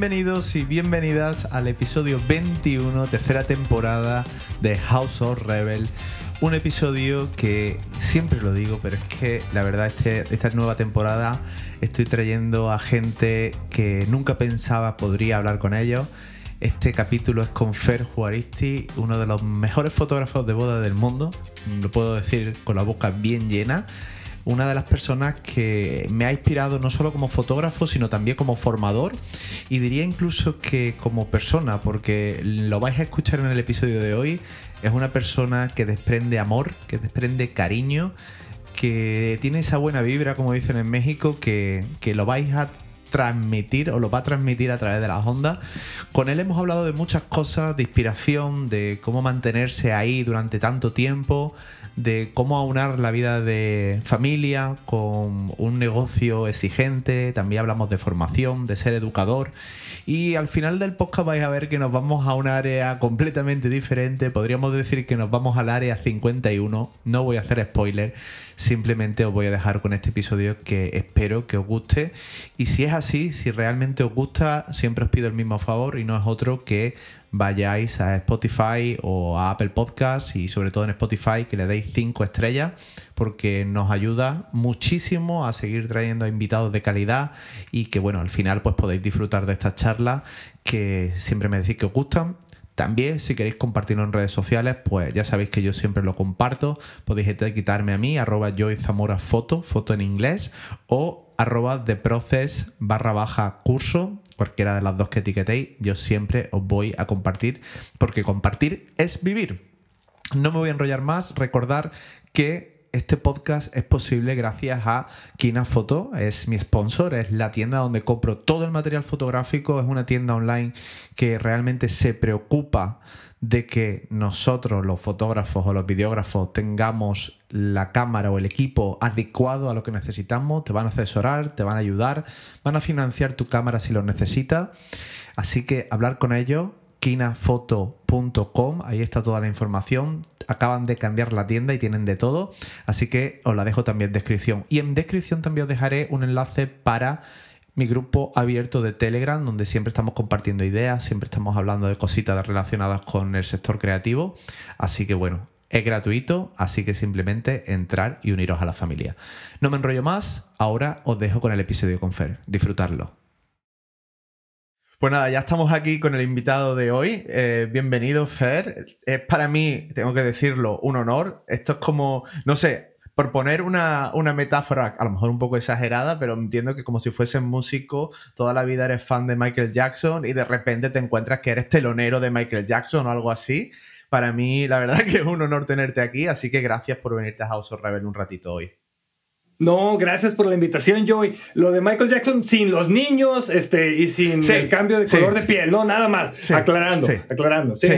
Bienvenidos 0.00 0.56
y 0.56 0.64
bienvenidas 0.64 1.44
al 1.52 1.68
episodio 1.68 2.18
21, 2.26 3.06
tercera 3.08 3.44
temporada 3.44 4.24
de 4.62 4.78
House 4.78 5.20
of 5.20 5.42
Rebel. 5.42 5.86
Un 6.40 6.54
episodio 6.54 7.30
que 7.36 7.78
siempre 7.98 8.40
lo 8.40 8.54
digo, 8.54 8.78
pero 8.80 8.96
es 8.96 9.04
que 9.04 9.42
la 9.52 9.62
verdad 9.62 9.88
este, 9.88 10.20
esta 10.34 10.48
nueva 10.52 10.74
temporada 10.74 11.38
estoy 11.82 12.06
trayendo 12.06 12.72
a 12.72 12.78
gente 12.78 13.50
que 13.68 14.06
nunca 14.08 14.38
pensaba 14.38 14.96
podría 14.96 15.36
hablar 15.36 15.58
con 15.58 15.74
ellos. 15.74 16.08
Este 16.60 16.94
capítulo 16.94 17.42
es 17.42 17.48
con 17.48 17.74
Fer 17.74 18.02
Juaristi, 18.02 18.86
uno 18.96 19.18
de 19.18 19.26
los 19.26 19.42
mejores 19.42 19.92
fotógrafos 19.92 20.46
de 20.46 20.54
boda 20.54 20.80
del 20.80 20.94
mundo. 20.94 21.30
Lo 21.82 21.90
puedo 21.90 22.14
decir 22.14 22.56
con 22.64 22.76
la 22.76 22.84
boca 22.84 23.10
bien 23.10 23.50
llena 23.50 23.86
una 24.44 24.68
de 24.68 24.74
las 24.74 24.84
personas 24.84 25.34
que 25.40 26.06
me 26.10 26.24
ha 26.24 26.32
inspirado 26.32 26.78
no 26.78 26.90
solo 26.90 27.12
como 27.12 27.28
fotógrafo, 27.28 27.86
sino 27.86 28.08
también 28.08 28.36
como 28.36 28.56
formador 28.56 29.12
y 29.68 29.78
diría 29.78 30.04
incluso 30.04 30.60
que 30.60 30.94
como 31.00 31.28
persona, 31.28 31.80
porque 31.80 32.40
lo 32.42 32.80
vais 32.80 32.98
a 32.98 33.02
escuchar 33.02 33.40
en 33.40 33.46
el 33.46 33.58
episodio 33.58 34.00
de 34.00 34.14
hoy, 34.14 34.40
es 34.82 34.92
una 34.92 35.10
persona 35.10 35.70
que 35.74 35.84
desprende 35.84 36.38
amor, 36.38 36.72
que 36.86 36.98
desprende 36.98 37.50
cariño, 37.50 38.12
que 38.74 39.38
tiene 39.42 39.58
esa 39.58 39.76
buena 39.76 40.00
vibra, 40.00 40.34
como 40.34 40.52
dicen 40.52 40.78
en 40.78 40.88
México, 40.88 41.38
que, 41.38 41.84
que 42.00 42.14
lo 42.14 42.24
vais 42.24 42.54
a 42.54 42.70
transmitir 43.10 43.90
o 43.90 43.98
lo 43.98 44.08
va 44.08 44.18
a 44.18 44.22
transmitir 44.22 44.70
a 44.70 44.78
través 44.78 45.00
de 45.00 45.08
las 45.08 45.26
ondas. 45.26 45.58
Con 46.12 46.28
él 46.28 46.40
hemos 46.40 46.58
hablado 46.58 46.84
de 46.84 46.92
muchas 46.92 47.22
cosas, 47.22 47.76
de 47.76 47.82
inspiración, 47.82 48.68
de 48.68 49.00
cómo 49.02 49.20
mantenerse 49.20 49.92
ahí 49.92 50.22
durante 50.22 50.58
tanto 50.58 50.92
tiempo, 50.92 51.54
de 51.96 52.30
cómo 52.34 52.56
aunar 52.56 52.98
la 52.98 53.10
vida 53.10 53.40
de 53.40 54.00
familia 54.04 54.76
con 54.86 55.52
un 55.58 55.78
negocio 55.78 56.46
exigente, 56.46 57.32
también 57.32 57.60
hablamos 57.60 57.90
de 57.90 57.98
formación, 57.98 58.66
de 58.66 58.76
ser 58.76 58.94
educador. 58.94 59.52
Y 60.06 60.34
al 60.34 60.48
final 60.48 60.78
del 60.78 60.94
podcast 60.94 61.26
vais 61.26 61.42
a 61.42 61.48
ver 61.48 61.68
que 61.68 61.78
nos 61.78 61.92
vamos 61.92 62.26
a 62.26 62.34
un 62.34 62.48
área 62.48 62.98
completamente 62.98 63.68
diferente, 63.68 64.30
podríamos 64.30 64.72
decir 64.72 65.06
que 65.06 65.16
nos 65.16 65.30
vamos 65.30 65.56
al 65.56 65.68
área 65.68 65.96
51, 65.96 66.90
no 67.04 67.22
voy 67.22 67.36
a 67.36 67.40
hacer 67.40 67.62
spoiler, 67.62 68.14
simplemente 68.56 69.24
os 69.24 69.32
voy 69.32 69.46
a 69.46 69.50
dejar 69.50 69.82
con 69.82 69.92
este 69.92 70.10
episodio 70.10 70.62
que 70.62 70.90
espero 70.94 71.46
que 71.46 71.58
os 71.58 71.66
guste. 71.66 72.12
Y 72.56 72.66
si 72.66 72.84
es 72.84 72.92
así, 72.92 73.32
si 73.32 73.50
realmente 73.50 74.02
os 74.02 74.12
gusta, 74.12 74.66
siempre 74.72 75.04
os 75.04 75.10
pido 75.10 75.28
el 75.28 75.34
mismo 75.34 75.58
favor 75.58 75.98
y 75.98 76.04
no 76.04 76.16
es 76.16 76.22
otro 76.26 76.64
que 76.64 76.94
vayáis 77.30 78.00
a 78.00 78.16
Spotify 78.16 78.98
o 79.02 79.38
a 79.38 79.50
Apple 79.50 79.70
Podcast 79.70 80.34
y 80.36 80.48
sobre 80.48 80.70
todo 80.70 80.84
en 80.84 80.90
Spotify 80.90 81.44
que 81.48 81.56
le 81.56 81.66
deis 81.66 81.86
5 81.94 82.24
estrellas 82.24 82.72
porque 83.14 83.64
nos 83.64 83.90
ayuda 83.90 84.48
muchísimo 84.52 85.46
a 85.46 85.52
seguir 85.52 85.88
trayendo 85.88 86.26
invitados 86.26 86.72
de 86.72 86.82
calidad 86.82 87.32
y 87.70 87.86
que 87.86 87.98
bueno, 87.98 88.20
al 88.20 88.30
final 88.30 88.62
pues 88.62 88.74
podéis 88.74 89.02
disfrutar 89.02 89.46
de 89.46 89.52
estas 89.52 89.74
charlas 89.74 90.22
que 90.62 91.12
siempre 91.16 91.48
me 91.48 91.60
decís 91.60 91.76
que 91.76 91.86
os 91.86 91.92
gustan 91.92 92.36
también, 92.80 93.20
si 93.20 93.34
queréis 93.34 93.56
compartirlo 93.56 94.04
en 94.04 94.12
redes 94.14 94.32
sociales, 94.32 94.74
pues 94.82 95.12
ya 95.12 95.22
sabéis 95.22 95.50
que 95.50 95.60
yo 95.60 95.74
siempre 95.74 96.02
lo 96.02 96.16
comparto. 96.16 96.78
Podéis 97.04 97.36
quitarme 97.52 97.92
a 97.92 97.98
mí, 97.98 98.16
arroba 98.16 98.52
Zamora 98.78 99.18
foto, 99.18 99.62
foto 99.62 99.92
en 99.92 100.00
inglés, 100.00 100.50
o 100.86 101.34
arroba 101.36 101.84
process 101.84 102.72
barra 102.78 103.12
baja 103.12 103.58
curso, 103.64 104.22
cualquiera 104.40 104.74
de 104.74 104.80
las 104.80 104.96
dos 104.96 105.10
que 105.10 105.18
etiquetéis, 105.18 105.68
yo 105.80 105.94
siempre 105.94 106.48
os 106.50 106.66
voy 106.66 106.94
a 106.96 107.06
compartir, 107.06 107.60
porque 107.98 108.24
compartir 108.24 108.94
es 108.96 109.22
vivir. 109.22 109.70
No 110.34 110.50
me 110.50 110.56
voy 110.56 110.70
a 110.70 110.72
enrollar 110.72 111.02
más, 111.02 111.34
recordar 111.34 111.90
que 112.32 112.88
este 112.92 113.18
podcast 113.18 113.76
es 113.76 113.84
posible 113.84 114.34
gracias 114.36 114.86
a 114.86 115.08
Kina 115.36 115.66
Foto, 115.66 116.12
es 116.16 116.48
mi 116.48 116.58
sponsor, 116.58 117.12
es 117.12 117.30
la 117.30 117.50
tienda 117.50 117.80
donde 117.80 118.00
compro 118.00 118.38
todo 118.38 118.64
el 118.64 118.70
material 118.70 119.02
fotográfico, 119.02 119.78
es 119.78 119.86
una 119.86 120.06
tienda 120.06 120.34
online 120.34 120.72
que 121.16 121.38
realmente 121.38 121.90
se 121.90 122.14
preocupa 122.14 123.00
de 123.40 123.64
que 123.64 124.06
nosotros, 124.10 124.84
los 124.84 125.00
fotógrafos 125.00 125.66
o 125.66 125.72
los 125.72 125.86
videógrafos, 125.86 126.52
tengamos 126.52 127.40
la 127.48 127.90
cámara 127.90 128.30
o 128.30 128.38
el 128.38 128.44
equipo 128.44 128.98
adecuado 129.00 129.70
a 129.70 129.74
lo 129.74 129.82
que 129.82 129.92
necesitamos, 129.92 130.64
te 130.64 130.72
van 130.72 130.86
a 130.86 130.90
asesorar, 130.90 131.54
te 131.54 131.62
van 131.62 131.76
a 131.76 131.80
ayudar, 131.80 132.24
van 132.62 132.76
a 132.76 132.80
financiar 132.80 133.32
tu 133.32 133.48
cámara 133.48 133.80
si 133.80 133.92
lo 133.92 134.02
necesitas. 134.02 134.68
Así 135.36 135.64
que 135.64 135.88
hablar 135.90 136.18
con 136.18 136.34
ellos, 136.34 136.70
kinafoto.com, 137.00 138.82
ahí 138.84 139.00
está 139.00 139.22
toda 139.22 139.40
la 139.40 139.46
información. 139.46 140.20
Acaban 140.46 140.84
de 140.84 140.96
cambiar 140.96 141.32
la 141.32 141.46
tienda 141.46 141.72
y 141.72 141.78
tienen 141.78 142.04
de 142.04 142.16
todo, 142.16 142.52
así 142.84 143.06
que 143.06 143.40
os 143.44 143.56
la 143.56 143.64
dejo 143.64 143.84
también 143.84 144.10
en 144.10 144.12
descripción. 144.12 144.66
Y 144.68 144.80
en 144.80 144.94
descripción 144.94 145.40
también 145.40 145.62
os 145.62 145.68
dejaré 145.68 146.08
un 146.10 146.24
enlace 146.24 146.66
para 146.66 147.22
mi 147.74 147.86
grupo 147.86 148.32
abierto 148.34 148.82
de 148.82 148.92
Telegram, 148.92 149.44
donde 149.44 149.66
siempre 149.66 149.90
estamos 149.90 150.14
compartiendo 150.14 150.64
ideas, 150.64 151.04
siempre 151.04 151.26
estamos 151.26 151.56
hablando 151.56 151.86
de 151.86 151.96
cositas 151.96 152.46
relacionadas 152.46 153.02
con 153.02 153.34
el 153.34 153.44
sector 153.44 153.78
creativo. 153.78 154.36
Así 154.78 155.06
que 155.06 155.14
bueno, 155.14 155.48
es 155.70 155.84
gratuito, 155.84 156.52
así 156.56 156.84
que 156.84 156.94
simplemente 156.94 157.72
entrar 157.72 158.18
y 158.22 158.32
uniros 158.32 158.60
a 158.60 158.64
la 158.64 158.72
familia. 158.72 159.16
No 159.60 159.70
me 159.70 159.76
enrollo 159.76 160.02
más, 160.02 160.50
ahora 160.58 161.00
os 161.04 161.18
dejo 161.18 161.40
con 161.40 161.52
el 161.52 161.60
episodio 161.60 162.00
con 162.00 162.12
Fer. 162.12 162.38
Disfrutarlo. 162.46 163.20
Pues 164.98 165.12
nada, 165.12 165.30
ya 165.30 165.38
estamos 165.38 165.72
aquí 165.72 165.98
con 165.98 166.14
el 166.14 166.20
invitado 166.20 166.76
de 166.76 166.90
hoy. 166.90 167.24
Eh, 167.26 167.66
bienvenido, 167.72 168.26
Fer. 168.26 168.84
Es 169.06 169.20
para 169.20 169.48
mí, 169.48 169.88
tengo 169.94 170.12
que 170.12 170.22
decirlo, 170.22 170.78
un 170.80 170.96
honor. 170.96 171.42
Esto 171.48 171.72
es 171.72 171.78
como, 171.78 172.24
no 172.44 172.54
sé, 172.54 172.89
por 173.20 173.32
poner 173.32 173.60
una, 173.60 174.12
metáfora, 174.34 174.96
a 174.98 175.04
lo 175.04 175.10
mejor 175.10 175.28
un 175.28 175.38
poco 175.38 175.58
exagerada, 175.58 176.18
pero 176.18 176.32
entiendo 176.32 176.74
que 176.74 176.84
como 176.84 177.00
si 177.00 177.10
fuese 177.10 177.38
músico, 177.38 178.12
toda 178.34 178.54
la 178.54 178.64
vida 178.64 178.86
eres 178.86 179.04
fan 179.04 179.26
de 179.26 179.36
Michael 179.36 179.72
Jackson 179.72 180.24
y 180.24 180.32
de 180.32 180.42
repente 180.42 180.88
te 180.88 181.00
encuentras 181.00 181.40
que 181.40 181.50
eres 181.50 181.68
telonero 181.68 182.18
de 182.18 182.30
Michael 182.30 182.64
Jackson 182.64 183.06
o 183.06 183.10
algo 183.10 183.30
así. 183.30 183.72
Para 184.08 184.32
mí, 184.32 184.66
la 184.66 184.78
verdad 184.78 185.00
que 185.04 185.18
es 185.18 185.24
un 185.26 185.42
honor 185.42 185.66
tenerte 185.66 186.00
aquí, 186.00 186.28
así 186.28 186.50
que 186.50 186.62
gracias 186.62 186.96
por 186.96 187.14
venirte 187.14 187.42
a 187.42 187.48
House 187.48 187.70
of 187.72 187.82
Rebel 187.82 188.06
un 188.06 188.14
ratito 188.14 188.54
hoy. 188.54 188.79
No, 189.60 189.98
gracias 189.98 190.32
por 190.32 190.46
la 190.46 190.54
invitación, 190.54 191.06
Joey. 191.06 191.36
Lo 191.52 191.70
de 191.70 191.82
Michael 191.82 192.08
Jackson 192.08 192.42
sin 192.42 192.70
los 192.70 192.88
niños 192.88 193.50
este, 193.50 193.94
y 193.94 194.08
sin 194.08 194.42
el 194.50 194.70
cambio 194.70 194.98
de 194.98 195.06
color 195.06 195.34
de 195.34 195.42
piel, 195.42 195.70
no, 195.70 195.84
nada 195.84 196.08
más. 196.08 196.50
aclarando, 196.50 197.06
aclarando. 197.28 197.76
Sí. 197.76 197.88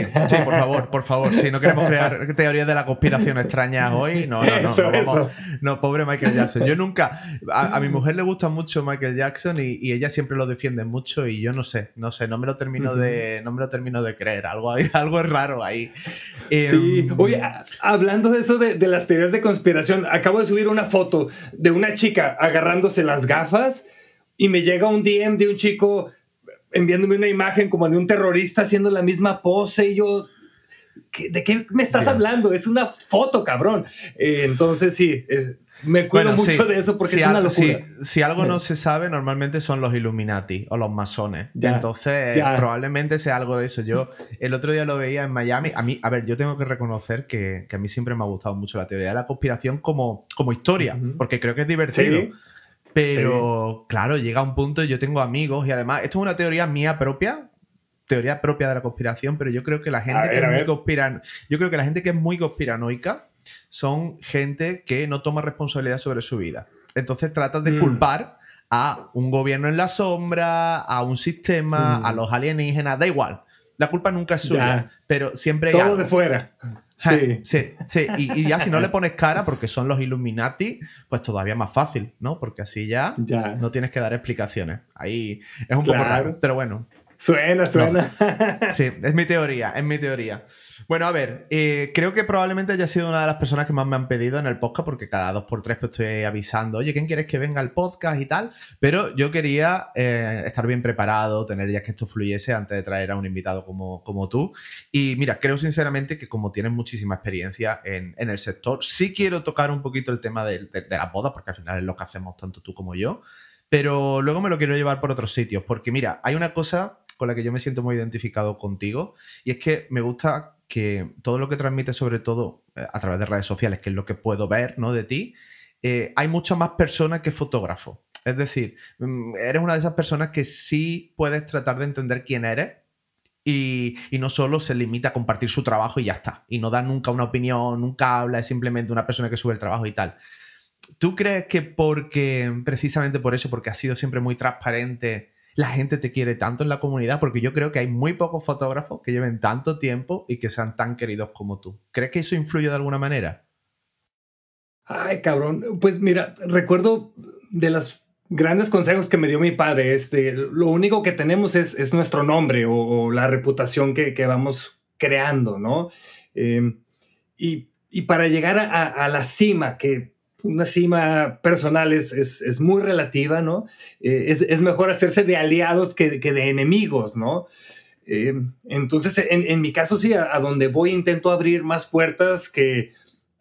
por 0.43 0.59
favor, 0.59 0.89
por 0.89 1.03
favor. 1.03 1.33
Si 1.33 1.49
no 1.51 1.61
queremos 1.61 1.87
crear 1.87 2.35
teorías 2.35 2.67
de 2.67 2.75
la 2.75 2.85
conspiración 2.85 3.37
extrañas 3.37 3.93
hoy, 3.93 4.27
no, 4.27 4.41
no, 4.43 5.03
no. 5.05 5.29
no, 5.61 5.79
pobre 5.79 6.05
Michael 6.05 6.35
Jackson. 6.35 6.65
Yo 6.65 6.75
nunca. 6.75 7.21
A, 7.49 7.79
mi 7.79 7.87
mujer 7.87 8.17
le 8.17 8.23
gusta 8.23 8.49
mucho 8.49 8.83
Michael 8.83 9.15
Jackson 9.15 9.55
y, 9.57 9.93
ella 9.93 10.09
siempre 10.09 10.35
lo 10.35 10.47
defiende 10.47 10.83
mucho 10.83 11.27
y 11.27 11.39
yo 11.39 11.53
no 11.53 11.63
sé, 11.63 11.91
no 11.95 12.11
sé, 12.11 12.27
no 12.27 12.37
me 12.37 12.47
lo 12.47 12.57
termino, 12.57 12.95
de, 12.95 13.41
no 13.41 13.53
me 13.53 13.61
lo 13.61 13.69
termino 13.69 14.03
de 14.03 14.17
creer. 14.17 14.47
Algo, 14.47 14.73
algo 14.93 15.21
es 15.21 15.29
raro 15.29 15.63
ahí. 15.63 15.93
Sí. 16.49 17.07
Em, 17.07 17.15
Oye, 17.17 17.41
hablando 17.79 18.31
de 18.31 18.39
eso 18.39 18.57
de, 18.57 18.73
de 18.75 18.87
las 18.87 19.07
teorías 19.07 19.31
de 19.31 19.39
conspiración, 19.39 20.05
acabo 20.11 20.39
de 20.39 20.45
subir 20.45 20.67
una 20.67 20.83
foto 20.83 21.29
de 21.57 21.71
una 21.71 21.93
chica 21.93 22.35
agarrándose 22.39 23.03
las 23.03 23.25
gafas 23.25 23.85
y 24.37 24.49
me 24.49 24.61
llega 24.61 24.87
un 24.87 25.03
DM 25.03 25.37
de 25.37 25.49
un 25.49 25.55
chico 25.55 26.11
enviándome 26.71 27.15
una 27.15 27.27
imagen 27.27 27.69
como 27.69 27.89
de 27.89 27.97
un 27.97 28.07
terrorista 28.07 28.63
haciendo 28.63 28.89
la 28.89 29.01
misma 29.01 29.41
pose 29.41 29.89
y 29.89 29.95
yo, 29.95 30.27
¿de 31.29 31.43
qué 31.43 31.65
me 31.69 31.83
estás 31.83 32.07
hablando? 32.07 32.51
Es 32.51 32.67
una 32.67 32.87
foto, 32.87 33.43
cabrón. 33.43 33.85
Eh, 34.17 34.43
entonces 34.45 34.95
sí, 34.95 35.25
me 35.81 36.07
cuido 36.07 36.33
mucho 36.33 36.65
de 36.65 36.77
eso 36.77 36.97
porque 36.97 37.17
es 37.17 37.27
una 37.27 37.41
locura. 37.41 37.79
Si, 38.03 38.21
algo 38.21 38.45
no 38.45 38.59
se 38.59 38.75
sabe, 38.75 39.09
normalmente 39.09 39.61
son 39.61 39.81
los 39.81 39.93
Illuminati 39.93 40.67
o 40.69 40.77
los 40.77 40.91
masones. 40.91 41.47
Entonces, 41.59 42.41
probablemente 42.57 43.19
sea 43.19 43.37
algo 43.37 43.57
de 43.57 43.65
eso. 43.65 43.81
Yo 43.81 44.11
el 44.39 44.53
otro 44.53 44.71
día 44.71 44.85
lo 44.85 44.97
veía 44.97 45.23
en 45.23 45.31
Miami. 45.31 45.71
A 45.75 45.81
mí, 45.81 45.99
a 46.01 46.09
ver, 46.09 46.25
yo 46.25 46.37
tengo 46.37 46.57
que 46.57 46.65
reconocer 46.65 47.27
que, 47.27 47.67
a 47.71 47.77
mí 47.77 47.87
siempre 47.87 48.15
me 48.15 48.23
ha 48.23 48.27
gustado 48.27 48.55
mucho 48.55 48.77
la 48.77 48.87
teoría 48.87 49.09
de 49.09 49.15
la 49.15 49.25
conspiración 49.25 49.79
como, 49.79 50.25
como 50.35 50.51
historia, 50.51 50.97
porque 51.17 51.39
creo 51.39 51.55
que 51.55 51.61
es 51.61 51.67
divertido. 51.67 52.29
Pero 52.93 53.85
claro, 53.89 54.17
llega 54.17 54.43
un 54.43 54.53
punto, 54.53 54.83
yo 54.83 54.99
tengo 54.99 55.19
amigos 55.19 55.67
y 55.67 55.71
además, 55.71 56.03
esto 56.03 56.19
es 56.19 56.21
una 56.21 56.35
teoría 56.35 56.67
mía 56.67 56.99
propia, 56.99 57.49
teoría 58.07 58.39
propia 58.39 58.69
de 58.69 58.75
la 58.75 58.81
conspiración, 58.81 59.37
pero 59.37 59.49
yo 59.49 59.63
creo 59.63 59.81
que 59.81 59.89
la 59.89 60.01
gente 60.01 60.29
que 60.29 60.37
es 60.37 60.47
muy 60.47 60.65
yo 61.49 61.57
creo 61.57 61.69
que 61.71 61.77
la 61.77 61.83
gente 61.83 62.03
que 62.03 62.09
es 62.09 62.15
muy 62.15 62.37
conspiranoica 62.37 63.29
son 63.69 64.19
gente 64.21 64.83
que 64.85 65.07
no 65.07 65.21
toma 65.21 65.41
responsabilidad 65.41 65.97
sobre 65.97 66.21
su 66.21 66.37
vida. 66.37 66.67
Entonces 66.95 67.33
tratan 67.33 67.63
de 67.63 67.71
mm. 67.71 67.79
culpar 67.79 68.37
a 68.69 69.09
un 69.13 69.31
gobierno 69.31 69.67
en 69.67 69.77
la 69.77 69.87
sombra, 69.87 70.77
a 70.77 71.03
un 71.03 71.17
sistema, 71.17 71.97
a 71.97 72.11
mm. 72.11 72.15
los 72.15 72.33
alienígenas, 72.33 72.99
da 72.99 73.07
igual. 73.07 73.43
La 73.77 73.89
culpa 73.89 74.11
nunca 74.11 74.35
es 74.35 74.43
suya, 74.43 74.91
pero 75.07 75.35
siempre 75.35 75.69
hay 75.69 75.79
Todo 75.79 75.97
de 75.97 76.05
fuera. 76.05 76.51
Sí, 76.97 77.41
sí, 77.43 77.75
sí. 77.87 78.07
Y, 78.17 78.47
ya 78.47 78.59
si 78.59 78.69
no 78.69 78.79
le 78.79 78.89
pones 78.89 79.13
cara, 79.13 79.43
porque 79.43 79.67
son 79.67 79.87
los 79.87 79.99
Illuminati, 79.99 80.79
pues 81.09 81.21
todavía 81.21 81.55
más 81.55 81.71
fácil, 81.71 82.13
¿no? 82.19 82.39
Porque 82.39 82.61
así 82.61 82.87
ya, 82.87 83.15
no 83.59 83.71
tienes 83.71 83.91
que 83.91 83.99
dar 83.99 84.13
explicaciones. 84.13 84.79
Ahí 84.95 85.41
es 85.67 85.75
un 85.75 85.83
poco 85.83 85.97
raro, 85.97 86.37
pero 86.39 86.55
bueno. 86.55 86.87
Suena, 87.17 87.65
suena. 87.65 88.09
Sí, 88.71 88.91
es 89.01 89.13
mi 89.13 89.25
teoría, 89.25 89.71
es 89.71 89.83
mi 89.83 89.97
teoría. 89.97 90.45
Bueno, 90.87 91.05
a 91.05 91.11
ver, 91.11 91.47
eh, 91.49 91.91
creo 91.93 92.13
que 92.13 92.23
probablemente 92.23 92.73
haya 92.73 92.87
sido 92.87 93.07
una 93.09 93.21
de 93.21 93.27
las 93.27 93.37
personas 93.37 93.67
que 93.67 93.73
más 93.73 93.87
me 93.87 93.95
han 93.95 94.07
pedido 94.07 94.39
en 94.39 94.47
el 94.47 94.59
podcast, 94.59 94.85
porque 94.85 95.07
cada 95.07 95.31
dos 95.31 95.45
por 95.45 95.61
tres 95.61 95.77
pues, 95.77 95.91
estoy 95.91 96.23
avisando, 96.23 96.79
oye, 96.79 96.93
¿quién 96.93 97.07
quieres 97.07 97.25
que 97.25 97.37
venga 97.37 97.61
al 97.61 97.71
podcast 97.71 98.19
y 98.19 98.25
tal? 98.25 98.51
Pero 98.79 99.15
yo 99.15 99.31
quería 99.31 99.87
eh, 99.95 100.43
estar 100.45 100.67
bien 100.67 100.81
preparado, 100.81 101.45
tener 101.45 101.69
ya 101.69 101.83
que 101.83 101.91
esto 101.91 102.05
fluyese 102.05 102.53
antes 102.53 102.77
de 102.77 102.83
traer 102.83 103.11
a 103.11 103.15
un 103.15 103.25
invitado 103.25 103.65
como, 103.65 104.03
como 104.03 104.27
tú. 104.27 104.53
Y 104.91 105.15
mira, 105.17 105.39
creo 105.39 105.57
sinceramente 105.57 106.17
que 106.17 106.27
como 106.27 106.51
tienes 106.51 106.71
muchísima 106.71 107.15
experiencia 107.15 107.81
en, 107.83 108.13
el 108.17 108.39
sector, 108.39 108.83
sí 108.83 109.13
quiero 109.13 109.43
tocar 109.43 109.71
un 109.71 109.81
poquito 109.81 110.11
el 110.11 110.19
tema 110.19 110.45
de, 110.45 110.59
de, 110.71 110.81
de 110.81 110.97
la 110.97 111.07
boda, 111.07 111.33
porque 111.33 111.51
al 111.51 111.55
final 111.55 111.79
es 111.79 111.83
lo 111.83 111.95
que 111.95 112.03
hacemos 112.03 112.35
tanto 112.37 112.61
tú 112.61 112.73
como 112.73 112.95
yo. 112.95 113.21
Pero 113.69 114.21
luego 114.21 114.41
me 114.41 114.49
lo 114.49 114.57
quiero 114.57 114.75
llevar 114.75 114.99
por 115.01 115.11
otros 115.11 115.33
sitios, 115.33 115.63
porque 115.63 115.91
mira, 115.91 116.19
hay 116.23 116.35
una 116.35 116.53
cosa 116.53 116.99
con 117.17 117.27
la 117.27 117.35
que 117.35 117.43
yo 117.43 117.51
me 117.51 117.59
siento 117.59 117.83
muy 117.83 117.95
identificado 117.95 118.57
contigo 118.57 119.15
y 119.43 119.51
es 119.51 119.57
que 119.57 119.87
me 119.89 120.01
gusta 120.01 120.57
que 120.73 121.13
todo 121.21 121.37
lo 121.37 121.49
que 121.49 121.55
transmites, 121.55 121.95
sobre 121.95 122.17
todo 122.17 122.63
eh, 122.75 122.83
a 122.91 122.99
través 122.99 123.19
de 123.19 123.27
redes 123.27 123.45
sociales, 123.45 123.79
que 123.79 123.91
es 123.91 123.95
lo 123.95 124.05
que 124.05 124.15
puedo 124.15 124.47
ver 124.47 124.73
¿no? 124.79 124.91
de 124.91 125.03
ti, 125.03 125.35
eh, 125.83 126.13
hay 126.15 126.27
muchas 126.27 126.57
más 126.57 126.71
personas 126.71 127.21
que 127.21 127.31
fotógrafos. 127.31 127.99
Es 128.25 128.35
decir, 128.37 128.75
mm, 128.97 129.35
eres 129.35 129.61
una 129.61 129.73
de 129.73 129.79
esas 129.79 129.93
personas 129.93 130.29
que 130.29 130.43
sí 130.43 131.13
puedes 131.15 131.45
tratar 131.45 131.77
de 131.77 131.85
entender 131.85 132.23
quién 132.23 132.43
eres 132.43 132.77
y, 133.45 133.99
y, 134.09 134.17
no 134.17 134.31
solo 134.31 134.59
se 134.59 134.73
limita 134.73 135.09
a 135.09 135.13
compartir 135.13 135.47
su 135.47 135.63
trabajo 135.63 135.99
y 135.99 136.05
ya 136.05 136.13
está. 136.13 136.43
Y 136.47 136.57
no 136.57 136.71
da 136.71 136.81
nunca 136.81 137.11
una 137.11 137.25
opinión, 137.25 137.79
nunca 137.79 138.21
habla, 138.21 138.39
es 138.39 138.47
simplemente 138.47 138.91
una 138.91 139.05
persona 139.05 139.29
que 139.29 139.37
sube 139.37 139.53
el 139.53 139.59
trabajo 139.59 139.85
y 139.85 139.91
tal. 139.91 140.17
¿Tú 140.97 141.15
crees 141.15 141.45
que 141.45 141.61
porque, 141.61 142.51
precisamente 142.65 143.19
por 143.19 143.35
eso, 143.35 143.51
porque 143.51 143.69
has 143.69 143.77
sido 143.77 143.95
siempre 143.95 144.21
muy 144.21 144.35
transparente, 144.35 145.32
la 145.55 145.67
gente 145.67 145.97
te 145.97 146.11
quiere 146.11 146.35
tanto 146.35 146.63
en 146.63 146.69
la 146.69 146.79
comunidad? 146.79 147.19
Porque 147.19 147.41
yo 147.41 147.53
creo 147.53 147.71
que 147.71 147.79
hay 147.79 147.87
muy 147.87 148.13
pocos 148.13 148.43
fotógrafos 148.43 149.01
que 149.03 149.11
lleven 149.11 149.39
tanto 149.39 149.79
tiempo 149.79 150.25
y 150.27 150.37
que 150.37 150.49
sean 150.49 150.75
tan 150.75 150.95
queridos 150.95 151.29
como 151.33 151.59
tú. 151.59 151.79
¿Crees 151.91 152.11
que 152.11 152.19
eso 152.19 152.35
influye 152.35 152.69
de 152.69 152.75
alguna 152.75 152.99
manera? 152.99 153.45
Ay, 154.85 155.21
cabrón. 155.21 155.63
Pues 155.79 155.99
mira, 155.99 156.33
recuerdo 156.47 157.13
de 157.51 157.69
los 157.69 158.03
grandes 158.29 158.69
consejos 158.69 159.09
que 159.09 159.17
me 159.17 159.27
dio 159.27 159.39
mi 159.39 159.51
padre. 159.51 159.93
Este, 159.93 160.33
lo 160.33 160.67
único 160.67 161.03
que 161.03 161.11
tenemos 161.11 161.55
es, 161.55 161.93
nuestro 161.93 162.23
nombre 162.23 162.65
o, 162.65 163.11
la 163.11 163.27
reputación 163.27 163.93
que, 163.93 164.25
vamos 164.25 164.81
creando, 164.97 165.59
¿no? 165.59 165.89
Em, 166.33 166.79
y, 167.37 167.69
para 168.07 168.27
llegar 168.27 168.57
a, 168.57 169.07
la 169.07 169.23
cima, 169.23 169.77
que 169.77 170.12
una 170.43 170.65
cima 170.65 171.39
personal 171.41 171.93
es, 171.93 172.11
es, 172.13 172.59
muy 172.59 172.81
relativa, 172.81 173.41
¿no? 173.41 173.65
Eh, 174.01 174.25
es, 174.27 174.61
mejor 174.61 174.91
hacerse 174.91 175.23
de 175.23 175.37
aliados 175.37 175.95
que, 175.95 176.19
que 176.19 176.33
de 176.33 176.49
enemigos, 176.49 177.17
¿no? 177.17 177.47
Eh, 178.05 178.33
entonces, 178.65 179.17
en, 179.17 179.49
en, 179.49 179.61
mi 179.61 179.71
caso, 179.71 179.97
sí, 179.97 180.13
a, 180.13 180.37
donde 180.39 180.67
voy 180.67 180.91
intento 180.91 181.31
abrir 181.31 181.63
más 181.63 181.85
puertas 181.85 182.49
que 182.49 182.91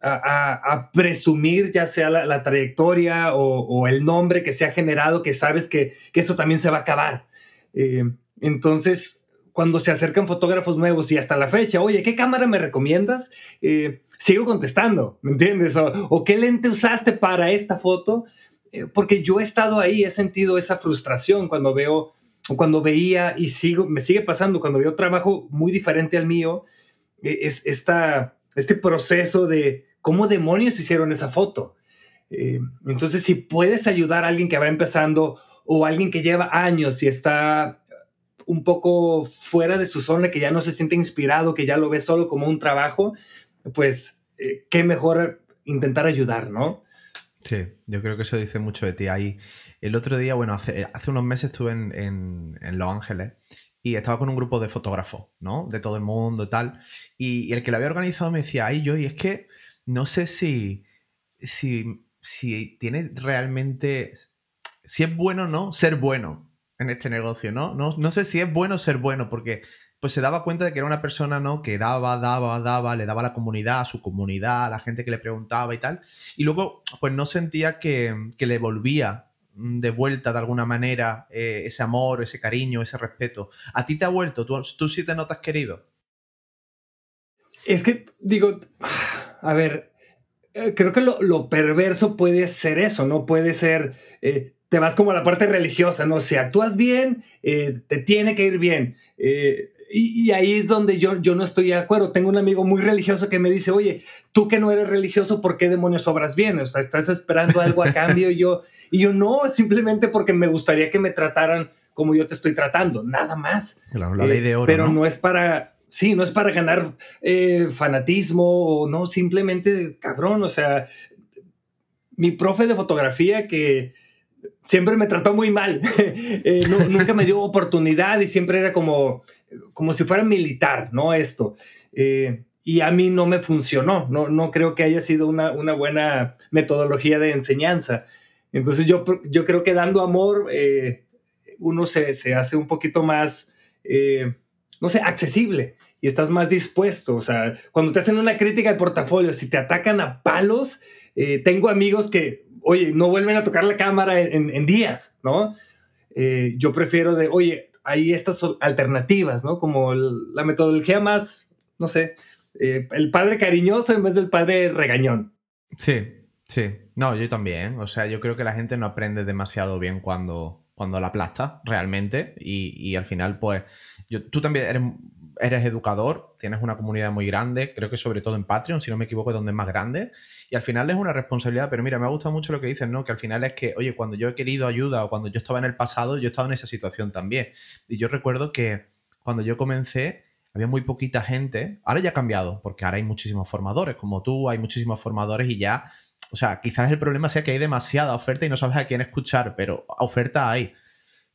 a, 0.01 0.73
a, 0.73 0.91
presumir 0.93 1.71
ya 1.71 1.87
sea 1.87 2.11
la, 2.11 2.43
trayectoria 2.43 3.35
o, 3.35 3.61
o, 3.61 3.87
el 3.87 4.05
nombre 4.05 4.43
que 4.43 4.53
se 4.53 4.65
ha 4.65 4.73
generado, 4.73 5.23
que 5.23 5.33
sabes 5.33 5.69
que, 5.69 5.95
que 6.13 6.21
eso 6.21 6.37
también 6.37 6.59
se 6.59 6.71
va 6.71 6.79
a 6.79 6.81
acabar. 6.81 7.27
Eh, 7.75 8.05
entonces, 8.41 9.21
cuando 9.53 9.79
se 9.79 9.91
acercan 9.91 10.27
fotógrafos 10.27 10.77
nuevos 10.77 11.13
y 11.13 11.19
hasta 11.19 11.37
la 11.37 11.49
fecha, 11.49 11.81
oye, 11.81 12.03
¿qué 12.03 12.17
cámara 12.17 12.47
me 12.47 12.59
recomiendas? 12.59 13.31
Eh, 13.61 14.03
sigo 14.23 14.45
contestando, 14.45 15.19
¿me 15.23 15.33
entiendes? 15.33 15.75
O, 15.77 16.23
qué 16.23 16.39
lente 16.39 16.69
usaste 16.69 17.11
para 17.11 17.51
esta 17.51 17.77
foto, 17.77 18.25
eh, 18.71 18.87
porque 18.87 19.25
yo 19.25 19.41
he 19.41 19.43
estado 19.43 19.81
ahí, 19.81 20.05
he 20.05 20.11
sentido 20.11 20.59
esa 20.59 20.79
frustración 20.79 21.49
cuando 21.49 21.75
veo, 21.75 22.13
cuando 22.57 22.83
veía 22.83 23.35
y 23.37 23.49
sigo, 23.49 23.85
me 23.85 24.01
sigue 24.01 24.21
pasando, 24.21 24.61
cuando 24.61 24.79
veo 24.79 24.95
trabajo 24.95 25.49
muy 25.51 25.73
diferente 25.73 26.17
al 26.17 26.27
mío, 26.27 26.67
e, 27.21 27.41
es 27.43 27.63
esta, 27.65 28.39
este 28.55 28.77
proceso 28.77 29.49
de 29.49 29.87
cómo 30.01 30.29
demonios 30.29 30.79
hicieron 30.79 31.11
esa 31.11 31.29
foto. 31.29 31.75
Eh, 32.31 32.61
entonces, 32.87 33.25
si 33.25 33.35
puedes 33.35 33.89
ayudar 33.89 34.25
a 34.25 34.29
alguien 34.29 34.49
que 34.49 34.59
va 34.59 34.69
empezando 34.69 35.41
o 35.65 35.85
alguien 35.85 36.13
que 36.13 36.23
lleva 36.23 36.49
años 36.53 37.03
y 37.03 37.09
está 37.09 37.83
un 38.47 38.63
poco 38.63 39.25
fuera 39.25 39.79
de 39.79 39.87
su 39.87 40.01
zona, 40.01 40.31
que 40.31 40.39
ya 40.39 40.53
no 40.53 40.61
se 40.61 40.73
siente 40.73 40.95
inspirado, 40.95 41.55
que 41.55 41.67
ya 41.67 41.77
lo 41.77 41.89
ve 41.89 41.99
solo 41.99 42.29
como 42.29 42.47
un 42.47 42.61
trabajo, 42.61 43.15
pues 43.75 44.20
eh, 44.38 44.67
qué 44.70 44.85
mejor 44.85 45.44
intentar 45.64 46.06
ayudar, 46.06 46.50
¿no? 46.50 46.82
Sí, 47.41 47.69
yo 47.87 48.00
creo 48.03 48.17
que 48.17 48.23
eso 48.23 48.37
dice 48.37 48.59
mucho 48.59 48.87
de 48.87 48.93
ti. 48.93 49.09
Ahí, 49.09 49.38
el 49.81 49.97
otro 49.97 50.17
día, 50.17 50.35
bueno, 50.35 50.55
hace, 50.55 50.88
hace 50.93 51.11
unos 51.11 51.25
meses 51.25 51.50
estuve 51.50 51.73
en, 51.73 52.59
Los 52.61 52.88
Ángeles 52.88 53.35
y 53.82 53.97
estaba 53.97 54.19
con 54.19 54.29
un 54.29 54.37
grupo 54.37 54.61
de 54.61 54.69
fotógrafos, 54.69 55.26
¿no? 55.41 55.69
De 55.70 55.81
todo 55.81 55.97
el 55.97 56.03
mundo 56.03 56.44
y 56.44 56.50
tal. 56.50 56.81
Y, 57.19 57.53
el 57.53 57.62
que 57.62 57.70
lo 57.70 57.79
había 57.79 57.88
organizado 57.88 58.31
me 58.31 58.38
decía, 58.43 58.67
ay, 58.67 58.82
yo, 58.82 58.97
y 58.97 59.06
es 59.06 59.14
que 59.14 59.49
no 59.87 60.06
sé 60.06 60.26
si, 60.26 60.85
si, 61.41 62.06
si 62.20 62.79
tiene 62.79 63.11
realmente, 63.15 64.12
si 64.85 65.03
es 65.03 65.17
bueno 65.17 65.44
o 65.44 65.49
no 65.49 65.73
ser 65.73 65.97
bueno 65.97 66.49
en 66.79 66.91
este 66.91 67.11
negocio, 67.11 67.50
¿no? 67.50 67.75
¿no? 67.75 67.91
No 67.99 68.11
sé 68.12 68.25
si 68.25 68.41
es 68.41 68.53
bueno 68.53 68.79
ser 68.79 68.99
bueno, 68.99 69.29
porque 69.29 69.62
pues 70.03 70.15
se 70.15 70.21
daba 70.21 70.43
cuenta 70.43 70.65
de 70.65 70.73
que 70.73 70.81
era 70.81 70.87
una 70.87 71.01
persona, 71.01 71.39
¿no? 71.39 71.63
Que 71.63 71.79
daba, 71.79 72.19
daba, 72.19 72.59
daba, 72.59 72.97
le 72.97 73.07
daba 73.07 73.21
a 73.21 73.23
la 73.23 73.33
comunidad, 73.33 73.83
a 73.83 73.85
su 73.85 74.03
comunidad, 74.03 74.65
a 74.65 74.71
la 74.71 74.81
gente 74.81 75.05
que 75.05 75.13
le 75.13 75.19
preguntaba 75.19 75.77
y 75.77 75.79
tal. 75.79 76.01
Y 76.37 76.43
luego, 76.43 76.83
pues 76.99 77.13
no 77.13 77.25
sentía 77.25 77.79
que, 77.79 78.13
le 78.37 78.59
volvía 78.59 79.27
mm, 79.55 79.79
de 79.79 79.91
vuelta 79.91 80.33
de 80.33 80.41
alguna 80.41 80.67
manera 80.67 81.29
eh, 81.31 81.63
ese 81.67 81.85
amor, 81.85 82.21
ese 82.21 82.41
cariño, 82.41 82.83
ese 82.83 82.99
respeto. 82.99 83.51
¿A 83.75 83.87
ti 83.87 83.97
te 83.97 84.05
ha 84.05 84.09
vuelto? 84.09 84.45
¿Tú, 84.45 84.61
tú 84.77 84.89
sí 84.89 85.07
te 85.07 85.15
notas 85.15 85.39
querido? 85.39 85.87
Es 87.65 87.85
que, 87.85 88.07
digo, 88.19 88.59
a 89.41 89.53
ver, 89.55 89.93
eh, 90.55 90.75
creo 90.75 90.93
que 90.93 91.01
lo, 91.01 91.49
perverso 91.49 92.17
puede 92.17 92.49
ser 92.49 92.81
eso, 92.81 93.06
¿no? 93.06 93.25
Puede 93.25 93.53
ser, 93.55 93.94
eh, 94.21 94.56
te 94.72 94.79
vas 94.79 94.96
como 94.96 95.10
a 95.10 95.14
la 95.14 95.22
parte 95.22 95.44
religiosa, 95.46 96.06
¿no? 96.06 96.19
Si 96.19 96.36
actúas 96.36 96.79
bien, 96.79 97.24
te 97.43 97.98
tiene 97.98 98.34
que 98.34 98.46
ir 98.46 98.58
bien. 98.58 98.96
Y, 99.94 100.31
ahí 100.31 100.55
es 100.55 100.67
donde 100.67 100.98
yo, 100.98 101.20
yo 101.20 101.34
no 101.34 101.44
estoy 101.44 101.67
de 101.67 101.74
acuerdo. 101.74 102.12
Tengo 102.12 102.31
un 102.31 102.38
amigo 102.38 102.64
muy 102.64 102.81
religioso 102.81 103.29
que 103.29 103.38
me 103.38 103.50
dice, 103.50 103.70
oye, 103.70 104.02
tú 104.32 104.48
que 104.48 104.58
no 104.58 104.72
eres 104.72 104.88
religioso, 104.88 105.43
¿por 105.43 105.58
qué 105.58 105.69
demonios 105.69 106.08
obras 106.08 106.34
bien? 106.34 106.58
O 106.58 106.64
sea, 106.64 106.81
estás 106.81 107.10
esperando 107.10 107.60
algo 107.60 107.84
a 107.84 107.93
cambio 107.93 108.31
y 108.31 108.36
yo, 108.36 108.62
y 108.91 109.00
yo 109.00 109.12
no, 109.12 109.41
simplemente 109.50 110.08
porque 110.08 110.32
me 110.32 110.46
gustaría 110.46 110.91
que 110.91 110.98
me 110.98 111.10
trataran 111.10 111.69
como 111.93 112.14
yo 112.14 112.26
te 112.26 112.32
estoy 112.32 112.55
tratando, 112.55 113.02
nada 113.02 113.36
más. 113.36 113.82
la 113.93 114.08
ley 114.08 114.41
de 114.41 114.56
oro, 114.56 114.67
pero 114.67 114.88
¿no? 114.88 115.05
es 115.05 115.19
para, 115.19 115.76
sí, 115.91 116.14
no 116.14 116.22
es 116.22 116.31
para 116.31 116.52
ganar 116.52 116.86
eh, 117.20 117.69
fanatismo 117.70 118.44
o 118.44 118.88
no, 118.88 119.05
simplemente 119.05 119.98
cabrón, 120.00 120.43
o 120.43 120.48
sea, 120.48 120.86
mi 122.17 122.31
profe 122.31 122.67
de 122.67 122.74
fotografía 122.74 123.46
que 123.46 123.93
siempre 124.65 124.96
me 124.96 125.06
trató 125.06 125.34
muy 125.34 125.51
mal, 125.51 125.81
eh, 125.99 126.65
nunca 126.89 127.15
me 127.15 127.25
dio 127.25 127.41
oportunidad 127.41 128.20
y 128.20 128.27
siempre 128.27 128.58
era 128.58 128.72
como, 128.72 129.22
como 129.72 129.93
si 129.93 130.05
fuera 130.05 130.25
militar, 130.25 130.91
¿no? 130.93 131.15
Esto. 131.15 131.56
Eh, 131.93 132.44
y 132.65 132.81
a 132.81 132.91
mí 132.91 133.11
no 133.11 133.27
me 133.27 133.41
funcionó, 133.41 134.06
no, 134.08 134.29
no 134.29 134.51
creo 134.51 134.75
que 134.75 134.84
haya 134.84 135.01
sido 135.01 135.27
una, 135.27 135.51
buena 135.75 136.37
metodología 136.51 137.19
de 137.19 137.32
enseñanza. 137.32 138.05
Entonces 138.53 138.87
yo, 138.87 139.05
yo 139.25 139.44
creo 139.44 139.65
que 139.65 139.75
dando 139.75 140.01
amor 140.01 140.46
eh, 140.53 141.05
uno 141.58 141.87
se, 141.87 142.34
hace 142.34 142.56
un 142.56 142.67
poquito 142.69 143.03
más, 143.03 143.53
no 144.81 144.89
sé, 144.91 145.01
accesible 145.01 145.77
y 146.01 146.06
estás 146.06 146.31
más 146.31 146.49
dispuesto. 146.51 147.17
O 147.17 147.20
sea, 147.20 147.55
cuando 147.72 147.93
te 147.93 147.99
hacen 147.99 148.17
una 148.17 148.37
crítica 148.39 148.72
de 148.72 148.79
portafolio, 148.79 149.32
si 149.32 149.49
te 149.49 149.56
atacan 149.56 150.01
a 150.01 150.22
palos, 150.22 150.81
tengo 151.44 151.69
amigos 151.69 152.11
que 152.11 152.46
oye, 152.63 152.93
no 152.95 153.09
vuelven 153.09 153.37
a 153.37 153.45
tocar 153.45 153.65
la 153.65 153.77
cámara 153.77 154.21
en, 154.21 154.67
días, 154.67 155.19
¿no? 155.23 155.55
Eh, 156.15 156.55
yo 156.59 156.73
prefiero 156.73 157.15
de, 157.15 157.29
oye, 157.29 157.71
hay 157.85 158.13
estas 158.13 158.45
alternativas, 158.61 159.45
¿no? 159.45 159.59
Como 159.59 159.95
la 159.95 160.45
metodología 160.45 161.01
más, 161.01 161.49
no 161.79 161.89
sé, 161.89 162.17
eh, 162.61 162.89
el 162.93 163.11
padre 163.11 163.39
cariñoso 163.39 163.95
en 163.95 164.03
vez 164.03 164.15
del 164.15 164.31
padre 164.31 164.71
regañón. 164.71 165.33
Sí, 165.77 166.07
sí. 166.45 166.71
No, 166.95 167.17
yo 167.17 167.29
también. 167.29 167.81
O 167.81 167.87
sea, 167.87 168.07
yo 168.07 168.21
creo 168.21 168.37
que 168.37 168.45
la 168.45 168.53
gente 168.53 168.77
no 168.77 168.87
aprende 168.87 169.25
demasiado 169.25 169.79
bien 169.79 170.01
cuando, 170.01 170.65
cuando 170.75 171.01
la 171.01 171.09
aplasta 171.09 171.63
realmente 171.65 172.35
y, 172.39 172.75
y 172.77 172.97
al 172.97 173.07
final, 173.07 173.39
pues, 173.39 173.63
yo, 174.09 174.23
tú 174.29 174.41
también 174.41 174.67
eres 174.67 174.83
eres 175.41 175.65
educador, 175.65 176.37
tienes 176.39 176.63
una 176.63 176.77
comunidad 176.77 177.13
muy 177.13 177.27
grande, 177.27 177.75
creo 177.75 177.91
que 177.91 177.97
sobre 177.97 178.21
todo 178.21 178.37
en 178.37 178.45
Patreon, 178.45 178.81
si 178.81 178.91
no 178.91 178.97
me 178.97 179.05
equivoco, 179.05 179.31
es 179.31 179.35
donde 179.35 179.53
es 179.53 179.57
más 179.57 179.67
grande, 179.67 180.13
y 180.53 180.55
al 180.55 180.61
final 180.61 180.91
es 180.91 180.97
una 180.97 181.15
responsabilidad, 181.15 181.71
pero 181.71 181.82
mira, 181.82 181.99
me 181.99 182.05
ha 182.05 182.11
gustado 182.11 182.31
mucho 182.31 182.53
lo 182.53 182.61
que 182.61 182.67
dices, 182.67 182.87
¿no? 182.87 183.06
Que 183.06 183.13
al 183.13 183.17
final 183.17 183.43
es 183.43 183.55
que, 183.55 183.73
oye, 183.79 183.97
cuando 183.97 184.17
yo 184.17 184.29
he 184.29 184.35
querido 184.35 184.67
ayuda 184.67 185.03
o 185.03 185.09
cuando 185.09 185.29
yo 185.29 185.39
estaba 185.39 185.59
en 185.59 185.65
el 185.65 185.77
pasado, 185.77 186.19
yo 186.19 186.25
he 186.25 186.27
estado 186.27 186.49
en 186.49 186.53
esa 186.53 186.67
situación 186.67 187.11
también. 187.11 187.49
Y 187.89 187.97
yo 187.97 188.06
recuerdo 188.06 188.53
que 188.53 188.89
cuando 189.21 189.43
yo 189.43 189.56
comencé, 189.56 190.25
había 190.53 190.67
muy 190.67 190.82
poquita 190.82 191.23
gente, 191.23 191.81
ahora 191.87 192.01
ya 192.01 192.11
ha 192.11 192.13
cambiado, 192.13 192.61
porque 192.63 192.85
ahora 192.85 192.99
hay 192.99 193.03
muchísimos 193.03 193.49
formadores, 193.49 193.97
como 193.97 194.23
tú, 194.23 194.51
hay 194.51 194.59
muchísimos 194.59 195.01
formadores 195.01 195.49
y 195.49 195.56
ya, 195.56 195.91
o 196.31 196.37
sea, 196.37 196.61
quizás 196.61 196.93
el 196.93 196.99
problema 196.99 197.31
sea 197.31 197.43
que 197.43 197.53
hay 197.53 197.59
demasiada 197.59 198.15
oferta 198.15 198.44
y 198.44 198.51
no 198.51 198.59
sabes 198.59 198.77
a 198.77 198.87
quién 198.87 199.01
escuchar, 199.01 199.55
pero 199.56 199.87
oferta 199.89 200.51
hay. 200.51 200.75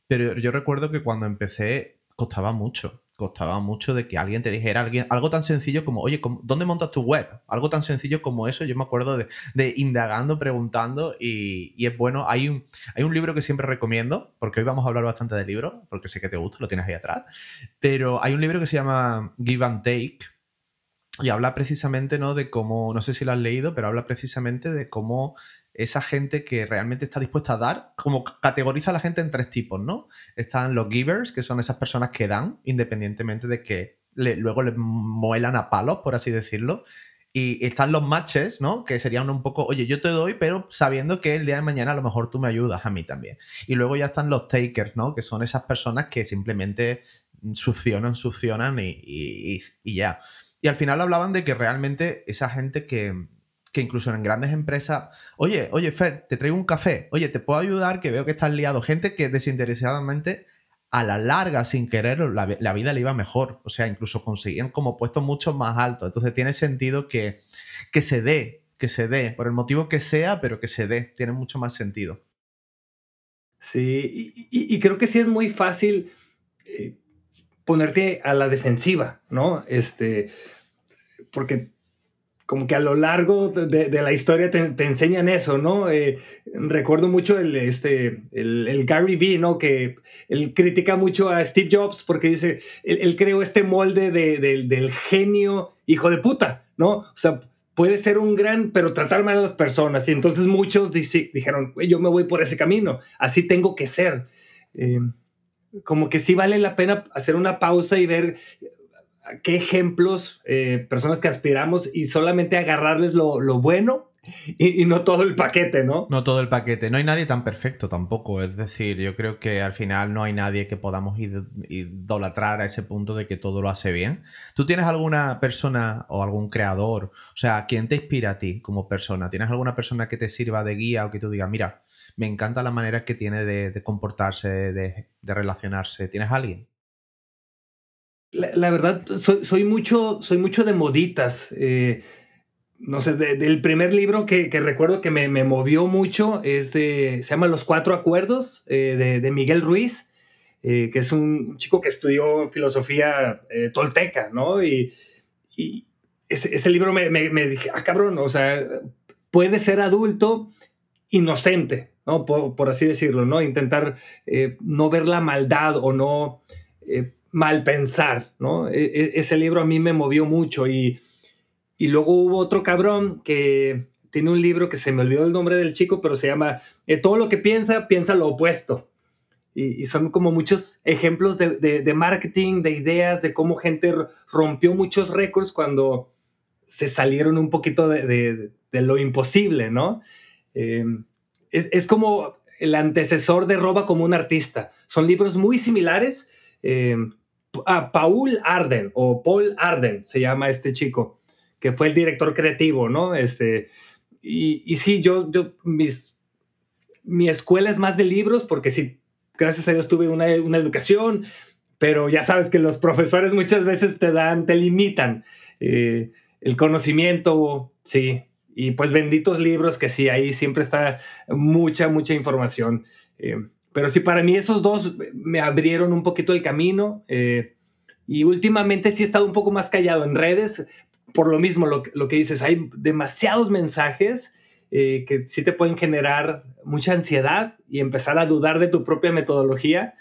Pero 0.06 0.38
yo 0.38 0.52
recuerdo 0.52 0.92
que 0.92 1.02
cuando 1.02 1.26
empecé 1.26 2.02
costaba 2.14 2.52
mucho 2.52 3.02
costaba 3.18 3.58
mucho 3.58 3.94
de 3.94 4.06
que 4.06 4.16
alguien 4.16 4.44
te 4.44 4.50
dijera 4.52 4.80
alguien, 4.80 5.04
algo 5.10 5.28
tan 5.28 5.42
sencillo 5.42 5.84
como, 5.84 6.02
oye, 6.02 6.22
¿dónde 6.44 6.64
montas 6.64 6.92
tu 6.92 7.02
web? 7.02 7.26
Algo 7.48 7.68
tan 7.68 7.82
sencillo 7.82 8.22
como 8.22 8.46
eso, 8.46 8.64
yo 8.64 8.76
me 8.76 8.84
acuerdo 8.84 9.18
de, 9.18 9.74
indagando, 9.76 10.38
preguntando 10.38 11.16
y, 11.18 11.84
es 11.84 11.98
bueno. 11.98 12.26
Hay 12.28 12.48
un, 12.48 12.64
hay 12.94 13.02
un 13.02 13.12
libro 13.12 13.34
que 13.34 13.42
siempre 13.42 13.66
recomiendo, 13.66 14.36
porque 14.38 14.60
hoy 14.60 14.66
vamos 14.66 14.84
a 14.84 14.88
hablar 14.88 15.02
bastante 15.02 15.34
de 15.34 15.44
libros, 15.44 15.74
porque 15.90 16.06
sé 16.06 16.20
que 16.20 16.28
te 16.28 16.36
gusta, 16.36 16.58
lo 16.60 16.68
tienes 16.68 16.86
ahí 16.86 16.94
atrás, 16.94 17.24
pero 17.80 18.22
hay 18.22 18.34
un 18.34 18.40
libro 18.40 18.60
que 18.60 18.66
se 18.66 18.76
llama 18.76 19.34
Give 19.44 19.66
and 19.66 19.82
Take 19.82 20.18
y 21.20 21.30
habla 21.30 21.56
precisamente, 21.56 22.20
¿no? 22.20 22.34
De 22.34 22.50
cómo, 22.50 22.94
no 22.94 23.02
sé 23.02 23.14
si 23.14 23.24
lo 23.24 23.32
has 23.32 23.38
leído, 23.38 23.74
pero 23.74 23.88
habla 23.88 24.06
precisamente 24.06 24.70
de 24.70 24.88
cómo 24.88 25.34
esa 25.78 26.02
gente 26.02 26.44
que 26.44 26.66
realmente 26.66 27.04
está 27.04 27.20
dispuesta 27.20 27.54
a 27.54 27.56
dar, 27.56 27.92
como 27.96 28.24
categoriza 28.24 28.90
a 28.90 28.94
la 28.94 29.00
gente 29.00 29.20
en 29.20 29.30
tres 29.30 29.48
tipos, 29.48 29.80
¿no? 29.80 30.08
Están 30.34 30.74
los 30.74 30.88
givers, 30.90 31.30
que 31.30 31.44
son 31.44 31.60
esas 31.60 31.76
personas 31.76 32.10
que 32.10 32.26
dan, 32.26 32.58
independientemente 32.64 33.46
de 33.46 33.62
que 33.62 34.00
luego 34.14 34.64
le 34.64 34.72
muelan 34.72 35.54
a 35.54 35.70
palos, 35.70 35.98
por 35.98 36.16
así 36.16 36.32
decirlo. 36.32 36.84
Y 37.32 37.64
están 37.64 37.92
los 37.92 38.02
matches, 38.02 38.60
¿no? 38.60 38.84
Que 38.84 38.98
serían 38.98 39.30
un 39.30 39.40
poco, 39.40 39.64
oye, 39.66 39.86
yo 39.86 40.00
te 40.00 40.08
doy, 40.08 40.34
pero 40.34 40.66
sabiendo 40.70 41.20
que 41.20 41.36
el 41.36 41.46
día 41.46 41.56
de 41.56 41.62
mañana 41.62 41.92
a 41.92 41.94
lo 41.94 42.02
mejor 42.02 42.28
tú 42.28 42.40
me 42.40 42.48
ayudas 42.48 42.84
a 42.84 42.90
mí 42.90 43.04
también. 43.04 43.38
Y 43.68 43.76
luego 43.76 43.94
ya 43.94 44.06
están 44.06 44.30
los 44.30 44.48
takers, 44.48 44.96
¿no? 44.96 45.14
Que 45.14 45.22
son 45.22 45.44
esas 45.44 45.62
personas 45.62 46.06
que 46.06 46.24
simplemente 46.24 47.02
succionan, 47.52 48.16
succionan 48.16 48.78
y 48.80 49.60
ya. 49.84 50.20
Y 50.60 50.66
al 50.66 50.74
final 50.74 51.00
hablaban 51.00 51.32
de 51.32 51.44
que 51.44 51.54
realmente 51.54 52.24
esa 52.26 52.48
gente 52.48 52.84
que, 52.84 53.28
que 53.72 53.80
incluso 53.80 54.12
en 54.14 54.22
grandes 54.22 54.52
empresas, 54.52 55.10
oye, 55.36 55.68
oye, 55.72 55.92
Fer, 55.92 56.26
te 56.28 56.36
traigo 56.36 56.56
un 56.56 56.64
café, 56.64 57.08
oye, 57.12 57.28
te 57.28 57.40
puedo 57.40 57.60
ayudar, 57.60 58.00
que 58.00 58.10
veo 58.10 58.24
que 58.24 58.30
estás 58.30 58.52
liado. 58.52 58.82
Gente 58.82 59.14
que 59.14 59.28
desinteresadamente, 59.28 60.46
a 60.90 61.04
la 61.04 61.18
larga, 61.18 61.64
sin 61.64 61.88
querer, 61.88 62.18
la, 62.20 62.72
vida 62.72 62.92
le 62.92 63.00
iba 63.00 63.12
mejor. 63.14 63.60
O 63.64 63.70
sea, 63.70 63.86
incluso 63.86 64.24
conseguían 64.24 64.70
como 64.70 64.96
puestos 64.96 65.22
mucho 65.22 65.52
más 65.52 65.76
altos. 65.76 66.08
Entonces 66.08 66.32
tiene 66.34 66.52
sentido 66.52 67.08
que, 67.08 67.40
que 67.92 68.00
se 68.00 68.22
dé, 68.22 68.64
que 68.78 68.88
se 68.88 69.08
dé, 69.08 69.30
por 69.32 69.46
el 69.46 69.52
motivo 69.52 69.88
que 69.88 70.00
sea, 70.00 70.40
pero 70.40 70.60
que 70.60 70.68
se 70.68 70.86
dé. 70.86 71.02
Tiene 71.02 71.32
mucho 71.32 71.58
más 71.58 71.74
sentido. 71.74 72.22
Sí, 73.60 74.32
y, 74.50 74.78
creo 74.78 74.98
que 74.98 75.08
sí 75.08 75.18
es 75.18 75.26
muy 75.26 75.48
fácil 75.48 76.12
eh, 76.64 76.96
ponerte 77.64 78.20
a 78.22 78.32
la 78.32 78.48
defensiva, 78.48 79.20
¿no? 79.30 79.64
Este, 79.66 80.30
porque 81.32 81.72
como 82.48 82.66
que 82.66 82.74
a 82.74 82.80
lo 82.80 82.94
largo 82.94 83.50
de, 83.50 83.90
la 83.90 84.10
historia 84.10 84.50
te, 84.50 84.58
enseñan 84.82 85.28
eso, 85.28 85.58
¿no? 85.58 85.90
Eh, 85.90 86.16
recuerdo 86.46 87.06
mucho 87.06 87.38
el, 87.38 87.54
este, 87.54 88.22
el, 88.32 88.86
Gary 88.86 89.16
Vee, 89.16 89.36
¿no? 89.36 89.58
Que 89.58 89.96
él 90.30 90.54
critica 90.54 90.96
mucho 90.96 91.28
a 91.28 91.44
Steve 91.44 91.68
Jobs 91.70 92.02
porque 92.02 92.30
dice, 92.30 92.60
él, 92.84 93.16
creó 93.16 93.42
este 93.42 93.64
molde 93.64 94.10
del 94.10 94.90
genio 94.90 95.74
hijo 95.84 96.08
de 96.08 96.16
puta, 96.16 96.62
¿no? 96.78 97.00
O 97.00 97.16
sea, 97.16 97.42
puede 97.74 97.98
ser 97.98 98.16
un 98.16 98.34
gran, 98.34 98.70
pero 98.70 98.94
tratar 98.94 99.24
mal 99.24 99.36
a 99.36 99.42
las 99.42 99.52
personas. 99.52 100.08
Y 100.08 100.12
entonces 100.12 100.46
muchos 100.46 100.90
dijeron, 100.90 101.74
yo 101.76 102.00
me 102.00 102.08
voy 102.08 102.24
por 102.24 102.40
ese 102.40 102.56
camino, 102.56 102.98
así 103.18 103.46
tengo 103.46 103.76
que 103.76 103.86
ser. 103.86 104.24
Eh, 104.72 105.00
como 105.84 106.08
que 106.08 106.18
sí 106.18 106.34
vale 106.34 106.58
la 106.58 106.76
pena 106.76 107.04
hacer 107.12 107.36
una 107.36 107.58
pausa 107.58 107.98
y 107.98 108.06
ver 108.06 108.36
qué 109.42 109.56
ejemplos, 109.56 110.40
eh, 110.44 110.86
personas 110.88 111.20
que 111.20 111.28
aspiramos 111.28 111.94
y 111.94 112.06
solamente 112.08 112.56
agarrarles 112.56 113.14
lo, 113.14 113.38
bueno 113.60 114.08
y, 114.58 114.84
no 114.84 115.02
todo 115.02 115.22
el 115.22 115.34
paquete, 115.34 115.84
¿no? 115.84 116.06
No 116.10 116.22
todo 116.22 116.40
el 116.40 116.48
paquete. 116.48 116.90
No 116.90 116.98
hay 116.98 117.04
nadie 117.04 117.26
tan 117.26 117.44
perfecto 117.44 117.88
tampoco. 117.88 118.42
Es 118.42 118.56
decir, 118.56 118.98
yo 118.98 119.16
creo 119.16 119.38
que 119.38 119.62
al 119.62 119.72
final 119.72 120.12
no 120.12 120.22
hay 120.22 120.32
nadie 120.32 120.66
que 120.66 120.76
podamos 120.76 121.18
idolatrar 121.18 122.60
a 122.60 122.66
ese 122.66 122.82
punto 122.82 123.14
de 123.14 123.26
que 123.26 123.36
todo 123.36 123.62
lo 123.62 123.68
hace 123.68 123.92
bien. 123.92 124.24
¿Tú 124.54 124.66
tienes 124.66 124.86
alguna 124.86 125.40
persona 125.40 126.06
o 126.08 126.22
algún 126.22 126.50
creador? 126.50 127.04
O 127.04 127.36
sea, 127.36 127.66
¿quién 127.66 127.88
te 127.88 127.96
inspira 127.96 128.32
a 128.32 128.38
ti 128.38 128.60
como 128.60 128.88
persona? 128.88 129.30
¿Tienes 129.30 129.50
alguna 129.50 129.74
persona 129.74 130.08
que 130.08 130.16
te 130.16 130.28
sirva 130.28 130.64
de 130.64 130.74
guía 130.74 131.06
o 131.06 131.10
que 131.10 131.20
tú 131.20 131.30
digas, 131.30 131.48
mira, 131.48 131.82
me 132.16 132.26
encanta 132.26 132.62
la 132.62 132.70
manera 132.70 133.04
que 133.04 133.14
tiene 133.14 133.44
de, 133.44 133.82
comportarse, 133.82 134.48
de 134.48 135.06
relacionarse? 135.22 136.08
¿Tienes 136.08 136.30
alguien? 136.30 136.66
La, 138.30 138.70
verdad, 138.70 139.06
soy, 139.06 139.64
mucho, 139.64 140.20
soy 140.22 140.36
mucho 140.36 140.64
de 140.64 140.74
moditas. 140.74 141.50
Eh, 141.56 142.02
no 142.78 143.00
sé, 143.00 143.14
del 143.14 143.62
primer 143.62 143.94
libro 143.94 144.26
que, 144.26 144.48
recuerdo 144.52 145.00
que 145.00 145.10
me, 145.10 145.28
movió 145.44 145.86
mucho 145.86 146.42
es 146.44 146.72
de, 146.72 147.20
se 147.22 147.30
llama 147.30 147.48
Los 147.48 147.64
Cuatro 147.64 147.94
Acuerdos 147.94 148.64
de, 148.66 149.20
de, 149.20 149.30
Miguel 149.30 149.62
Ruiz, 149.62 150.12
eh, 150.62 150.90
que 150.92 150.98
es 150.98 151.10
un 151.10 151.56
chico 151.56 151.80
que 151.80 151.88
estudió 151.88 152.48
filosofía 152.50 153.42
eh, 153.50 153.70
tolteca, 153.72 154.30
¿no? 154.32 154.62
Y, 154.62 154.94
ese, 156.28 156.70
libro 156.70 156.92
me, 156.92 157.10
me, 157.10 157.48
dije, 157.48 157.70
ah, 157.74 157.82
cabrón, 157.82 158.18
o 158.18 158.28
sea, 158.28 158.62
puede 159.30 159.58
ser 159.58 159.80
adulto 159.80 160.50
inocente, 161.10 161.90
¿no? 162.06 162.24
Por, 162.26 162.68
así 162.68 162.86
decirlo, 162.86 163.24
¿no? 163.24 163.40
Intentar 163.42 163.96
no 164.60 164.90
ver 164.90 165.08
la 165.08 165.20
maldad 165.20 165.76
o 165.78 165.92
no 165.92 166.44
pensar, 167.64 168.32
¿no? 168.38 168.68
E, 168.68 168.84
e, 168.84 169.12
ese 169.14 169.36
libro 169.36 169.60
a 169.60 169.66
mí 169.66 169.78
me 169.78 169.92
movió 169.92 170.24
mucho 170.24 170.66
y, 170.66 171.00
y 171.76 171.88
luego 171.88 172.12
hubo 172.12 172.38
otro 172.38 172.62
cabrón 172.62 173.20
que 173.24 173.88
tiene 174.10 174.30
un 174.30 174.40
libro 174.40 174.68
que 174.68 174.76
se 174.76 174.92
me 174.92 175.02
olvidó 175.02 175.24
el 175.24 175.32
nombre 175.32 175.56
del 175.56 175.72
chico, 175.72 176.00
pero 176.00 176.16
se 176.16 176.26
llama 176.26 176.62
eh, 176.86 176.96
Todo 176.96 177.16
lo 177.16 177.28
que 177.28 177.38
piensa, 177.38 177.88
piensa 177.88 178.14
lo 178.14 178.28
opuesto. 178.28 178.88
Y, 179.54 179.84
son 179.84 180.10
como 180.10 180.30
muchos 180.30 180.80
ejemplos 180.84 181.36
de, 181.36 181.92
marketing, 181.94 182.62
de 182.62 182.70
ideas, 182.70 183.22
de 183.22 183.34
cómo 183.34 183.56
gente 183.56 183.92
rompió 184.30 184.74
muchos 184.74 185.10
récords 185.10 185.52
cuando 185.52 186.12
se 186.68 186.86
salieron 186.86 187.38
un 187.38 187.50
poquito 187.50 187.88
de, 187.88 188.50
lo 188.70 188.98
imposible, 188.98 189.70
¿no? 189.70 190.02
Eh, 190.54 190.84
es, 191.50 191.68
es, 191.72 191.86
como 191.88 192.36
el 192.60 192.74
antecesor 192.74 193.46
de 193.46 193.56
Roba 193.56 193.84
como 193.84 194.04
un 194.04 194.14
artista. 194.14 194.70
Son 194.86 195.08
libros 195.08 195.36
muy 195.36 195.58
similares, 195.58 196.30
eh, 196.62 196.96
a 197.66 197.92
Paul 197.92 198.38
Arden 198.44 198.90
o 198.94 199.22
Paul 199.22 199.54
Arden 199.58 200.06
se 200.06 200.20
llama 200.20 200.50
este 200.50 200.72
chico, 200.72 201.20
que 201.58 201.72
fue 201.72 201.88
el 201.88 201.94
director 201.94 202.34
creativo, 202.34 202.88
¿no? 202.88 203.14
Este, 203.14 203.68
y, 204.22 204.62
y 204.66 204.76
sí, 204.76 205.00
yo, 205.00 205.30
yo, 205.30 205.54
mis, 205.64 206.18
mi 207.04 207.28
escuela 207.28 207.70
es 207.70 207.78
más 207.78 207.96
de 207.96 208.04
libros 208.04 208.44
porque 208.44 208.70
sí, 208.70 209.00
gracias 209.36 209.68
a 209.68 209.72
Dios 209.72 209.88
tuve 209.88 210.08
una, 210.08 210.26
una 210.42 210.58
educación, 210.58 211.24
pero 211.78 212.08
ya 212.08 212.22
sabes 212.22 212.50
que 212.50 212.58
los 212.58 212.76
profesores 212.76 213.32
muchas 213.32 213.64
veces 213.64 213.98
te 213.98 214.12
dan, 214.12 214.46
te 214.46 214.56
limitan 214.56 215.24
eh, 215.60 216.10
el 216.40 216.56
conocimiento, 216.56 217.72
sí, 217.84 218.24
y 218.54 218.72
pues 218.72 218.92
benditos 218.92 219.38
libros 219.38 219.78
que 219.78 219.88
sí, 219.88 220.08
ahí 220.08 220.32
siempre 220.32 220.62
está 220.62 220.98
mucha, 221.28 221.88
mucha 221.88 222.14
información. 222.14 222.84
Eh, 223.18 223.36
pero 223.78 223.88
sí, 223.90 224.00
para 224.00 224.24
mí 224.24 224.36
esos 224.36 224.60
dos 224.60 224.94
me 225.14 225.38
abrieron 225.38 225.92
un 225.92 226.02
poquito 226.02 226.32
el 226.32 226.42
camino. 226.42 227.04
Eh, 227.06 227.54
y 228.08 228.24
últimamente 228.24 228.90
sí 228.90 229.04
he 229.04 229.06
estado 229.06 229.24
un 229.24 229.32
poco 229.32 229.52
más 229.52 229.70
callado 229.70 230.02
en 230.02 230.16
redes. 230.16 230.66
Por 231.14 231.28
lo 231.28 231.38
mismo, 231.38 231.64
lo, 231.64 232.08
que 232.08 232.16
dices, 232.16 232.42
hay 232.42 232.68
demasiados 232.74 233.50
mensajes 233.50 234.34
eh, 234.72 235.04
que 235.06 235.28
sí 235.28 235.44
te 235.44 235.52
pueden 235.52 235.78
generar 235.78 236.42
mucha 236.64 236.92
ansiedad 236.92 237.54
y 237.70 237.78
empezar 237.78 238.18
a 238.18 238.26
dudar 238.26 238.58
de 238.58 238.66
tu 238.66 238.82
propia 238.82 239.12
metodología. 239.12 239.94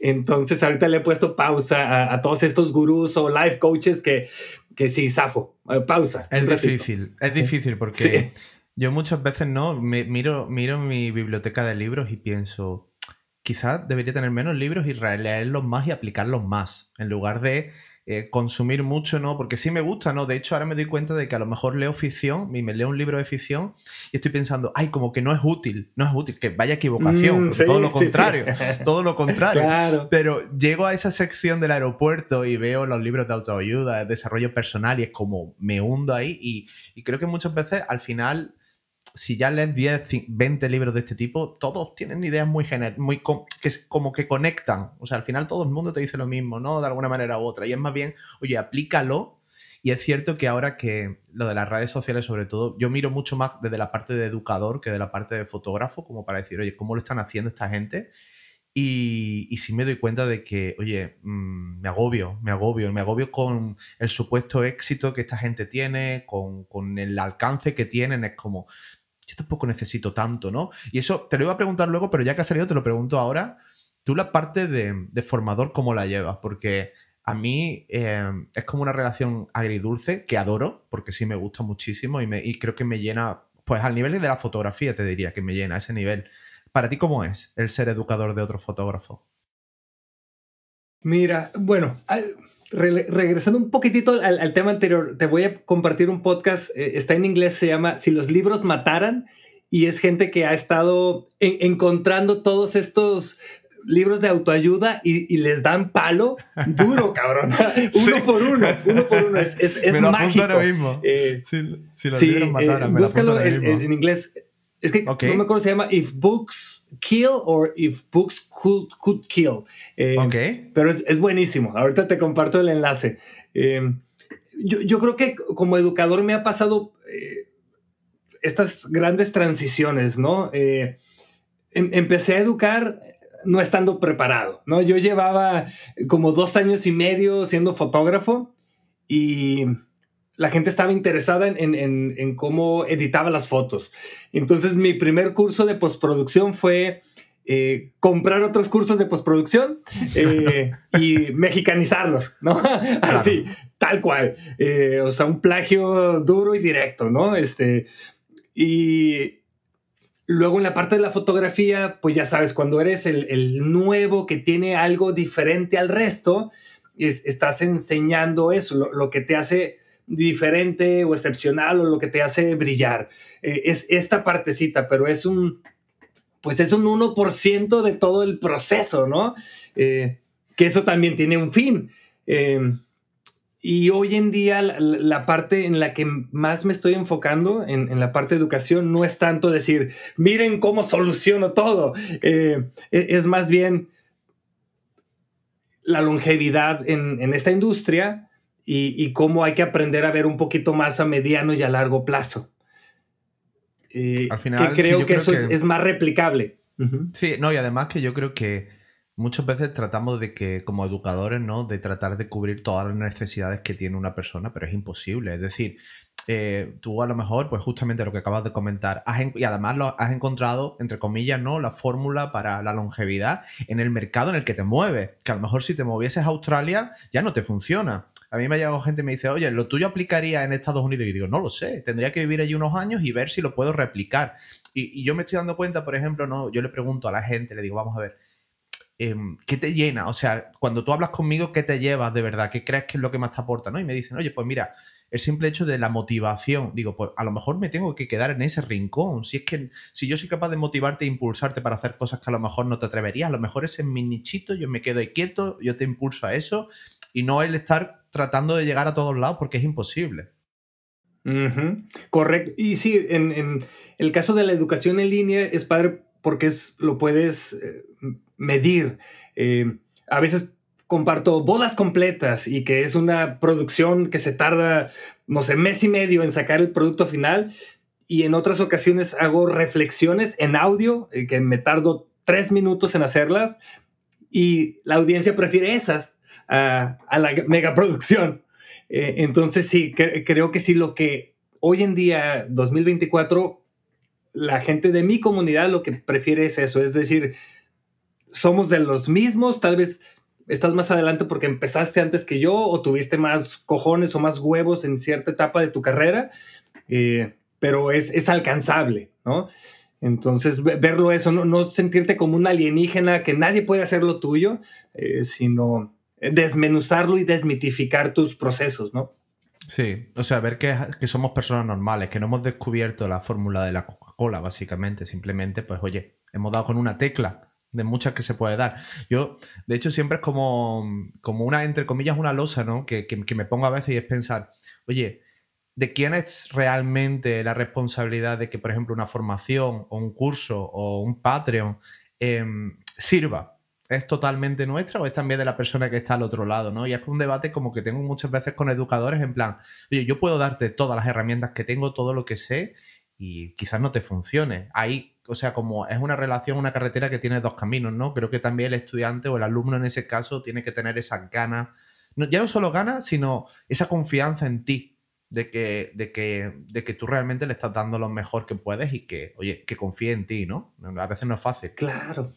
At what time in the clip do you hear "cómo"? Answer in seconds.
56.74-56.94, 75.72-75.94, 86.96-87.24, 142.34-142.86, 190.60-190.82, 199.12-199.44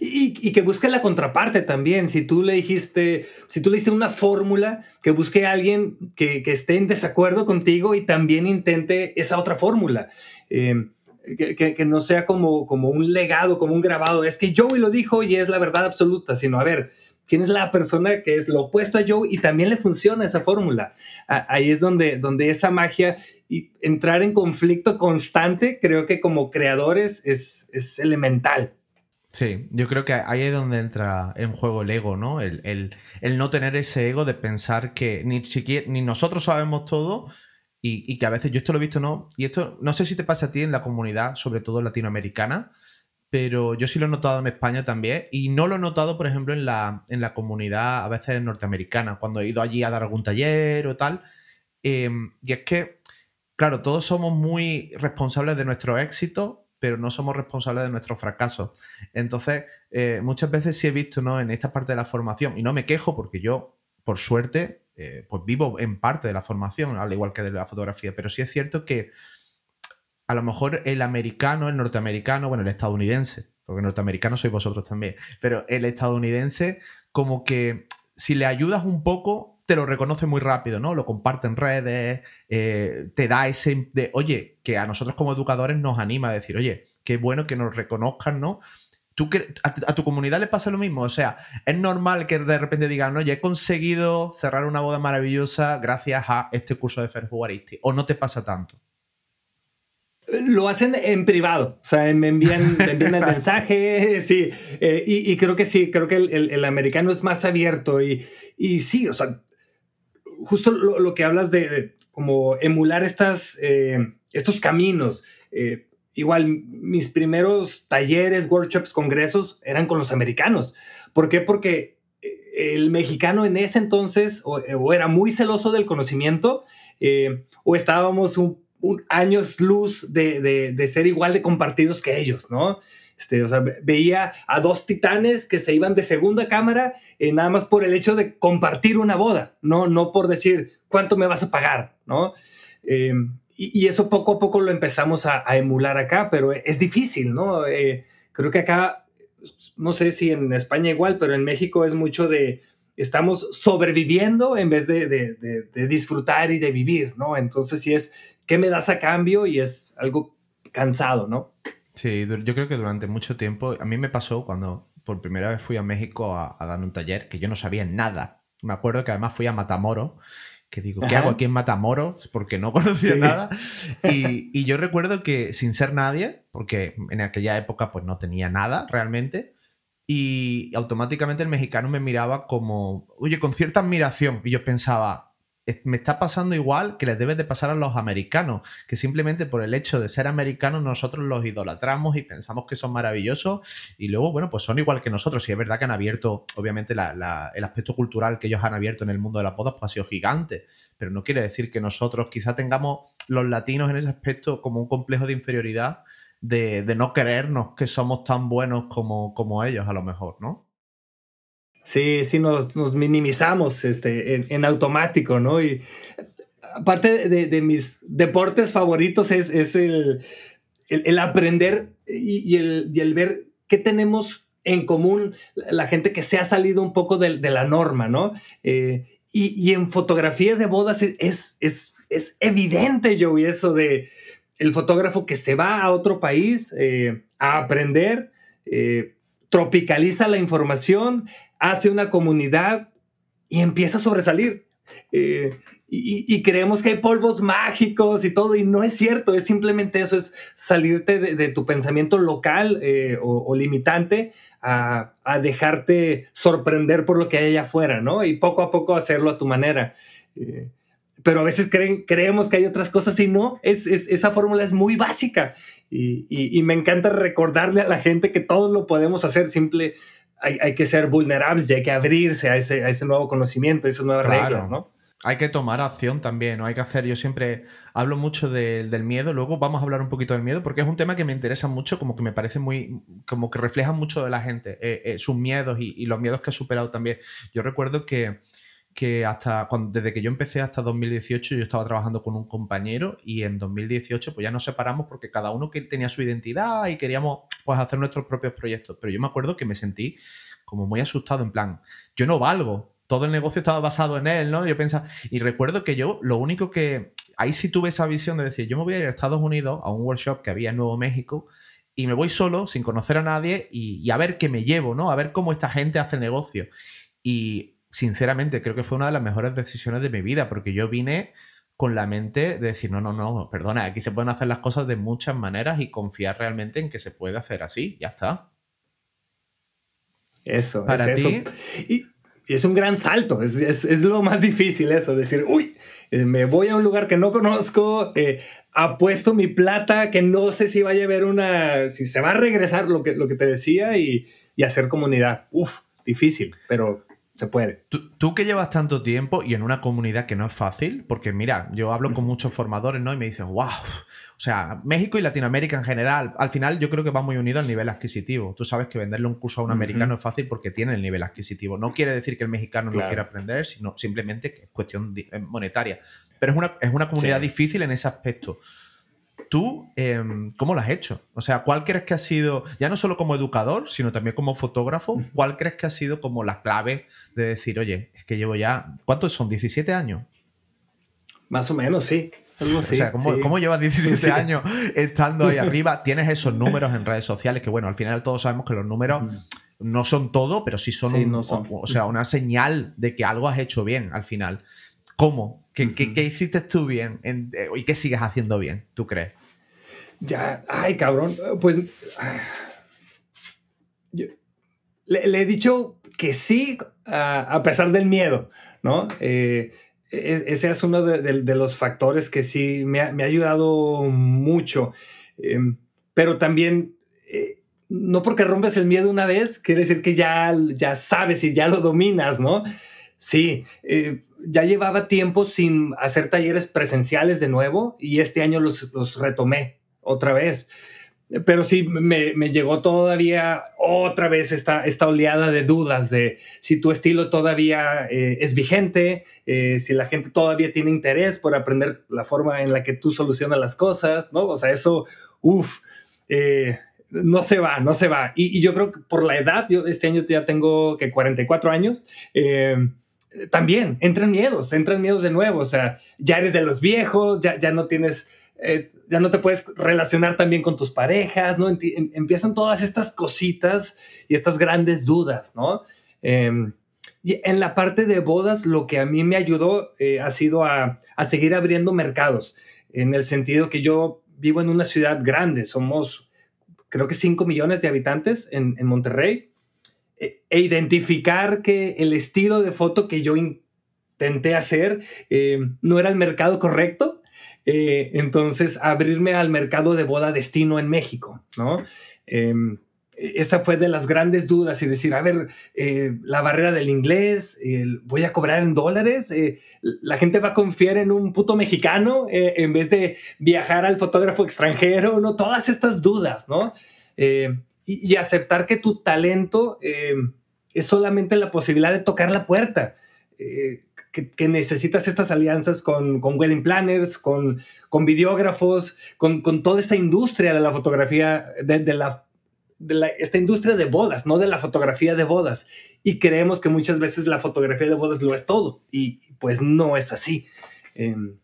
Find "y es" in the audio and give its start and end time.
15.22-15.48, 52.42-52.64, 159.46-159.94, 195.48-195.58, 331.88-332.64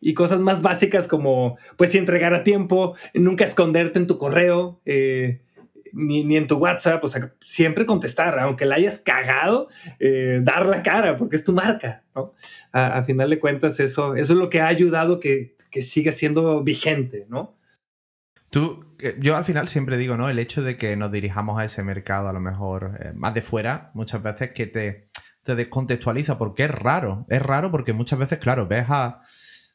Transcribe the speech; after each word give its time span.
y 0.00 0.14
cosas 0.14 0.40
más 0.40 0.62
básicas 0.62 1.06
como, 1.06 1.58
pues, 1.76 1.94
entregar 1.94 2.34
a 2.34 2.42
tiempo, 2.42 2.96
nunca 3.14 3.44
esconderte 3.44 3.98
en 3.98 4.06
tu 4.06 4.18
correo. 4.18 4.80
Eh, 4.84 5.40
ni, 5.92 6.36
en 6.36 6.46
tu 6.46 6.56
WhatsApp, 6.56 7.02
o 7.04 7.08
siempre 7.44 7.86
contestar, 7.86 8.38
aunque 8.38 8.64
la 8.64 8.76
hayas 8.76 9.00
cagado, 9.00 9.68
eh, 9.98 10.40
dar 10.42 10.66
la 10.66 10.82
cara, 10.82 11.16
porque 11.16 11.36
es 11.36 11.44
tu 11.44 11.52
marca, 11.52 12.02
¿no? 12.14 12.32
A, 12.72 13.02
final 13.02 13.30
de 13.30 13.38
cuentas, 13.38 13.78
eso, 13.80 14.16
eso 14.16 14.32
es 14.32 14.38
lo 14.38 14.48
que 14.48 14.60
ha 14.60 14.66
ayudado 14.66 15.20
que, 15.20 15.56
que 15.70 15.82
siga 15.82 16.12
siendo 16.12 16.62
vigente, 16.62 17.26
¿no? 17.28 17.54
Tú, 18.50 18.84
yo 19.18 19.36
al 19.36 19.44
final 19.44 19.68
siempre 19.68 19.96
digo, 19.96 20.16
¿no? 20.16 20.28
El 20.28 20.38
hecho 20.38 20.62
de 20.62 20.76
que 20.76 20.94
nos 20.96 21.10
dirijamos 21.10 21.58
a 21.58 21.64
ese 21.64 21.82
mercado, 21.82 22.28
a 22.28 22.32
lo 22.32 22.40
mejor 22.40 22.98
eh, 23.00 23.12
más 23.14 23.34
de 23.34 23.42
fuera, 23.42 23.90
muchas 23.94 24.22
veces 24.22 24.52
que 24.52 24.66
te, 24.66 25.08
te 25.42 25.54
descontextualiza, 25.54 26.38
porque 26.38 26.64
es 26.64 26.70
raro. 26.70 27.24
Es 27.28 27.42
raro 27.42 27.70
porque 27.70 27.92
muchas 27.92 28.18
veces, 28.18 28.38
claro, 28.38 28.66
ves 28.66 28.86
a, 28.88 29.21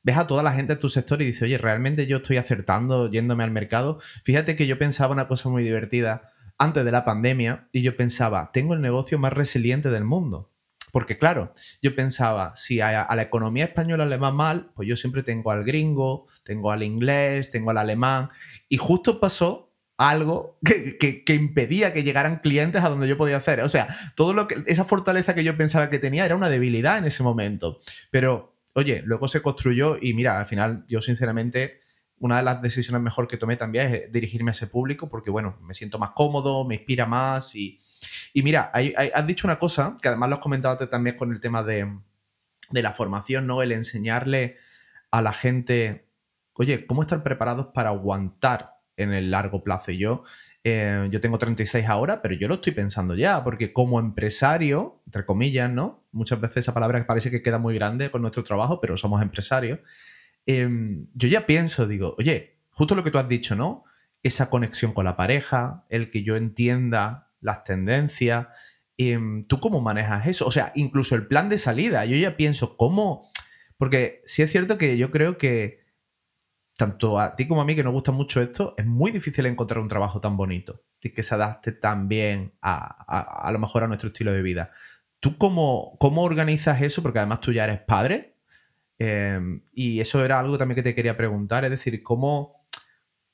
ves 0.03 0.17
a 0.17 0.27
toda 0.27 0.43
la 0.43 0.53
gente 0.53 0.75
de 0.75 0.81
tu 0.81 0.89
sector 0.89 1.21
y 1.21 1.25
dices, 1.25 1.43
oye, 1.43 1.57
¿realmente 1.57 2.07
yo 2.07 2.17
estoy 2.17 2.38
acertando 2.38 3.10
yéndome 3.10 3.43
al 3.43 3.51
mercado? 3.51 3.99
Fíjate 4.23 4.55
que 4.55 4.67
yo 4.67 4.77
pensaba 4.77 5.13
una 5.13 5.27
cosa 5.27 5.49
muy 5.49 5.63
divertida 5.63 6.33
antes 6.57 6.83
de 6.83 6.91
la 6.91 7.05
pandemia 7.05 7.67
y 7.71 7.81
yo 7.81 7.95
pensaba, 7.95 8.51
tengo 8.51 8.73
el 8.73 8.81
negocio 8.81 9.19
más 9.19 9.33
resiliente 9.33 9.89
del 9.89 10.03
mundo. 10.03 10.51
Porque 10.91 11.17
claro, 11.17 11.53
yo 11.81 11.95
pensaba, 11.95 12.55
si 12.55 12.81
a, 12.81 13.07
la 13.13 13.21
economía 13.21 13.65
española 13.65 14.05
le 14.05 14.17
va 14.17 14.31
mal, 14.31 14.71
pues 14.73 14.88
yo 14.88 14.95
siempre 14.95 15.21
tengo 15.21 15.51
al 15.51 15.63
gringo, 15.63 16.27
tengo 16.43 16.71
al 16.71 16.81
inglés, 16.81 17.51
tengo 17.51 17.71
al 17.71 17.77
alemán. 17.77 18.29
Y 18.69 18.77
justo 18.77 19.19
pasó 19.19 19.73
algo 19.97 20.57
que, 20.63 21.23
impedía 21.27 21.93
que 21.93 22.03
llegaran 22.03 22.39
clientes 22.39 22.83
a 22.83 22.89
donde 22.89 23.07
yo 23.07 23.17
podía 23.17 23.38
hacer. 23.38 23.62
O 23.62 23.69
sea, 23.69 23.88
todo 24.15 24.33
lo 24.33 24.47
que, 24.47 24.63
esa 24.65 24.86
fortaleza 24.86 25.36
que 25.36 25.43
yo 25.43 25.57
pensaba 25.57 25.89
que 25.89 25.99
tenía 25.99 26.25
era 26.25 26.36
una 26.36 26.49
debilidad 26.49 26.97
en 26.97 27.05
ese 27.05 27.21
momento. 27.21 27.79
Pero, 28.10 28.55
oye, 28.77 29.01
luego 29.03 29.27
se 29.27 29.41
construyó 29.41 29.97
y 29.99 30.13
mira, 30.13 30.37
al 30.37 30.45
final 30.45 30.85
yo 30.87 31.01
sinceramente 31.01 31.81
una 32.19 32.37
de 32.37 32.43
las 32.43 32.61
decisiones 32.61 33.01
mejor 33.01 33.27
que 33.27 33.35
tomé 33.35 33.57
también 33.57 33.91
es 33.91 34.11
dirigirme 34.11 34.51
a 34.51 34.53
ese 34.53 34.67
público 34.67 35.09
porque, 35.09 35.31
bueno, 35.31 35.57
me 35.63 35.73
siento 35.73 35.97
más 35.97 36.11
cómodo, 36.11 36.63
me 36.63 36.75
inspira 36.75 37.07
más 37.07 37.55
y, 37.55 37.79
y 38.33 38.43
mira, 38.43 38.71
has 38.71 39.25
dicho 39.25 39.47
una 39.47 39.57
cosa 39.57 39.97
que 39.99 40.09
además 40.09 40.29
lo 40.29 40.35
has 40.35 40.41
comentado 40.41 40.87
también 40.89 41.17
con 41.17 41.31
el 41.31 41.41
tema 41.41 41.63
de, 41.63 41.91
de 42.69 42.81
la 42.83 42.93
formación, 42.93 43.47
¿no? 43.47 43.63
El 43.63 43.71
enseñarle 43.71 44.57
a 45.09 45.23
la 45.23 45.33
gente, 45.33 46.07
oye, 46.53 46.85
¿cómo 46.85 47.01
estar 47.01 47.23
preparados 47.23 47.69
para 47.73 47.89
aguantar 47.89 48.75
en 48.95 49.11
el 49.11 49.31
largo 49.31 49.63
plazo? 49.63 49.91
Yo, 49.91 50.23
eh, 50.69 51.08
yo 51.12 51.21
tengo 51.21 51.38
36 51.38 51.86
ahora, 51.88 52.21
pero 52.21 52.34
yo 52.36 52.47
lo 52.47 52.56
estoy 52.56 52.73
pensando 52.73 53.15
ya, 53.15 53.43
porque 53.43 53.71
como 53.71 53.99
empresario, 53.99 55.01
entre 55.06 55.25
comillas, 55.25 55.71
¿no? 55.71 56.03
Muchas 56.12 56.41
veces 56.41 56.58
esa 56.58 56.73
palabra 56.73 57.06
parece 57.08 57.32
que 57.32 57.41
queda 57.41 57.60
muy 57.60 57.75
grande 57.75 58.12
con 58.12 58.21
nuestro 58.21 58.43
trabajo, 58.43 58.82
pero 58.82 58.97
somos 58.97 59.21
empresarios. 59.21 59.80
Em, 60.45 61.08
yo 61.13 61.27
ya 61.27 61.45
pienso, 61.45 61.88
digo, 61.88 62.15
oye, 62.17 62.58
justo 62.71 62.95
lo 62.95 63.03
que 63.03 63.12
tú 63.12 63.17
has 63.17 63.30
dicho, 63.30 63.56
¿no? 63.56 63.86
Esa 64.23 64.49
conexión 64.49 64.93
con 64.93 65.06
la 65.06 65.15
pareja, 65.15 65.86
el 65.89 66.10
que 66.10 66.23
yo 66.23 66.36
entienda 66.36 67.30
las 67.39 67.63
tendencias. 67.63 68.47
Em, 68.97 69.45
¿Tú 69.45 69.60
cómo 69.60 69.80
manejas 69.82 70.27
eso? 70.27 70.45
O 70.47 70.51
sea, 70.51 70.73
incluso 70.75 71.15
el 71.15 71.27
plan 71.27 71.49
de 71.49 71.60
salida, 71.60 72.03
yo 72.06 72.17
ya 72.17 72.36
pienso, 72.36 72.75
¿cómo? 72.77 73.30
Porque 73.77 74.21
sí 74.25 74.41
es 74.41 74.51
cierto 74.51 74.77
que 74.77 74.97
yo 74.97 75.12
creo 75.12 75.38
que 75.38 75.87
tanto 76.77 77.19
a 77.19 77.35
ti 77.35 77.47
como 77.47 77.61
a 77.61 77.65
mí 77.65 77.75
que 77.75 77.83
nos 77.83 77.93
gusta 77.93 78.13
mucho 78.13 78.39
esto, 78.39 78.73
es 78.77 78.85
muy 78.85 79.11
difícil 79.11 79.45
encontrar 79.45 79.79
un 79.79 79.89
trabajo 79.89 80.21
tan 80.21 80.37
bonito 80.37 80.83
y 81.01 81.09
que 81.09 81.23
se 81.23 81.35
adapte 81.35 81.73
tan 81.73 82.07
bien 82.07 82.53
a, 82.61 83.45
a, 83.45 83.51
lo 83.51 83.59
mejor 83.59 83.83
a 83.83 83.87
nuestro 83.87 84.07
estilo 84.07 84.31
de 84.31 84.41
vida. 84.41 84.71
¿Tú 85.19 85.37
cómo, 85.37 85.97
cómo 85.99 86.23
organizas 86.23 86.81
eso? 86.81 87.01
Porque 87.01 87.19
además 87.19 87.41
tú 87.41 87.51
ya 87.51 87.65
eres 87.65 87.81
padre 87.81 88.37
Em, 88.99 89.61
y 89.73 89.99
eso 89.99 90.25
era 90.25 90.39
algo 90.39 90.57
también 90.57 90.75
que 90.75 90.83
te 90.83 90.95
quería 90.95 91.17
preguntar, 91.17 91.63
es 91.63 91.69
decir, 91.69 92.01
¿cómo, 92.01 92.65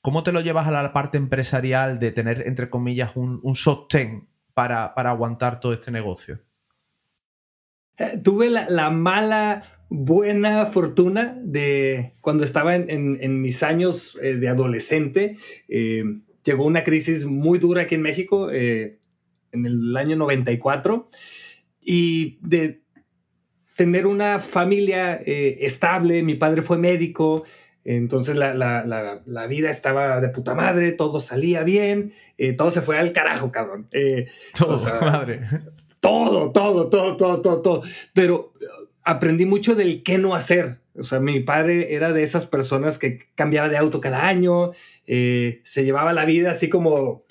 cómo 0.02 0.22
te 0.22 0.32
lo 0.32 0.40
llevas 0.40 0.66
a 0.66 0.70
la 0.70 0.92
parte 0.92 1.16
empresarial 1.16 1.98
de 1.98 2.12
tener, 2.12 2.46
entre 2.46 2.68
comillas, 2.68 3.12
un, 3.14 3.54
sostén 3.54 4.28
para, 4.52 4.84
aguantar 4.84 5.60
todo 5.60 5.72
este 5.72 5.90
negocio? 5.90 6.40
Eh, 7.96 8.18
tuve 8.22 8.50
la, 8.50 8.90
mala, 8.90 9.62
buena 9.88 10.66
fortuna 10.66 11.38
de 11.42 12.12
cuando 12.20 12.44
estaba 12.44 12.74
en, 12.76 13.40
mis 13.40 13.62
años 13.62 14.18
eh, 14.22 14.34
de 14.34 14.48
adolescente, 14.48 15.36
em, 15.68 16.22
llegó 16.44 16.64
una 16.64 16.84
crisis 16.84 17.26
muy 17.26 17.58
dura 17.58 17.82
aquí 17.82 17.94
en 17.94 18.02
México 18.02 18.50
eh, 18.50 18.98
en 19.52 19.66
el 19.66 19.96
año 19.96 20.16
94 20.16 21.08
y 21.80 22.38
de 22.40 22.82
tener 23.76 24.06
una 24.06 24.40
familia 24.40 25.20
eh, 25.24 25.58
estable, 25.60 26.22
mi 26.22 26.34
padre 26.34 26.62
fue 26.62 26.78
médico, 26.78 27.44
entonces 27.84 28.36
la, 28.36 29.46
vida 29.48 29.70
estaba 29.70 30.20
de 30.20 30.28
puta 30.30 30.54
madre, 30.54 30.92
todo 30.92 31.20
salía 31.20 31.62
bien, 31.64 32.12
eh, 32.38 32.54
todo 32.54 32.70
se 32.70 32.80
fue 32.80 32.98
al 32.98 33.12
carajo, 33.12 33.52
cabrón. 33.52 33.88
Eh, 33.92 34.26
todo, 34.56 34.78
madre. 35.00 35.46
Todo, 36.00 36.50
todo, 36.50 36.88
todo, 36.88 37.16
todo, 37.16 37.42
todo, 37.42 37.62
todo. 37.62 37.82
Pero 38.14 38.52
aprendí 39.04 39.46
mucho 39.46 39.74
del 39.74 40.02
qué 40.02 40.18
no 40.18 40.34
hacer. 40.34 40.80
O 40.96 41.04
sea, 41.04 41.20
mi 41.20 41.40
padre 41.40 41.94
era 41.94 42.12
de 42.12 42.22
esas 42.22 42.46
personas 42.46 42.98
que 42.98 43.18
cambiaba 43.34 43.68
de 43.68 43.76
auto 43.76 44.00
cada 44.00 44.28
año, 44.28 44.72
se 45.06 45.84
llevaba 45.84 46.12
la 46.12 46.24
vida 46.24 46.52
así 46.52 46.68
como 46.68 47.24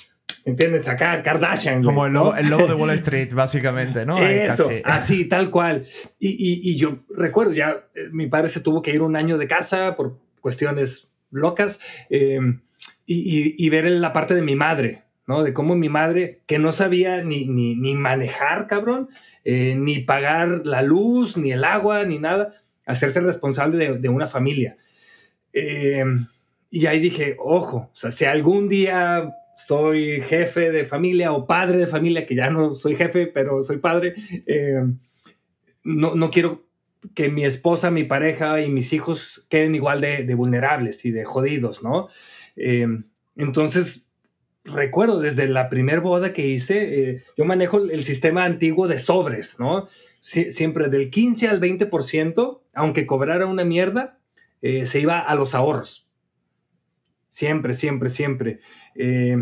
¿Entiendes? 0.45 0.89
Acá 0.89 1.21
Kardashian. 1.21 1.83
Como 1.83 2.05
el, 2.05 2.13
logo, 2.13 2.67
de 2.67 2.73
Wall 2.73 2.89
Street, 2.95 3.33
básicamente, 3.33 4.05
¿no? 4.05 4.17
Eso, 4.17 4.69
así, 4.83 5.25
tal 5.25 5.49
cual. 5.49 5.85
Y, 6.19 6.75
yo 6.75 6.99
recuerdo, 7.09 7.53
ya 7.53 7.85
eh, 7.95 8.09
mi 8.11 8.27
padre 8.27 8.49
se 8.49 8.59
tuvo 8.59 8.81
que 8.81 8.91
ir 8.91 9.01
un 9.01 9.15
año 9.15 9.37
de 9.37 9.47
casa 9.47 9.95
por 9.95 10.19
cuestiones 10.41 11.11
locas 11.31 11.79
em, 12.09 12.61
y, 13.05 13.69
ver 13.69 13.85
la 13.85 14.11
parte 14.11 14.35
de 14.35 14.41
mi 14.41 14.55
madre, 14.55 15.03
¿no? 15.27 15.43
De 15.43 15.53
cómo 15.53 15.75
mi 15.75 15.89
madre, 15.89 16.41
que 16.47 16.59
no 16.59 16.71
sabía 16.71 17.23
ni, 17.23 17.45
ni, 17.45 17.93
manejar, 17.95 18.67
cabrón, 18.67 19.09
eh, 19.43 19.75
ni 19.75 19.99
pagar 19.99 20.61
la 20.65 20.81
luz, 20.81 21.37
ni 21.37 21.51
el 21.51 21.63
agua, 21.63 22.03
ni 22.05 22.19
nada, 22.19 22.53
hacerse 22.85 23.21
responsable 23.21 23.77
de, 23.77 23.99
de 23.99 24.09
una 24.09 24.27
familia. 24.27 24.75
Em, 25.53 26.25
y 26.71 26.87
ahí 26.87 26.99
dije, 26.99 27.35
ojo, 27.37 27.91
o 27.93 27.95
sea, 27.95 28.09
si 28.11 28.25
algún 28.25 28.67
día 28.67 29.31
soy 29.55 30.21
jefe 30.21 30.71
de 30.71 30.85
familia 30.85 31.31
o 31.31 31.45
padre 31.45 31.77
de 31.77 31.87
familia, 31.87 32.25
que 32.25 32.35
ya 32.35 32.49
no 32.49 32.73
soy 32.73 32.95
jefe, 32.95 33.27
pero 33.27 33.61
soy 33.61 33.77
padre, 33.77 34.15
eh, 34.47 34.81
no, 35.83 36.15
no, 36.15 36.31
quiero 36.31 36.65
que 37.13 37.29
mi 37.29 37.45
esposa, 37.45 37.91
mi 37.91 38.03
pareja 38.03 38.61
y 38.61 38.69
mis 38.69 38.93
hijos 38.93 39.45
queden 39.49 39.75
igual 39.75 40.01
de, 40.01 40.33
vulnerables 40.33 41.05
y 41.05 41.11
de 41.11 41.25
jodidos, 41.25 41.83
¿no? 41.83 42.07
Eh, 42.55 42.87
entonces, 43.35 44.02
recuerdo 44.65 45.19
desde 45.19 45.47
la 45.47 45.69
primer 45.69 45.99
boda 45.99 46.33
que 46.33 46.47
hice, 46.47 47.09
eh, 47.09 47.23
yo 47.37 47.45
manejo 47.45 47.77
el 47.79 48.03
sistema 48.03 48.45
antiguo 48.45 48.87
de 48.87 48.99
sobres, 48.99 49.59
¿no? 49.59 49.87
siempre 50.21 50.87
del 50.87 51.09
15 51.09 51.49
al 51.49 51.59
20%, 51.59 52.61
aunque 52.73 53.05
cobrara 53.05 53.45
una 53.45 53.65
mierda, 53.65 54.19
se 54.61 55.01
iba 55.01 55.19
a 55.19 55.35
los 55.35 55.53
ahorros. 55.53 56.07
Siempre, 57.33 57.73
siempre, 57.73 58.09
siempre. 58.09 58.59
Eh, 58.95 59.35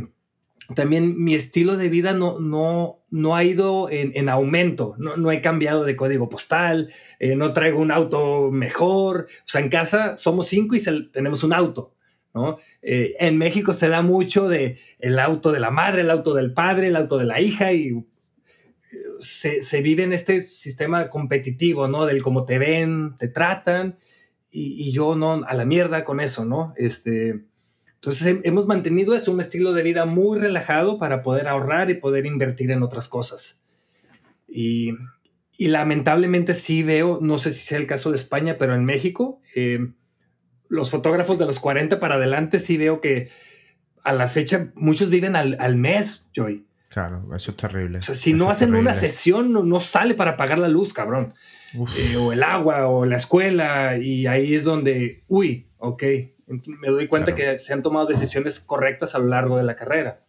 también 0.75 1.21
mi 1.21 1.35
estilo 1.35 1.75
de 1.75 1.89
vida 1.89 2.13
no, 2.13 2.39
no, 2.39 3.03
no 3.09 3.35
ha 3.35 3.43
ido 3.43 3.89
en, 3.89 4.29
aumento, 4.29 4.95
no, 4.97 5.17
no, 5.17 5.31
he 5.31 5.41
cambiado 5.41 5.83
de 5.83 5.97
código 5.97 6.29
postal, 6.29 6.93
eh, 7.19 7.35
no 7.35 7.51
traigo 7.51 7.81
un 7.81 7.91
auto 7.91 8.49
mejor, 8.51 9.27
o 9.29 9.43
sea, 9.45 9.59
en 9.59 9.69
casa 9.69 10.17
somos 10.17 10.47
cinco 10.47 10.75
y 10.75 10.81
tenemos 11.11 11.43
un 11.43 11.51
auto, 11.51 11.93
¿no? 12.33 12.57
Eh, 12.81 13.15
en 13.19 13.37
México 13.37 13.73
se 13.73 13.89
da 13.89 14.01
mucho 14.01 14.47
de 14.47 14.77
el 14.99 15.19
auto 15.19 15.51
de 15.51 15.59
la 15.59 15.71
madre, 15.71 16.01
el 16.01 16.09
auto 16.09 16.33
del 16.33 16.53
padre, 16.53 16.87
el 16.87 16.95
auto 16.95 17.17
de 17.17 17.25
la 17.25 17.39
hija 17.39 17.73
y 17.73 18.05
se, 19.19 19.61
se 19.61 19.81
vive 19.81 20.03
en 20.03 20.13
este 20.13 20.41
sistema 20.41 21.09
competitivo, 21.09 21.87
¿no? 21.87 22.05
Del 22.05 22.21
cómo 22.21 22.45
te 22.45 22.57
ven, 22.57 23.15
te 23.17 23.27
tratan 23.27 23.97
y, 24.49 24.87
y 24.87 24.91
yo 24.91 25.15
no, 25.15 25.43
a 25.45 25.53
la 25.53 25.65
mierda 25.65 26.03
con 26.03 26.19
eso, 26.19 26.45
¿no? 26.45 26.73
Este 26.77 27.45
entonces 28.01 28.39
hemos 28.43 28.65
mantenido 28.65 29.13
eso, 29.13 29.31
un 29.31 29.39
estilo 29.39 29.73
de 29.73 29.83
vida 29.83 30.05
muy 30.05 30.39
relajado 30.39 30.97
para 30.97 31.21
poder 31.21 31.47
ahorrar 31.47 31.91
y 31.91 31.93
poder 31.93 32.25
invertir 32.25 32.71
en 32.71 32.81
otras 32.81 33.07
cosas. 33.07 33.61
Y, 34.47 34.93
lamentablemente 35.59 36.55
sí 36.55 36.81
veo, 36.81 37.19
no 37.21 37.37
sé 37.37 37.51
si 37.51 37.59
sea 37.59 37.77
el 37.77 37.85
caso 37.85 38.09
de 38.09 38.15
España, 38.15 38.57
pero 38.57 38.73
en 38.73 38.85
México, 38.85 39.39
eh, 39.55 39.91
los 40.71 40.89
fotógrafos 40.89 41.37
de 41.37 41.45
los 41.45 41.59
40 41.59 41.99
para 41.99 42.15
adelante 42.15 42.57
sí 42.57 42.77
veo 42.77 43.01
que 43.01 43.29
a 44.03 44.13
la 44.13 44.27
fecha 44.27 44.71
muchos 44.73 45.09
viven 45.09 45.35
al, 45.35 45.75
mes, 45.75 46.25
Joy. 46.33 46.65
Claro, 46.87 47.23
eso 47.35 47.51
es 47.51 47.57
terrible. 47.57 47.99
O 47.99 48.01
sea, 48.01 48.15
si 48.15 48.33
no 48.33 48.49
hacen 48.49 48.73
una 48.73 48.93
sesión, 48.93 49.51
no, 49.51 49.79
sale 49.81 50.13
para 50.13 50.37
pagar 50.37 50.59
la 50.59 50.69
luz, 50.69 50.93
cabrón. 50.93 51.33
Eh, 51.97 52.15
o 52.15 52.31
el 52.31 52.41
agua, 52.41 52.87
o 52.87 53.05
la 53.05 53.17
escuela, 53.17 53.97
y 53.97 54.27
ahí 54.27 54.55
es 54.55 54.63
donde, 54.63 55.23
uy, 55.27 55.67
ok, 55.77 56.03
me 56.65 56.87
doy 56.87 57.07
cuenta 57.07 57.35
que 57.35 57.57
se 57.57 57.73
han 57.73 57.83
tomado 57.83 58.07
decisiones 58.07 58.61
correctas 58.61 59.13
a 59.13 59.19
lo 59.19 59.27
largo 59.27 59.57
de 59.57 59.63
la 59.63 59.75
carrera. 59.75 60.21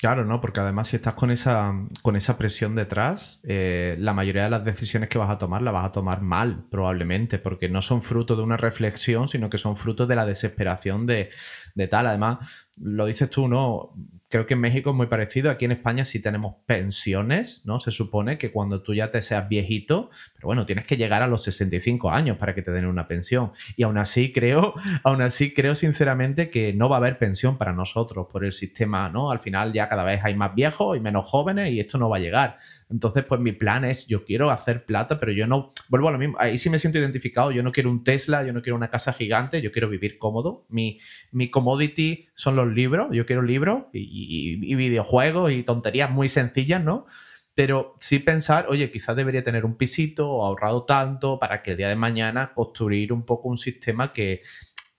Claro, 0.00 0.24
¿no? 0.24 0.40
Porque 0.40 0.60
además 0.60 0.86
si 0.86 0.94
estás 0.96 1.14
con 1.14 1.32
esa, 1.32 1.72
con 2.02 2.14
esa 2.14 2.38
presión 2.38 2.76
detrás, 2.76 3.40
eh, 3.42 3.96
la 3.98 4.14
mayoría 4.14 4.44
de 4.44 4.50
las 4.50 4.64
decisiones 4.64 5.08
que 5.08 5.18
vas 5.18 5.28
a 5.28 5.38
tomar 5.38 5.60
las 5.60 5.74
vas 5.74 5.86
a 5.86 5.90
tomar 5.90 6.22
mal, 6.22 6.64
probablemente, 6.70 7.40
porque 7.40 7.68
no 7.68 7.82
son 7.82 8.00
fruto 8.00 8.36
de 8.36 8.42
una 8.42 8.56
reflexión, 8.56 9.26
sino 9.26 9.50
que 9.50 9.58
son 9.58 9.76
fruto 9.76 10.06
de 10.06 10.14
la 10.14 10.24
desesperación 10.24 11.04
de, 11.06 11.30
de 11.74 11.88
tal. 11.88 12.06
Además, 12.06 12.38
lo 12.76 13.06
dices 13.06 13.28
tú, 13.28 13.48
¿no? 13.48 13.92
Creo 14.30 14.46
que 14.46 14.54
en 14.54 14.60
México 14.60 14.90
es 14.90 14.96
muy 14.96 15.06
parecido. 15.06 15.50
Aquí 15.50 15.64
en 15.64 15.72
España 15.72 16.04
sí 16.04 16.20
tenemos 16.20 16.56
pensiones, 16.66 17.62
¿no? 17.64 17.80
Se 17.80 17.90
supone 17.90 18.36
que 18.36 18.50
cuando 18.52 18.82
tú 18.82 18.94
ya 18.94 19.10
te 19.10 19.22
seas 19.22 19.48
viejito, 19.48 20.10
pero 20.34 20.48
bueno, 20.48 20.66
tienes 20.66 20.86
que 20.86 20.98
llegar 20.98 21.22
a 21.22 21.26
los 21.26 21.42
65 21.44 22.10
años 22.10 22.36
para 22.36 22.54
que 22.54 22.60
te 22.60 22.70
den 22.70 22.84
una 22.84 23.08
pensión. 23.08 23.52
Y 23.76 23.84
aún 23.84 23.96
así 23.96 24.30
creo, 24.30 24.74
aún 25.02 25.22
así 25.22 25.54
creo 25.54 25.74
sinceramente 25.74 26.50
que 26.50 26.74
no 26.74 26.90
va 26.90 26.96
a 26.96 26.98
haber 26.98 27.18
pensión 27.18 27.56
para 27.56 27.72
nosotros 27.72 28.26
por 28.30 28.44
el 28.44 28.52
sistema, 28.52 29.08
¿no? 29.08 29.30
Al 29.30 29.38
final 29.38 29.72
ya 29.72 29.88
cada 29.88 30.04
vez 30.04 30.20
hay 30.22 30.34
más 30.34 30.54
viejos 30.54 30.96
y 30.96 31.00
menos 31.00 31.26
jóvenes 31.26 31.70
y 31.70 31.80
esto 31.80 31.96
no 31.96 32.10
va 32.10 32.18
a 32.18 32.20
llegar. 32.20 32.58
Entonces, 32.90 33.24
pues 33.24 33.40
mi 33.40 33.52
plan 33.52 33.84
es, 33.84 34.06
yo 34.06 34.24
quiero 34.24 34.50
hacer 34.50 34.86
plata, 34.86 35.20
pero 35.20 35.32
yo 35.32 35.46
no, 35.46 35.72
vuelvo 35.88 36.08
a 36.08 36.12
lo 36.12 36.18
mismo, 36.18 36.36
ahí 36.38 36.56
sí 36.56 36.70
me 36.70 36.78
siento 36.78 36.98
identificado, 36.98 37.50
yo 37.50 37.62
no 37.62 37.70
quiero 37.70 37.90
un 37.90 38.02
Tesla, 38.02 38.46
yo 38.46 38.52
no 38.52 38.62
quiero 38.62 38.76
una 38.76 38.90
casa 38.90 39.12
gigante, 39.12 39.60
yo 39.60 39.70
quiero 39.70 39.88
vivir 39.88 40.18
cómodo. 40.18 40.64
Mi, 40.68 40.98
mi 41.30 41.50
commodity 41.50 42.28
son 42.34 42.56
los 42.56 42.68
libros, 42.68 43.08
yo 43.12 43.26
quiero 43.26 43.42
libros 43.42 43.84
y, 43.92 44.56
videojuegos 44.74 45.52
y 45.52 45.62
tonterías 45.62 46.10
muy 46.10 46.28
sencillas, 46.28 46.82
¿no? 46.82 47.06
pero 47.54 47.96
sí 47.98 48.20
pensar, 48.20 48.66
oye, 48.68 48.88
quizás 48.88 49.16
debería 49.16 49.42
tener 49.42 49.64
un 49.64 49.76
pisito 49.76 50.30
o 50.30 50.46
ahorrado 50.46 50.84
tanto 50.84 51.40
para 51.40 51.60
que 51.60 51.72
el 51.72 51.76
día 51.76 51.88
de 51.88 51.96
mañana 51.96 52.52
construir 52.54 53.12
un 53.12 53.24
poco 53.24 53.48
un 53.48 53.58
sistema 53.58 54.12
que, 54.12 54.42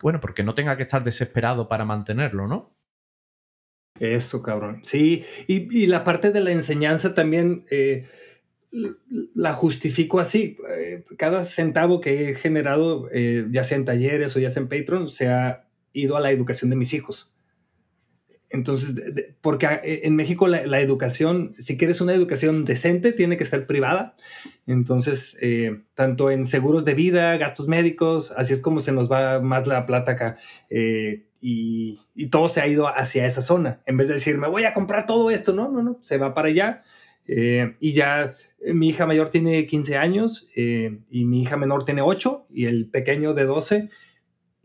bueno, 0.01 0.19
porque 0.19 0.43
no 0.43 0.53
tenga 0.55 0.75
que 0.75 0.83
estar 0.83 1.01
desesperado 1.01 1.69
para 1.69 1.85
mantenerlo, 1.85 2.47
¿no? 2.47 2.75
Eso, 3.99 4.41
cabrón. 4.41 4.81
Sí, 4.83 5.23
y, 5.47 5.87
la 5.87 6.03
parte 6.03 6.31
de 6.31 6.39
la 6.39 6.51
enseñanza 6.51 7.13
también 7.13 7.65
eh, 7.69 8.05
la 9.35 9.53
justifico 9.53 10.19
así. 10.19 10.57
Eh, 10.77 11.03
cada 11.17 11.43
centavo 11.43 11.99
que 11.99 12.29
he 12.29 12.35
generado, 12.35 13.09
eh, 13.11 13.47
ya 13.51 13.63
sea 13.63 13.77
en 13.77 13.85
talleres 13.85 14.35
o 14.35 14.39
ya 14.39 14.49
sea 14.49 14.63
en 14.63 14.69
Patreon, 14.69 15.09
se 15.09 15.27
ha 15.27 15.67
ido 15.91 16.15
a 16.15 16.21
la 16.21 16.31
educación 16.31 16.69
de 16.69 16.77
mis 16.77 16.93
hijos. 16.93 17.33
Entonces, 18.51 18.95
porque 19.41 19.67
en 19.83 20.15
México 20.15 20.47
la, 20.47 20.81
educación, 20.81 21.53
si 21.59 21.77
quieres 21.77 22.01
una 22.01 22.15
educación 22.15 22.65
decente, 22.65 23.11
tiene 23.11 23.37
que 23.37 23.45
ser 23.45 23.67
privada. 23.67 24.15
Entonces, 24.65 25.37
tanto 25.93 26.31
en 26.31 26.45
seguros 26.45 26.83
de 26.83 26.95
vida, 26.95 27.37
gastos 27.37 27.67
médicos, 27.67 28.33
así 28.35 28.53
es 28.53 28.61
como 28.61 28.79
se 28.79 28.91
nos 28.91 29.11
va 29.11 29.39
más 29.39 29.67
la 29.67 29.85
plata 29.85 30.13
acá 30.13 30.37
y, 31.41 32.27
todo 32.29 32.49
se 32.49 32.61
ha 32.61 32.67
ido 32.67 32.87
hacia 32.87 33.25
esa 33.25 33.41
zona. 33.41 33.81
En 33.85 33.97
vez 33.97 34.07
de 34.07 34.15
decir, 34.15 34.37
me 34.37 34.47
voy 34.47 34.65
a 34.65 34.73
comprar 34.73 35.05
todo 35.05 35.31
esto, 35.31 35.53
no, 35.53 35.69
no, 35.69 35.81
no, 35.81 35.99
se 36.01 36.17
va 36.17 36.33
para 36.33 36.49
allá. 36.49 36.83
Eh, 37.27 37.75
y 37.79 37.93
ya 37.93 38.33
eh, 38.59 38.73
mi 38.73 38.89
hija 38.89 39.05
mayor 39.05 39.29
tiene 39.29 39.65
15 39.65 39.97
años 39.97 40.47
eh, 40.55 40.99
y 41.09 41.25
mi 41.25 41.41
hija 41.41 41.57
menor 41.57 41.85
tiene 41.85 42.01
8 42.01 42.47
y 42.49 42.65
el 42.65 42.89
pequeño 42.89 43.33
de 43.33 43.45
12, 43.45 43.89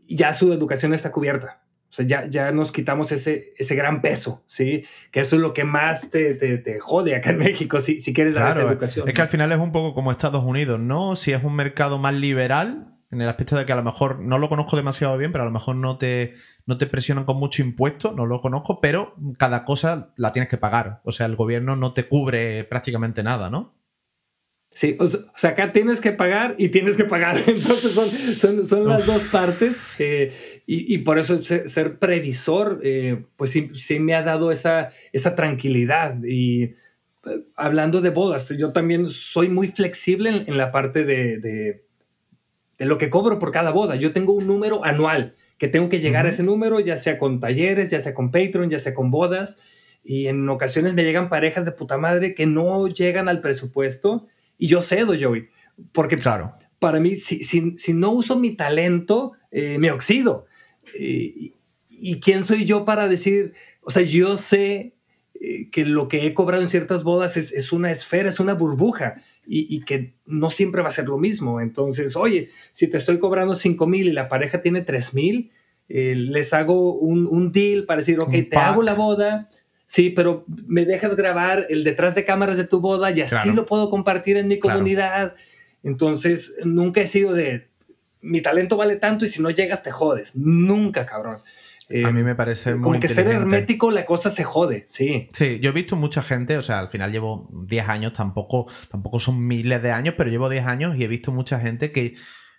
ya 0.07 0.33
su 0.33 0.51
educación 0.51 0.93
está 0.93 1.11
cubierta. 1.11 1.61
O 1.89 1.93
sea, 1.95 2.05
ya, 2.05 2.27
ya 2.27 2.51
nos 2.51 2.73
quitamos 2.73 3.11
ese, 3.13 3.53
ese 3.57 3.73
gran 3.75 4.01
peso, 4.01 4.43
¿sí? 4.47 4.83
Que 5.11 5.21
eso 5.21 5.37
es 5.37 5.41
lo 5.41 5.53
que 5.53 5.63
más 5.63 6.09
te, 6.09 6.33
te, 6.33 6.79
jode 6.79 7.15
acá 7.15 7.29
en 7.29 7.37
México, 7.37 7.79
si, 7.79 7.99
si 7.99 8.13
quieres 8.13 8.33
dar 8.33 8.49
esa 8.49 8.63
educación. 8.63 9.07
Es 9.07 9.13
que 9.13 9.21
al 9.21 9.29
final 9.29 9.49
es 9.53 9.59
un 9.59 9.71
poco 9.71 9.93
como 9.93 10.11
Estados 10.11 10.43
Unidos, 10.43 10.77
¿no? 10.77 11.15
Si 11.15 11.31
es 11.31 11.41
un 11.41 11.55
mercado 11.55 11.97
más 11.97 12.13
liberal, 12.13 12.94
en 13.11 13.21
el 13.21 13.29
aspecto 13.29 13.55
de 13.55 13.65
que 13.65 13.71
a 13.71 13.77
lo 13.77 13.83
mejor 13.83 14.19
no 14.19 14.37
lo 14.37 14.49
conozco 14.49 14.75
demasiado 14.75 15.17
bien, 15.17 15.31
pero 15.31 15.43
a 15.43 15.47
lo 15.47 15.53
mejor 15.53 15.75
no 15.75 15.97
te, 15.97 16.35
no 16.65 16.77
te 16.77 16.87
presionan 16.87 17.25
con 17.25 17.37
mucho 17.37 17.61
impuesto, 17.61 18.11
no 18.11 18.25
lo 18.25 18.41
conozco, 18.41 18.81
pero 18.81 19.15
cada 19.37 19.63
cosa 19.63 20.13
la 20.17 20.31
tienes 20.31 20.49
que 20.49 20.57
pagar. 20.57 21.01
O 21.03 21.11
sea, 21.11 21.25
el 21.25 21.35
gobierno 21.35 21.75
no 21.75 21.93
te 21.93 22.07
cubre 22.07 22.63
prácticamente 22.63 23.23
nada, 23.23 23.49
¿no? 23.49 23.75
Sí, 24.71 24.97
o 24.99 25.07
sea, 25.07 25.51
acá 25.51 25.71
tienes 25.71 26.01
que 26.01 26.11
pagar 26.11 26.55
y 26.57 26.67
tienes 26.67 26.97
que 26.97 27.05
pagar. 27.05 27.37
Entonces 27.47 27.93
son, 27.93 28.65
son, 28.65 28.87
las 28.87 29.05
dos 29.05 29.23
partes. 29.25 29.81
Eh, 29.99 30.33
y, 30.65 30.97
por 30.97 31.17
eso 31.17 31.37
ser, 31.37 31.97
previsor, 31.97 32.81
eh, 32.83 33.23
pues 33.37 33.51
sí, 33.51 33.99
me 33.99 34.15
ha 34.15 34.23
dado 34.23 34.51
esa, 34.51 34.89
esa 35.13 35.33
tranquilidad. 35.35 36.21
Y 36.25 36.63
eh, 36.63 36.73
hablando 37.55 38.01
de 38.01 38.09
bodas, 38.09 38.49
yo 38.49 38.73
también 38.73 39.09
soy 39.09 39.47
muy 39.47 39.69
flexible 39.69 40.43
en, 40.45 40.57
la 40.57 40.71
parte 40.71 41.05
de 41.05 41.37
de 41.37 41.84
lo 42.77 42.97
que 42.97 43.09
cobro 43.09 43.39
por 43.39 43.51
cada 43.51 43.71
boda. 43.71 43.95
Yo 43.95 44.13
tengo 44.13 44.33
un 44.33 44.47
número 44.47 44.83
anual 44.83 45.33
que 45.57 45.67
tengo 45.67 45.87
que 45.89 45.99
llegar 45.99 46.25
a 46.25 46.29
ese 46.29 46.43
número, 46.43 46.79
ya 46.79 46.97
sea 46.97 47.17
con 47.17 47.39
talleres, 47.39 47.89
ya 47.89 47.99
sea 47.99 48.13
con 48.13 48.31
Patreon, 48.31 48.69
ya 48.69 48.79
sea 48.79 48.93
con 48.93 49.11
bodas. 49.11 49.61
Y 50.03 50.27
en 50.27 50.47
ocasiones 50.49 50.93
me 50.93 51.03
llegan 51.03 51.29
parejas 51.29 51.65
de 51.65 51.71
puta 51.71 51.97
madre 51.97 52.35
que 52.35 52.45
no 52.45 52.87
llegan 52.87 53.27
al 53.27 53.41
presupuesto 53.41 54.27
y 54.57 54.67
yo 54.67 54.81
cedo, 54.81 55.13
Joey. 55.19 55.47
Porque 55.91 56.17
claro. 56.17 56.53
para 56.79 56.99
mí, 56.99 57.15
si, 57.15 57.43
si, 57.43 57.93
no 57.93 58.11
uso 58.11 58.37
mi 58.37 58.55
talento, 58.55 59.33
eh, 59.51 59.77
me 59.79 59.91
oxido. 59.91 60.45
Y, 60.97 61.53
y, 61.89 62.19
quién 62.19 62.43
soy 62.43 62.65
yo 62.65 62.85
para 62.85 63.07
decir, 63.07 63.53
o 63.81 63.91
sea, 63.91 64.03
yo 64.03 64.37
sé 64.37 64.93
eh, 65.41 65.69
que 65.69 65.85
lo 65.85 66.07
que 66.07 66.25
he 66.25 66.33
cobrado 66.33 66.63
en 66.63 66.69
ciertas 66.69 67.03
bodas 67.03 67.35
es, 67.35 67.51
es 67.51 67.73
una 67.73 67.91
esfera, 67.91 68.29
es 68.29 68.39
una 68.39 68.53
burbuja 68.53 69.15
y, 69.47 69.81
que 69.81 70.15
no 70.25 70.49
siempre 70.49 70.81
va 70.81 70.87
a 70.87 70.91
ser 70.91 71.05
lo 71.05 71.17
mismo. 71.17 71.61
Entonces, 71.61 72.15
oye, 72.15 72.49
si 72.71 72.87
te 72.87 72.97
estoy 72.97 73.19
cobrando 73.19 73.53
5 73.53 73.85
mil 73.85 74.07
y 74.07 74.11
la 74.11 74.27
pareja 74.29 74.61
tiene 74.61 74.81
3 74.81 75.13
mil, 75.13 75.51
eh, 75.87 76.15
les 76.15 76.53
hago 76.53 76.93
un, 76.95 77.51
deal 77.51 77.85
para 77.85 77.99
decir, 77.99 78.19
ok, 78.19 78.31
te 78.49 78.57
hago 78.57 78.81
la 78.81 78.95
boda. 78.95 79.47
Sí, 79.85 80.09
pero 80.09 80.45
me 80.47 80.85
dejas 80.85 81.15
grabar 81.15 81.67
el 81.69 81.83
detrás 81.83 82.15
de 82.15 82.25
cámaras 82.25 82.57
de 82.57 82.65
tu 82.65 82.79
boda 82.79 83.11
y 83.11 83.21
así 83.21 83.51
lo 83.51 83.67
puedo 83.67 83.89
compartir 83.89 84.37
en 84.37 84.47
mi 84.47 84.57
comunidad. 84.57 85.35
Entonces, 85.83 86.55
nunca 86.63 87.01
he 87.01 87.07
sido 87.07 87.33
de 87.33 87.67
mi 88.21 88.41
talento 88.41 88.77
vale 88.77 88.95
tanto 88.95 89.25
y 89.25 89.29
si 89.29 89.43
no 89.43 89.51
llegas 89.51 89.83
te 89.83 89.91
jodes. 89.91 90.35
Nunca, 90.35 91.05
cabrón 91.05 91.41
a 91.89 92.11
mí 92.11 92.23
me 92.23 92.35
parece 92.35 92.73
muy 92.73 92.81
Como 92.81 92.99
que 92.99 93.07
ser 93.07 93.27
hermético 93.27 93.91
la 93.91 94.05
cosa 94.05 94.31
se 94.31 94.43
jode, 94.43 94.85
sí. 94.87 95.29
Sí, 95.33 95.59
yo 95.59 95.69
he 95.69 95.73
visto 95.73 95.95
mucha 95.95 96.23
gente, 96.23 96.57
o 96.57 96.63
sea, 96.63 96.79
al 96.79 96.89
final 96.89 97.11
llevo 97.11 97.49
10 97.67 97.87
años, 97.87 98.13
tampoco, 98.13 98.67
tampoco 98.89 99.19
son 99.19 99.45
miles 99.45 99.81
de 99.81 99.91
años, 99.91 100.15
pero 100.17 100.29
llevo 100.29 100.49
10 100.49 100.65
años 100.65 100.95
y 100.97 101.03
he 101.03 101.07
visto 101.07 101.31
mucha 101.31 101.59
gente 101.59 101.91
que, 101.91 102.15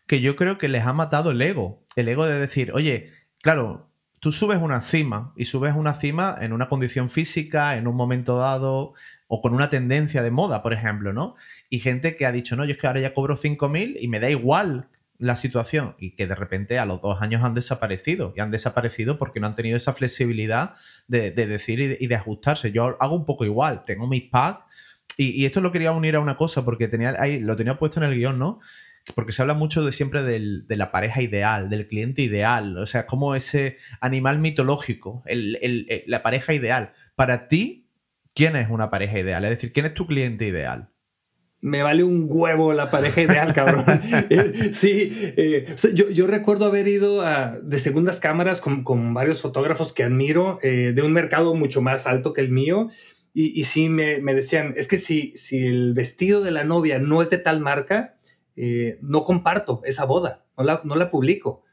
que 0.07 0.20
yo 0.20 0.37
creo 0.37 0.59
que 0.59 0.68
les 0.68 0.85
ha 0.85 0.93
matado 0.93 1.33
el 1.33 1.43
ego. 1.43 1.85
El 1.97 2.09
ego 2.09 2.27
de 2.27 2.39
decir, 2.39 2.70
oye, 2.72 3.11
claro, 3.43 3.91
tú 4.20 4.33
subes 4.33 4.59
una 4.61 4.81
cima 4.81 5.33
y 5.37 5.47
subes 5.47 5.74
una 5.74 5.95
cima 5.95 6.37
en 6.41 6.53
una 6.53 6.68
condición 6.68 7.11
física, 7.11 7.77
en 7.77 7.89
un 7.89 7.97
momento 7.97 8.37
dado, 8.37 8.95
o 9.27 9.41
con 9.41 9.55
una 9.55 9.70
tendencia 9.70 10.22
de 10.22 10.31
moda, 10.31 10.62
por 10.62 10.72
ejemplo, 10.72 11.12
¿no? 11.12 11.35
Y 11.68 11.81
gente 11.81 12.16
que 12.16 12.27
ha 12.27 12.33
dicho, 12.33 12.55
no, 12.55 12.64
yo 12.64 12.72
es 12.72 12.79
que 12.79 12.87
ahora 12.87 13.01
ya 13.01 13.12
cobro 13.12 13.37
5.000 13.37 13.97
y 14.01 14.09
me 14.09 14.20
da 14.20 14.31
igual 14.31 14.89
la 15.19 15.37
situación 15.37 15.95
y 15.99 16.14
que 16.14 16.27
de 16.27 16.35
repente 16.35 16.79
a 16.79 16.87
los 16.87 17.01
dos 17.01 17.23
años 17.23 17.43
han 17.43 17.55
desaparecido 17.55 18.33
y 18.37 18.41
han 18.41 18.51
desaparecido 18.51 19.19
porque 19.19 19.41
no 19.41 19.47
han 19.47 19.55
tenido 19.55 19.77
esa 19.77 19.95
flexibilidad 19.95 20.75
de, 21.09 21.31
decir 21.31 21.81
y 21.99 22.07
de, 22.07 22.14
ajustarse. 22.14 22.73
Yo 22.73 22.97
hago 23.01 23.17
un 23.17 23.25
poco 23.25 23.45
igual, 23.45 23.85
tengo 23.85 24.07
mis 24.07 24.25
packs 24.25 24.64
y, 25.17 25.45
esto 25.47 25.61
lo 25.61 25.73
quería 25.73 25.93
unir 25.93 26.17
a 26.17 26.21
una 26.21 26.37
cosa 26.37 26.64
porque 26.64 26.89
tenía 26.89 27.14
ahí, 27.19 27.41
lo 27.41 27.57
tenía 27.57 27.79
puesto 27.79 28.01
en 28.01 28.11
el 28.11 28.17
guion, 28.17 28.39
¿no? 28.39 28.61
Porque 29.14 29.33
se 29.33 29.41
habla 29.41 29.55
mucho 29.55 29.85
de 29.85 29.93
siempre 29.93 30.23
de 30.23 30.77
la 30.77 30.91
pareja 30.91 31.23
ideal, 31.23 31.71
del 31.71 31.87
cliente 31.87 32.23
ideal, 32.23 32.77
o 32.77 32.87
sea, 32.87 33.07
como 33.07 33.37
ese 33.37 33.79
animal 34.01 34.41
mitológico, 34.41 35.23
la 35.27 36.23
pareja 36.23 36.55
ideal. 36.55 36.93
Para 37.14 37.47
ti, 37.47 37.89
¿quién 38.35 38.57
es 38.57 38.69
una 38.69 38.91
pareja 38.91 39.21
ideal? 39.21 39.45
Es 39.45 39.51
decir, 39.51 39.73
¿quién 39.73 39.87
es 39.87 39.95
tu 39.95 40.07
cliente 40.07 40.47
ideal? 40.47 40.91
Me 41.67 41.83
vale 41.83 42.05
un 42.05 42.29
huevo 42.31 42.73
la 42.73 42.93
pareja 42.93 43.23
ideal, 43.23 43.53
cabrón. 43.53 43.85
Eh, 44.31 44.73
sí, 44.73 45.11
eh, 45.37 45.67
yo, 45.93 46.27
recuerdo 46.27 46.67
haber 46.67 46.87
ido 46.87 47.23
a, 47.23 47.59
de 47.61 47.79
segundas 47.79 48.21
cámaras 48.21 48.61
con, 48.61 49.14
varios 49.14 49.41
fotógrafos 49.41 49.93
que 49.93 50.05
admiro, 50.05 50.59
eh, 50.62 50.93
de 50.95 51.03
un 51.03 51.12
mercado 51.12 51.55
mucho 51.55 51.83
más 51.83 52.07
alto 52.07 52.33
que 52.33 52.41
el 52.41 52.51
mío, 52.51 52.89
y, 53.35 53.59
y 53.59 53.64
sí 53.64 53.89
me, 53.89 54.21
decían, 54.35 54.75
es 54.77 54.87
que 54.87 54.99
si, 54.99 55.33
si 55.35 55.67
el 55.67 55.93
vestido 55.93 56.41
de 56.41 56.53
la 56.53 56.64
novia 56.64 56.99
no 56.99 57.21
es 57.21 57.31
de 57.31 57.39
tal 57.39 57.61
marca, 57.61 58.17
no 59.01 59.25
comparto 59.25 59.83
esa 59.85 60.05
boda, 60.05 60.47
no 60.57 60.64
la, 60.64 60.81
no 60.85 60.95
la 60.95 61.11
publico. 61.11 61.64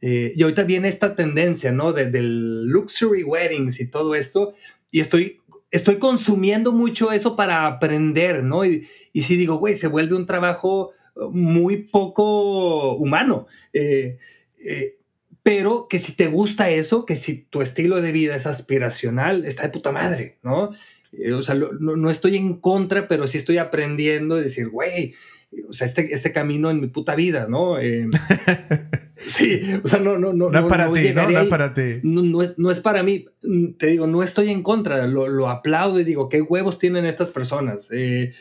y 0.00 0.40
ahorita 0.40 0.62
viene 0.62 0.88
esta 0.88 1.14
tendencia, 1.16 1.72
¿no? 1.72 1.92
De, 1.92 2.06
del 2.06 2.66
luxury 2.66 3.24
weddings 3.24 3.80
y 3.80 3.90
todo 3.90 4.14
esto, 4.14 4.54
y 4.90 5.00
estoy 5.00 5.41
estoy 5.72 5.98
consumiendo 5.98 6.70
mucho 6.70 7.10
eso 7.10 7.34
para 7.34 7.66
aprender, 7.66 8.44
¿no? 8.44 8.64
Y, 8.64 8.86
si 9.14 9.36
digo, 9.36 9.56
güey, 9.56 9.74
se 9.74 9.88
vuelve 9.88 10.14
un 10.14 10.26
trabajo 10.26 10.92
muy 11.32 11.78
poco 11.78 12.94
humano. 12.94 13.46
Eh, 13.72 14.18
eh, 14.64 14.98
pero 15.42 15.88
que 15.88 15.98
si 15.98 16.12
te 16.12 16.28
gusta 16.28 16.70
eso, 16.70 17.04
que 17.04 17.16
si 17.16 17.38
tu 17.38 17.62
estilo 17.62 18.00
de 18.00 18.12
vida 18.12 18.36
es 18.36 18.46
aspiracional, 18.46 19.44
está 19.44 19.64
de 19.64 19.70
puta 19.70 19.90
madre, 19.90 20.38
¿no? 20.42 20.70
Eh, 21.12 21.32
o 21.32 21.42
sea, 21.42 21.54
no, 21.54 22.10
estoy 22.10 22.36
en 22.36 22.60
contra, 22.60 23.08
pero 23.08 23.26
sí 23.26 23.38
estoy 23.38 23.58
aprendiendo 23.58 24.38
y 24.38 24.42
decir, 24.42 24.68
güey, 24.68 25.14
o 25.68 25.72
sea, 25.72 25.86
este, 25.86 26.12
este 26.12 26.32
camino 26.32 26.70
en 26.70 26.80
mi 26.80 26.88
puta 26.88 27.14
vida, 27.14 27.46
¿no? 27.48 27.76
Sí, 29.26 29.60
o 29.84 29.86
sea, 29.86 30.00
no, 30.00 30.18
no, 30.18 30.32
no. 30.32 30.50
No 30.50 30.58
es 30.58 30.66
para 30.66 30.92
ti, 30.92 31.12
¿no? 31.14 31.30
No 31.30 31.40
es 31.40 31.48
para 31.48 31.74
ti. 31.74 31.92
No, 32.02 32.42
es, 32.42 32.58
no, 32.58 32.70
es, 32.70 32.80
para 32.80 33.02
mí. 33.02 33.26
Te 33.78 33.86
digo, 33.86 34.06
no 34.06 34.22
estoy 34.22 34.50
en 34.50 34.62
contra, 34.62 35.06
lo, 35.06 35.28
lo 35.28 35.48
aplaudo 35.48 36.00
y 36.00 36.04
digo, 36.04 36.28
¿qué 36.28 36.42
huevos 36.42 36.78
tienen 36.78 37.06
estas 37.06 37.30
personas? 37.30 37.90
Eh, 37.92 38.32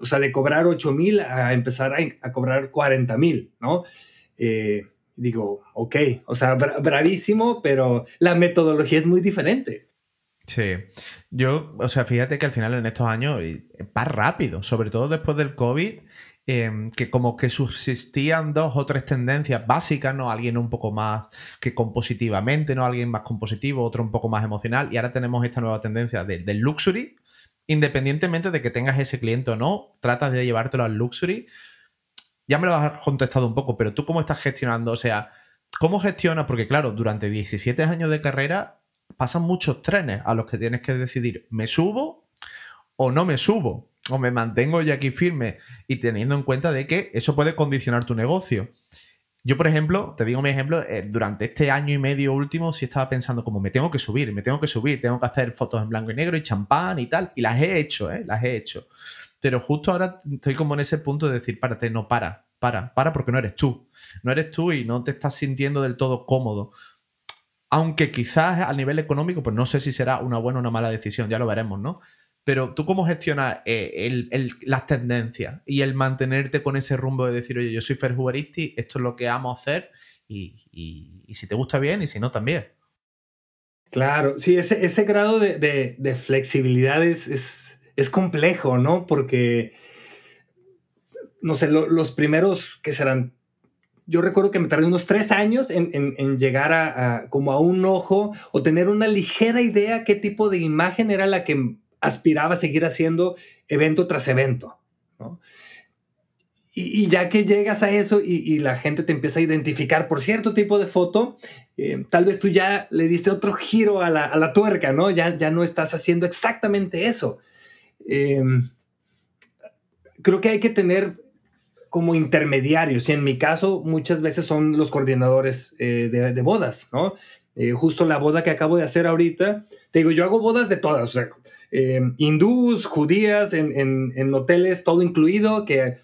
o 0.00 0.06
sea, 0.06 0.18
de 0.18 0.32
cobrar 0.32 0.66
8 0.66 0.92
mil 0.92 1.20
a 1.20 1.52
empezar 1.52 1.94
a, 1.94 2.32
cobrar 2.32 2.70
40 2.70 3.16
mil, 3.16 3.52
¿no? 3.60 3.84
Eh, 4.36 4.86
digo, 5.14 5.60
ok, 5.74 5.96
o 6.26 6.34
sea, 6.34 6.54
bravísimo, 6.54 7.62
pero 7.62 8.04
la 8.18 8.34
metodología 8.34 8.98
es 8.98 9.06
muy 9.06 9.20
diferente. 9.20 9.88
Sí, 10.46 10.74
yo, 11.30 11.76
o 11.78 11.88
sea, 11.88 12.04
fíjate 12.04 12.40
que 12.40 12.46
al 12.46 12.52
final 12.52 12.74
en 12.74 12.84
estos 12.84 13.06
años 13.06 13.40
va 13.96 14.04
rápido, 14.04 14.64
sobre 14.64 14.90
todo 14.90 15.08
después 15.08 15.36
del 15.36 15.54
COVID 15.54 16.00
Em, 16.44 16.90
que 16.90 17.08
como 17.08 17.36
que 17.36 17.50
subsistían 17.50 18.52
dos 18.52 18.72
o 18.74 18.84
tres 18.84 19.04
tendencias 19.04 19.64
básicas, 19.64 20.12
¿no? 20.12 20.28
Alguien 20.28 20.56
un 20.56 20.70
poco 20.70 20.90
más 20.90 21.28
que 21.60 21.72
compositivamente, 21.72 22.74
¿no? 22.74 22.84
Alguien 22.84 23.10
más 23.10 23.22
compositivo, 23.22 23.84
otro 23.84 24.02
un 24.02 24.10
poco 24.10 24.28
más 24.28 24.44
emocional. 24.44 24.88
Y 24.90 24.96
ahora 24.96 25.12
tenemos 25.12 25.44
esta 25.44 25.60
nueva 25.60 25.80
tendencia 25.80 26.24
del 26.24 26.58
luxury. 26.58 27.16
Independientemente 27.68 28.50
de 28.50 28.60
que 28.60 28.70
tengas 28.70 28.98
ese 28.98 29.20
cliente 29.20 29.52
o 29.52 29.56
no, 29.56 29.96
tratas 30.00 30.32
de 30.32 30.44
llevártelo 30.44 30.82
al 30.84 30.96
luxury. 30.96 31.46
Ya 32.48 32.58
me 32.58 32.66
lo 32.66 32.74
has 32.74 32.98
contestado 33.02 33.46
un 33.46 33.54
poco, 33.54 33.76
pero 33.76 33.94
tú 33.94 34.04
cómo 34.04 34.20
estás 34.20 34.40
gestionando, 34.40 34.92
o 34.92 34.96
sea, 34.96 35.30
¿cómo 35.78 36.00
gestionas? 36.00 36.46
Porque 36.46 36.68
claro, 36.68 36.92
durante 36.92 37.30
17 37.30 37.84
años 37.84 38.10
de 38.10 38.20
carrera 38.20 38.80
pasan 39.16 39.42
muchos 39.42 39.82
trenes 39.82 40.22
a 40.24 40.34
los 40.34 40.46
que 40.46 40.58
tienes 40.58 40.82
que 40.82 40.94
decidir, 40.94 41.46
¿me 41.50 41.66
subo 41.66 42.26
o 42.96 43.12
no 43.12 43.24
me 43.24 43.38
subo, 43.38 43.91
o 44.10 44.18
me 44.18 44.30
mantengo 44.30 44.82
ya 44.82 44.94
aquí 44.94 45.10
firme 45.10 45.58
y 45.86 45.96
teniendo 45.96 46.34
en 46.34 46.42
cuenta 46.42 46.72
de 46.72 46.86
que 46.86 47.10
eso 47.14 47.34
puede 47.34 47.54
condicionar 47.54 48.04
tu 48.04 48.14
negocio. 48.14 48.70
Yo, 49.44 49.56
por 49.56 49.66
ejemplo, 49.66 50.14
te 50.16 50.24
digo 50.24 50.40
mi 50.40 50.50
ejemplo, 50.50 50.82
eh, 50.82 51.02
durante 51.02 51.46
este 51.46 51.70
año 51.70 51.94
y 51.94 51.98
medio 51.98 52.32
último 52.32 52.72
sí 52.72 52.84
estaba 52.84 53.08
pensando 53.08 53.42
como 53.42 53.58
me 53.58 53.70
tengo 53.70 53.90
que 53.90 53.98
subir, 53.98 54.32
me 54.32 54.42
tengo 54.42 54.60
que 54.60 54.68
subir, 54.68 55.00
tengo 55.00 55.18
que 55.18 55.26
hacer 55.26 55.52
fotos 55.52 55.82
en 55.82 55.88
blanco 55.88 56.12
y 56.12 56.14
negro 56.14 56.36
y 56.36 56.42
champán 56.42 57.00
y 57.00 57.06
tal, 57.06 57.32
y 57.34 57.40
las 57.40 57.60
he 57.60 57.78
hecho, 57.78 58.12
¿eh? 58.12 58.24
Las 58.24 58.42
he 58.44 58.54
hecho. 58.56 58.86
Pero 59.40 59.58
justo 59.58 59.90
ahora 59.90 60.20
estoy 60.32 60.54
como 60.54 60.74
en 60.74 60.80
ese 60.80 60.98
punto 60.98 61.26
de 61.26 61.34
decir, 61.34 61.58
párate, 61.58 61.90
no 61.90 62.06
para, 62.06 62.46
para, 62.60 62.94
para 62.94 63.12
porque 63.12 63.32
no 63.32 63.38
eres 63.38 63.56
tú. 63.56 63.88
No 64.22 64.30
eres 64.30 64.52
tú 64.52 64.70
y 64.70 64.84
no 64.84 65.02
te 65.02 65.10
estás 65.10 65.34
sintiendo 65.34 65.82
del 65.82 65.96
todo 65.96 66.24
cómodo. 66.26 66.72
Aunque 67.68 68.12
quizás 68.12 68.60
a 68.60 68.72
nivel 68.72 69.00
económico, 69.00 69.42
pues 69.42 69.56
no 69.56 69.66
sé 69.66 69.80
si 69.80 69.90
será 69.90 70.18
una 70.18 70.38
buena 70.38 70.58
o 70.58 70.60
una 70.60 70.70
mala 70.70 70.90
decisión, 70.90 71.28
ya 71.28 71.40
lo 71.40 71.46
veremos, 71.46 71.80
¿no? 71.80 72.00
Pero 72.44 72.74
tú 72.74 72.84
cómo 72.84 73.06
gestionas 73.06 73.58
eh, 73.66 74.28
las 74.62 74.86
tendencias 74.86 75.62
y 75.64 75.82
el 75.82 75.94
mantenerte 75.94 76.62
con 76.62 76.76
ese 76.76 76.96
rumbo 76.96 77.26
de 77.26 77.34
decir, 77.34 77.58
oye, 77.58 77.72
yo 77.72 77.80
soy 77.80 77.96
Fer 77.96 78.16
esto 78.16 78.98
es 78.98 79.02
lo 79.02 79.14
que 79.14 79.28
amo 79.28 79.52
hacer 79.52 79.90
y, 80.26 81.24
si 81.32 81.46
te 81.46 81.54
gusta 81.54 81.78
bien 81.78 82.02
y 82.02 82.06
si 82.06 82.18
no 82.18 82.30
también. 82.30 82.66
Claro, 83.90 84.38
sí, 84.38 84.56
ese, 84.56 84.84
ese 84.84 85.04
grado 85.04 85.38
de, 85.38 86.16
flexibilidad 86.20 87.04
es, 87.04 87.76
es, 87.94 88.10
complejo, 88.10 88.78
¿no? 88.78 89.06
Porque, 89.06 89.72
no 91.42 91.54
sé, 91.54 91.70
los 91.70 92.10
primeros 92.12 92.80
que 92.82 92.92
serán 92.92 93.34
yo 94.06 94.20
recuerdo 94.20 94.50
que 94.50 94.58
me 94.58 94.68
tardé 94.68 94.86
unos 94.86 95.06
tres 95.06 95.30
años 95.30 95.70
en, 95.70 96.38
llegar 96.38 96.72
a, 96.72 97.28
como 97.30 97.52
a 97.52 97.60
un 97.60 97.84
ojo 97.84 98.32
o 98.50 98.62
tener 98.62 98.88
una 98.88 99.06
ligera 99.06 99.60
idea 99.60 100.04
qué 100.04 100.14
tipo 100.14 100.50
de 100.50 100.58
imagen 100.58 101.10
era 101.10 101.26
la 101.26 101.44
que 101.44 101.76
aspiraba 102.02 102.54
a 102.54 102.58
seguir 102.58 102.84
haciendo 102.84 103.36
evento 103.68 104.06
tras 104.06 104.28
evento. 104.28 104.78
Y, 106.74 107.06
ya 107.08 107.28
que 107.28 107.44
llegas 107.44 107.82
a 107.82 107.90
eso 107.90 108.20
y, 108.22 108.58
la 108.58 108.76
gente 108.76 109.02
te 109.02 109.12
empieza 109.12 109.40
a 109.40 109.42
identificar 109.42 110.08
por 110.08 110.20
cierto 110.20 110.54
tipo 110.54 110.78
de 110.78 110.86
foto, 110.86 111.36
eh, 111.76 112.04
tal 112.08 112.24
vez 112.24 112.38
tú 112.38 112.48
ya 112.48 112.88
le 112.90 113.08
diste 113.08 113.30
otro 113.30 113.52
giro 113.52 114.02
a 114.02 114.10
la, 114.10 114.52
tuerca, 114.52 114.92
¿no? 114.92 115.10
Ya, 115.10 115.36
ya 115.36 115.50
no 115.50 115.64
estás 115.64 115.94
haciendo 115.94 116.26
exactamente 116.26 117.06
eso. 117.06 117.38
Em, 118.06 118.68
creo 120.22 120.40
que 120.40 120.48
hay 120.48 120.60
que 120.60 120.70
tener 120.70 121.16
como 121.90 122.14
intermediarios 122.14 123.06
y 123.10 123.12
en 123.12 123.22
mi 123.22 123.36
caso 123.36 123.82
muchas 123.84 124.22
veces 124.22 124.46
son 124.46 124.78
los 124.78 124.90
coordinadores 124.90 125.76
eh, 125.78 126.08
de, 126.10 126.42
bodas, 126.42 126.88
¿no? 126.90 127.14
Eh, 127.54 127.72
justo 127.72 128.06
la 128.06 128.16
boda 128.16 128.42
que 128.42 128.48
acabo 128.48 128.78
de 128.78 128.84
hacer 128.84 129.06
ahorita, 129.06 129.66
te 129.90 129.98
digo, 129.98 130.10
yo 130.10 130.24
hago 130.24 130.40
bodas 130.40 130.70
de 130.70 130.78
todas, 130.78 131.10
o 131.10 131.12
sea, 131.12 131.28
eh, 131.74 132.02
hindús, 132.18 132.84
judías, 132.84 133.54
en, 133.54 134.34
hoteles, 134.34 134.84
todo 134.84 135.00
incluido, 135.00 135.64
que, 135.64 135.96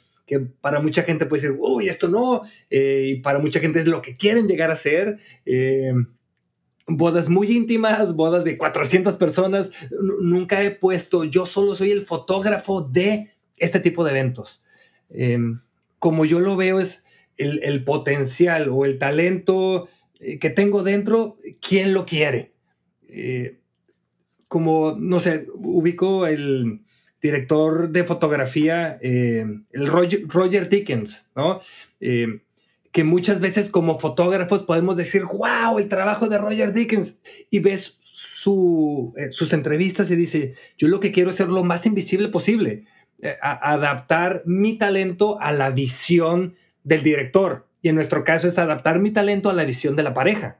para 0.62 0.80
mucha 0.80 1.02
gente 1.02 1.26
puede 1.26 1.42
decir, 1.42 1.58
uy, 1.60 1.88
esto 1.88 2.08
no, 2.08 2.42
eh, 2.70 3.04
y 3.08 3.20
para 3.20 3.38
mucha 3.38 3.60
gente 3.60 3.78
es 3.78 3.86
lo 3.86 4.00
que 4.00 4.14
quieren 4.14 4.48
llegar 4.48 4.70
a 4.70 4.76
ser. 4.76 5.18
Eh, 5.44 5.92
bodas 6.86 7.28
muy 7.28 7.50
íntimas, 7.50 8.16
bodas 8.16 8.44
de 8.44 8.56
400 8.56 9.16
personas. 9.16 9.70
nunca 10.22 10.62
he 10.62 10.70
puesto, 10.70 11.24
yo 11.24 11.44
solo 11.44 11.74
soy 11.74 11.90
el 11.92 12.06
fotógrafo 12.06 12.80
de 12.80 13.32
este 13.58 13.78
tipo 13.78 14.04
de 14.04 14.10
eventos. 14.12 14.62
como 15.98 16.24
yo 16.24 16.40
lo 16.40 16.56
veo 16.56 16.80
es 16.80 17.04
el, 17.36 17.60
el 17.62 17.84
potencial 17.84 18.70
o 18.70 18.86
el 18.86 18.98
talento 18.98 19.88
que 20.18 20.50
tengo 20.50 20.82
dentro, 20.82 21.36
¿quién 21.60 21.92
lo 21.92 22.06
quiere? 22.06 22.52
Como, 24.48 24.96
no 24.98 25.20
sé, 25.20 25.46
ubico 25.54 26.26
el 26.26 26.80
director 27.20 27.90
de 27.90 28.04
fotografía, 28.04 28.98
eh, 29.02 29.44
el 29.72 29.86
Roger, 29.86 30.68
Dickens, 30.68 31.30
¿no? 31.36 31.60
Eh, 32.00 32.40
que 32.90 33.04
muchas 33.04 33.40
veces 33.40 33.70
como 33.70 33.98
fotógrafos 33.98 34.62
podemos 34.62 34.96
decir, 34.96 35.24
wow, 35.24 35.78
el 35.78 35.88
trabajo 35.88 36.28
de 36.28 36.38
Roger 36.38 36.72
Dickens, 36.72 37.20
y 37.50 37.58
ves 37.58 37.98
eh, 38.06 39.28
sus 39.30 39.52
entrevistas 39.52 40.10
y 40.10 40.16
dice, 40.16 40.54
yo 40.78 40.88
lo 40.88 41.00
que 41.00 41.12
quiero 41.12 41.30
es 41.30 41.36
ser 41.36 41.48
lo 41.48 41.62
más 41.64 41.84
invisible 41.84 42.28
posible, 42.28 42.84
adaptar 43.42 44.42
mi 44.46 44.78
talento 44.78 45.40
a 45.40 45.52
la 45.52 45.70
visión 45.70 46.54
del 46.84 47.02
director, 47.02 47.66
y 47.82 47.90
en 47.90 47.96
nuestro 47.96 48.24
caso 48.24 48.48
es 48.48 48.58
adaptar 48.58 49.00
mi 49.00 49.10
talento 49.10 49.50
a 49.50 49.52
la 49.52 49.64
visión 49.64 49.96
de 49.96 50.04
la 50.04 50.14
pareja 50.14 50.58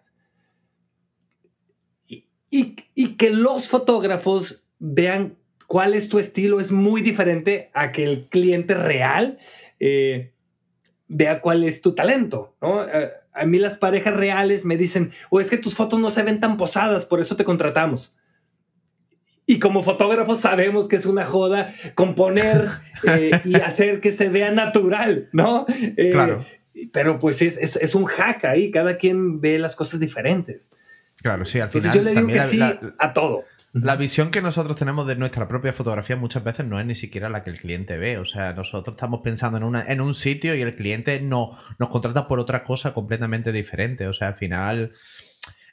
y, 2.51 2.77
que 3.17 3.31
los 3.31 3.69
fotógrafos 3.69 4.63
vean 4.79 5.37
cuál 5.67 5.95
es 5.95 6.09
tu 6.09 6.19
estilo 6.19 6.61
es 6.61 6.73
muy 6.73 7.03
diferente 7.03 7.71
a 7.75 7.93
que 7.93 8.05
el 8.05 8.29
cliente 8.29 8.75
real 8.75 9.39
eh, 9.81 10.33
vea 11.09 11.41
cuál 11.41 11.65
es 11.65 11.83
tu 11.83 11.95
talento, 11.95 12.57
¿no? 12.61 12.87
Eh, 12.87 13.11
a 13.33 13.45
mí 13.45 13.59
las 13.59 13.77
parejas 13.77 14.17
reales 14.17 14.65
me 14.65 14.77
dicen, 14.77 15.13
o 15.31 15.41
es 15.41 15.49
que 15.49 15.59
tus 15.59 15.75
fotos 15.75 16.01
no 16.01 16.11
se 16.11 16.23
ven 16.23 16.41
tan 16.41 16.57
posadas, 16.57 17.05
por 17.05 17.21
eso 17.21 17.37
te 17.37 17.45
contratamos. 17.45 18.17
Y 19.47 19.59
como 19.59 19.83
fotógrafos 19.83 20.41
sabemos 20.41 20.89
que 20.89 20.97
es 20.97 21.07
una 21.07 21.25
joda 21.25 21.73
componer 21.95 22.69
eh, 23.07 23.31
y 23.45 23.55
hacer 23.57 24.01
que 24.01 24.13
se 24.13 24.29
vea 24.29 24.51
natural, 24.51 25.29
¿no? 25.33 25.67
claro. 26.13 26.45
Pero 26.93 27.19
pues 27.19 27.43
es, 27.43 27.57
es, 27.57 27.77
es 27.77 27.95
un 27.95 28.05
hack 28.05 28.45
ahí, 28.45 28.71
cada 28.71 28.99
quien 28.99 29.41
ve 29.41 29.59
las 29.59 29.75
cosas 29.75 29.99
diferentes. 29.99 30.71
Claro, 31.23 31.45
sí, 31.45 31.61
al 31.61 31.71
final. 31.71 31.95
yo 31.95 32.03
le 32.03 32.15
digo 32.15 32.27
que 32.27 32.41
sí 32.43 32.61
a 32.99 33.13
todo. 33.13 33.45
La 33.73 33.97
visión 33.97 34.31
que 34.31 34.41
nosotros 34.41 34.77
tenemos 34.77 35.07
de 35.07 35.17
nuestra 35.17 35.47
propia 35.47 35.73
fotografía 35.73 36.17
muchas 36.17 36.43
veces 36.43 36.67
no 36.67 36.81
es 36.81 36.87
ni 36.87 36.95
siquiera 36.95 37.29
la 37.29 37.45
que 37.45 37.51
el 37.51 37.61
cliente 37.61 37.99
ve. 37.99 38.19
O 38.19 38.25
sea, 38.25 38.55
nosotros 38.55 38.95
estamos 38.95 39.21
pensando 39.23 39.59
en, 39.59 39.65
una, 39.65 39.85
en 39.87 40.01
un 40.01 40.15
sitio 40.15 40.55
y 40.55 40.63
el 40.63 40.75
cliente 40.75 41.21
no, 41.21 41.53
nos 41.79 41.91
contrata 41.91 42.27
por 42.27 42.39
otra 42.39 42.65
cosa 42.65 42.95
completamente 42.95 43.53
diferente. 43.53 44.09
O 44.09 44.15
sea, 44.15 44.29
al 44.29 44.35
final 44.37 44.93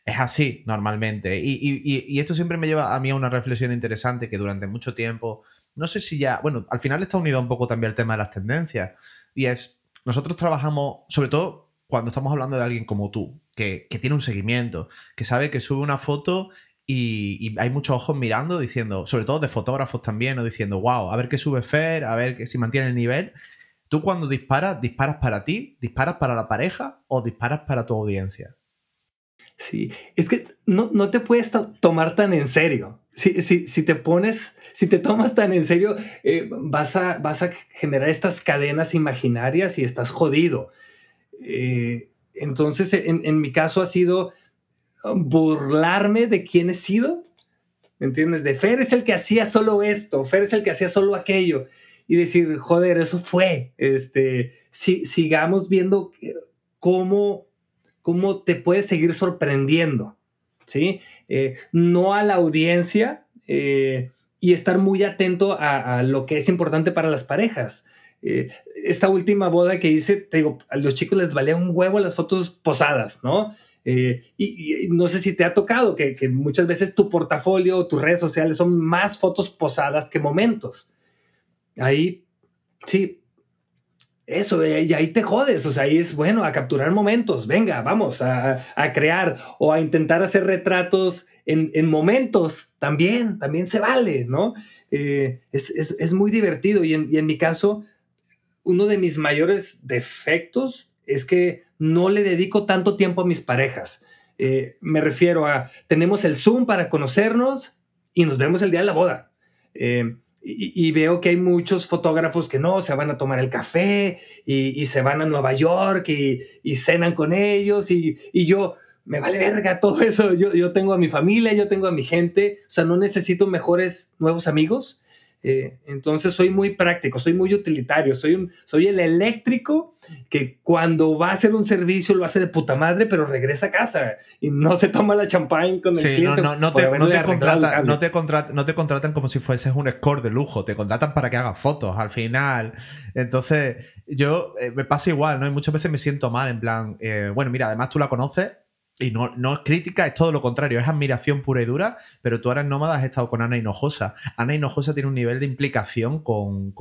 es 0.03 0.19
así 0.19 0.63
normalmente. 0.67 1.39
Y, 1.39 1.81
y, 1.83 2.19
esto 2.19 2.35
siempre 2.35 2.57
me 2.57 2.67
lleva 2.67 2.95
a 2.95 2.99
mí 2.99 3.11
a 3.11 3.15
una 3.15 3.29
reflexión 3.29 3.71
interesante 3.71 4.29
que 4.29 4.37
durante 4.37 4.67
mucho 4.67 4.93
tiempo, 4.93 5.43
no 5.75 5.87
sé 5.87 6.01
si 6.01 6.17
ya, 6.17 6.41
bueno, 6.43 6.67
al 6.69 6.81
final 6.81 7.01
está 7.01 7.17
unido 7.17 7.39
un 7.39 7.47
poco 7.47 7.65
también 7.65 7.91
al 7.91 7.95
tema 7.95 8.15
de 8.15 8.19
las 8.19 8.31
tendencias. 8.31 8.91
Y 9.33 9.45
es, 9.45 9.79
nosotros 10.03 10.35
trabajamos, 10.35 11.05
sobre 11.07 11.29
todo 11.29 11.71
cuando 11.87 12.09
estamos 12.09 12.31
hablando 12.31 12.57
de 12.57 12.63
alguien 12.63 12.85
como 12.85 13.09
tú, 13.09 13.39
que, 13.55 13.87
tiene 14.01 14.13
un 14.13 14.21
seguimiento, 14.21 14.89
que 15.15 15.25
sabe 15.25 15.49
que 15.49 15.59
sube 15.59 15.81
una 15.81 15.97
foto 15.97 16.49
y, 16.85 17.55
hay 17.57 17.69
muchos 17.69 17.95
ojos 17.95 18.15
mirando, 18.15 18.59
diciendo, 18.59 19.07
sobre 19.07 19.25
todo 19.25 19.39
de 19.39 19.47
fotógrafos 19.47 20.01
también, 20.01 20.37
o 20.37 20.43
diciendo, 20.43 20.79
wow, 20.79 21.11
a 21.11 21.17
ver 21.17 21.29
qué 21.29 21.37
sube 21.37 21.63
Fer, 21.63 22.03
a 22.03 22.15
ver 22.15 22.37
que 22.37 22.47
si 22.47 22.57
mantiene 22.57 22.89
el 22.89 22.95
nivel. 22.95 23.33
Tú 23.87 24.01
cuando 24.01 24.27
disparas, 24.27 24.81
disparas 24.81 25.17
para 25.17 25.45
ti, 25.45 25.77
disparas 25.79 26.15
para 26.17 26.35
la 26.35 26.47
pareja 26.47 27.01
o 27.07 27.21
disparas 27.21 27.61
para 27.67 27.85
tu 27.85 27.95
audiencia. 27.95 28.55
Sí, 29.57 29.93
es 30.15 30.27
que 30.27 30.47
no, 30.65 30.89
no 30.91 31.09
te 31.09 31.21
puedes 31.21 31.49
tomar 31.79 32.15
tan 32.15 32.33
en 32.33 32.47
serio. 32.47 32.99
Si, 33.13 33.41
si, 33.41 33.67
si, 33.67 33.83
te 33.83 33.95
pones, 33.95 34.53
si 34.73 34.87
te 34.87 34.99
tomas 34.99 35.33
tan 35.33 35.53
en 35.53 35.63
serio, 35.63 35.95
eh, 36.23 36.49
vas, 36.51 36.97
a, 36.97 37.19
vas 37.19 37.41
a 37.41 37.51
generar 37.69 38.09
estas 38.09 38.41
cadenas 38.41 38.93
imaginarias 38.93 39.79
y 39.79 39.85
estás 39.85 40.09
jodido. 40.09 40.71
Eh, 41.41 42.09
entonces, 42.35 42.93
en, 42.93 43.39
mi 43.39 43.51
caso 43.51 43.81
ha 43.81 43.85
sido 43.85 44.31
burlarme 45.03 46.27
de 46.27 46.43
quién 46.43 46.69
he 46.69 46.73
sido. 46.73 47.23
¿Me 47.99 48.07
entiendes? 48.07 48.43
De 48.43 48.55
Fer 48.55 48.79
es 48.79 48.91
el 48.93 49.03
que 49.03 49.13
hacía 49.13 49.45
solo 49.45 49.83
esto, 49.83 50.25
Fer 50.25 50.43
es 50.43 50.53
el 50.53 50.63
que 50.63 50.71
hacía 50.71 50.89
solo 50.89 51.15
aquello. 51.15 51.65
Y 52.07 52.17
decir, 52.17 52.57
joder, 52.57 52.97
eso 52.97 53.19
fue. 53.19 53.73
Este, 53.77 54.51
si, 54.69 55.05
sigamos 55.05 55.69
viendo 55.69 56.11
cómo, 56.79 57.47
cómo 58.01 58.43
te 58.43 58.55
puedes 58.55 58.85
seguir 58.85 59.13
sorprendiendo. 59.13 60.17
¿Sí? 60.65 60.99
Eh, 61.29 61.55
no 61.71 62.15
a 62.15 62.23
la 62.23 62.35
audiencia 62.35 63.25
eh, 63.47 64.11
y 64.39 64.53
estar 64.53 64.77
muy 64.77 65.03
atento 65.03 65.57
a, 65.59 66.03
lo 66.03 66.25
que 66.25 66.37
es 66.37 66.49
importante 66.49 66.91
para 66.91 67.09
las 67.09 67.23
parejas. 67.23 67.85
Eh, 68.27 68.49
esta 68.83 69.07
última 69.07 69.49
boda 69.49 69.79
que 69.79 69.87
hice, 69.87 70.15
te 70.15 70.37
digo, 70.37 70.57
a 70.67 70.77
los 70.77 70.95
chicos 70.95 71.15
les 71.15 71.35
valía 71.35 71.55
un 71.55 71.69
huevo 71.71 71.99
las 71.99 72.15
fotos 72.15 72.49
posadas, 72.49 73.19
¿no? 73.23 73.55
Eh, 73.85 74.23
y, 74.35 74.87
no 74.89 75.07
sé 75.07 75.21
si 75.21 75.33
te 75.33 75.43
ha 75.43 75.53
tocado 75.53 75.95
que, 75.95 76.17
muchas 76.29 76.65
veces 76.65 76.95
tu 76.95 77.07
portafolio 77.07 77.77
o 77.77 77.87
tus 77.87 78.01
redes 78.01 78.19
sociales 78.19 78.57
son 78.57 78.79
más 78.79 79.19
fotos 79.19 79.51
posadas 79.51 80.09
que 80.09 80.17
momentos. 80.17 80.91
Ahí, 81.77 82.25
sí, 82.87 83.21
eso, 84.25 84.63
eh, 84.63 84.81
y 84.81 84.93
ahí 84.93 85.09
te 85.09 85.21
jodes, 85.21 85.63
o 85.67 85.71
sea, 85.71 85.83
ahí 85.83 85.97
es 85.99 86.15
bueno 86.15 86.45
a 86.45 86.51
capturar 86.51 86.89
momentos, 86.91 87.45
venga, 87.45 87.83
vamos 87.83 88.23
a, 88.23 88.65
crear 88.91 89.37
o 89.59 89.71
a 89.71 89.79
intentar 89.79 90.23
hacer 90.23 90.45
retratos 90.45 91.27
en, 91.45 91.87
momentos, 91.87 92.71
también, 92.79 93.37
también 93.37 93.67
se 93.67 93.79
vale, 93.79 94.25
¿no? 94.25 94.55
es, 94.89 96.13
muy 96.13 96.31
divertido 96.31 96.83
y 96.83 96.95
en, 96.95 97.07
y 97.11 97.17
en 97.17 97.27
mi 97.27 97.37
caso, 97.37 97.83
uno 98.65 98.87
de 98.87 98.97
mis 98.97 99.17
mayores 99.17 99.87
defectos 99.87 100.91
es 101.05 101.23
que 101.23 101.63
no 101.77 102.09
le 102.09 102.23
dedico 102.23 102.65
tanto 102.65 102.97
tiempo 102.97 103.21
a 103.21 103.25
mis 103.25 103.41
parejas. 103.41 104.03
Eh, 104.37 104.77
me 104.81 104.99
refiero 104.99 105.45
a, 105.45 105.71
tenemos 105.87 106.25
el 106.25 106.35
Zoom 106.35 106.65
para 106.65 106.89
conocernos 106.89 107.77
y 108.13 108.25
nos 108.25 108.37
vemos 108.37 108.61
el 108.61 108.71
día 108.71 108.81
de 108.81 108.85
la 108.87 108.93
boda. 108.93 109.31
Eh, 109.73 110.17
y, 110.47 110.91
veo 110.91 111.21
que 111.21 111.29
hay 111.29 111.37
muchos 111.37 111.87
fotógrafos 111.87 112.49
que 112.49 112.59
no, 112.59 112.79
se 112.79 112.93
van 112.93 113.09
a 113.09 113.17
tomar 113.17 113.39
el 113.39 113.49
café 113.49 114.19
y, 114.45 114.85
se 114.85 115.01
van 115.01 115.23
a 115.23 115.25
Nueva 115.25 115.53
York 115.53 116.07
y, 116.07 116.75
cenan 116.75 117.15
con 117.15 117.33
ellos 117.33 117.89
y, 117.89 118.15
yo, 118.33 118.75
me 119.05 119.19
vale 119.19 119.39
verga 119.39 119.79
todo 119.79 120.01
eso. 120.01 120.35
Yo, 120.35 120.53
yo 120.53 120.71
tengo 120.71 120.93
a 120.93 120.99
mi 120.99 121.09
familia, 121.09 121.53
yo 121.53 121.67
tengo 121.67 121.87
a 121.87 121.91
mi 121.91 122.03
gente, 122.03 122.59
o 122.67 122.71
sea, 122.71 122.83
no 122.83 122.95
necesito 122.95 123.47
mejores 123.47 124.13
nuevos 124.19 124.47
amigos. 124.47 125.01
Eh, 125.47 125.77
entonces 125.85 126.33
soy 126.33 126.49
muy 126.49 126.71
práctico, 126.71 127.19
soy 127.19 127.33
muy 127.33 127.53
utilitario, 127.53 128.15
soy, 128.15 128.33
un, 128.33 128.51
soy 128.63 128.87
el 128.87 128.99
eléctrico 128.99 129.93
que 130.27 130.57
cuando 130.63 131.19
va 131.19 131.29
a 131.29 131.33
hacer 131.33 131.53
un 131.53 131.65
servicio 131.65 132.15
lo 132.15 132.25
hace 132.25 132.39
de 132.39 132.47
puta 132.47 132.73
madre, 132.73 133.05
pero 133.05 133.27
regresa 133.27 133.67
a 133.67 133.71
casa 133.71 134.13
y 134.41 134.49
no 134.49 134.75
se 134.75 134.87
toma 134.87 135.13
la 135.13 135.27
champagne 135.27 135.81
con 135.81 135.95
el 135.95 136.01
cliente. 136.01 136.41
No, 136.41 136.55
no, 136.55 136.73
te, 136.73 136.89
no, 136.97 137.07
te 137.07 137.21
contratan, 137.21 137.85
no, 137.85 137.99
te 137.99 138.11
no 138.53 138.65
te 138.65 138.73
contratan 138.73 139.13
como 139.13 139.29
si 139.29 139.37
fueses 139.37 139.71
un 139.75 139.87
score 139.87 140.23
de 140.23 140.31
lujo, 140.31 140.65
te 140.65 140.75
contratan 140.75 141.13
para 141.13 141.29
que 141.29 141.37
hagas 141.37 141.59
fotos 141.59 141.95
al 141.95 142.09
final. 142.09 142.73
Entonces, 143.13 143.85
yo 144.07 144.55
eh, 144.59 144.71
me 144.71 144.83
pasa 144.83 145.11
igual, 145.11 145.39
¿no? 145.39 145.45
Y 145.45 145.51
muchas 145.51 145.75
veces 145.75 145.91
me 145.91 145.99
siento 145.99 146.31
mal, 146.31 146.49
en 146.49 146.59
plan, 146.59 146.97
eh, 146.99 147.31
bueno, 147.31 147.51
mira, 147.51 147.67
además 147.67 147.91
tú 147.91 147.99
la 147.99 148.09
conoces 148.09 148.51
y 148.97 149.11
no, 149.11 149.35
no, 149.35 149.53
es 149.53 149.59
crítica, 149.65 150.07
es 150.07 150.13
todo 150.13 150.31
lo 150.31 150.41
contrario, 150.41 150.79
es 150.79 150.87
admiración 150.87 151.41
pura 151.41 151.61
y 151.61 151.65
dura, 151.65 151.97
pero 152.21 152.39
tú 152.39 152.49
ahora 152.49 152.61
en 152.61 152.69
Nómada 152.69 152.95
has 152.95 153.03
estado 153.03 153.29
con 153.29 153.41
Ana 153.41 153.57
Hinojosa. 153.57 154.15
Ana 154.37 154.55
Hinojosa 154.55 154.93
tiene 154.93 155.09
un 155.09 155.15
nivel 155.15 155.39
de 155.39 155.45
implicación 155.45 156.23
con, 156.23 156.73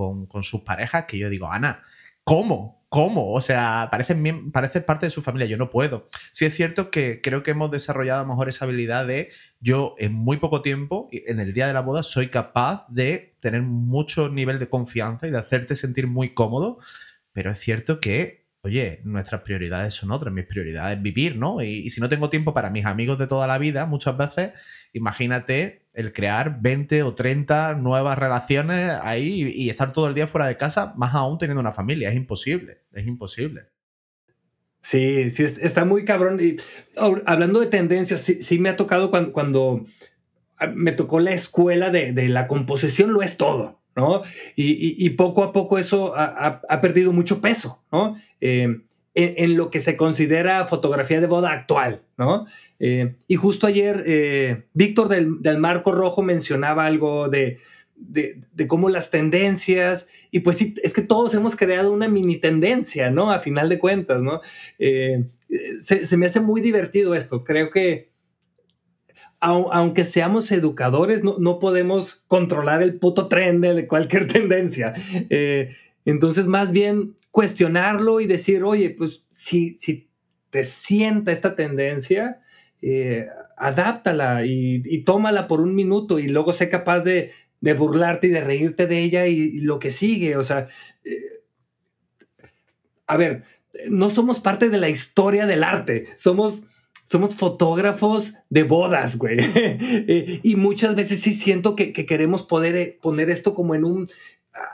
sus 0.43 0.61
parejas 0.63 1.07
que 1.07 1.19
yo 1.19 1.29
digo, 1.29 1.51
Ana, 1.51 1.83
¿cómo? 2.23 2.85
¿Cómo? 2.89 3.33
O 3.33 3.41
sea, 3.41 3.89
parece, 3.91 4.15
parece 4.53 4.81
parte 4.81 5.07
de 5.07 5.11
su 5.11 5.23
familia, 5.23 5.49
yo 5.49 5.57
no 5.57 5.71
puedo. 5.71 6.09
Sí 6.31 6.45
es 6.45 6.55
cierto 6.55 6.93
que 6.93 7.21
creo 7.21 7.43
que 7.43 7.51
hemos 7.51 7.73
desarrollado 7.73 8.21
a 8.21 8.23
lo 8.23 8.29
mejor 8.29 8.49
esa 8.49 8.67
habilidad 8.67 9.05
de 9.09 9.31
yo 9.59 9.97
en 9.99 10.13
muy 10.13 10.37
poco 10.37 10.63
tiempo, 10.63 11.09
en 11.11 11.41
el 11.41 11.53
día 11.53 11.67
de 11.67 11.73
la 11.73 11.81
boda, 11.81 12.05
soy 12.05 12.29
capaz 12.29 12.87
de 12.89 13.35
tener 13.41 13.63
mucho 13.63 14.29
nivel 14.29 14.61
de 14.61 14.69
confianza 14.69 15.27
y 15.27 15.33
de 15.33 15.39
hacerte 15.39 15.75
sentir 15.75 16.07
muy 16.07 16.35
cómodo, 16.35 16.79
pero 17.33 17.51
es 17.51 17.59
cierto 17.59 17.99
que 17.99 18.44
oye, 18.65 19.01
nuestras 19.05 19.43
prioridades 19.43 19.93
son 19.95 20.11
otras, 20.11 20.33
mis 20.33 20.47
prioridades 20.47 20.97
es 20.97 21.03
vivir, 21.03 21.37
¿no? 21.37 21.63
Y, 21.63 21.91
si 21.91 22.01
no 22.01 22.09
tengo 22.09 22.31
tiempo 22.31 22.55
para 22.55 22.71
mis 22.71 22.87
amigos 22.87 23.19
de 23.19 23.27
toda 23.27 23.47
la 23.47 23.59
vida, 23.59 23.85
muchas 23.85 24.17
veces, 24.17 24.53
imagínate 24.95 25.83
el 25.93 26.13
crear 26.13 26.61
20 26.63 27.03
o 27.03 27.15
30 27.15 27.75
nuevas 27.75 28.19
relaciones 28.19 28.91
ahí 29.03 29.53
y, 29.55 29.69
estar 29.69 29.93
todo 29.93 30.09
el 30.09 30.15
día 30.15 30.27
fuera 30.27 30.47
de 30.47 30.57
casa, 30.57 30.95
más 30.97 31.15
aún 31.15 31.39
teniendo 31.39 31.61
una 31.61 31.73
familia, 31.73 32.09
es 32.09 32.17
imposible, 32.17 32.79
es 32.93 33.07
imposible. 33.07 33.67
Sí, 34.81 35.29
sí, 35.31 35.45
está 35.45 35.85
muy 35.85 36.05
cabrón. 36.05 36.41
Y 36.41 36.57
hablando 37.27 37.61
de 37.61 37.67
tendencias, 37.67 38.21
sí, 38.21 38.59
me 38.59 38.71
ha 38.71 38.77
tocado 38.77 39.11
cuando, 39.11 39.33
cuando, 39.33 39.85
me 40.75 40.93
tocó 40.93 41.21
la 41.21 41.33
escuela 41.33 41.91
de, 41.91 42.13
de 42.13 42.29
la 42.29 42.47
composición, 42.47 43.13
lo 43.13 43.23
es 43.23 43.37
todo. 43.37 43.85
¿no? 43.97 44.23
Y, 44.57 45.09
poco 45.11 45.45
a 45.45 45.53
poco 45.53 45.79
eso 45.79 46.15
ha, 46.17 46.81
perdido 46.81 47.13
mucho 47.13 47.41
peso, 47.41 47.83
¿no? 47.93 48.17
Eh, 48.47 48.81
en, 49.17 49.57
lo 49.57 49.71
que 49.71 49.79
se 49.79 49.97
considera 49.97 50.67
fotografía 50.67 51.21
de 51.21 51.29
boda 51.29 51.53
actual, 51.53 52.03
¿no? 52.19 52.47
Eh, 52.81 53.15
y 53.29 53.37
justo 53.37 53.69
ayer 53.69 54.03
eh, 54.07 54.65
Víctor 54.73 55.07
del, 55.09 55.59
Marco 55.59 55.93
Rojo 55.93 56.21
mencionaba 56.23 56.85
algo 56.85 57.29
de, 57.29 57.59
cómo 58.67 58.89
las 58.89 59.11
tendencias, 59.11 60.09
y 60.33 60.41
pues 60.41 60.57
sí, 60.57 60.75
es 60.83 60.93
que 60.93 61.03
todos 61.03 61.33
hemos 61.35 61.55
creado 61.55 61.93
una 61.93 62.09
mini 62.09 62.39
tendencia, 62.39 63.09
¿no? 63.11 63.31
A 63.31 63.39
final 63.39 63.69
de 63.69 63.79
cuentas, 63.79 64.21
¿no? 64.23 64.41
Se, 64.79 66.05
se, 66.05 66.17
me 66.17 66.27
hace 66.27 66.41
muy 66.41 66.61
divertido 66.61 67.15
esto. 67.15 67.45
Creo 67.45 67.71
que 67.71 68.11
aunque 69.45 70.05
seamos 70.05 70.51
educadores, 70.53 71.23
no, 71.23 71.59
podemos 71.59 72.25
controlar 72.29 72.83
el 72.83 72.95
puto 72.95 73.29
tren 73.29 73.61
de 73.61 73.87
cualquier 73.87 74.27
tendencia. 74.33 74.95
Eh, 75.31 75.71
entonces, 76.05 76.47
más 76.47 76.73
bien 76.73 77.15
cuestionarlo 77.35 78.21
y 78.21 78.29
decir, 78.29 78.63
oye, 78.63 78.91
pues 78.91 79.27
si, 79.29 79.77
si 79.77 80.09
te 80.51 80.63
sienta 80.63 81.33
esta 81.33 81.57
tendencia, 81.57 82.41
eh, 82.81 83.27
adáptala 83.57 84.47
y, 84.47 85.03
tómala 85.03 85.49
por 85.49 85.61
un 85.61 85.75
minuto 85.75 86.21
y 86.21 86.29
luego 86.29 86.53
sé 86.53 86.69
capaz 86.69 87.01
de, 87.01 87.33
burlarte 87.77 88.29
y 88.29 88.31
de 88.31 88.41
reírte 88.41 88.87
de 88.87 89.01
ella 89.01 89.27
y, 89.27 89.59
lo 89.59 89.81
que 89.81 89.91
sigue. 89.91 90.37
O 90.37 90.45
sea, 90.45 90.69
eh, 91.05 91.43
a 93.09 93.17
ver, 93.17 93.43
no 93.91 94.11
somos 94.11 94.39
parte 94.39 94.69
de 94.71 94.79
la 94.79 94.89
historia 94.89 95.45
del 95.45 95.65
arte, 95.65 96.07
somos 96.15 96.67
somos 97.03 97.35
fotógrafos 97.35 98.35
de 98.49 98.63
bodas, 98.63 99.19
güey. 99.19 99.39
Eh, 100.07 100.41
y 100.45 100.55
muchas 100.55 100.95
veces 100.95 101.21
sí 101.21 101.35
siento 101.35 101.75
que, 101.75 101.93
queremos 101.93 102.45
poder 102.45 102.77
eh, 102.77 102.99
poner 103.03 103.29
esto 103.29 103.55
como 103.55 103.75
en 103.75 103.85
un 103.85 104.09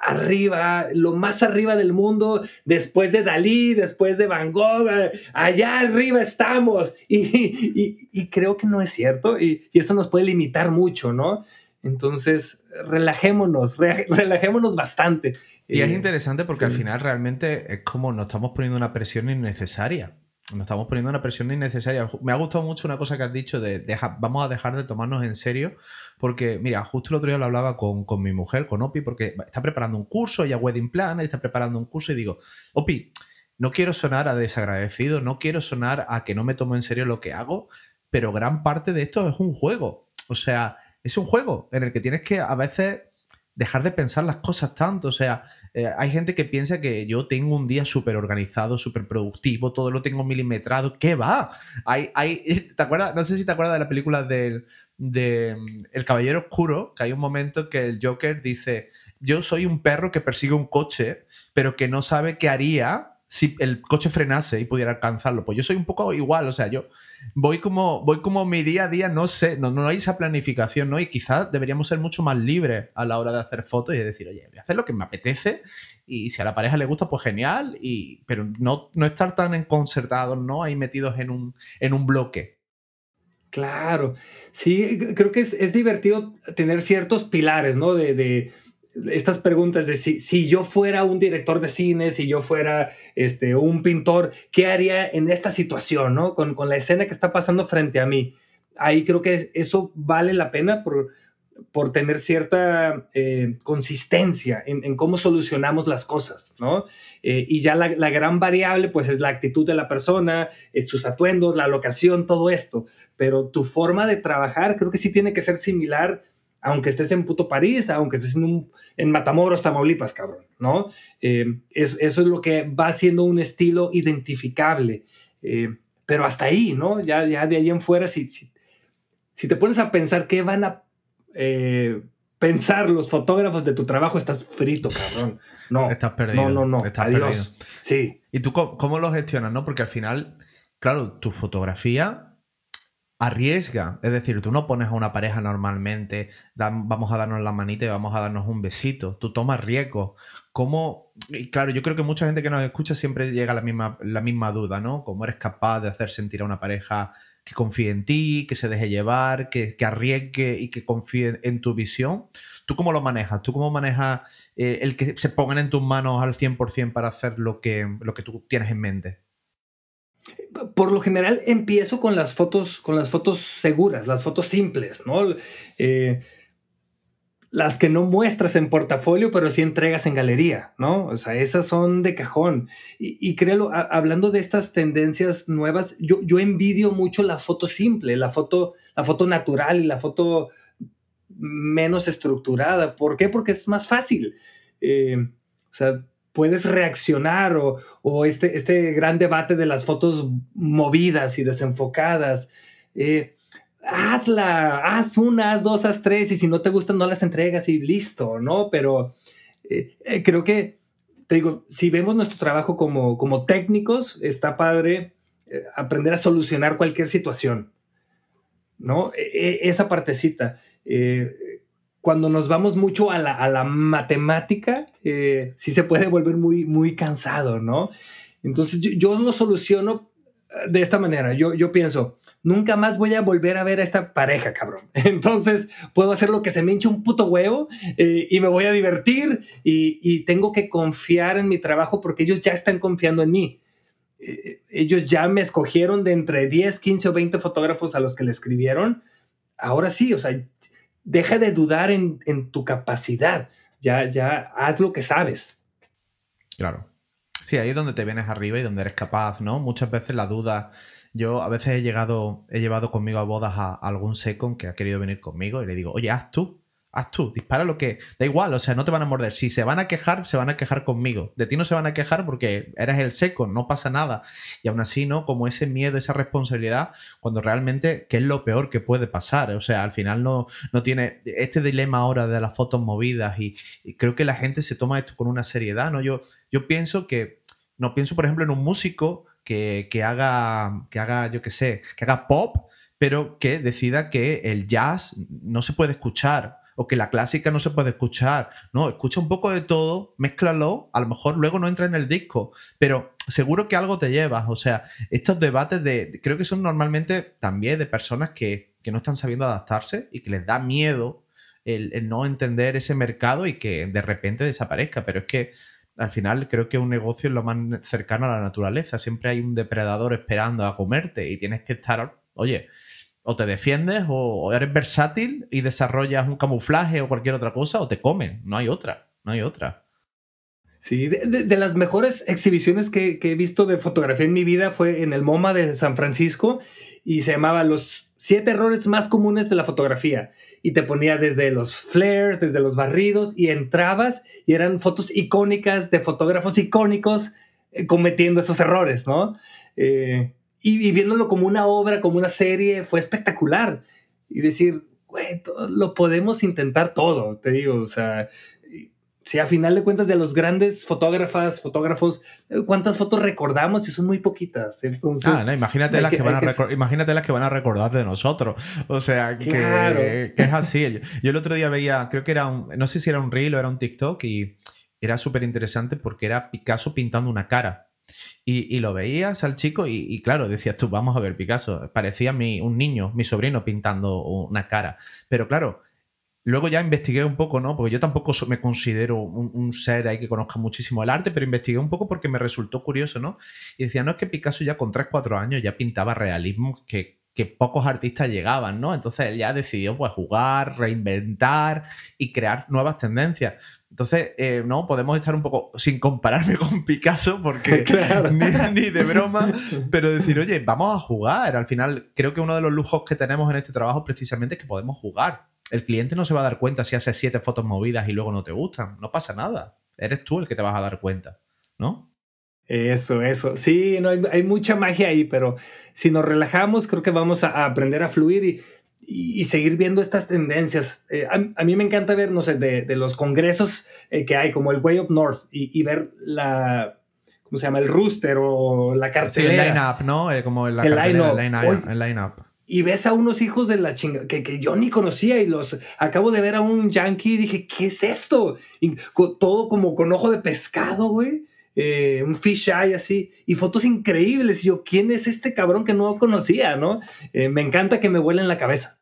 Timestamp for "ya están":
242.41-242.79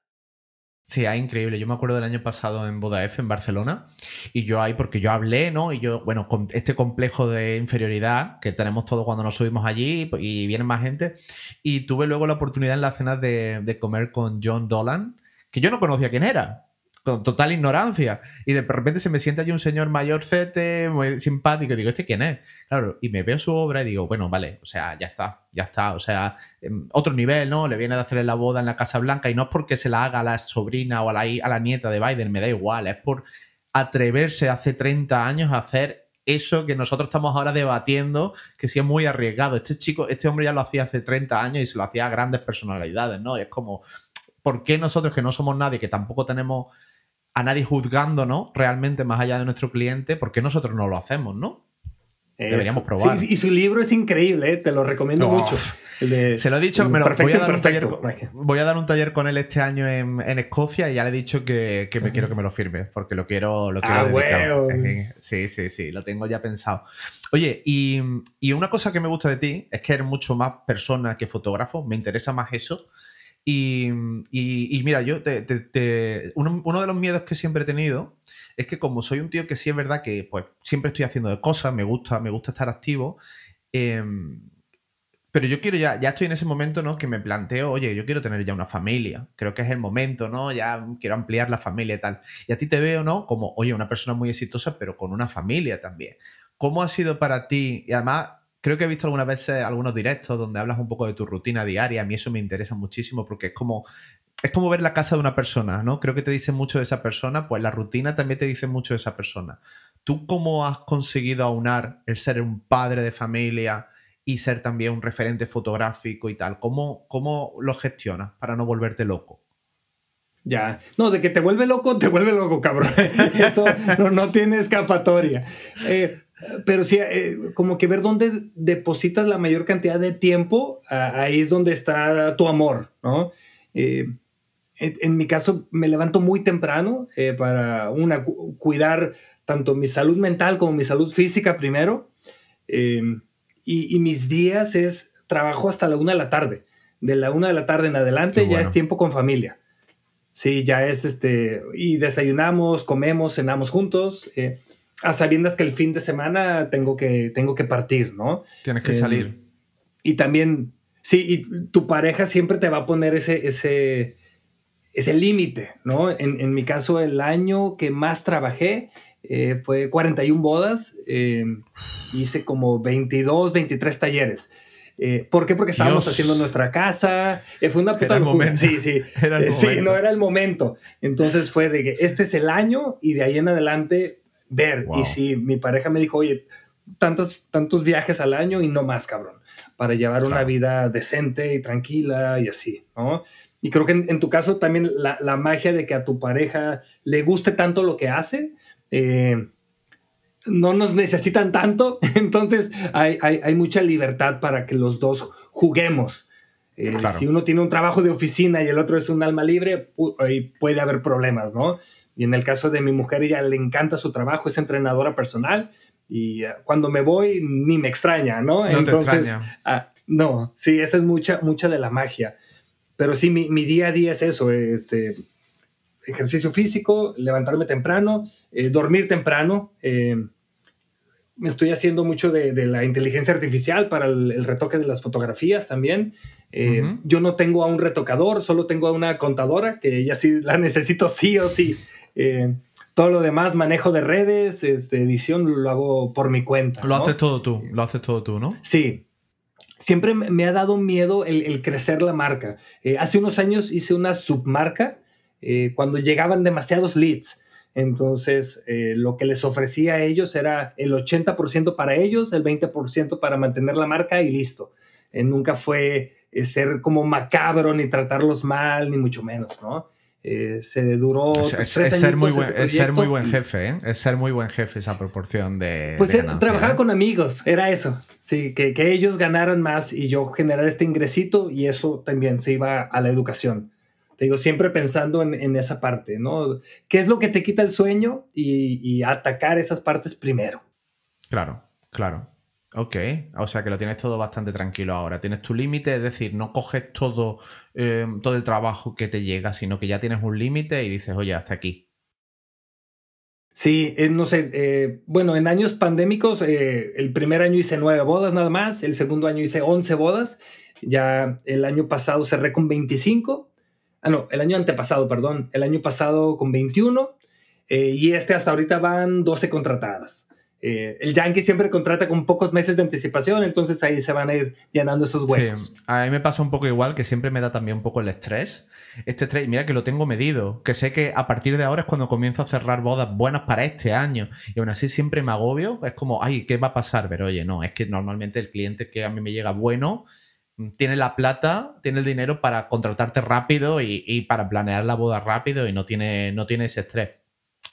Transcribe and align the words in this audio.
Sí, 0.90 1.04
es 1.04 1.16
increíble. 1.16 1.58
Yo 1.58 1.66
me 1.66 1.74
acuerdo 1.74 1.96
del 1.96 2.04
año 2.04 2.22
pasado 2.22 2.66
en 2.66 2.80
Boda 2.80 3.04
F 3.04 3.20
en 3.20 3.28
Barcelona 3.28 3.86
y 4.32 4.44
yo 4.46 4.62
ahí, 4.62 4.72
porque 4.72 5.00
yo 5.00 5.10
hablé, 5.12 5.50
¿no? 5.50 5.70
Y 5.70 5.80
yo, 5.80 6.02
bueno, 6.02 6.28
con 6.28 6.46
este 6.50 6.74
complejo 6.74 7.28
de 7.28 7.58
inferioridad 7.58 8.40
que 8.40 8.52
tenemos 8.52 8.86
todos 8.86 9.04
cuando 9.04 9.22
nos 9.22 9.36
subimos 9.36 9.66
allí 9.66 10.10
y 10.18 10.46
viene 10.46 10.64
más 10.64 10.80
gente. 10.82 11.14
Y 11.62 11.80
tuve 11.86 12.06
luego 12.06 12.26
la 12.26 12.34
oportunidad 12.34 12.74
en 12.74 12.80
la 12.80 12.92
cena 12.92 13.16
de, 13.16 13.60
de 13.62 13.78
comer 13.78 14.10
con 14.10 14.40
John 14.42 14.66
Dolan, 14.66 15.20
que 15.50 15.60
yo 15.60 15.70
no 15.70 15.78
conocía 15.78 16.08
quién 16.08 16.24
era 16.24 16.67
con 17.04 17.22
total 17.22 17.52
ignorancia. 17.52 18.20
Y 18.46 18.52
de 18.52 18.62
repente 18.62 19.00
se 19.00 19.10
me 19.10 19.18
sienta 19.18 19.42
allí 19.42 19.50
un 19.50 19.58
señor 19.58 19.88
mayor 19.88 20.24
cete, 20.24 20.88
muy 20.90 21.20
simpático, 21.20 21.72
y 21.72 21.76
digo, 21.76 21.90
¿este 21.90 22.04
quién 22.04 22.22
es? 22.22 22.38
Claro, 22.68 22.98
y 23.00 23.08
me 23.08 23.22
veo 23.22 23.38
su 23.38 23.54
obra 23.54 23.82
y 23.82 23.86
digo, 23.86 24.06
bueno, 24.06 24.28
vale, 24.28 24.58
o 24.62 24.66
sea, 24.66 24.98
ya 24.98 25.06
está, 25.06 25.46
ya 25.52 25.64
está. 25.64 25.94
O 25.94 26.00
sea, 26.00 26.36
em, 26.60 26.88
otro 26.92 27.12
nivel, 27.12 27.50
¿no? 27.50 27.68
Le 27.68 27.76
viene 27.76 27.94
de 27.94 28.00
hacer 28.00 28.24
la 28.24 28.34
boda 28.34 28.60
en 28.60 28.66
la 28.66 28.76
Casa 28.76 28.98
Blanca 28.98 29.30
y 29.30 29.34
no 29.34 29.44
es 29.44 29.48
porque 29.50 29.76
se 29.76 29.88
la 29.88 30.04
haga 30.04 30.20
a 30.20 30.24
la 30.24 30.38
sobrina 30.38 31.02
o 31.02 31.10
a 31.10 31.12
la, 31.12 31.20
a 31.20 31.48
la 31.48 31.58
nieta 31.58 31.90
de 31.90 32.00
Biden, 32.00 32.32
me 32.32 32.40
da 32.40 32.48
igual, 32.48 32.86
es 32.86 32.96
por 32.96 33.24
atreverse 33.72 34.48
hace 34.48 34.74
30 34.74 35.26
años 35.26 35.52
a 35.52 35.58
hacer 35.58 36.08
eso 36.28 36.66
que 36.66 36.76
nosotros 36.76 37.08
estamos 37.08 37.34
ahora 37.34 37.52
debatiendo, 37.52 38.34
que 38.58 38.68
sí 38.68 38.78
es 38.78 38.84
muy 38.84 39.06
arriesgado. 39.06 39.56
Este 39.56 39.78
chico, 39.78 40.08
este 40.08 40.28
hombre 40.28 40.44
ya 40.44 40.52
lo 40.52 40.60
hacía 40.60 40.82
hace 40.82 41.00
30 41.00 41.42
años 41.42 41.62
y 41.62 41.66
se 41.66 41.78
lo 41.78 41.84
hacía 41.84 42.06
a 42.06 42.10
grandes 42.10 42.42
personalidades, 42.42 43.18
¿no? 43.20 43.38
Es 43.38 43.48
como, 43.48 43.82
¿por 44.42 44.62
qué 44.62 44.76
nosotros 44.76 45.14
que 45.14 45.22
no 45.22 45.32
somos 45.32 45.56
nadie, 45.56 45.78
que 45.78 45.88
tampoco 45.88 46.26
tenemos 46.26 46.66
a 47.38 47.44
nadie 47.44 47.62
juzgando, 47.62 48.26
¿no? 48.26 48.50
Realmente 48.52 49.04
más 49.04 49.20
allá 49.20 49.38
de 49.38 49.44
nuestro 49.44 49.70
cliente, 49.70 50.16
¿por 50.16 50.32
qué 50.32 50.42
nosotros 50.42 50.74
no 50.74 50.88
lo 50.88 50.96
hacemos, 50.96 51.36
no? 51.36 51.64
Deberíamos 52.36 52.82
probar. 52.82 53.18
y 53.22 53.36
su 53.36 53.50
libro 53.50 53.80
es 53.80 53.92
increíble, 53.92 54.52
¿eh? 54.52 54.56
te 54.56 54.72
lo 54.72 54.82
recomiendo 54.82 55.28
mucho. 55.28 55.56
se 55.56 56.50
lo 56.50 56.56
he 56.56 56.60
dicho, 56.60 56.88
me 56.88 56.98
lo, 56.98 57.04
voy, 57.16 57.32
a 57.32 57.38
dar 57.38 57.54
un 57.54 57.60
taller, 57.60 57.86
voy 58.32 58.58
a 58.58 58.64
dar 58.64 58.76
un 58.76 58.86
taller 58.86 59.12
con 59.12 59.28
él 59.28 59.36
este 59.36 59.60
año 59.60 59.86
en, 59.88 60.20
Escocia 60.38 60.90
y 60.90 60.94
ya 60.94 61.04
le 61.04 61.10
he 61.10 61.12
dicho 61.12 61.44
que, 61.44 61.88
me 62.02 62.10
quiero 62.10 62.28
que 62.28 62.34
me 62.34 62.42
lo 62.42 62.50
firme, 62.50 62.84
porque 62.86 63.14
lo 63.14 63.26
quiero, 63.26 63.70
lo 63.70 63.80
quiero 63.80 64.68
ah, 64.68 64.74
Sí, 65.20 65.48
sí, 65.48 65.70
sí, 65.70 65.92
lo 65.92 66.02
tengo 66.02 66.26
ya 66.26 66.42
pensado. 66.42 66.84
Oye, 67.30 67.62
y, 67.64 68.00
y, 68.40 68.52
una 68.52 68.68
cosa 68.68 68.92
que 68.92 68.98
me 68.98 69.08
gusta 69.08 69.28
de 69.28 69.36
ti 69.36 69.68
es 69.70 69.80
que 69.80 69.94
eres 69.94 70.06
mucho 70.06 70.34
más 70.34 70.52
persona 70.66 71.16
que 71.16 71.28
fotógrafo, 71.28 71.84
me 71.84 71.94
interesa 71.94 72.32
más 72.32 72.52
eso. 72.52 72.88
Y, 73.50 74.82
mira, 74.84 75.00
yo 75.00 75.22
uno, 76.34 76.80
de 76.82 76.86
los 76.86 76.96
miedos 76.96 77.22
que 77.22 77.34
siempre 77.34 77.62
he 77.62 77.66
tenido 77.66 78.14
es 78.58 78.66
que 78.66 78.78
como 78.78 79.00
soy 79.00 79.20
un 79.20 79.30
tío 79.30 79.46
que 79.46 79.56
sí 79.56 79.70
es 79.70 79.76
verdad 79.76 80.02
que 80.02 80.28
pues 80.30 80.44
siempre 80.62 80.90
estoy 80.90 81.06
haciendo 81.06 81.40
cosas, 81.40 81.72
me 81.72 81.82
gusta, 81.82 82.20
me 82.20 82.28
gusta 82.28 82.50
estar 82.50 82.68
activo, 82.68 83.16
em, 83.72 84.42
pero 85.30 85.46
yo 85.46 85.62
quiero 85.62 85.78
ya, 85.78 85.98
ya 85.98 86.10
estoy 86.10 86.26
en 86.26 86.32
ese 86.32 86.44
momento, 86.44 86.82
¿no? 86.82 86.98
Que 86.98 87.06
me 87.06 87.20
planteo, 87.20 87.70
oye, 87.70 87.94
yo 87.94 88.04
quiero 88.04 88.20
tener 88.20 88.44
ya 88.44 88.52
una 88.52 88.66
familia, 88.66 89.28
creo 89.34 89.54
que 89.54 89.62
es 89.62 89.70
el 89.70 89.78
momento, 89.78 90.28
¿no? 90.28 90.52
Ya 90.52 90.86
quiero 91.00 91.14
ampliar 91.14 91.48
la 91.48 91.56
familia 91.56 91.94
y 91.94 92.00
tal. 92.02 92.20
Y 92.48 92.52
a 92.52 92.58
ti 92.58 92.66
te 92.66 92.80
veo, 92.80 93.02
¿no? 93.02 93.24
Como, 93.24 93.54
oye, 93.56 93.72
una 93.72 93.88
persona 93.88 94.14
muy 94.14 94.28
exitosa, 94.28 94.78
pero 94.78 94.98
con 94.98 95.10
una 95.10 95.26
familia 95.26 95.80
también. 95.80 96.16
¿Cómo 96.58 96.82
ha 96.82 96.88
sido 96.88 97.18
para 97.18 97.48
ti? 97.48 97.84
Y 97.88 97.92
además, 97.92 98.32
creo 98.60 98.78
que 98.78 98.84
he 98.84 98.88
visto 98.88 99.06
algunas 99.06 99.26
veces 99.26 99.62
algunos 99.64 99.94
directos 99.94 100.38
donde 100.38 100.60
hablas 100.60 100.78
un 100.78 100.88
poco 100.88 101.06
de 101.06 101.14
tu 101.14 101.26
rutina 101.26 101.64
diaria. 101.64 102.02
A 102.02 102.04
mí 102.04 102.14
eso 102.14 102.30
me 102.30 102.38
interesa 102.38 102.74
muchísimo 102.74 103.26
porque 103.26 103.48
es 103.48 103.52
como, 103.54 103.84
es 104.42 104.50
como 104.50 104.68
ver 104.68 104.82
la 104.82 104.94
casa 104.94 105.16
de 105.16 105.20
una 105.20 105.34
persona, 105.34 105.82
¿no? 105.82 106.00
Creo 106.00 106.14
que 106.14 106.22
te 106.22 106.30
dice 106.30 106.52
mucho 106.52 106.78
de 106.78 106.84
esa 106.84 107.02
persona, 107.02 107.48
pues 107.48 107.62
la 107.62 107.70
rutina 107.70 108.16
también 108.16 108.38
te 108.38 108.46
dice 108.46 108.66
mucho 108.66 108.94
de 108.94 108.98
esa 108.98 109.16
persona. 109.16 109.60
¿Tú 110.04 110.26
cómo 110.26 110.66
has 110.66 110.78
conseguido 110.78 111.44
aunar 111.44 112.02
el 112.06 112.16
ser 112.16 112.40
un 112.40 112.60
padre 112.60 113.02
de 113.02 113.12
familia 113.12 113.88
y 114.24 114.38
ser 114.38 114.62
también 114.62 114.92
un 114.92 115.02
referente 115.02 115.46
fotográfico 115.46 116.28
y 116.30 116.36
tal? 116.36 116.58
¿Cómo, 116.58 117.06
cómo 117.08 117.54
lo 117.60 117.74
gestionas 117.74 118.32
para 118.38 118.56
no 118.56 118.64
volverte 118.64 119.04
loco? 119.04 119.42
Ya, 120.44 120.80
no, 120.96 121.10
de 121.10 121.20
que 121.20 121.28
te 121.28 121.40
vuelve 121.40 121.66
loco, 121.66 121.98
te 121.98 122.08
vuelve 122.08 122.32
loco, 122.32 122.60
cabrón. 122.60 122.88
Eso 123.34 123.66
no, 123.98 124.10
no 124.10 124.30
tiene 124.30 124.58
escapatoria. 124.58 125.44
Eh, 125.86 126.22
pero 126.64 126.84
sí, 126.84 126.98
eh, 127.00 127.36
como 127.54 127.78
que 127.78 127.86
ver 127.86 128.00
dónde 128.00 128.50
depositas 128.54 129.26
la 129.26 129.38
mayor 129.38 129.64
cantidad 129.64 129.98
de 129.98 130.12
tiempo, 130.12 130.80
ahí 130.88 131.40
es 131.40 131.48
donde 131.48 131.72
está 131.72 132.36
tu 132.36 132.48
amor, 132.48 132.92
¿no? 133.02 133.32
Eh, 133.74 134.06
en, 134.80 135.16
mi 135.16 135.26
caso, 135.26 135.66
me 135.72 135.88
levanto 135.88 136.20
muy 136.20 136.44
temprano 136.44 137.08
eh, 137.16 137.34
para, 137.36 137.90
una, 137.90 138.24
cuidar 138.58 139.12
tanto 139.44 139.74
mi 139.74 139.88
salud 139.88 140.16
mental 140.16 140.56
como 140.56 140.72
mi 140.72 140.84
salud 140.84 141.12
física 141.12 141.56
primero. 141.56 142.08
Y, 142.68 143.98
mis 143.98 144.28
días 144.28 144.76
es 144.76 145.12
trabajo 145.26 145.68
hasta 145.68 145.88
la 145.88 145.96
una 145.96 146.12
de 146.12 146.18
la 146.18 146.30
tarde. 146.30 146.62
De 147.00 147.16
la 147.16 147.32
una 147.32 147.48
de 147.48 147.54
la 147.54 147.66
tarde 147.66 147.88
en 147.88 147.96
adelante 147.96 148.48
ya 148.48 148.60
es 148.60 148.70
tiempo 148.70 148.96
con 148.96 149.10
familia. 149.10 149.58
Sí, 150.32 150.62
ya 150.62 150.86
es 150.86 151.04
este, 151.04 151.62
y 151.74 151.96
desayunamos, 151.96 152.84
comemos, 152.84 153.34
cenamos 153.34 153.70
juntos 153.70 154.30
a 155.02 155.12
sabiendas 155.12 155.54
que 155.54 155.62
el 155.62 155.72
fin 155.72 155.92
de 155.92 156.00
semana 156.00 156.70
tengo 156.70 156.96
que, 156.96 157.30
tengo 157.34 157.54
que 157.54 157.64
partir, 157.64 158.14
¿no? 158.14 158.44
Tienes 158.64 158.82
que 158.82 158.94
salir. 158.94 159.26
Eh, 159.26 159.38
y 160.02 160.14
también, 160.14 160.72
sí, 161.02 161.24
y 161.28 161.66
tu 161.68 161.86
pareja 161.86 162.26
siempre 162.26 162.58
te 162.58 162.68
va 162.68 162.78
a 162.78 162.86
poner 162.86 163.14
ese, 163.14 163.46
ese, 163.46 164.16
ese 164.92 165.14
límite, 165.14 165.70
¿no? 165.84 166.10
En, 166.10 166.52
mi 166.52 166.64
caso, 166.64 167.00
el 167.00 167.20
año 167.20 167.76
que 167.76 167.90
más 167.90 168.24
trabajé 168.24 168.90
eh, 169.22 169.60
fue 169.62 169.90
41 169.90 170.40
bodas, 170.40 170.96
eh, 171.06 171.44
hice 172.12 172.44
como 172.44 172.80
22, 172.80 173.52
23 173.52 173.98
talleres. 173.98 174.52
¿Por 175.30 175.46
qué? 175.46 175.54
Porque 175.54 175.70
estábamos 175.70 176.08
haciendo 176.08 176.34
nuestra 176.34 176.72
casa. 176.72 177.44
fue 177.70 177.82
una 177.82 177.96
puta 177.96 178.18
locura. 178.18 178.56
Sí, 178.56 178.80
sí. 178.80 179.02
sí, 179.52 179.68
no 179.80 179.96
era 179.96 180.10
el 180.10 180.16
momento. 180.16 180.74
Entonces 181.00 181.52
fue 181.52 181.68
de 181.68 181.84
que 181.84 181.96
este 182.00 182.24
es 182.24 182.34
el 182.34 182.50
año 182.50 182.98
y 183.00 183.12
de 183.12 183.22
ahí 183.22 183.38
en 183.38 183.46
adelante 183.46 184.22
ver. 184.48 184.86
Y 184.96 185.04
si 185.04 185.36
mi 185.36 185.56
pareja 185.56 185.90
me 185.90 186.00
dijo, 186.00 186.18
oye, 186.18 186.46
tantos, 186.98 187.44
tantos 187.50 187.84
viajes 187.84 188.20
al 188.20 188.34
año 188.34 188.62
y 188.62 188.68
no 188.68 188.82
más, 188.82 189.06
cabrón, 189.06 189.36
para 189.76 189.94
llevar 189.94 190.24
una 190.24 190.44
vida 190.44 190.88
decente 190.88 191.54
y 191.54 191.62
tranquila 191.62 192.40
y 192.40 192.48
así, 192.48 192.84
¿no? 192.96 193.24
Y 193.60 193.70
creo 193.70 193.84
que 193.86 193.92
en, 193.92 194.20
tu 194.20 194.30
caso 194.30 194.58
también 194.58 194.90
la, 194.96 195.36
magia 195.36 195.72
de 195.72 195.84
que 195.84 195.94
a 195.94 196.04
tu 196.04 196.18
pareja 196.20 196.82
le 197.02 197.22
guste 197.22 197.50
tanto 197.50 197.82
lo 197.82 197.96
que 197.96 198.08
hace, 198.08 198.52
eh, 198.92 199.48
no 200.46 200.74
nos 200.74 200.94
necesitan 200.94 201.50
tanto, 201.50 201.98
entonces 202.14 202.70
hay, 202.92 203.18
hay, 203.20 203.54
mucha 203.56 203.82
libertad 203.82 204.38
para 204.38 204.64
que 204.64 204.76
los 204.76 205.00
dos 205.00 205.30
juguemos. 205.50 206.30
Eh, 206.76 206.96
si 207.18 207.26
uno 207.26 207.42
tiene 207.42 207.60
un 207.60 207.68
trabajo 207.68 208.02
de 208.02 208.10
oficina 208.10 208.62
y 208.62 208.68
el 208.68 208.78
otro 208.78 208.96
es 208.96 209.08
un 209.08 209.24
alma 209.24 209.42
libre, 209.42 209.92
puede 210.60 210.80
haber 210.80 211.02
problemas, 211.02 211.52
¿no? 211.52 211.78
Y 212.18 212.24
en 212.24 212.34
el 212.34 212.42
caso 212.42 212.68
de 212.68 212.80
mi 212.80 212.90
mujer, 212.90 213.22
ella 213.22 213.40
le 213.42 213.54
encanta 213.54 213.96
su 213.96 214.10
trabajo, 214.10 214.48
es 214.48 214.58
entrenadora 214.58 215.14
personal 215.14 215.70
y 216.08 216.42
eh, 216.42 216.48
cuando 216.64 216.90
me 216.90 217.00
voy 217.00 217.40
ni 217.40 217.78
me 217.78 217.86
extraña, 217.86 218.40
¿no? 218.40 218.68
no 218.68 218.78
Entonces, 218.78 219.36
ah, 219.64 219.92
no, 220.08 220.52
sí, 220.56 220.80
esa 220.80 220.96
es 220.96 221.04
mucha, 221.04 221.38
mucha 221.42 221.68
de 221.68 221.78
la 221.78 221.90
magia. 221.90 222.34
Pero 222.96 223.14
sí, 223.14 223.30
mi, 223.30 223.48
mi 223.48 223.64
día 223.64 223.86
a 223.86 223.92
día 223.92 224.10
es 224.10 224.22
eso, 224.22 224.50
este, 224.50 225.14
ejercicio 226.06 226.50
físico, 226.50 227.14
levantarme 227.16 227.66
temprano, 227.66 228.28
eh, 228.50 228.68
dormir 228.70 229.06
temprano. 229.06 229.74
Eh, 229.80 230.16
me 231.36 231.48
estoy 231.48 231.70
haciendo 231.70 232.04
mucho 232.04 232.32
de, 232.32 232.52
de, 232.52 232.66
la 232.66 232.82
inteligencia 232.82 233.32
artificial 233.32 233.88
para 233.88 234.06
el, 234.06 234.44
retoque 234.44 234.78
de 234.78 234.88
las 234.88 235.02
fotografías 235.02 235.68
también. 235.68 236.14
Yo 237.04 237.20
no 237.20 237.36
tengo 237.36 237.62
a 237.62 237.66
un 237.66 237.78
retocador, 237.78 238.42
solo 238.42 238.66
tengo 238.66 238.88
a 238.88 238.92
una 238.92 239.18
contadora 239.18 239.78
que 239.78 239.98
ella 239.98 240.16
sí 240.16 240.40
la 240.40 240.58
necesito 240.58 241.06
sí 241.06 241.38
o 241.38 241.48
sí. 241.48 241.78
Eh, 242.18 242.56
todo 242.94 243.10
lo 243.10 243.22
demás, 243.22 243.54
manejo 243.54 243.92
de 243.92 244.00
redes, 244.00 244.64
este, 244.64 245.00
edición, 245.00 245.62
lo 245.62 245.70
hago 245.70 246.12
por 246.12 246.30
mi 246.30 246.42
cuenta. 246.42 246.84
Lo 246.84 246.96
haces 246.96 247.16
todo 247.16 247.40
tú, 247.40 247.62
lo 247.70 247.82
haces 247.82 248.02
todo 248.02 248.24
tú, 248.24 248.40
¿no? 248.40 248.56
Sí. 248.62 249.06
Siempre 249.78 250.12
me 250.12 250.44
ha 250.44 250.52
dado 250.52 250.76
miedo 250.76 251.24
el, 251.24 251.62
crecer 251.62 252.02
la 252.02 252.12
marca. 252.12 252.56
Eh, 252.82 252.98
hace 252.98 253.18
unos 253.18 253.38
años 253.38 253.70
hice 253.70 253.94
una 253.94 254.16
submarca 254.16 254.98
eh, 255.40 255.72
cuando 255.76 255.98
llegaban 255.98 256.42
demasiados 256.42 256.96
leads. 256.96 257.44
Entonces, 257.76 258.64
lo 258.66 259.16
que 259.16 259.24
les 259.24 259.44
ofrecía 259.44 259.94
a 259.94 260.02
ellos 260.02 260.34
era 260.34 260.74
el 260.78 260.92
80% 260.92 261.76
para 261.76 261.94
ellos, 261.94 262.32
el 262.32 262.42
20% 262.42 263.20
para 263.20 263.36
mantener 263.36 263.76
la 263.76 263.86
marca 263.86 264.20
y 264.20 264.32
listo. 264.32 264.72
nunca 265.12 265.54
fue 265.54 266.16
ser 266.42 266.80
como 266.80 267.04
macabro 267.04 267.72
ni 267.74 267.88
tratarlos 267.88 268.42
mal, 268.42 268.90
ni 268.90 268.96
mucho 268.96 269.22
menos, 269.22 269.62
¿no? 269.62 269.86
Eh, 270.24 270.58
se 270.62 270.96
duró 270.96 271.32
es, 271.32 271.68
ser 271.68 272.16
muy 272.16 272.32
buen, 272.32 272.52
es 272.56 272.72
ser 272.72 272.92
muy 272.92 273.06
buen 273.06 273.26
jefe, 273.26 273.68
¿eh? 273.68 273.78
Es 273.84 273.98
ser 273.98 274.16
muy 274.16 274.32
buen 274.32 274.50
jefe 274.50 274.80
esa 274.80 274.98
proporción 274.98 275.60
de. 275.60 275.94
Pues 275.96 276.10
trabajaba 276.40 276.74
con 276.74 276.90
amigos, 276.90 277.46
era 277.46 277.70
eso. 277.70 278.02
Sí, 278.20 278.52
que, 278.52 278.74
que, 278.74 278.90
ellos 278.92 279.16
ganaran 279.16 279.62
más 279.62 279.92
y 279.92 280.08
yo 280.08 280.26
generar 280.26 280.66
este 280.66 280.84
ingresito 280.84 281.50
y 281.50 281.68
eso 281.68 282.02
también 282.04 282.40
se 282.40 282.52
iba 282.52 282.82
a 282.82 283.00
la 283.00 283.10
educación. 283.10 283.70
Te 284.16 284.24
digo, 284.24 284.36
siempre 284.36 284.70
pensando 284.70 285.22
en, 285.22 285.34
en 285.34 285.54
esa 285.56 285.80
parte, 285.80 286.18
¿no? 286.18 286.60
¿Qué 286.88 286.98
es 286.98 287.06
lo 287.06 287.20
que 287.20 287.28
te 287.28 287.44
quita 287.44 287.62
el 287.62 287.70
sueño 287.70 288.26
y, 288.34 288.80
y 288.82 289.04
atacar 289.04 289.58
esas 289.58 289.80
partes 289.80 290.16
primero? 290.16 290.62
Claro, 291.30 291.62
claro. 291.90 292.28
Ok, 292.80 292.94
o 293.36 293.48
sea 293.48 293.64
que 293.64 293.70
lo 293.70 293.76
tienes 293.76 293.96
todo 293.96 294.18
bastante 294.18 294.52
tranquilo 294.52 294.94
ahora. 294.94 295.20
Tienes 295.20 295.42
tu 295.42 295.52
límite, 295.52 295.96
es 295.96 296.00
decir, 296.00 296.34
no 296.34 296.52
coges 296.52 296.92
todo, 296.92 297.40
eh, 297.74 298.06
todo 298.22 298.36
el 298.36 298.44
trabajo 298.44 298.94
que 298.94 299.08
te 299.08 299.24
llega, 299.24 299.52
sino 299.52 299.80
que 299.80 299.88
ya 299.88 299.98
tienes 299.98 300.22
un 300.22 300.38
límite 300.38 300.84
y 300.84 300.88
dices, 300.88 301.16
oye, 301.16 301.34
hasta 301.34 301.54
aquí. 301.54 301.88
Sí, 303.52 303.96
eh, 303.98 304.08
no 304.08 304.26
sé, 304.26 304.50
eh, 304.52 305.02
bueno, 305.06 305.34
en 305.34 305.48
años 305.48 305.72
pandémicos, 305.72 306.40
el 306.42 307.12
primer 307.12 307.42
año 307.42 307.58
hice 307.58 307.78
nueve 307.78 308.02
bodas 308.02 308.32
nada 308.32 308.48
más, 308.48 308.84
el 308.84 308.94
segundo 308.94 309.26
año 309.26 309.42
hice 309.42 309.60
once 309.60 309.96
bodas, 309.96 310.38
ya 310.80 311.36
el 311.46 311.64
año 311.64 311.88
pasado 311.88 312.22
cerré 312.22 312.52
con 312.52 312.68
25, 312.68 313.50
ah, 314.02 314.08
no, 314.08 314.28
el 314.30 314.40
año 314.40 314.56
antepasado, 314.56 315.08
perdón, 315.08 315.50
el 315.52 315.64
año 315.64 315.82
pasado 315.82 316.36
con 316.36 316.52
21 316.52 317.16
y 317.70 318.12
este 318.12 318.34
hasta 318.34 318.52
ahorita 318.52 318.78
van 318.78 319.24
12 319.24 319.50
contratadas. 319.50 320.27
Eh, 320.60 320.98
el 321.00 321.14
Yankee 321.14 321.42
siempre 321.42 321.70
contrata 321.70 322.08
con 322.08 322.26
pocos 322.26 322.52
meses 322.52 322.76
de 322.76 322.82
anticipación, 322.82 323.44
entonces 323.44 323.82
ahí 323.84 324.00
se 324.00 324.12
van 324.12 324.28
a 324.28 324.34
ir 324.34 324.56
llenando 324.72 325.04
esos 325.04 325.24
huecos. 325.24 325.74
a 325.86 326.04
mí 326.04 326.10
me 326.10 326.20
pasa 326.20 326.42
un 326.42 326.50
poco 326.50 326.66
igual, 326.66 326.94
que 326.94 327.04
siempre 327.04 327.30
me 327.30 327.40
da 327.40 327.52
también 327.52 327.76
un 327.76 327.82
poco 327.82 328.00
el 328.00 328.08
estrés. 328.08 328.68
Este 329.06 329.24
estrés, 329.24 329.46
mira 329.46 329.66
que 329.66 329.72
lo 329.72 329.84
tengo 329.84 330.06
medido, 330.06 330.62
que 330.64 330.74
sé 330.74 330.90
que 330.90 331.12
a 331.14 331.28
partir 331.28 331.56
de 331.56 331.64
ahora 331.64 331.82
es 331.82 331.86
cuando 331.86 332.08
comienzo 332.08 332.42
a 332.42 332.46
cerrar 332.46 332.82
bodas 332.82 333.08
buenas 333.16 333.42
para 333.42 333.64
este 333.64 333.92
año. 333.92 334.28
Y 334.54 334.58
aún 334.58 334.68
así 334.68 334.88
siempre 334.88 335.22
me 335.22 335.30
agobio, 335.30 335.80
es 335.84 335.92
como, 335.92 336.22
ay, 336.24 336.44
¿qué 336.44 336.56
va 336.56 336.68
a 336.68 336.74
pasar? 336.74 337.08
Pero 337.08 337.26
oye, 337.26 337.44
no, 337.44 337.62
es 337.62 337.72
que 337.72 337.86
normalmente 337.86 338.40
el 338.40 338.50
cliente 338.50 338.90
que 338.90 339.04
a 339.04 339.10
mí 339.10 339.20
me 339.20 339.30
llega 339.30 339.52
bueno 339.52 340.06
tiene 340.76 340.96
la 340.96 341.14
plata, 341.14 341.76
tiene 341.84 342.00
el 342.00 342.04
dinero 342.04 342.40
para 342.40 342.68
contratarte 342.68 343.20
rápido 343.20 343.80
y, 343.80 344.02
y 344.04 344.22
para 344.22 344.48
planear 344.48 344.84
la 344.84 344.94
boda 344.94 345.20
rápido 345.20 345.68
y 345.68 345.72
no 345.72 345.86
tiene, 345.86 346.32
no 346.32 346.46
tiene 346.46 346.64
ese 346.64 346.80
estrés. 346.80 347.10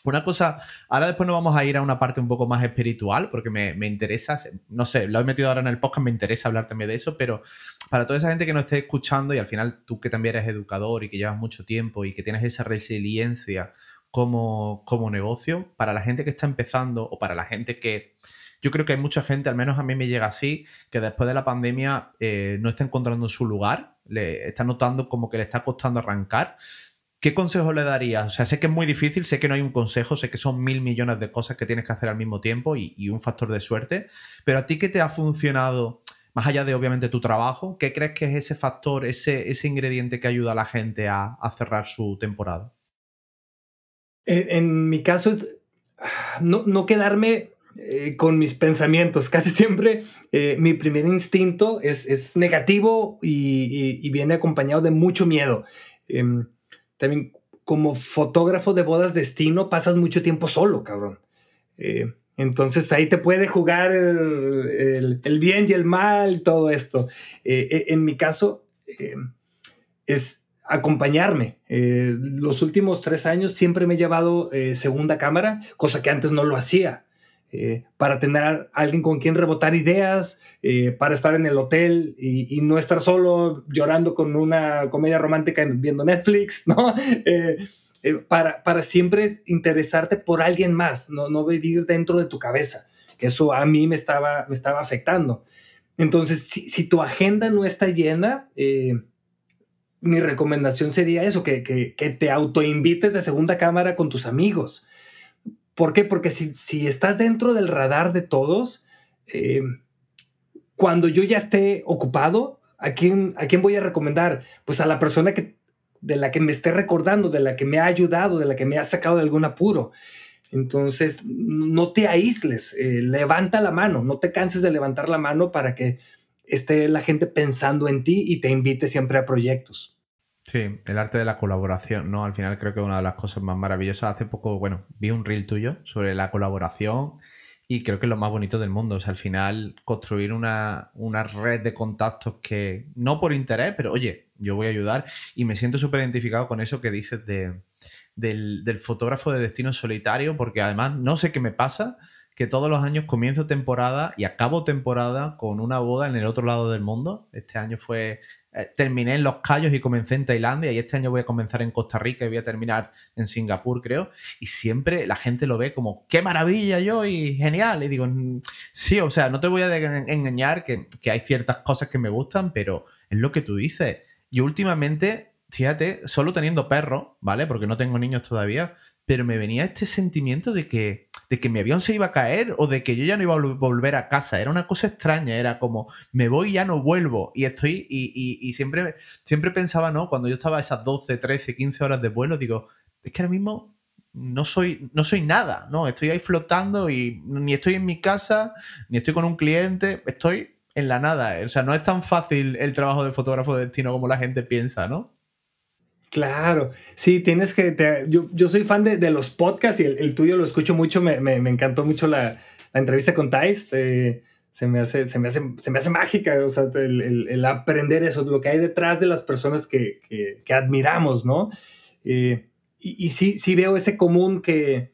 Una 0.05 0.23
cosa, 0.23 0.61
ahora 0.87 1.07
después 1.07 1.25
nos 1.25 1.35
vamos 1.35 1.57
a 1.57 1.65
ir 1.65 1.77
a 1.77 1.81
una 1.81 1.97
parte 1.97 2.19
un 2.19 2.27
poco 2.27 2.47
más 2.47 2.63
espiritual, 2.63 3.31
porque 3.31 3.49
me, 3.49 3.73
interesa, 3.87 4.37
no 4.69 4.85
sé, 4.85 5.07
lo 5.07 5.19
he 5.19 5.23
metido 5.23 5.47
ahora 5.47 5.61
en 5.61 5.67
el 5.67 5.79
podcast, 5.79 6.05
me 6.05 6.11
interesa 6.11 6.47
hablar 6.47 6.67
también 6.67 6.89
de 6.89 6.95
eso, 6.95 7.17
pero 7.17 7.41
para 7.89 8.05
toda 8.05 8.19
esa 8.19 8.29
gente 8.29 8.45
que 8.45 8.53
nos 8.53 8.65
esté 8.65 8.77
escuchando 8.77 9.33
y 9.33 9.39
al 9.39 9.47
final 9.47 9.83
tú 9.83 9.99
que 9.99 10.11
también 10.11 10.35
eres 10.35 10.47
educador 10.47 11.03
y 11.03 11.09
que 11.09 11.17
llevas 11.17 11.37
mucho 11.37 11.65
tiempo 11.65 12.05
y 12.05 12.13
que 12.13 12.21
tienes 12.21 12.43
esa 12.43 12.63
resiliencia 12.63 13.73
como, 14.11 14.83
como 14.85 15.09
negocio, 15.09 15.73
para 15.75 15.91
la 15.91 16.01
gente 16.01 16.23
que 16.23 16.29
está 16.29 16.45
empezando 16.45 17.03
o 17.03 17.17
para 17.17 17.33
la 17.33 17.45
gente 17.45 17.79
que... 17.79 18.15
Yo 18.61 18.71
creo 18.71 18.85
que 18.85 18.93
hay 18.93 18.99
mucha 18.99 19.21
gente, 19.21 19.49
al 19.49 19.55
menos 19.55 19.77
a 19.77 19.83
mí 19.83 19.95
me 19.95 20.07
llega 20.07 20.27
así, 20.27 20.65
que 20.89 21.01
después 21.01 21.27
de 21.27 21.33
la 21.33 21.45
pandemia 21.45 22.13
eh, 22.19 22.57
no 22.61 22.69
está 22.69 22.83
encontrando 22.83 23.27
su 23.27 23.45
lugar, 23.45 23.97
le 24.07 24.47
está 24.47 24.63
notando 24.63 25.09
como 25.09 25.29
que 25.29 25.37
le 25.37 25.43
está 25.43 25.63
costando 25.63 25.99
arrancar 25.99 26.57
¿Qué 27.25 27.33
consejo 27.33 27.73
le 27.73 27.83
darías? 27.83 28.27
O 28.27 28.29
sea, 28.29 28.45
sé 28.45 28.59
que 28.59 28.67
es 28.67 28.71
muy 28.71 28.85
difícil, 28.85 29.25
sé 29.25 29.39
que 29.39 29.47
no 29.47 29.55
hay 29.55 29.61
un 29.61 29.71
consejo, 29.71 30.15
sé 30.15 30.29
que 30.29 30.37
son 30.37 30.63
mil 30.63 30.81
millones 30.81 31.19
de 31.19 31.31
cosas 31.31 31.57
que 31.57 31.65
tienes 31.65 31.83
que 31.83 31.91
hacer 31.91 32.07
al 32.07 32.17
mismo 32.17 32.39
tiempo 32.39 32.75
y, 32.75 33.09
un 33.09 33.19
factor 33.19 33.51
de 33.51 33.59
suerte, 33.59 34.05
pero 34.43 34.59
a 34.59 34.67
ti 34.67 34.77
qué 34.77 34.89
te 34.89 35.01
ha 35.01 35.09
funcionado, 35.09 36.03
más 36.35 36.45
allá 36.45 36.65
de 36.65 36.75
obviamente 36.75 37.09
tu 37.09 37.19
trabajo, 37.21 37.79
¿qué 37.79 37.91
crees 37.93 38.11
que 38.11 38.25
es 38.25 38.35
ese 38.35 38.53
factor, 38.53 39.07
ese, 39.07 39.57
ingrediente 39.63 40.19
que 40.19 40.27
ayuda 40.27 40.51
a 40.51 40.53
la 40.53 40.65
gente 40.65 41.07
a, 41.07 41.35
cerrar 41.57 41.87
su 41.87 42.19
temporada? 42.19 42.75
Eh, 44.27 44.45
en, 44.51 44.87
mi 44.87 45.01
caso 45.01 45.31
es 45.31 45.49
no, 46.41 46.85
quedarme 46.85 47.53
eh, 47.75 48.17
con 48.17 48.37
mis 48.37 48.53
pensamientos. 48.53 49.29
Casi 49.31 49.49
siempre 49.49 50.03
eh, 50.31 50.57
mi 50.59 50.75
primer 50.75 51.07
instinto 51.07 51.79
es, 51.81 52.35
negativo 52.35 53.17
y, 53.23 54.07
viene 54.11 54.35
acompañado 54.35 54.83
de 54.83 54.91
mucho 54.91 55.25
miedo. 55.25 55.63
Em, 56.07 56.45
también 56.97 57.33
como 57.65 57.95
fotógrafo 57.95 58.73
de 58.73 58.83
bodas 58.83 59.13
destino 59.13 59.69
pasas 59.69 59.97
mucho 59.97 60.21
tiempo 60.21 60.47
solo, 60.47 60.83
cabrón. 60.83 61.19
Eh, 61.77 62.13
entonces 62.37 62.91
ahí 62.91 63.09
te 63.09 63.17
puede 63.17 63.47
jugar 63.47 63.91
el, 63.91 65.39
bien 65.39 65.65
y 65.67 65.73
el 65.73 65.83
mal, 65.83 66.41
todo 66.41 66.69
esto. 66.69 67.07
Eh, 67.43 67.67
eh, 67.71 67.85
en 67.89 68.05
mi 68.05 68.17
caso, 68.17 68.65
es 70.05 70.43
acompañarme. 70.63 71.57
los 71.67 72.61
últimos 72.61 73.01
tres 73.01 73.25
años 73.25 73.53
siempre 73.53 73.87
me 73.87 73.95
he 73.95 73.97
llevado 73.97 74.51
segunda 74.73 75.17
cámara, 75.17 75.61
cosa 75.77 76.01
que 76.01 76.09
antes 76.11 76.31
no 76.31 76.43
lo 76.43 76.55
hacía. 76.55 77.05
Eh, 77.51 77.85
para 77.95 78.19
tener 78.19 78.69
alguien 78.73 79.01
con 79.01 79.19
quien 79.19 79.35
rebotar 79.35 79.75
ideas, 79.75 80.41
eh, 80.61 80.91
para 80.91 81.15
estar 81.15 81.35
en 81.35 81.45
el 81.45 81.57
hotel 81.57 82.15
y, 82.17 82.59
no 82.61 82.77
estar 82.77 82.99
solo 82.99 83.63
llorando 83.69 84.13
con 84.13 84.35
una 84.35 84.89
comedia 84.89 85.19
romántica 85.19 85.65
viendo 85.65 86.03
Netflix, 86.03 86.63
¿no? 86.65 86.93
Eh, 87.25 87.57
para, 88.27 88.61
para 88.63 88.81
siempre 88.81 89.41
interesarte 89.45 90.17
por 90.17 90.41
alguien 90.41 90.73
más, 90.73 91.09
no, 91.09 91.29
no 91.29 91.45
vivir 91.45 91.85
dentro 91.85 92.17
de 92.17 92.25
tu 92.25 92.39
cabeza, 92.39 92.87
que 93.17 93.27
eso 93.27 93.53
a 93.53 93.65
mí 93.65 93.87
me 93.87 93.95
estaba, 93.95 94.45
me 94.49 94.53
estaba 94.53 94.81
afectando. 94.81 95.45
Entonces, 95.97 96.49
si, 96.49 96.67
si 96.67 96.83
tu 96.83 97.01
agenda 97.01 97.49
no 97.49 97.63
está 97.63 97.87
llena, 97.87 98.49
mi 100.01 100.19
recomendación 100.19 100.91
sería 100.91 101.23
eso, 101.23 101.41
que, 101.41 101.63
que, 101.63 101.95
que 101.95 102.09
te 102.09 102.31
autoinvites 102.31 103.13
de 103.13 103.21
segunda 103.21 103.57
cámara 103.57 103.95
con 103.95 104.09
tus 104.09 104.25
amigos 104.25 104.87
¿Por 105.75 105.93
qué? 105.93 106.05
Porque 106.05 106.29
si, 106.31 106.87
estás 106.87 107.17
dentro 107.17 107.53
del 107.53 107.67
radar 107.67 108.13
de 108.13 108.21
todos, 108.21 108.85
eh, 109.27 109.61
cuando 110.75 111.07
yo 111.09 111.23
ya 111.23 111.37
esté 111.37 111.83
ocupado, 111.85 112.61
¿a 112.77 112.91
quién, 112.91 113.35
¿a 113.37 113.47
quién 113.47 113.61
voy 113.61 113.75
a 113.75 113.81
recomendar? 113.81 114.43
Pues 114.63 114.79
a 114.79 114.85
la 114.85 114.99
persona 114.99 115.33
que, 115.33 115.57
de 116.01 116.15
la 116.15 116.31
que 116.31 116.39
me 116.39 116.53
esté 116.53 116.71
recordando, 116.71 117.29
de 117.29 117.41
la 117.41 117.55
que 117.55 117.65
me 117.65 117.79
ha 117.79 117.85
ayudado, 117.85 118.39
de 118.39 118.45
la 118.45 118.55
que 118.55 118.65
me 118.65 118.77
ha 118.77 118.83
sacado 118.83 119.17
de 119.17 119.23
algún 119.23 119.43
apuro. 119.43 119.91
Entonces, 120.51 121.25
no 121.25 121.91
te 121.91 122.07
aísles, 122.07 122.73
eh, 122.79 123.01
levanta 123.01 123.59
la 123.59 123.71
mano, 123.71 124.03
no 124.03 124.19
te 124.19 124.31
canses 124.31 124.61
de 124.61 124.71
levantar 124.71 125.09
la 125.09 125.17
mano 125.17 125.51
para 125.51 125.75
que 125.75 125.97
esté 126.45 126.87
la 126.87 127.01
gente 127.01 127.27
pensando 127.27 127.89
en 127.89 128.03
ti 128.03 128.23
y 128.25 128.39
te 128.39 128.49
invite 128.49 128.87
siempre 128.87 129.17
a 129.17 129.25
proyectos. 129.25 129.94
Sí, 130.45 130.79
el 130.85 130.97
arte 130.99 131.17
de 131.17 131.25
la 131.25 131.39
colaboración, 131.39 132.11
¿no? 132.11 132.23
Al 132.23 132.35
final 132.35 132.57
creo 132.59 132.73
que 132.73 132.79
una 132.79 132.97
de 132.97 133.03
las 133.03 133.15
cosas 133.15 133.41
más 133.41 133.57
maravillosas. 133.57 134.13
Hace 134.13 134.25
poco, 134.27 134.59
bueno, 134.59 134.85
vi 134.99 135.09
un 135.09 135.25
reel 135.25 135.47
tuyo 135.47 135.77
sobre 135.85 136.13
la 136.13 136.29
colaboración 136.29 137.13
y 137.67 137.81
creo 137.81 137.99
que 137.99 138.05
es 138.05 138.09
lo 138.09 138.17
más 138.17 138.29
bonito 138.29 138.59
del 138.59 138.69
mundo. 138.69 138.95
O 138.95 138.99
sea, 138.99 139.09
al 139.09 139.17
final 139.17 139.75
construir 139.85 140.31
una, 140.33 140.91
red 141.33 141.61
de 141.61 141.73
contactos 141.73 142.35
que, 142.43 142.87
no 142.95 143.19
por 143.19 143.33
interés, 143.33 143.73
pero 143.75 143.91
oye, 143.91 144.29
yo 144.37 144.55
voy 144.55 144.67
a 144.67 144.69
ayudar 144.69 145.05
y 145.33 145.45
me 145.45 145.55
siento 145.55 145.79
súper 145.79 146.01
identificado 146.01 146.47
con 146.47 146.61
eso 146.61 146.79
que 146.79 146.91
dices 146.91 147.25
de, 147.25 147.61
del, 148.15 148.63
del 148.63 148.79
fotógrafo 148.79 149.31
de 149.31 149.39
destino 149.39 149.73
solitario, 149.73 150.37
porque 150.37 150.61
además 150.61 150.95
no 150.95 151.17
sé 151.17 151.31
qué 151.31 151.39
me 151.39 151.51
pasa, 151.51 151.97
que 152.35 152.47
todos 152.47 152.69
los 152.69 152.83
años 152.83 153.05
comienzo 153.05 153.47
temporada 153.47 154.13
y 154.17 154.25
acabo 154.25 154.63
temporada 154.65 155.37
con 155.37 155.59
una 155.59 155.79
boda 155.79 156.07
en 156.07 156.17
el 156.17 156.27
otro 156.27 156.45
lado 156.45 156.69
del 156.69 156.81
mundo. 156.81 157.29
Este 157.31 157.57
año 157.57 157.77
fue 157.77 158.19
eh, 158.57 158.71
terminé 158.75 159.15
en 159.15 159.23
Los 159.23 159.37
Cayos 159.43 159.73
y 159.73 159.81
comencé 159.81 160.15
en 160.15 160.25
Tailandia 160.25 160.71
y 160.71 160.77
este 160.77 160.95
año 160.95 161.11
voy 161.11 161.21
a 161.21 161.25
comenzar 161.25 161.61
en 161.61 161.71
Costa 161.71 161.99
Rica 161.99 162.23
y 162.23 162.29
voy 162.29 162.37
a 162.37 162.45
terminar 162.45 162.93
en 163.17 163.27
Singapur, 163.27 163.81
creo. 163.81 164.11
Y 164.39 164.45
siempre 164.45 165.05
la 165.07 165.17
gente 165.17 165.45
lo 165.45 165.57
ve 165.57 165.73
como, 165.73 166.05
qué 166.07 166.21
maravilla 166.21 166.79
yo 166.79 167.03
y 167.05 167.35
genial. 167.35 167.83
Y 167.83 167.89
digo, 167.89 168.07
mm, 168.07 168.41
sí, 168.71 168.99
o 169.01 169.09
sea, 169.09 169.29
no 169.29 169.41
te 169.41 169.47
voy 169.47 169.61
a 169.63 169.75
engañar 169.75 170.63
que, 170.63 170.87
que 171.01 171.11
hay 171.11 171.19
ciertas 171.19 171.57
cosas 171.57 171.89
que 171.89 171.97
me 171.97 172.07
gustan, 172.07 172.53
pero 172.53 172.85
es 173.09 173.19
lo 173.19 173.31
que 173.31 173.41
tú 173.41 173.57
dices. 173.57 173.97
Yo 174.31 174.45
últimamente, 174.45 175.33
fíjate, 175.49 176.07
solo 176.07 176.31
teniendo 176.31 176.69
perro, 176.69 177.17
¿vale? 177.21 177.47
Porque 177.47 177.67
no 177.67 177.75
tengo 177.75 177.99
niños 177.99 178.23
todavía, 178.23 178.75
pero 179.05 179.25
me 179.25 179.37
venía 179.37 179.65
este 179.65 179.85
sentimiento 179.85 180.53
de 180.53 180.67
que, 180.67 181.09
de 181.29 181.39
que 181.39 181.49
mi 181.49 181.59
avión 181.59 181.81
se 181.81 181.93
iba 181.93 182.07
a 182.07 182.11
caer 182.11 182.55
o 182.57 182.67
de 182.67 182.83
que 182.83 182.95
yo 182.95 183.05
ya 183.05 183.17
no 183.17 183.23
iba 183.23 183.35
a 183.35 183.39
volver 183.39 183.95
a 183.95 184.09
casa. 184.09 184.39
Era 184.39 184.51
una 184.51 184.67
cosa 184.67 184.87
extraña, 184.87 185.35
era 185.35 185.59
como, 185.59 185.91
me 186.11 186.29
voy 186.29 186.49
y 186.49 186.53
ya 186.53 186.65
no 186.65 186.81
vuelvo. 186.81 187.31
Y 187.35 187.45
estoy, 187.45 187.87
y, 187.89 188.53
siempre, 188.53 188.95
siempre 189.23 189.51
pensaba, 189.51 189.91
¿no? 189.91 190.09
Cuando 190.09 190.27
yo 190.27 190.35
estaba 190.35 190.59
esas 190.59 190.83
12, 190.83 191.17
13, 191.17 191.55
15 191.55 191.83
horas 191.83 192.01
de 192.01 192.09
vuelo, 192.09 192.37
digo, 192.37 192.67
es 193.03 193.11
que 193.11 193.21
ahora 193.21 193.31
mismo 193.31 193.75
no 194.13 194.45
soy, 194.45 194.89
no 194.93 195.03
soy 195.03 195.21
nada, 195.21 195.67
¿no? 195.71 195.87
Estoy 195.87 196.09
ahí 196.09 196.19
flotando 196.19 196.89
y 196.89 197.21
ni 197.25 197.53
estoy 197.53 197.75
en 197.75 197.85
mi 197.85 197.99
casa, 197.99 198.53
ni 198.89 198.97
estoy 198.97 199.13
con 199.13 199.25
un 199.25 199.35
cliente, 199.35 200.03
estoy 200.05 200.55
en 200.73 200.87
la 200.87 200.99
nada. 200.99 201.43
O 201.43 201.49
sea, 201.49 201.63
no 201.63 201.73
es 201.73 201.83
tan 201.83 202.03
fácil 202.03 202.55
el 202.57 202.73
trabajo 202.73 203.03
de 203.03 203.11
fotógrafo 203.11 203.55
de 203.55 203.65
destino 203.65 203.91
como 203.91 204.07
la 204.07 204.17
gente 204.17 204.43
piensa, 204.43 204.87
¿no? 204.87 205.14
Claro, 206.11 206.71
sí, 206.95 207.19
tienes 207.19 207.53
que, 207.53 208.05
yo, 208.07 208.27
yo, 208.31 208.47
soy 208.47 208.63
fan 208.63 208.83
de, 208.83 208.97
de 208.97 209.11
los 209.11 209.29
podcasts 209.29 209.81
y 209.81 209.85
el, 209.85 210.15
tuyo 210.15 210.37
lo 210.37 210.43
escucho 210.43 210.73
mucho, 210.73 211.01
me, 211.01 211.19
me, 211.19 211.39
me 211.41 211.49
encantó 211.49 211.83
mucho 211.83 212.07
la, 212.07 212.39
la, 212.73 212.79
entrevista 212.79 213.13
con 213.13 213.29
Thais, 213.29 213.67
eh, 213.73 214.23
se, 214.51 214.67
me 214.67 214.79
hace, 214.79 215.05
se, 215.07 215.19
se 215.57 215.71
me 215.71 215.79
hace 215.79 215.89
mágica, 215.89 216.37
o 216.45 216.49
sea, 216.49 216.69
el, 216.75 217.27
el, 217.27 217.45
aprender 217.45 218.03
eso, 218.03 218.23
lo 218.23 218.39
que 218.39 218.49
hay 218.49 218.59
detrás 218.59 218.99
de 218.99 219.07
las 219.07 219.23
personas 219.23 219.67
que, 219.67 219.99
que, 220.07 220.41
que 220.45 220.53
admiramos, 220.53 221.25
¿no? 221.25 221.49
Eh, 222.05 222.47
y, 222.79 223.05
y 223.05 223.09
sí, 223.09 223.37
sí 223.37 223.55
veo 223.55 223.75
ese 223.75 223.97
común 223.97 224.41
que 224.41 224.93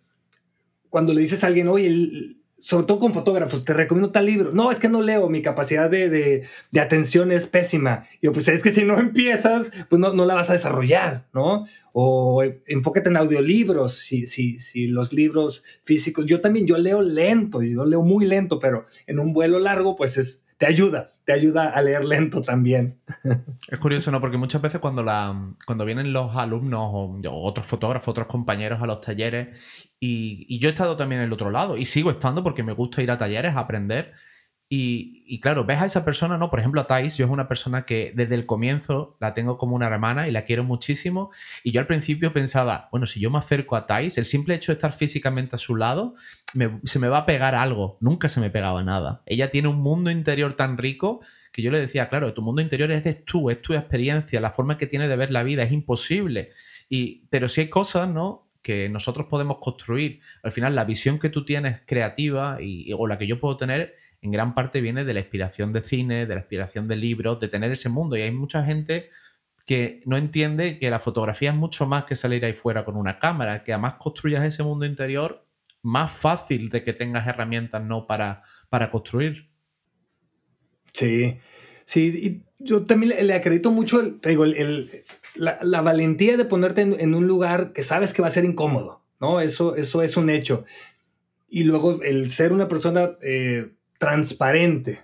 cuando 0.89 1.13
le 1.13 1.21
dices 1.21 1.43
a 1.43 1.47
alguien, 1.47 1.67
oye, 1.67 1.87
el, 1.87 2.40
sobre 2.61 2.85
todo 2.85 2.99
con 2.99 3.13
fotógrafos, 3.13 3.65
te 3.65 3.73
recomiendo 3.73 4.11
tal 4.11 4.27
libro. 4.27 4.51
No, 4.53 4.71
es 4.71 4.79
que 4.79 4.87
no 4.87 5.01
leo, 5.01 5.27
mi 5.29 5.41
capacidad 5.41 5.89
de, 5.89 6.43
atención 6.79 7.31
es 7.31 7.47
pésima. 7.47 8.07
yo, 8.21 8.31
pues 8.31 8.47
es 8.47 8.63
que 8.63 8.71
si 8.71 8.85
no 8.85 8.97
empiezas, 8.99 9.71
pues 9.89 9.99
no, 9.99 10.13
no 10.13 10.25
la 10.25 10.35
vas 10.35 10.49
a 10.49 10.53
desarrollar, 10.53 11.27
¿no? 11.33 11.65
O 11.91 12.43
enfócate 12.67 13.09
en 13.09 13.17
audiolibros, 13.17 13.93
si, 13.93 14.27
si, 14.27 14.59
si 14.59 14.87
los 14.87 15.11
libros 15.11 15.63
físicos, 15.83 16.25
yo 16.25 16.39
también, 16.39 16.67
yo 16.67 16.77
leo 16.77 17.01
lento, 17.01 17.61
yo 17.63 17.83
leo 17.85 18.03
muy 18.03 18.25
lento, 18.25 18.59
pero 18.59 18.85
en 19.07 19.19
un 19.19 19.33
vuelo 19.33 19.59
largo, 19.59 19.95
pues 19.95 20.17
es, 20.17 20.45
te 20.61 20.67
ayuda, 20.67 21.07
te 21.25 21.33
ayuda 21.33 21.69
a 21.69 21.81
leer 21.81 22.05
lento 22.05 22.43
también. 22.43 22.99
Es 23.67 23.79
curioso, 23.79 24.11
¿no? 24.11 24.21
Porque 24.21 24.37
muchas 24.37 24.61
veces 24.61 24.79
cuando, 24.79 25.03
la, 25.03 25.55
cuando 25.65 25.85
vienen 25.85 26.13
los 26.13 26.35
alumnos 26.35 26.91
o, 26.93 27.19
otros 27.31 27.65
fotógrafos, 27.65 28.09
otros 28.09 28.27
compañeros 28.27 28.79
a 28.79 28.85
los 28.85 29.01
talleres, 29.01 29.59
y, 29.99 30.59
yo 30.59 30.69
he 30.69 30.73
estado 30.73 30.95
también 30.95 31.21
en 31.21 31.25
el 31.25 31.33
otro 31.33 31.49
lado, 31.49 31.77
y 31.77 31.85
sigo 31.85 32.11
estando 32.11 32.43
porque 32.43 32.61
me 32.61 32.73
gusta 32.73 33.01
ir 33.01 33.09
a 33.09 33.17
talleres 33.17 33.55
a 33.55 33.61
aprender, 33.61 34.13
y, 34.73 35.41
claro, 35.41 35.65
ves 35.65 35.81
a 35.81 35.85
esa 35.85 36.05
persona, 36.05 36.37
¿no? 36.37 36.49
Por 36.49 36.59
ejemplo, 36.59 36.79
a 36.79 36.87
Thais, 36.87 37.17
yo 37.17 37.25
es 37.25 37.31
una 37.31 37.49
persona 37.49 37.83
que 37.83 38.13
desde 38.15 38.35
el 38.35 38.45
comienzo 38.45 39.17
la 39.19 39.33
tengo 39.33 39.57
como 39.57 39.75
una 39.75 39.87
hermana 39.87 40.29
y 40.29 40.31
la 40.31 40.43
quiero 40.43 40.63
muchísimo. 40.63 41.31
Y 41.61 41.73
yo 41.73 41.81
al 41.81 41.87
principio 41.87 42.31
pensaba, 42.31 42.87
bueno, 42.89 43.05
si 43.05 43.19
yo 43.19 43.29
me 43.29 43.37
acerco 43.37 43.75
a 43.75 43.85
Thais, 43.85 44.17
el 44.17 44.25
simple 44.25 44.55
hecho 44.55 44.71
de 44.71 44.77
estar 44.77 44.93
físicamente 44.93 45.57
a 45.57 45.59
su 45.59 45.75
lado, 45.75 46.15
se 46.85 46.99
me 46.99 47.09
va 47.09 47.17
a 47.17 47.25
pegar 47.25 47.53
algo. 47.53 47.97
Nunca 47.99 48.29
se 48.29 48.39
me 48.39 48.49
pegaba 48.49 48.81
nada. 48.81 49.23
Ella 49.25 49.51
tiene 49.51 49.67
un 49.67 49.81
mundo 49.81 50.09
interior 50.09 50.53
tan 50.53 50.77
rico 50.77 51.19
que 51.51 51.61
yo 51.61 51.69
le 51.69 51.81
decía, 51.81 52.07
claro, 52.07 52.33
tu 52.33 52.41
mundo 52.41 52.61
interior 52.61 52.91
eres 52.91 53.25
tú, 53.25 53.49
es 53.49 53.61
tu 53.61 53.73
experiencia, 53.73 54.39
la 54.39 54.51
forma 54.51 54.77
que 54.77 54.87
tiene 54.87 55.09
de 55.09 55.17
ver 55.17 55.31
la 55.31 55.43
vida, 55.43 55.63
es 55.63 55.73
imposible. 55.73 56.51
Y, 56.87 57.25
pero 57.29 57.49
si 57.49 57.59
hay 57.59 57.67
cosas, 57.67 58.07
¿no? 58.07 58.47
que 58.61 58.89
nosotros 58.89 59.27
podemos 59.27 59.57
construir. 59.57 60.21
Al 60.43 60.51
final, 60.51 60.75
la 60.75 60.85
visión 60.85 61.19
que 61.19 61.29
tú 61.29 61.43
tienes 61.43 61.81
creativa 61.85 62.59
y, 62.61 62.93
o 62.93 63.07
la 63.07 63.17
que 63.17 63.27
yo 63.27 63.39
puedo 63.39 63.57
tener 63.57 63.95
en 64.21 64.31
gran 64.31 64.53
parte 64.53 64.81
viene 64.81 65.03
de 65.03 65.13
la 65.13 65.19
inspiración 65.21 65.73
de 65.73 65.81
cine, 65.81 66.25
de 66.25 66.35
la 66.35 66.41
inspiración 66.41 66.87
de 66.87 66.95
libros, 66.95 67.39
de 67.39 67.47
tener 67.47 67.71
ese 67.71 67.89
mundo. 67.89 68.15
Y 68.15 68.21
hay 68.21 68.31
mucha 68.31 68.63
gente 68.63 69.09
que 69.65 70.01
no 70.05 70.17
entiende 70.17 70.77
que 70.79 70.89
la 70.89 70.99
fotografía 70.99 71.49
es 71.49 71.55
mucho 71.55 71.87
más 71.87 72.05
que 72.05 72.15
salir 72.15 72.45
ahí 72.45 72.53
fuera 72.53 72.85
con 72.85 72.97
una 72.97 73.19
cámara, 73.19 73.63
que 73.63 73.73
además 73.73 73.95
construyas 73.95 74.43
ese 74.45 74.63
mundo 74.63 74.85
interior 74.85 75.45
más 75.81 76.11
fácil 76.11 76.69
de 76.69 76.83
que 76.83 76.93
tengas 76.93 77.27
herramientas 77.27 77.83
no 77.83 78.05
para, 78.05 78.43
para 78.69 78.91
construir. 78.91 79.49
Sí, 80.93 81.39
sí, 81.85 82.43
yo 82.59 82.85
también 82.85 83.13
le, 83.25 83.33
acredito 83.33 83.71
mucho 83.71 84.01
digo, 84.01 84.45
la, 85.35 85.81
valentía 85.81 86.37
de 86.37 86.45
ponerte 86.45 86.81
en, 86.81 87.15
un 87.15 87.25
lugar 87.25 87.73
que 87.73 87.81
sabes 87.81 88.13
que 88.13 88.21
va 88.21 88.27
a 88.27 88.31
ser 88.31 88.45
incómodo, 88.45 89.03
¿no? 89.19 89.41
Eso, 89.41 89.75
eso 89.75 90.03
es 90.03 90.17
un 90.17 90.29
hecho. 90.29 90.65
Y 91.49 91.63
luego 91.63 92.01
el 92.03 92.29
ser 92.29 92.53
una 92.53 92.67
persona 92.67 93.17
eh, 93.21 93.71
transparente. 94.01 95.03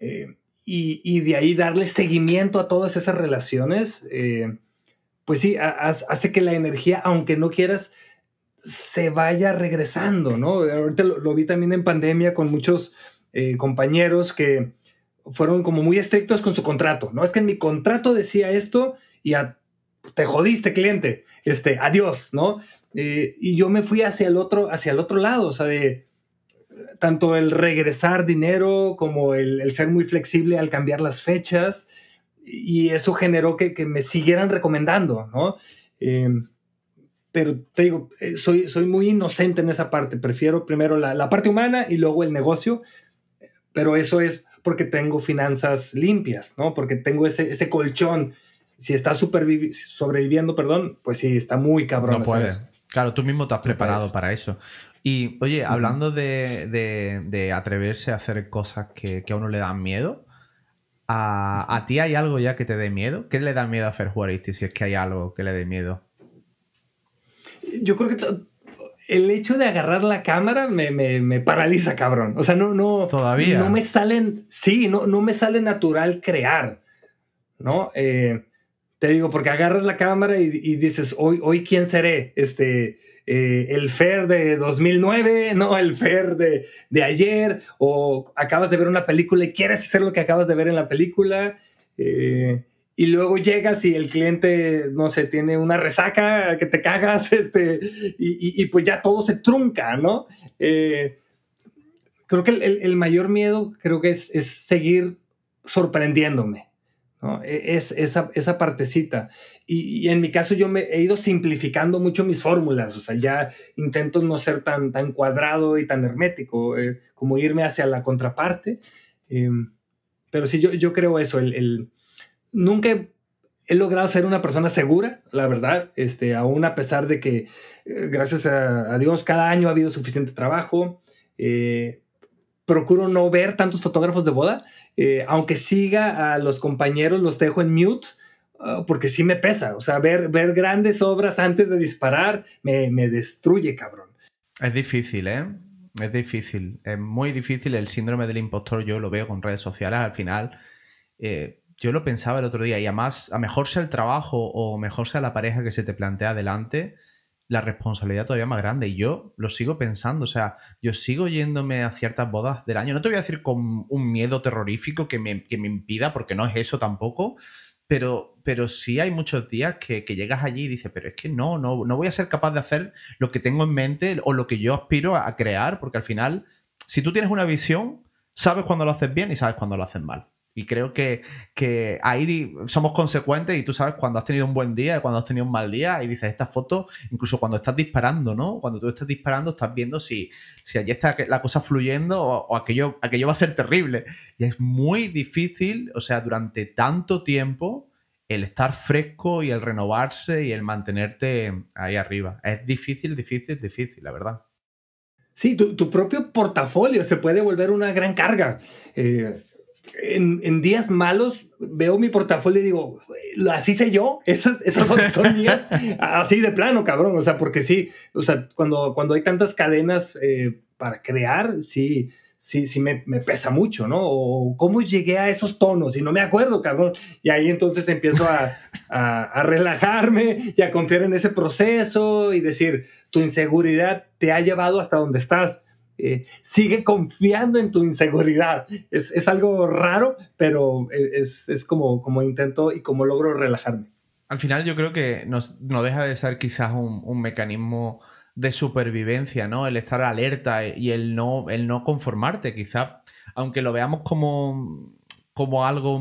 Eh, 0.00 0.34
y, 0.64 1.20
de 1.20 1.36
ahí 1.36 1.54
darle 1.54 1.84
seguimiento 1.84 2.58
a 2.58 2.68
todas 2.68 2.96
esas 2.96 3.14
relaciones, 3.14 4.06
eh, 4.10 4.56
pues 5.26 5.40
sí, 5.40 5.56
hace 5.58 6.32
que 6.32 6.40
la 6.40 6.54
energía, 6.54 7.02
aunque 7.04 7.36
no 7.36 7.50
quieras, 7.50 7.92
se 8.56 9.10
vaya 9.10 9.52
regresando, 9.52 10.38
¿no? 10.38 10.62
Ahorita 10.62 11.04
lo, 11.04 11.34
vi 11.34 11.44
también 11.44 11.74
en 11.74 11.84
pandemia 11.84 12.32
con 12.32 12.50
muchos 12.50 12.94
eh, 13.34 13.58
compañeros 13.58 14.32
que 14.32 14.72
fueron 15.30 15.62
como 15.62 15.82
muy 15.82 15.98
estrictos 15.98 16.40
con 16.40 16.54
su 16.54 16.62
contrato, 16.62 17.10
¿no? 17.12 17.24
Es 17.24 17.30
que 17.30 17.40
en 17.40 17.46
mi 17.46 17.58
contrato 17.58 18.14
decía 18.14 18.50
esto 18.50 18.94
y 19.22 19.34
te 20.14 20.24
jodiste, 20.24 20.72
cliente, 20.72 21.24
este, 21.44 21.78
adiós, 21.78 22.30
¿no? 22.32 22.60
y 22.96 23.56
yo 23.56 23.68
me 23.70 23.82
fui 23.82 24.02
hacia 24.02 24.28
el 24.28 24.36
otro, 24.36 24.70
hacia 24.70 24.92
el 24.92 25.00
otro 25.00 25.16
lado, 25.16 25.48
o 25.48 25.52
sea, 25.52 25.66
de 25.66 26.06
tanto 26.98 27.36
el 27.36 27.50
regresar 27.50 28.26
dinero 28.26 28.96
como 28.98 29.34
el, 29.34 29.70
ser 29.72 29.88
muy 29.88 30.04
flexible 30.04 30.58
al 30.58 30.70
cambiar 30.70 31.00
las 31.00 31.22
fechas 31.22 31.86
y 32.44 32.90
eso 32.90 33.14
generó 33.14 33.56
que, 33.56 33.74
me 33.86 34.02
siguieran 34.02 34.50
recomendando, 34.50 35.28
¿no? 35.32 35.56
Eh, 36.00 36.28
pero 37.32 37.58
te 37.74 37.82
digo, 37.82 38.10
eh, 38.20 38.36
soy, 38.36 38.68
soy 38.68 38.86
muy 38.86 39.08
inocente 39.08 39.60
en 39.60 39.68
esa 39.68 39.90
parte, 39.90 40.16
prefiero 40.18 40.66
primero 40.66 40.96
la, 40.98 41.28
parte 41.28 41.48
humana 41.48 41.86
y 41.88 41.96
luego 41.96 42.22
el 42.22 42.32
negocio, 42.32 42.82
pero 43.72 43.96
eso 43.96 44.20
es 44.20 44.44
porque 44.62 44.84
tengo 44.84 45.18
finanzas 45.18 45.94
limpias, 45.94 46.54
¿no? 46.58 46.74
Porque 46.74 46.96
tengo 46.96 47.26
ese, 47.26 47.50
ese 47.50 47.68
colchón. 47.68 48.34
Si 48.78 48.94
está 48.94 49.14
sobreviviendo, 49.14 50.54
perdón, 50.54 50.98
pues 51.02 51.18
sí, 51.18 51.36
está 51.36 51.56
muy 51.56 51.86
cabrón. 51.86 52.20
No 52.20 52.24
puede. 52.24 52.48
Claro, 52.88 53.12
tú 53.12 53.24
mismo 53.24 53.48
te 53.48 53.54
has 53.54 53.60
preparado 53.60 54.12
para 54.12 54.32
eso. 54.32 54.56
Y 55.06 55.36
oye, 55.42 55.66
hablando 55.66 56.10
de, 56.10 57.52
atreverse 57.54 58.10
a 58.10 58.14
hacer 58.14 58.48
cosas 58.48 58.88
que, 58.94 59.22
a 59.28 59.36
uno 59.36 59.50
le 59.50 59.58
dan 59.58 59.82
miedo, 59.82 60.24
¿a, 61.06 61.84
ti 61.86 61.98
hay 61.98 62.14
algo 62.14 62.38
ya 62.38 62.56
que 62.56 62.64
te 62.64 62.74
dé 62.78 62.88
miedo? 62.88 63.28
¿Qué 63.28 63.38
le 63.38 63.52
da 63.52 63.66
miedo 63.66 63.84
a 63.84 63.90
hacer 63.90 64.08
Juaristi 64.08 64.54
si 64.54 64.64
es 64.64 64.72
que 64.72 64.84
hay 64.84 64.94
algo 64.94 65.34
que 65.34 65.42
le 65.42 65.52
dé 65.52 65.66
miedo? 65.66 66.02
Yo 67.82 67.96
creo 67.96 68.16
que 68.16 68.16
el 69.08 69.30
hecho 69.30 69.58
de 69.58 69.66
agarrar 69.66 70.02
la 70.02 70.22
cámara 70.22 70.68
me, 70.68 71.40
paraliza, 71.40 71.96
cabrón. 71.96 72.32
O 72.38 72.42
sea, 72.42 72.54
no, 72.54 72.72
no. 72.72 73.06
Todavía. 73.06 73.58
No 73.58 73.68
me 73.68 73.82
salen. 73.82 74.46
Sí, 74.48 74.88
no, 74.88 75.06
no 75.06 75.20
me 75.20 75.34
sale 75.34 75.60
natural 75.60 76.22
crear. 76.24 76.80
¿No? 77.58 77.92
Eh, 77.94 78.46
te 78.98 79.08
digo, 79.08 79.30
porque 79.30 79.50
agarras 79.50 79.82
la 79.82 79.96
cámara 79.96 80.38
y, 80.38 80.50
y, 80.52 80.76
dices, 80.76 81.14
hoy, 81.18 81.40
hoy 81.42 81.64
quién 81.64 81.86
seré. 81.86 82.32
Este 82.36 82.98
eh, 83.26 83.68
el 83.70 83.88
Fer 83.88 84.26
de 84.26 84.56
2009, 84.58 85.54
no 85.54 85.78
el 85.78 85.96
Fer 85.96 86.36
de, 86.36 87.02
ayer, 87.02 87.62
o 87.78 88.32
acabas 88.36 88.70
de 88.70 88.76
ver 88.76 88.88
una 88.88 89.06
película 89.06 89.44
y 89.44 89.52
quieres 89.52 89.80
hacer 89.80 90.02
lo 90.02 90.12
que 90.12 90.20
acabas 90.20 90.46
de 90.46 90.54
ver 90.54 90.68
en 90.68 90.74
la 90.74 90.88
película. 90.88 91.56
Eh, 91.96 92.64
y 92.96 93.06
luego 93.06 93.38
llegas 93.38 93.84
y 93.84 93.94
el 93.94 94.10
cliente, 94.10 94.86
no 94.92 95.08
sé, 95.08 95.24
tiene 95.24 95.56
una 95.56 95.76
resaca 95.78 96.58
que 96.58 96.66
te 96.66 96.82
cagas, 96.82 97.32
este, 97.32 97.80
y, 98.18 98.66
pues 98.66 98.84
ya 98.84 99.00
todo 99.00 99.22
se 99.22 99.36
trunca, 99.36 99.96
¿no? 99.96 100.26
Eh, 100.58 101.18
creo 102.26 102.44
que 102.44 102.50
el, 102.50 102.96
mayor 102.96 103.28
miedo 103.30 103.72
creo 103.80 104.00
que 104.00 104.10
es, 104.10 104.30
es 104.34 104.46
seguir 104.46 105.16
sorprendiéndome. 105.64 106.68
E, 107.44 107.76
es 107.76 107.92
esa, 107.92 108.58
partecita. 108.58 109.28
Y, 109.66 110.08
en 110.08 110.20
mi 110.20 110.30
caso 110.30 110.54
yo 110.54 110.68
me 110.68 110.82
he 110.82 111.00
ido 111.00 111.16
simplificando 111.16 112.00
mucho 112.00 112.24
mis 112.24 112.42
fórmulas, 112.42 112.96
o 112.96 113.00
sea, 113.00 113.14
ya 113.14 113.50
intento 113.76 114.22
no 114.22 114.38
ser 114.38 114.62
tan, 114.62 115.12
cuadrado 115.12 115.78
y 115.78 115.86
tan 115.86 116.04
hermético, 116.04 116.78
eh, 116.78 117.00
como 117.14 117.38
irme 117.38 117.64
hacia 117.64 117.86
la 117.86 118.02
contraparte. 118.02 118.80
Em, 119.28 119.72
pero 120.30 120.46
sí, 120.46 120.60
yo, 120.60 120.72
yo 120.72 120.92
creo 120.92 121.18
eso, 121.18 121.38
el, 121.38 121.88
nunca 122.52 122.90
he, 122.90 123.74
logrado 123.74 124.08
ser 124.08 124.26
una 124.26 124.42
persona 124.42 124.68
segura, 124.68 125.22
la 125.30 125.46
verdad, 125.46 125.90
este, 125.96 126.34
aún 126.34 126.64
a 126.64 126.74
pesar 126.74 127.06
de 127.06 127.20
que, 127.20 127.48
eh, 127.84 128.08
gracias 128.10 128.46
a, 128.46 128.98
Dios, 128.98 129.24
cada 129.24 129.50
año 129.50 129.68
ha 129.68 129.70
habido 129.70 129.90
suficiente 129.90 130.32
trabajo. 130.32 131.00
Eh, 131.38 132.02
procuro 132.64 133.08
no 133.08 133.28
ver 133.30 133.56
tantos 133.56 133.82
fotógrafos 133.82 134.24
de 134.24 134.30
boda, 134.30 134.62
eh, 134.96 135.24
aunque 135.28 135.56
siga 135.56 136.32
a 136.32 136.38
los 136.38 136.60
compañeros, 136.60 137.20
los 137.20 137.38
dejo 137.38 137.62
en 137.62 137.74
mute, 137.74 138.08
ah, 138.60 138.84
porque 138.86 139.08
sí 139.08 139.24
me 139.24 139.36
pesa. 139.36 139.76
O 139.76 139.80
sea, 139.80 139.98
ver, 139.98 140.28
ver 140.28 140.52
grandes 140.54 141.02
obras 141.02 141.38
antes 141.38 141.68
de 141.68 141.78
disparar 141.78 142.44
me, 142.62 143.08
destruye, 143.08 143.74
cabrón. 143.74 144.08
Es 144.60 144.72
difícil, 144.72 145.26
¿eh? 145.26 145.46
Es 146.00 146.12
difícil. 146.12 146.80
Es 146.84 146.98
muy 146.98 147.32
difícil 147.32 147.74
el 147.74 147.88
síndrome 147.88 148.26
del 148.26 148.38
impostor. 148.38 148.84
Yo 148.84 149.00
lo 149.00 149.10
veo 149.10 149.26
con 149.26 149.42
redes 149.42 149.60
sociales. 149.60 149.98
Al 149.98 150.12
final, 150.12 150.58
eh, 151.18 151.60
yo 151.76 151.92
lo 151.92 152.04
pensaba 152.04 152.38
el 152.38 152.44
otro 152.44 152.64
día 152.64 152.78
y 152.78 152.86
además, 152.86 153.32
a 153.32 153.38
mejor 153.38 153.68
sea 153.68 153.82
el 153.82 153.88
trabajo 153.88 154.50
o 154.52 154.78
mejor 154.78 155.08
sea 155.08 155.20
la 155.20 155.32
pareja 155.32 155.62
que 155.64 155.70
se 155.70 155.82
te 155.82 155.94
plantea 155.94 156.34
delante, 156.34 156.96
la 157.48 157.60
responsabilidad 157.60 158.26
todavía 158.26 158.46
más 158.46 158.62
grande. 158.62 158.88
Y 158.88 158.96
yo 158.96 159.34
lo 159.36 159.48
sigo 159.48 159.78
pensando, 159.78 160.24
o 160.24 160.28
sea, 160.28 160.56
yo 160.80 160.92
sigo 160.92 161.28
yéndome 161.28 161.82
a 161.82 161.90
ciertas 161.90 162.30
bodas 162.30 162.64
del 162.66 162.76
año. 162.76 162.94
No 162.94 163.02
te 163.02 163.08
voy 163.08 163.16
a 163.16 163.20
decir 163.20 163.42
con 163.42 163.86
un 163.88 164.12
miedo 164.12 164.42
terrorífico 164.42 165.08
que 165.08 165.18
me, 165.18 165.44
impida, 165.50 166.12
porque 166.12 166.34
no 166.34 166.46
es 166.46 166.56
eso 166.56 166.78
tampoco, 166.78 167.36
pero, 167.86 168.38
pero 168.42 168.68
sí 168.68 169.00
hay 169.00 169.10
muchos 169.10 169.48
días 169.48 169.76
que, 169.76 170.02
llegas 170.02 170.42
allí 170.42 170.64
y 170.64 170.68
dices, 170.68 170.90
pero 170.92 171.08
es 171.08 171.14
que 171.14 171.28
no, 171.28 171.58
no, 171.58 171.84
no 171.84 171.96
voy 171.96 172.06
a 172.06 172.12
ser 172.12 172.28
capaz 172.28 172.52
de 172.52 172.60
hacer 172.60 172.92
lo 173.18 173.30
que 173.30 173.40
tengo 173.40 173.64
en 173.64 173.74
mente 173.74 174.20
o 174.24 174.32
lo 174.32 174.46
que 174.46 174.58
yo 174.58 174.74
aspiro 174.74 175.16
a 175.16 175.36
crear, 175.36 175.80
porque 175.80 175.98
al 175.98 176.04
final, 176.04 176.46
si 176.86 177.02
tú 177.02 177.12
tienes 177.12 177.30
una 177.30 177.44
visión, 177.44 178.04
sabes 178.34 178.64
cuando 178.64 178.84
lo 178.84 178.90
haces 178.90 179.12
bien 179.12 179.30
y 179.30 179.36
sabes 179.36 179.56
cuando 179.56 179.76
lo 179.76 179.84
haces 179.84 180.02
mal. 180.02 180.28
Y 180.54 180.66
creo 180.66 180.92
que, 180.92 181.22
que, 181.52 181.98
ahí 182.02 182.54
somos 182.66 182.92
consecuentes 182.92 183.58
y 183.58 183.64
tú 183.64 183.74
sabes 183.74 183.94
cuando 183.94 184.20
has 184.20 184.24
tenido 184.24 184.46
un 184.46 184.54
buen 184.54 184.74
día 184.74 184.96
y 184.96 185.00
cuando 185.00 185.18
has 185.18 185.24
tenido 185.24 185.44
un 185.44 185.50
mal 185.50 185.70
día 185.70 186.02
y 186.02 186.06
dices 186.06 186.30
esta 186.30 186.46
foto, 186.46 186.88
incluso 187.10 187.40
cuando 187.40 187.56
estás 187.56 187.74
disparando, 187.74 188.34
¿no? 188.34 188.60
Cuando 188.60 188.78
tú 188.78 188.88
estás 188.88 189.08
disparando 189.08 189.50
estás 189.50 189.74
viendo 189.74 189.98
si, 189.98 190.30
si 190.62 190.78
allí 190.78 190.92
está 190.92 191.16
la 191.26 191.42
cosa 191.42 191.60
fluyendo 191.60 192.22
o, 192.22 192.56
aquello, 192.56 192.98
aquello 193.02 193.26
va 193.26 193.32
a 193.32 193.36
ser 193.36 193.56
terrible. 193.56 194.04
Y 194.38 194.44
es 194.44 194.60
muy 194.60 195.08
difícil, 195.08 195.90
o 195.94 196.00
sea, 196.00 196.20
durante 196.20 196.66
tanto 196.66 197.24
tiempo 197.24 197.88
el 198.28 198.44
estar 198.44 198.72
fresco 198.72 199.42
y 199.42 199.50
el 199.50 199.60
renovarse 199.60 200.46
y 200.46 200.52
el 200.52 200.62
mantenerte 200.62 201.64
ahí 201.74 201.96
arriba. 201.96 202.40
Es 202.42 202.64
difícil, 202.64 203.16
difícil, 203.16 203.60
difícil, 203.60 204.04
la 204.04 204.12
verdad. 204.12 204.42
Sí, 205.32 205.56
tu, 205.56 205.90
propio 205.90 206.30
portafolio 206.30 207.02
se 207.02 207.16
puede 207.16 207.40
volver 207.40 207.72
una 207.72 207.92
gran 207.92 208.14
carga. 208.14 208.58
Eh, 208.94 209.42
en, 210.02 210.62
días 210.62 210.90
malos 210.90 211.46
veo 211.58 211.98
mi 211.98 212.08
portafolio 212.08 212.60
y 212.60 212.64
digo, 212.64 213.00
así 213.50 213.74
sé 213.74 213.90
yo, 213.90 214.20
esas, 214.26 214.62
esas 214.62 214.86
son 215.12 215.34
mías, 215.36 215.68
así 215.98 216.40
de 216.40 216.52
plano, 216.52 216.84
cabrón. 216.84 217.16
O 217.16 217.22
sea, 217.22 217.38
porque 217.38 217.62
sí, 217.62 217.90
o 218.12 218.22
sea, 218.22 218.48
cuando, 218.54 218.94
cuando 218.94 219.14
hay 219.14 219.22
tantas 219.22 219.54
cadenas 219.54 220.18
eh, 220.22 220.60
para 220.76 221.02
crear, 221.02 221.62
sí, 221.62 222.10
sí, 222.36 222.66
sí 222.66 222.80
me, 222.80 223.02
me, 223.06 223.20
pesa 223.20 223.50
mucho, 223.50 223.88
¿no? 223.88 224.00
O 224.02 224.56
cómo 224.56 224.82
llegué 224.82 225.18
a 225.18 225.28
esos 225.28 225.58
tonos 225.58 225.96
y 225.96 226.02
no 226.02 226.12
me 226.12 226.20
acuerdo, 226.20 226.60
cabrón. 226.60 226.92
Y 227.22 227.30
ahí 227.30 227.48
entonces 227.48 227.88
empiezo 227.88 228.28
a, 228.28 228.52
a, 228.88 229.42
relajarme 229.42 230.52
y 230.56 230.62
a 230.62 230.70
confiar 230.70 231.02
en 231.02 231.14
ese 231.14 231.30
proceso 231.30 232.32
y 232.32 232.40
decir, 232.40 232.86
tu 233.10 233.20
inseguridad 233.20 234.06
te 234.18 234.32
ha 234.32 234.40
llevado 234.40 234.80
hasta 234.80 234.96
donde 234.96 235.18
estás. 235.18 235.64
Eh, 235.98 236.26
sigue 236.42 236.84
confiando 236.84 237.58
en 237.58 237.70
tu 237.70 237.84
inseguridad. 237.84 238.66
Es, 238.90 239.10
es 239.12 239.28
algo 239.28 239.66
raro, 239.66 240.16
pero 240.36 240.88
es, 240.90 241.48
es, 241.48 241.64
como, 241.64 242.02
como 242.02 242.22
intento 242.22 242.72
y 242.72 242.82
como 242.82 243.04
logro 243.04 243.34
relajarme. 243.34 243.90
Al 244.28 244.38
final 244.38 244.64
yo 244.64 244.74
creo 244.74 244.92
que 244.92 245.24
nos, 245.26 245.60
no 245.60 245.82
deja 245.82 246.04
de 246.04 246.16
ser 246.16 246.38
quizás 246.38 246.72
un, 246.72 247.02
un, 247.04 247.20
mecanismo 247.20 248.00
de 248.34 248.50
supervivencia, 248.50 249.46
¿no? 249.46 249.66
El 249.66 249.76
estar 249.76 250.02
alerta 250.02 250.66
y 250.66 250.90
el 250.90 251.14
no, 251.14 251.48
el 251.50 251.66
no 251.66 251.84
conformarte, 251.84 252.54
quizás, 252.54 252.96
aunque 253.34 253.62
lo 253.62 253.72
veamos 253.72 254.00
como, 254.02 254.92
como 255.34 255.66
algo 255.66 256.00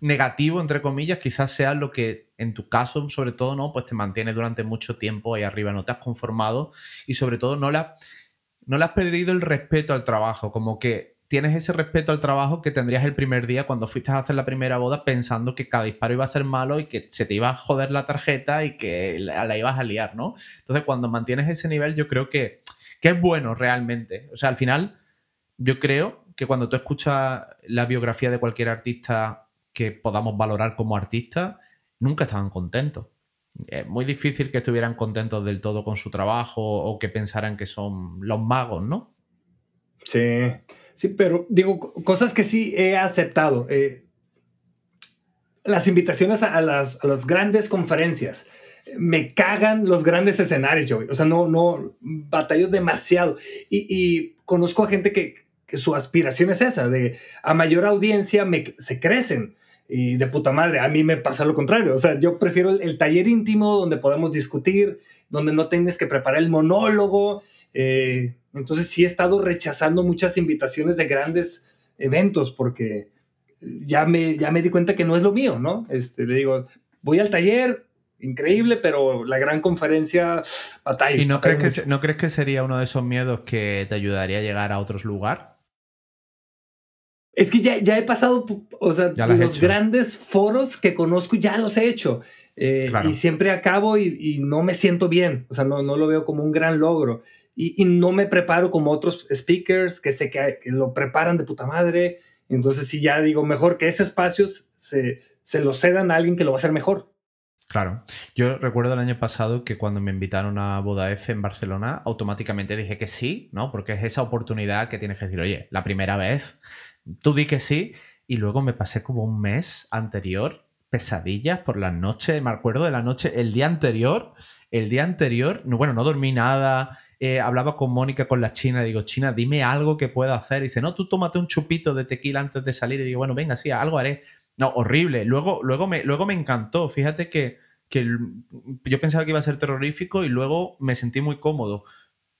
negativo, 0.00 0.60
entre 0.60 0.82
comillas, 0.82 1.18
quizás 1.18 1.50
sea 1.50 1.74
lo 1.74 1.90
que 1.90 2.28
en 2.36 2.52
tu 2.52 2.68
caso, 2.68 3.08
sobre 3.08 3.32
todo, 3.32 3.56
¿no? 3.56 3.72
Pues 3.72 3.86
te 3.86 3.94
mantiene 3.94 4.32
durante 4.32 4.64
mucho 4.64 4.98
tiempo 4.98 5.34
ahí 5.34 5.42
arriba, 5.42 5.72
no 5.72 5.84
te 5.84 5.92
has 5.92 5.98
conformado 5.98 6.72
y 7.06 7.14
sobre 7.14 7.38
todo 7.38 7.56
no 7.56 7.70
la 7.70 7.96
no 8.66 8.78
le 8.78 8.84
has 8.84 8.92
perdido 8.92 9.32
el 9.32 9.40
respeto 9.40 9.92
al 9.92 10.04
trabajo, 10.04 10.52
como 10.52 10.78
que 10.78 11.16
tienes 11.28 11.56
ese 11.56 11.72
respeto 11.72 12.12
al 12.12 12.20
trabajo 12.20 12.62
que 12.62 12.70
tendrías 12.70 13.04
el 13.04 13.14
primer 13.14 13.46
día 13.46 13.66
cuando 13.66 13.88
fuiste 13.88 14.12
a 14.12 14.18
hacer 14.18 14.36
la 14.36 14.44
primera 14.44 14.78
boda 14.78 15.04
pensando 15.04 15.54
que 15.54 15.68
cada 15.68 15.84
disparo 15.84 16.14
iba 16.14 16.24
a 16.24 16.28
ser 16.28 16.44
malo 16.44 16.78
y 16.78 16.86
que 16.86 17.06
se 17.10 17.26
te 17.26 17.34
iba 17.34 17.50
a 17.50 17.56
joder 17.56 17.90
la 17.90 18.06
tarjeta 18.06 18.64
y 18.64 18.76
que 18.76 19.18
la, 19.18 19.56
ibas 19.56 19.78
a 19.78 19.84
liar, 19.84 20.14
¿no? 20.14 20.34
Entonces, 20.60 20.84
cuando 20.84 21.08
mantienes 21.08 21.48
ese 21.48 21.68
nivel, 21.68 21.94
yo 21.94 22.08
creo 22.08 22.28
que, 22.28 22.62
que 23.00 23.08
es 23.08 23.20
bueno 23.20 23.54
realmente. 23.54 24.30
O 24.32 24.36
sea, 24.36 24.50
al 24.50 24.56
final, 24.56 24.98
yo 25.56 25.78
creo 25.78 26.24
que 26.36 26.46
cuando 26.46 26.68
tú 26.68 26.76
escuchas 26.76 27.42
la 27.66 27.86
biografía 27.86 28.30
de 28.30 28.38
cualquier 28.38 28.68
artista 28.68 29.48
que 29.72 29.92
podamos 29.92 30.36
valorar 30.36 30.76
como 30.76 30.96
artista, 30.96 31.58
nunca 31.98 32.24
estaban 32.24 32.50
contentos 32.50 33.06
es 33.68 33.86
muy 33.86 34.04
difícil 34.04 34.50
que 34.50 34.58
estuvieran 34.58 34.94
contentos 34.94 35.44
del 35.44 35.60
todo 35.60 35.84
con 35.84 35.96
su 35.96 36.10
trabajo 36.10 36.62
o 36.62 36.98
que 36.98 37.08
pensaran 37.08 37.56
que 37.56 37.66
son 37.66 38.18
los 38.20 38.40
magos, 38.40 38.82
¿no? 38.82 39.14
Sí, 40.04 40.50
sí, 40.94 41.08
pero 41.08 41.46
digo, 41.48 41.92
cosas 42.04 42.34
que 42.34 42.44
sí 42.44 42.74
he 42.76 42.96
aceptado. 42.96 43.66
Eh, 43.70 44.04
las 45.64 45.88
invitaciones 45.88 46.42
a 46.42 46.60
las, 46.60 47.26
grandes 47.26 47.68
conferencias. 47.68 48.46
Me 48.98 49.32
cagan 49.32 49.86
los 49.86 50.04
grandes 50.04 50.38
escenarios, 50.38 50.86
yo. 50.86 51.00
O 51.08 51.14
sea, 51.14 51.24
no, 51.24 51.48
no, 51.48 51.96
batallo 52.00 52.68
demasiado. 52.68 53.36
Y, 53.70 54.34
conozco 54.44 54.84
a 54.84 54.88
gente 54.88 55.12
que, 55.12 55.42
su 55.72 55.94
aspiración 55.94 56.50
es 56.50 56.60
esa, 56.60 56.88
de 56.88 57.18
a 57.42 57.54
mayor 57.54 57.86
audiencia 57.86 58.44
me, 58.44 58.74
se 58.78 59.00
crecen 59.00 59.56
y 59.88 60.16
de 60.16 60.26
puta 60.26 60.52
madre. 60.52 60.80
A 60.80 60.88
mí 60.88 61.04
me 61.04 61.16
pasa 61.16 61.44
lo 61.44 61.54
contrario. 61.54 61.94
O 61.94 61.98
sea, 61.98 62.18
yo 62.18 62.38
prefiero 62.38 62.70
el, 62.70 62.98
taller 62.98 63.28
íntimo 63.28 63.78
donde 63.78 63.98
podemos 63.98 64.32
discutir, 64.32 65.00
donde 65.28 65.52
no 65.52 65.68
tienes 65.68 65.98
que 65.98 66.06
preparar 66.06 66.40
el 66.40 66.48
monólogo. 66.48 67.42
Eh, 67.72 68.34
entonces 68.54 68.88
sí 68.88 69.04
he 69.04 69.06
estado 69.06 69.40
rechazando 69.42 70.02
muchas 70.02 70.36
invitaciones 70.36 70.96
de 70.96 71.06
grandes 71.06 71.74
eventos 71.98 72.50
porque 72.52 73.08
ya 73.60 74.04
me, 74.06 74.36
ya 74.36 74.50
me 74.50 74.62
di 74.62 74.70
cuenta 74.70 74.94
que 74.94 75.04
no 75.04 75.16
es 75.16 75.22
lo 75.22 75.32
mío, 75.32 75.58
¿no? 75.58 75.86
Este, 75.90 76.26
le 76.26 76.34
digo, 76.34 76.66
voy 77.02 77.18
al 77.18 77.30
taller, 77.30 77.86
increíble, 78.20 78.76
pero 78.76 79.24
la 79.24 79.38
gran 79.38 79.60
conferencia, 79.60 80.42
batalla. 80.84 81.16
¿Y 81.16 81.26
no, 81.26 81.40
crees 81.40 81.80
que, 81.80 81.86
no 81.86 82.00
crees 82.00 82.18
que 82.18 82.30
sería 82.30 82.62
uno 82.62 82.78
de 82.78 82.84
esos 82.84 83.04
miedos 83.04 83.40
que 83.40 83.86
te 83.88 83.94
ayudaría 83.94 84.38
a 84.38 84.42
llegar 84.42 84.72
a 84.72 84.78
otros 84.78 85.04
lugares? 85.04 85.53
Es 87.36 87.50
que 87.50 87.60
ya, 87.60 87.78
ya 87.78 87.98
he 87.98 88.02
pasado, 88.02 88.46
o 88.80 88.92
sea, 88.92 89.12
los 89.16 89.60
grandes 89.60 90.16
foros 90.16 90.76
que 90.76 90.94
conozco 90.94 91.36
ya 91.36 91.58
los 91.58 91.76
he 91.76 91.88
hecho. 91.88 92.20
Eh, 92.56 92.92
y 93.04 93.12
siempre 93.12 93.50
acabo 93.50 93.98
y, 93.98 94.38
no 94.40 94.62
me 94.62 94.74
siento 94.74 95.08
bien. 95.08 95.46
O 95.48 95.54
sea, 95.54 95.64
no, 95.64 95.82
no 95.82 95.96
lo 95.96 96.06
veo 96.06 96.24
como 96.24 96.44
un 96.44 96.52
gran 96.52 96.78
logro. 96.78 97.22
Y, 97.56 97.80
y 97.80 97.84
no 97.86 98.12
me 98.12 98.26
preparo 98.26 98.70
como 98.70 98.90
otros 98.90 99.26
speakers 99.32 100.00
que 100.00 100.12
sé 100.12 100.30
que, 100.30 100.58
que, 100.62 100.70
lo 100.70 100.94
preparan 100.94 101.36
de 101.36 101.44
puta 101.44 101.66
madre. 101.66 102.18
Entonces, 102.48 102.86
sí, 102.88 103.00
ya 103.00 103.20
digo, 103.20 103.44
mejor 103.44 103.78
que 103.78 103.88
ese 103.88 104.02
espacio 104.02 104.46
se, 104.46 105.20
se 105.42 105.60
lo 105.60 105.72
cedan 105.72 106.10
a 106.10 106.16
alguien 106.16 106.36
que 106.36 106.44
lo 106.44 106.52
va 106.52 106.56
a 106.56 106.58
hacer 106.58 106.72
mejor. 106.72 107.12
Claro. 107.68 108.02
Yo 108.34 108.58
recuerdo 108.58 108.92
el 108.92 109.00
año 109.00 109.18
pasado 109.18 109.64
que 109.64 109.78
cuando 109.78 110.00
me 110.00 110.10
invitaron 110.10 110.58
a 110.58 110.78
Boda 110.80 111.10
F 111.12 111.32
en 111.32 111.42
Barcelona, 111.42 112.02
automáticamente 112.04 112.76
dije 112.76 112.98
que 112.98 113.08
sí, 113.08 113.48
¿no? 113.52 113.72
Porque 113.72 113.92
es 113.92 114.04
esa 114.04 114.22
oportunidad 114.22 114.88
que 114.88 114.98
tienes 114.98 115.18
que 115.18 115.24
decir, 115.24 115.40
oye, 115.40 115.68
la 115.70 115.82
primera 115.82 116.16
vez 116.16 116.60
Tú 117.20 117.34
di 117.34 117.46
que 117.46 117.60
sí 117.60 117.94
y 118.26 118.36
luego 118.36 118.62
me 118.62 118.72
pasé 118.72 119.02
como 119.02 119.24
un 119.24 119.40
mes 119.40 119.88
anterior, 119.90 120.66
pesadillas 120.90 121.60
por 121.60 121.76
las 121.76 121.92
noches, 121.92 122.42
me 122.42 122.50
acuerdo 122.50 122.84
de 122.84 122.90
la 122.90 123.02
noche, 123.02 123.32
el 123.40 123.52
día 123.52 123.66
anterior, 123.66 124.34
el 124.70 124.88
día 124.88 125.04
anterior, 125.04 125.62
bueno, 125.64 125.92
no 125.92 126.04
dormí 126.04 126.32
nada, 126.32 126.98
eh, 127.20 127.40
hablaba 127.40 127.76
con 127.76 127.90
Mónica, 127.90 128.26
con 128.28 128.40
la 128.40 128.52
China, 128.52 128.82
digo, 128.82 129.02
China, 129.02 129.32
dime 129.32 129.62
algo 129.62 129.96
que 129.96 130.08
pueda 130.08 130.34
hacer. 130.34 130.58
Y 130.62 130.64
dice, 130.64 130.82
no, 130.82 130.94
tú 130.94 131.08
tómate 131.08 131.38
un 131.38 131.46
chupito 131.46 131.94
de 131.94 132.04
tequila 132.04 132.40
antes 132.40 132.64
de 132.64 132.72
salir. 132.72 133.00
Y 133.00 133.04
digo, 133.04 133.18
bueno, 133.18 133.34
venga, 133.34 133.56
sí, 133.56 133.70
algo 133.70 133.98
haré. 133.98 134.22
No, 134.56 134.68
horrible. 134.74 135.24
Luego, 135.24 135.60
luego, 135.62 135.86
me, 135.86 136.04
luego 136.04 136.26
me 136.26 136.34
encantó. 136.34 136.90
Fíjate 136.90 137.28
que, 137.28 137.58
que 137.88 138.06
yo 138.84 139.00
pensaba 139.00 139.24
que 139.24 139.30
iba 139.30 139.38
a 139.38 139.42
ser 139.42 139.58
terrorífico 139.58 140.24
y 140.24 140.28
luego 140.28 140.76
me 140.80 140.94
sentí 140.94 141.20
muy 141.20 141.38
cómodo. 141.38 141.84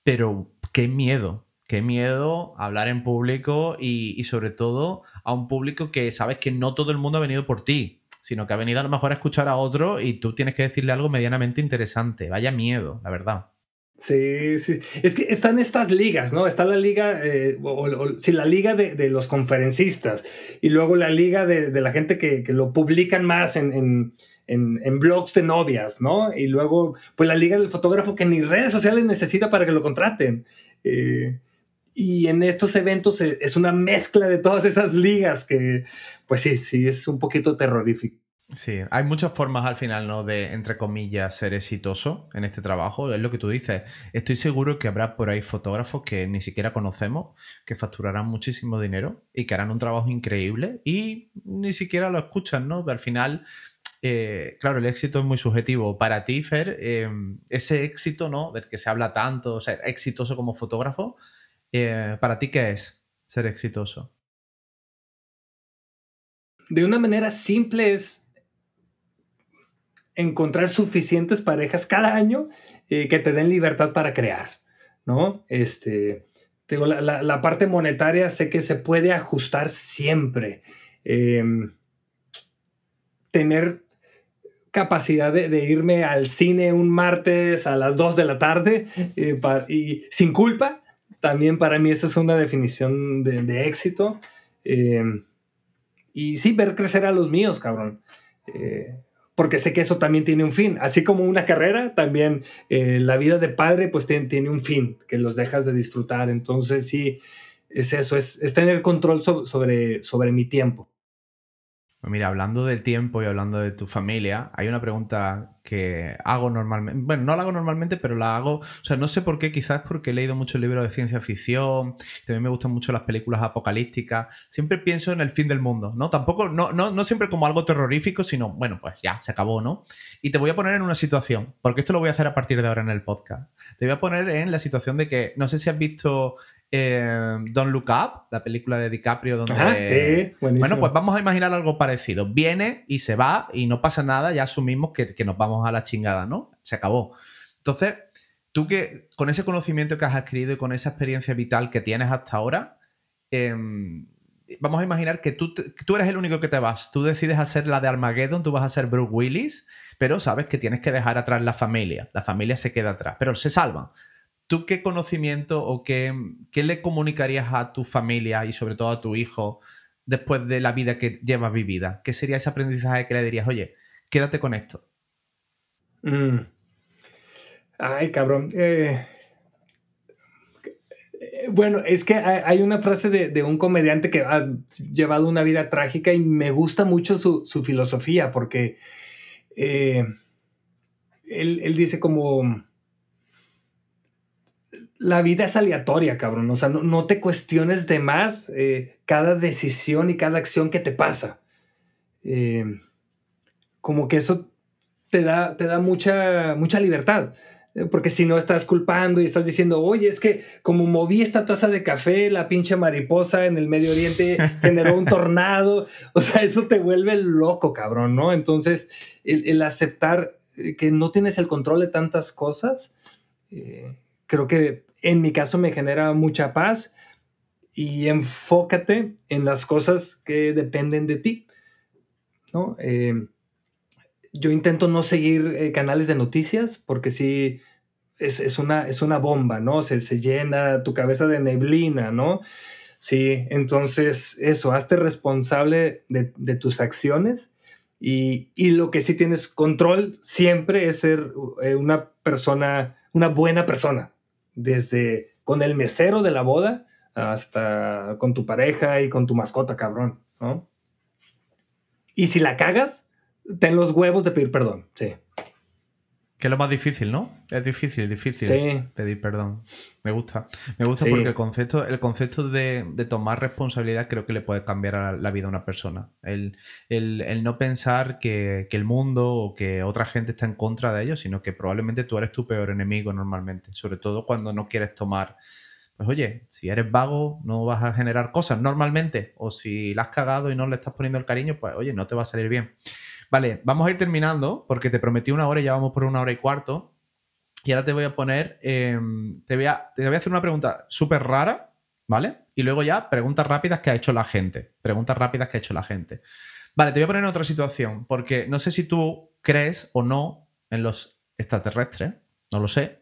Pero 0.03 0.51
qué 0.71 0.87
miedo, 0.87 1.44
Qué 1.67 1.81
miedo 1.81 2.53
hablar 2.57 2.87
en 2.87 3.03
público 3.03 3.75
y, 3.79 4.23
sobre 4.25 4.51
todo 4.51 5.01
a 5.23 5.33
un 5.33 5.47
público 5.47 5.91
que 5.91 6.11
sabes 6.11 6.37
que 6.37 6.51
no 6.51 6.75
todo 6.75 6.91
el 6.91 6.97
mundo 6.97 7.17
ha 7.17 7.21
venido 7.21 7.47
por 7.47 7.63
ti, 7.63 8.01
sino 8.21 8.45
que 8.45 8.53
ha 8.53 8.57
venido 8.57 8.79
a 8.79 8.83
lo 8.83 8.89
mejor 8.89 9.11
a 9.11 9.15
escuchar 9.15 9.47
a 9.47 9.55
otro 9.55 9.99
y 9.99 10.13
tú 10.13 10.35
tienes 10.35 10.53
que 10.53 10.63
decirle 10.63 10.91
algo 10.91 11.09
medianamente 11.09 11.61
interesante. 11.61 12.29
Vaya 12.29 12.51
miedo, 12.51 13.01
la 13.03 13.09
verdad. 13.09 13.45
Sí, 13.97 14.59
sí. 14.59 14.79
Es 15.03 15.15
que 15.15 15.23
están 15.29 15.57
estas 15.57 15.89
ligas, 15.89 16.33
¿no? 16.33 16.47
Está 16.47 16.65
la 16.65 16.75
liga, 16.75 17.21
eh, 17.23 17.57
sí, 18.19 18.31
la 18.33 18.45
liga 18.45 18.75
de, 18.75 19.09
los 19.09 19.27
conferencistas 19.27 20.25
y 20.61 20.69
luego 20.69 20.95
la 20.95 21.09
liga 21.09 21.45
de, 21.45 21.71
la 21.81 21.91
gente 21.91 22.17
que, 22.17 22.43
lo 22.49 22.73
publican 22.73 23.23
más 23.23 23.55
en, 23.55 24.11
en, 24.47 24.99
blogs 24.99 25.33
de 25.33 25.43
novias, 25.43 26.01
¿no? 26.01 26.35
Y 26.35 26.47
luego, 26.47 26.95
pues 27.15 27.27
la 27.27 27.35
liga 27.35 27.57
del 27.57 27.71
fotógrafo 27.71 28.15
que 28.15 28.25
ni 28.25 28.41
redes 28.41 28.71
sociales 28.71 29.05
necesita 29.05 29.49
para 29.49 29.65
que 29.65 29.71
lo 29.71 29.81
contraten. 29.81 30.45
Eh, 30.83 31.39
y 31.95 32.27
en 32.27 32.43
estos 32.43 32.75
eventos 32.75 33.21
e, 33.21 33.39
es 33.41 33.55
una 33.55 33.71
mezcla 33.71 34.27
de 34.27 34.37
todas 34.37 34.65
esas 34.65 34.93
ligas 34.93 35.45
que, 35.45 35.85
pues 36.27 36.41
sí, 36.41 36.57
sí, 36.57 36.87
es 36.87 37.07
un 37.07 37.17
poquito 37.17 37.55
terrorífico. 37.55 38.17
Sí, 38.53 38.81
hay 38.91 39.03
muchas 39.03 39.33
formas 39.33 39.65
al 39.65 39.75
final, 39.75 40.07
¿no? 40.07 40.23
De, 40.23 40.53
entre 40.53 40.77
comillas, 40.77 41.35
ser 41.35 41.55
exitoso 41.55 42.29
en 42.33 42.43
este 42.43 42.61
trabajo. 42.61 43.11
Es 43.11 43.19
lo 43.19 43.31
que 43.31 43.39
tú 43.39 43.49
dices. 43.49 43.81
Estoy 44.13 44.35
seguro 44.35 44.77
que 44.77 44.87
habrá 44.87 45.15
por 45.15 45.31
ahí 45.31 45.41
fotógrafos 45.41 46.03
que 46.03 46.27
ni 46.27 46.41
siquiera 46.41 46.71
conocemos, 46.71 47.35
que 47.65 47.75
facturarán 47.75 48.27
muchísimo 48.27 48.79
dinero 48.79 49.23
y 49.33 49.45
que 49.45 49.55
harán 49.55 49.71
un 49.71 49.79
trabajo 49.79 50.09
increíble 50.09 50.81
y 50.85 51.31
ni 51.43 51.73
siquiera 51.73 52.11
lo 52.11 52.19
escuchan, 52.19 52.67
¿no? 52.67 52.85
Pero 52.85 52.93
al 52.93 52.99
final, 52.99 53.45
eh, 54.03 54.57
claro, 54.61 54.77
el 54.77 54.85
éxito 54.85 55.19
es 55.19 55.25
muy 55.25 55.39
subjetivo. 55.39 55.97
Para 55.97 56.23
ti, 56.23 56.43
Fer, 56.43 56.77
eh, 56.79 57.09
ese 57.49 57.83
éxito, 57.83 58.29
¿no? 58.29 58.51
Del 58.51 58.69
que 58.69 58.77
se 58.77 58.91
habla 58.91 59.11
tanto, 59.11 59.55
o 59.55 59.61
sea, 59.61 59.73
exitoso 59.85 60.35
como 60.35 60.53
fotógrafo, 60.53 61.17
eh, 61.77 62.17
¿Para 62.19 62.39
ti 62.39 62.49
qué 62.49 62.71
es 62.71 63.03
ser 63.27 63.45
exitoso? 63.45 64.13
De 66.69 66.85
una 66.85 66.99
manera 66.99 67.29
simple 67.29 67.93
es 67.93 68.23
encontrar 70.15 70.69
suficientes 70.69 71.41
parejas 71.41 71.85
cada 71.85 72.15
año 72.15 72.49
eh, 72.89 73.07
que 73.07 73.19
te 73.19 73.33
den 73.33 73.49
libertad 73.49 73.93
para 73.93 74.13
crear, 74.13 74.47
¿no? 75.05 75.45
Este, 75.49 76.25
digo, 76.67 76.85
la, 76.85 77.41
parte 77.41 77.67
monetaria 77.67 78.29
sé 78.29 78.49
que 78.49 78.61
se 78.61 78.75
puede 78.75 79.11
ajustar 79.11 79.69
siempre. 79.69 80.63
Em, 81.03 81.73
tener 83.31 83.83
capacidad 84.71 85.31
de, 85.31 85.65
irme 85.65 86.03
al 86.03 86.27
cine 86.27 86.73
un 86.73 86.89
martes 86.89 87.67
a 87.67 87.75
las 87.75 87.95
2 87.95 88.15
de 88.15 88.25
la 88.25 88.39
tarde 88.39 88.87
eh, 89.15 89.39
y 89.67 90.05
sin 90.09 90.33
culpa 90.33 90.84
también 91.25 91.57
para 91.57 91.79
mí 91.79 91.89
esa 91.89 92.05
es 92.05 92.17
una 92.17 92.35
definición 92.35 93.23
de, 93.23 93.65
éxito. 93.65 94.21
Eh, 94.63 95.01
y 96.13 96.35
sí, 96.35 96.51
ver 96.51 96.75
crecer 96.75 97.03
a 97.07 97.11
los 97.11 97.31
míos, 97.31 97.59
cabrón. 97.59 98.03
Eh, 98.53 98.95
porque 99.33 99.57
sé 99.57 99.73
que 99.73 99.81
eso 99.81 99.97
también 99.97 100.23
tiene 100.23 100.43
un 100.43 100.51
fin. 100.51 100.77
Así 100.79 101.03
como 101.03 101.23
una 101.23 101.45
carrera, 101.45 101.95
también 101.95 102.43
eh, 102.69 102.99
la 102.99 103.17
vida 103.17 103.39
de 103.39 103.49
padre 103.49 103.87
pues 103.87 104.05
tiene, 104.05 104.27
tiene, 104.27 104.51
un 104.51 104.61
fin, 104.61 104.99
que 105.07 105.17
los 105.17 105.35
dejas 105.35 105.65
de 105.65 105.73
disfrutar. 105.73 106.29
Entonces 106.29 106.87
sí, 106.87 107.17
es 107.71 107.91
eso, 107.93 108.17
es, 108.17 108.39
tener 108.53 108.83
control 108.83 109.23
sobre, 109.23 110.03
sobre 110.03 110.31
mi 110.31 110.45
tiempo. 110.45 110.87
Pues 112.05 112.11
mira, 112.11 112.27
hablando 112.27 112.67
del 112.67 112.83
tiempo 112.83 113.23
y 113.23 113.25
hablando 113.25 113.57
de 113.57 113.71
tu 113.71 113.87
familia, 113.87 114.51
hay 114.53 114.67
una 114.67 114.79
pregunta 114.79 115.55
que 115.63 116.15
hago 116.23 116.51
normalmente. 116.51 117.01
Bueno, 117.03 117.23
no 117.23 117.35
la 117.35 117.41
hago 117.41 117.51
normalmente, 117.51 117.97
pero 117.97 118.13
la 118.13 118.37
hago. 118.37 118.59
O 118.59 118.83
sea, 118.83 118.95
no 118.95 119.07
sé 119.07 119.23
por 119.23 119.39
qué, 119.39 119.51
quizás 119.51 119.81
porque 119.81 120.11
he 120.11 120.13
leído 120.13 120.35
muchos 120.35 120.61
libros 120.61 120.83
de 120.83 120.91
ciencia 120.91 121.19
ficción, 121.19 121.95
también 122.27 122.43
me 122.43 122.49
gustan 122.49 122.69
mucho 122.69 122.91
las 122.91 123.01
películas 123.01 123.41
apocalípticas. 123.41 124.27
Siempre 124.49 124.77
pienso 124.77 125.13
en 125.13 125.19
el 125.19 125.31
fin 125.31 125.47
del 125.47 125.61
mundo, 125.61 125.93
¿no? 125.95 126.11
Tampoco, 126.11 126.47
no, 126.47 126.71
no, 126.73 126.91
no 126.91 127.03
siempre 127.03 127.27
como 127.27 127.47
algo 127.47 127.65
terrorífico, 127.65 128.23
sino, 128.23 128.49
bueno, 128.49 128.77
pues 128.79 129.01
ya, 129.01 129.19
se 129.23 129.31
acabó, 129.31 129.59
¿no? 129.61 129.83
Y 130.21 130.29
te 130.29 130.37
voy 130.37 130.51
a 130.51 130.55
poner 130.55 130.75
en 130.75 130.83
una 130.83 130.93
situación, 130.93 131.55
porque 131.63 131.81
esto 131.81 131.91
lo 131.91 131.97
voy 131.97 132.09
a 132.09 132.11
hacer 132.11 132.27
a 132.27 132.35
partir 132.35 132.61
de 132.61 132.67
ahora 132.67 132.83
en 132.83 132.89
el 132.89 133.01
podcast. 133.01 133.49
Te 133.79 133.85
voy 133.87 133.93
a 133.93 133.99
poner 133.99 134.29
en 134.29 134.51
la 134.51 134.59
situación 134.59 134.95
de 134.97 135.09
que, 135.09 135.33
no 135.37 135.47
sé 135.47 135.57
si 135.57 135.71
has 135.71 135.77
visto 135.79 136.35
eh, 136.71 137.37
Don't 137.51 137.71
Look 137.71 137.89
Up, 137.89 138.27
la 138.31 138.43
película 138.43 138.77
de 138.77 138.89
DiCaprio, 138.89 139.37
donde. 139.37 140.33
sí, 140.33 140.33
bueno, 140.41 140.79
pues 140.79 140.91
vamos 140.91 141.15
a 141.15 141.19
imaginar 141.19 141.53
algo 141.53 141.77
parecido. 141.77 142.31
Viene 142.31 142.85
y 142.87 142.99
se 142.99 143.15
va 143.15 143.49
y 143.53 143.67
no 143.67 143.81
pasa 143.81 144.03
nada, 144.03 144.31
ya 144.33 144.43
asumimos 144.43 144.91
que, 144.93 145.15
nos 145.25 145.37
vamos 145.37 145.67
a 145.67 145.71
la 145.71 145.83
chingada, 145.83 146.25
¿no? 146.25 146.51
Se 146.63 146.75
acabó. 146.75 147.15
Entonces, 147.57 147.95
tú 148.51 148.67
que 148.67 149.09
con 149.15 149.29
ese 149.29 149.45
conocimiento 149.45 149.97
que 149.97 150.05
has 150.05 150.15
adquirido 150.15 150.53
y 150.53 150.57
con 150.57 150.71
esa 150.73 150.89
experiencia 150.89 151.33
vital 151.33 151.69
que 151.69 151.81
tienes 151.81 152.11
hasta 152.11 152.37
ahora, 152.37 152.79
em, 153.31 154.07
vamos 154.59 154.81
a 154.81 154.83
imaginar 154.83 155.21
que 155.21 155.31
tú, 155.31 155.53
tú 155.53 155.95
eres 155.95 156.07
el 156.07 156.17
único 156.17 156.39
que 156.39 156.47
te 156.47 156.59
vas. 156.59 156.91
Tú 156.91 157.03
decides 157.03 157.39
hacer 157.39 157.67
la 157.67 157.79
de 157.79 157.87
Armageddon, 157.87 158.43
tú 158.43 158.51
vas 158.51 158.63
a 158.63 158.69
ser 158.69 158.87
Brooke 158.87 159.13
Willis, 159.13 159.67
pero 159.97 160.19
sabes 160.19 160.47
que 160.47 160.57
tienes 160.57 160.81
que 160.81 160.91
dejar 160.91 161.17
atrás 161.17 161.41
la 161.41 161.53
familia. 161.53 162.09
La 162.13 162.21
familia 162.21 162.57
se 162.57 162.73
queda 162.73 162.91
atrás, 162.91 163.15
pero 163.19 163.35
se 163.35 163.49
salvan. 163.49 163.89
¿Tú 164.47 164.65
qué 164.65 164.83
conocimiento 164.83 165.63
o 165.65 165.83
qué, 165.83 166.13
le 166.53 166.81
comunicarías 166.81 167.53
a 167.53 167.73
tu 167.73 167.83
familia 167.83 168.45
y 168.45 168.53
sobre 168.53 168.75
todo 168.75 168.89
a 168.89 169.01
tu 169.01 169.15
hijo 169.15 169.59
después 170.05 170.47
de 170.47 170.59
la 170.59 170.71
vida 170.71 170.97
que 170.99 171.19
llevas 171.23 171.51
vivida? 171.51 172.01
¿Qué 172.03 172.13
sería 172.13 172.37
ese 172.37 172.49
aprendizaje 172.49 173.07
que 173.07 173.13
le 173.15 173.23
dirías, 173.23 173.47
oye, 173.47 173.75
quédate 174.09 174.39
con 174.39 174.53
esto? 174.53 174.85
Mm. 176.03 176.39
Ay, 177.79 178.11
cabrón. 178.11 178.51
Eh, 178.53 179.05
bueno, 181.49 181.79
es 181.85 182.03
que 182.03 182.15
hay 182.15 182.61
una 182.61 182.79
frase 182.79 183.09
de, 183.09 183.43
un 183.43 183.57
comediante 183.57 184.09
que 184.09 184.21
ha 184.21 184.47
llevado 184.93 185.27
una 185.27 185.43
vida 185.43 185.69
trágica 185.69 186.13
y 186.13 186.19
me 186.19 186.51
gusta 186.51 186.85
mucho 186.85 187.17
su, 187.17 187.63
filosofía 187.63 188.31
porque 188.31 188.77
eh, 189.55 190.05
él, 191.27 191.75
dice 191.75 191.99
como 191.99 192.63
la 194.97 195.21
vida 195.21 195.45
es 195.45 195.55
aleatoria, 195.55 196.17
cabrón. 196.17 196.49
O 196.49 196.55
sea, 196.55 196.69
no, 196.69 197.05
te 197.05 197.19
cuestiones 197.19 197.87
de 197.87 197.99
más 197.99 198.51
eh, 198.55 198.97
cada 199.05 199.35
decisión 199.35 200.09
y 200.09 200.17
cada 200.17 200.37
acción 200.37 200.69
que 200.69 200.79
te 200.79 200.91
pasa. 200.91 201.41
Eh, 202.23 202.65
como 203.81 204.07
que 204.07 204.17
eso 204.17 204.49
te 205.09 205.21
da, 205.21 205.57
te 205.57 205.65
da 205.65 205.79
mucha, 205.79 206.55
mucha 206.55 206.79
libertad. 206.79 207.33
Eh, 207.75 207.85
porque 207.85 208.09
si 208.09 208.25
no 208.25 208.37
estás 208.37 208.63
culpando 208.63 209.19
y 209.19 209.25
estás 209.25 209.45
diciendo, 209.45 209.81
oye, 209.81 210.07
es 210.07 210.19
que 210.19 210.43
como 210.61 210.85
moví 210.85 211.21
esta 211.21 211.45
taza 211.45 211.67
de 211.67 211.83
café, 211.83 212.29
la 212.31 212.47
pinche 212.47 212.77
mariposa 212.77 213.45
en 213.45 213.57
el 213.57 213.67
Medio 213.67 213.91
Oriente 213.91 214.37
generó 214.61 214.97
un 214.97 215.05
tornado. 215.05 215.87
O 216.13 216.21
sea, 216.21 216.41
eso 216.41 216.67
te 216.67 216.79
vuelve 216.79 217.15
loco, 217.17 217.73
cabrón, 217.73 218.15
¿no? 218.15 218.31
Entonces, 218.31 218.89
el, 219.25 219.61
aceptar 219.61 220.39
que 220.77 220.89
no 220.89 221.11
tienes 221.11 221.37
el 221.37 221.47
control 221.47 221.81
de 221.81 221.87
tantas 221.87 222.31
cosas, 222.31 222.95
creo 224.27 224.47
que 224.47 224.85
en 225.01 225.21
mi 225.21 225.31
caso 225.31 225.57
me 225.57 225.71
genera 225.71 226.13
mucha 226.13 226.53
paz 226.53 226.93
y 227.73 228.07
enfócate 228.07 229.15
en 229.29 229.45
las 229.45 229.65
cosas 229.65 230.15
que 230.15 230.53
dependen 230.53 231.07
de 231.07 231.17
ti. 231.17 231.47
¿no? 232.53 232.75
Eh, 232.79 233.27
yo 234.33 234.51
intento 234.51 234.87
no 234.87 235.01
seguir 235.03 235.55
eh, 235.57 235.71
canales 235.71 236.07
de 236.07 236.15
noticias 236.15 236.77
porque 236.77 237.11
sí 237.11 237.61
es, 238.17 238.59
una, 238.59 238.87
es 238.87 239.01
una 239.01 239.17
bomba, 239.17 239.59
¿no? 239.59 239.81
Se, 239.83 239.99
se, 239.99 240.19
llena 240.19 240.83
tu 240.83 240.93
cabeza 240.93 241.27
de 241.27 241.39
neblina, 241.39 242.11
¿no? 242.11 242.41
Sí, 242.99 243.45
entonces 243.49 244.37
eso, 244.39 244.71
hazte 244.71 244.95
responsable 244.95 246.05
de, 246.09 246.55
tus 246.55 246.79
acciones 246.79 247.53
y, 247.99 248.51
y, 248.55 248.71
lo 248.71 248.89
que 248.89 249.01
sí 249.01 249.15
tienes 249.15 249.47
control 249.47 250.13
siempre 250.23 250.87
es 250.87 251.01
ser 251.01 251.33
eh, 251.61 251.75
una 251.75 252.09
persona, 252.23 252.97
una 253.11 253.27
buena 253.27 253.65
persona, 253.65 254.14
desde 254.55 255.35
con 255.43 255.61
el 255.61 255.75
mesero 255.75 256.23
de 256.23 256.31
la 256.31 256.41
boda 256.41 256.87
hasta 257.13 258.17
con 258.17 258.33
tu 258.33 258.45
pareja 258.45 259.01
y 259.01 259.09
con 259.09 259.25
tu 259.25 259.35
mascota, 259.35 259.75
cabrón, 259.75 260.21
¿no? 260.39 260.67
Y 262.15 262.27
si 262.27 262.39
la 262.39 262.57
cagas, 262.57 263.11
ten 263.59 263.75
los 263.75 263.91
huevos 263.91 264.23
de 264.23 264.31
pedir 264.31 264.51
perdón, 264.51 264.89
sí. 264.93 265.15
Que 266.37 266.47
es 266.47 266.51
lo 266.51 266.57
más 266.57 266.69
difícil, 266.69 267.13
¿no? 267.13 267.31
Es 267.49 267.63
difícil, 267.63 268.09
difícil 268.09 268.49
pedir 268.93 269.21
perdón. 269.21 269.61
Me 270.03 270.11
gusta. 270.11 270.49
Me 270.77 270.85
gusta 270.85 271.05
porque 271.09 271.29
el 271.29 271.33
concepto, 271.33 271.87
el 271.87 271.99
concepto 272.01 272.49
de, 272.49 272.83
tomar 273.09 273.39
responsabilidad 273.39 274.09
creo 274.09 274.25
que 274.25 274.33
le 274.33 274.41
puede 274.41 274.65
cambiar 274.65 275.17
la 275.17 275.31
vida 275.31 275.45
a 275.45 275.49
una 275.49 275.63
persona. 275.63 276.09
El, 276.23 276.57
no 277.41 277.57
pensar 277.57 278.19
que, 278.19 278.67
el 278.69 278.83
mundo 278.83 279.33
o 279.33 279.55
que 279.55 279.81
otra 279.83 280.05
gente 280.05 280.31
está 280.31 280.45
en 280.45 280.55
contra 280.55 280.91
de 280.91 281.03
ellos, 281.03 281.21
sino 281.21 281.41
que 281.41 281.53
probablemente 281.53 282.03
tú 282.03 282.17
eres 282.17 282.33
tu 282.33 282.45
peor 282.45 282.69
enemigo 282.69 283.13
normalmente. 283.13 283.71
Sobre 283.71 283.95
todo 283.95 284.25
cuando 284.25 284.51
no 284.51 284.67
quieres 284.67 284.93
tomar. 284.93 285.37
Pues 285.95 286.09
oye, 286.09 286.45
si 286.49 286.67
eres 286.67 286.91
vago, 286.91 287.39
no 287.45 287.63
vas 287.63 287.81
a 287.81 287.93
generar 287.93 288.33
cosas 288.33 288.59
normalmente. 288.59 289.33
O 289.37 289.51
si 289.51 289.93
la 289.93 290.01
has 290.03 290.07
cagado 290.09 290.51
y 290.51 290.55
no 290.57 290.67
le 290.67 290.75
estás 290.75 290.93
poniendo 290.95 291.17
el 291.17 291.23
cariño, 291.23 291.55
pues 291.61 291.75
oye, 291.77 291.93
no 291.93 292.07
te 292.07 292.15
va 292.15 292.23
a 292.23 292.25
salir 292.25 292.49
bien. 292.49 292.73
Vale, 293.31 293.61
vamos 293.63 293.87
a 293.87 293.91
ir 293.91 293.97
terminando 293.97 294.65
porque 294.67 294.89
te 294.89 294.99
prometí 294.99 295.31
una 295.31 295.47
hora 295.47 295.59
y 295.59 295.63
ya 295.63 295.73
vamos 295.73 295.93
por 295.93 296.03
una 296.03 296.21
hora 296.21 296.31
y 296.31 296.37
cuarto. 296.37 296.93
Y 297.63 297.71
ahora 297.71 297.85
te 297.85 297.93
voy 297.93 298.03
a 298.03 298.15
poner, 298.15 298.59
em, 298.61 299.41
te, 299.45 299.55
voy 299.55 299.65
a, 299.65 299.91
te 299.95 300.05
voy 300.05 300.13
a 300.15 300.17
hacer 300.17 300.31
una 300.31 300.41
pregunta 300.41 300.85
súper 300.87 301.23
rara, 301.23 301.73
¿vale? 302.07 302.41
Y 302.53 302.61
luego 302.63 302.83
ya 302.83 303.09
preguntas 303.09 303.47
rápidas 303.47 303.79
que 303.79 303.89
ha 303.89 303.95
hecho 303.95 304.13
la 304.13 304.23
gente. 304.23 304.73
Preguntas 304.81 305.17
rápidas 305.17 305.49
que 305.49 305.57
ha 305.57 305.59
hecho 305.59 305.73
la 305.73 305.83
gente. 305.83 306.21
Vale, 306.75 306.91
te 306.91 306.99
voy 306.99 307.05
a 307.05 307.07
poner 307.07 307.23
en 307.23 307.29
otra 307.29 307.43
situación 307.43 308.05
porque 308.05 308.47
no 308.47 308.59
sé 308.59 308.69
si 308.69 308.83
tú 308.83 309.31
crees 309.41 309.89
o 309.93 310.03
no 310.03 310.47
en 310.69 310.83
los 310.83 311.19
extraterrestres, 311.37 312.13
no 312.51 312.59
lo 312.59 312.67
sé. 312.67 312.99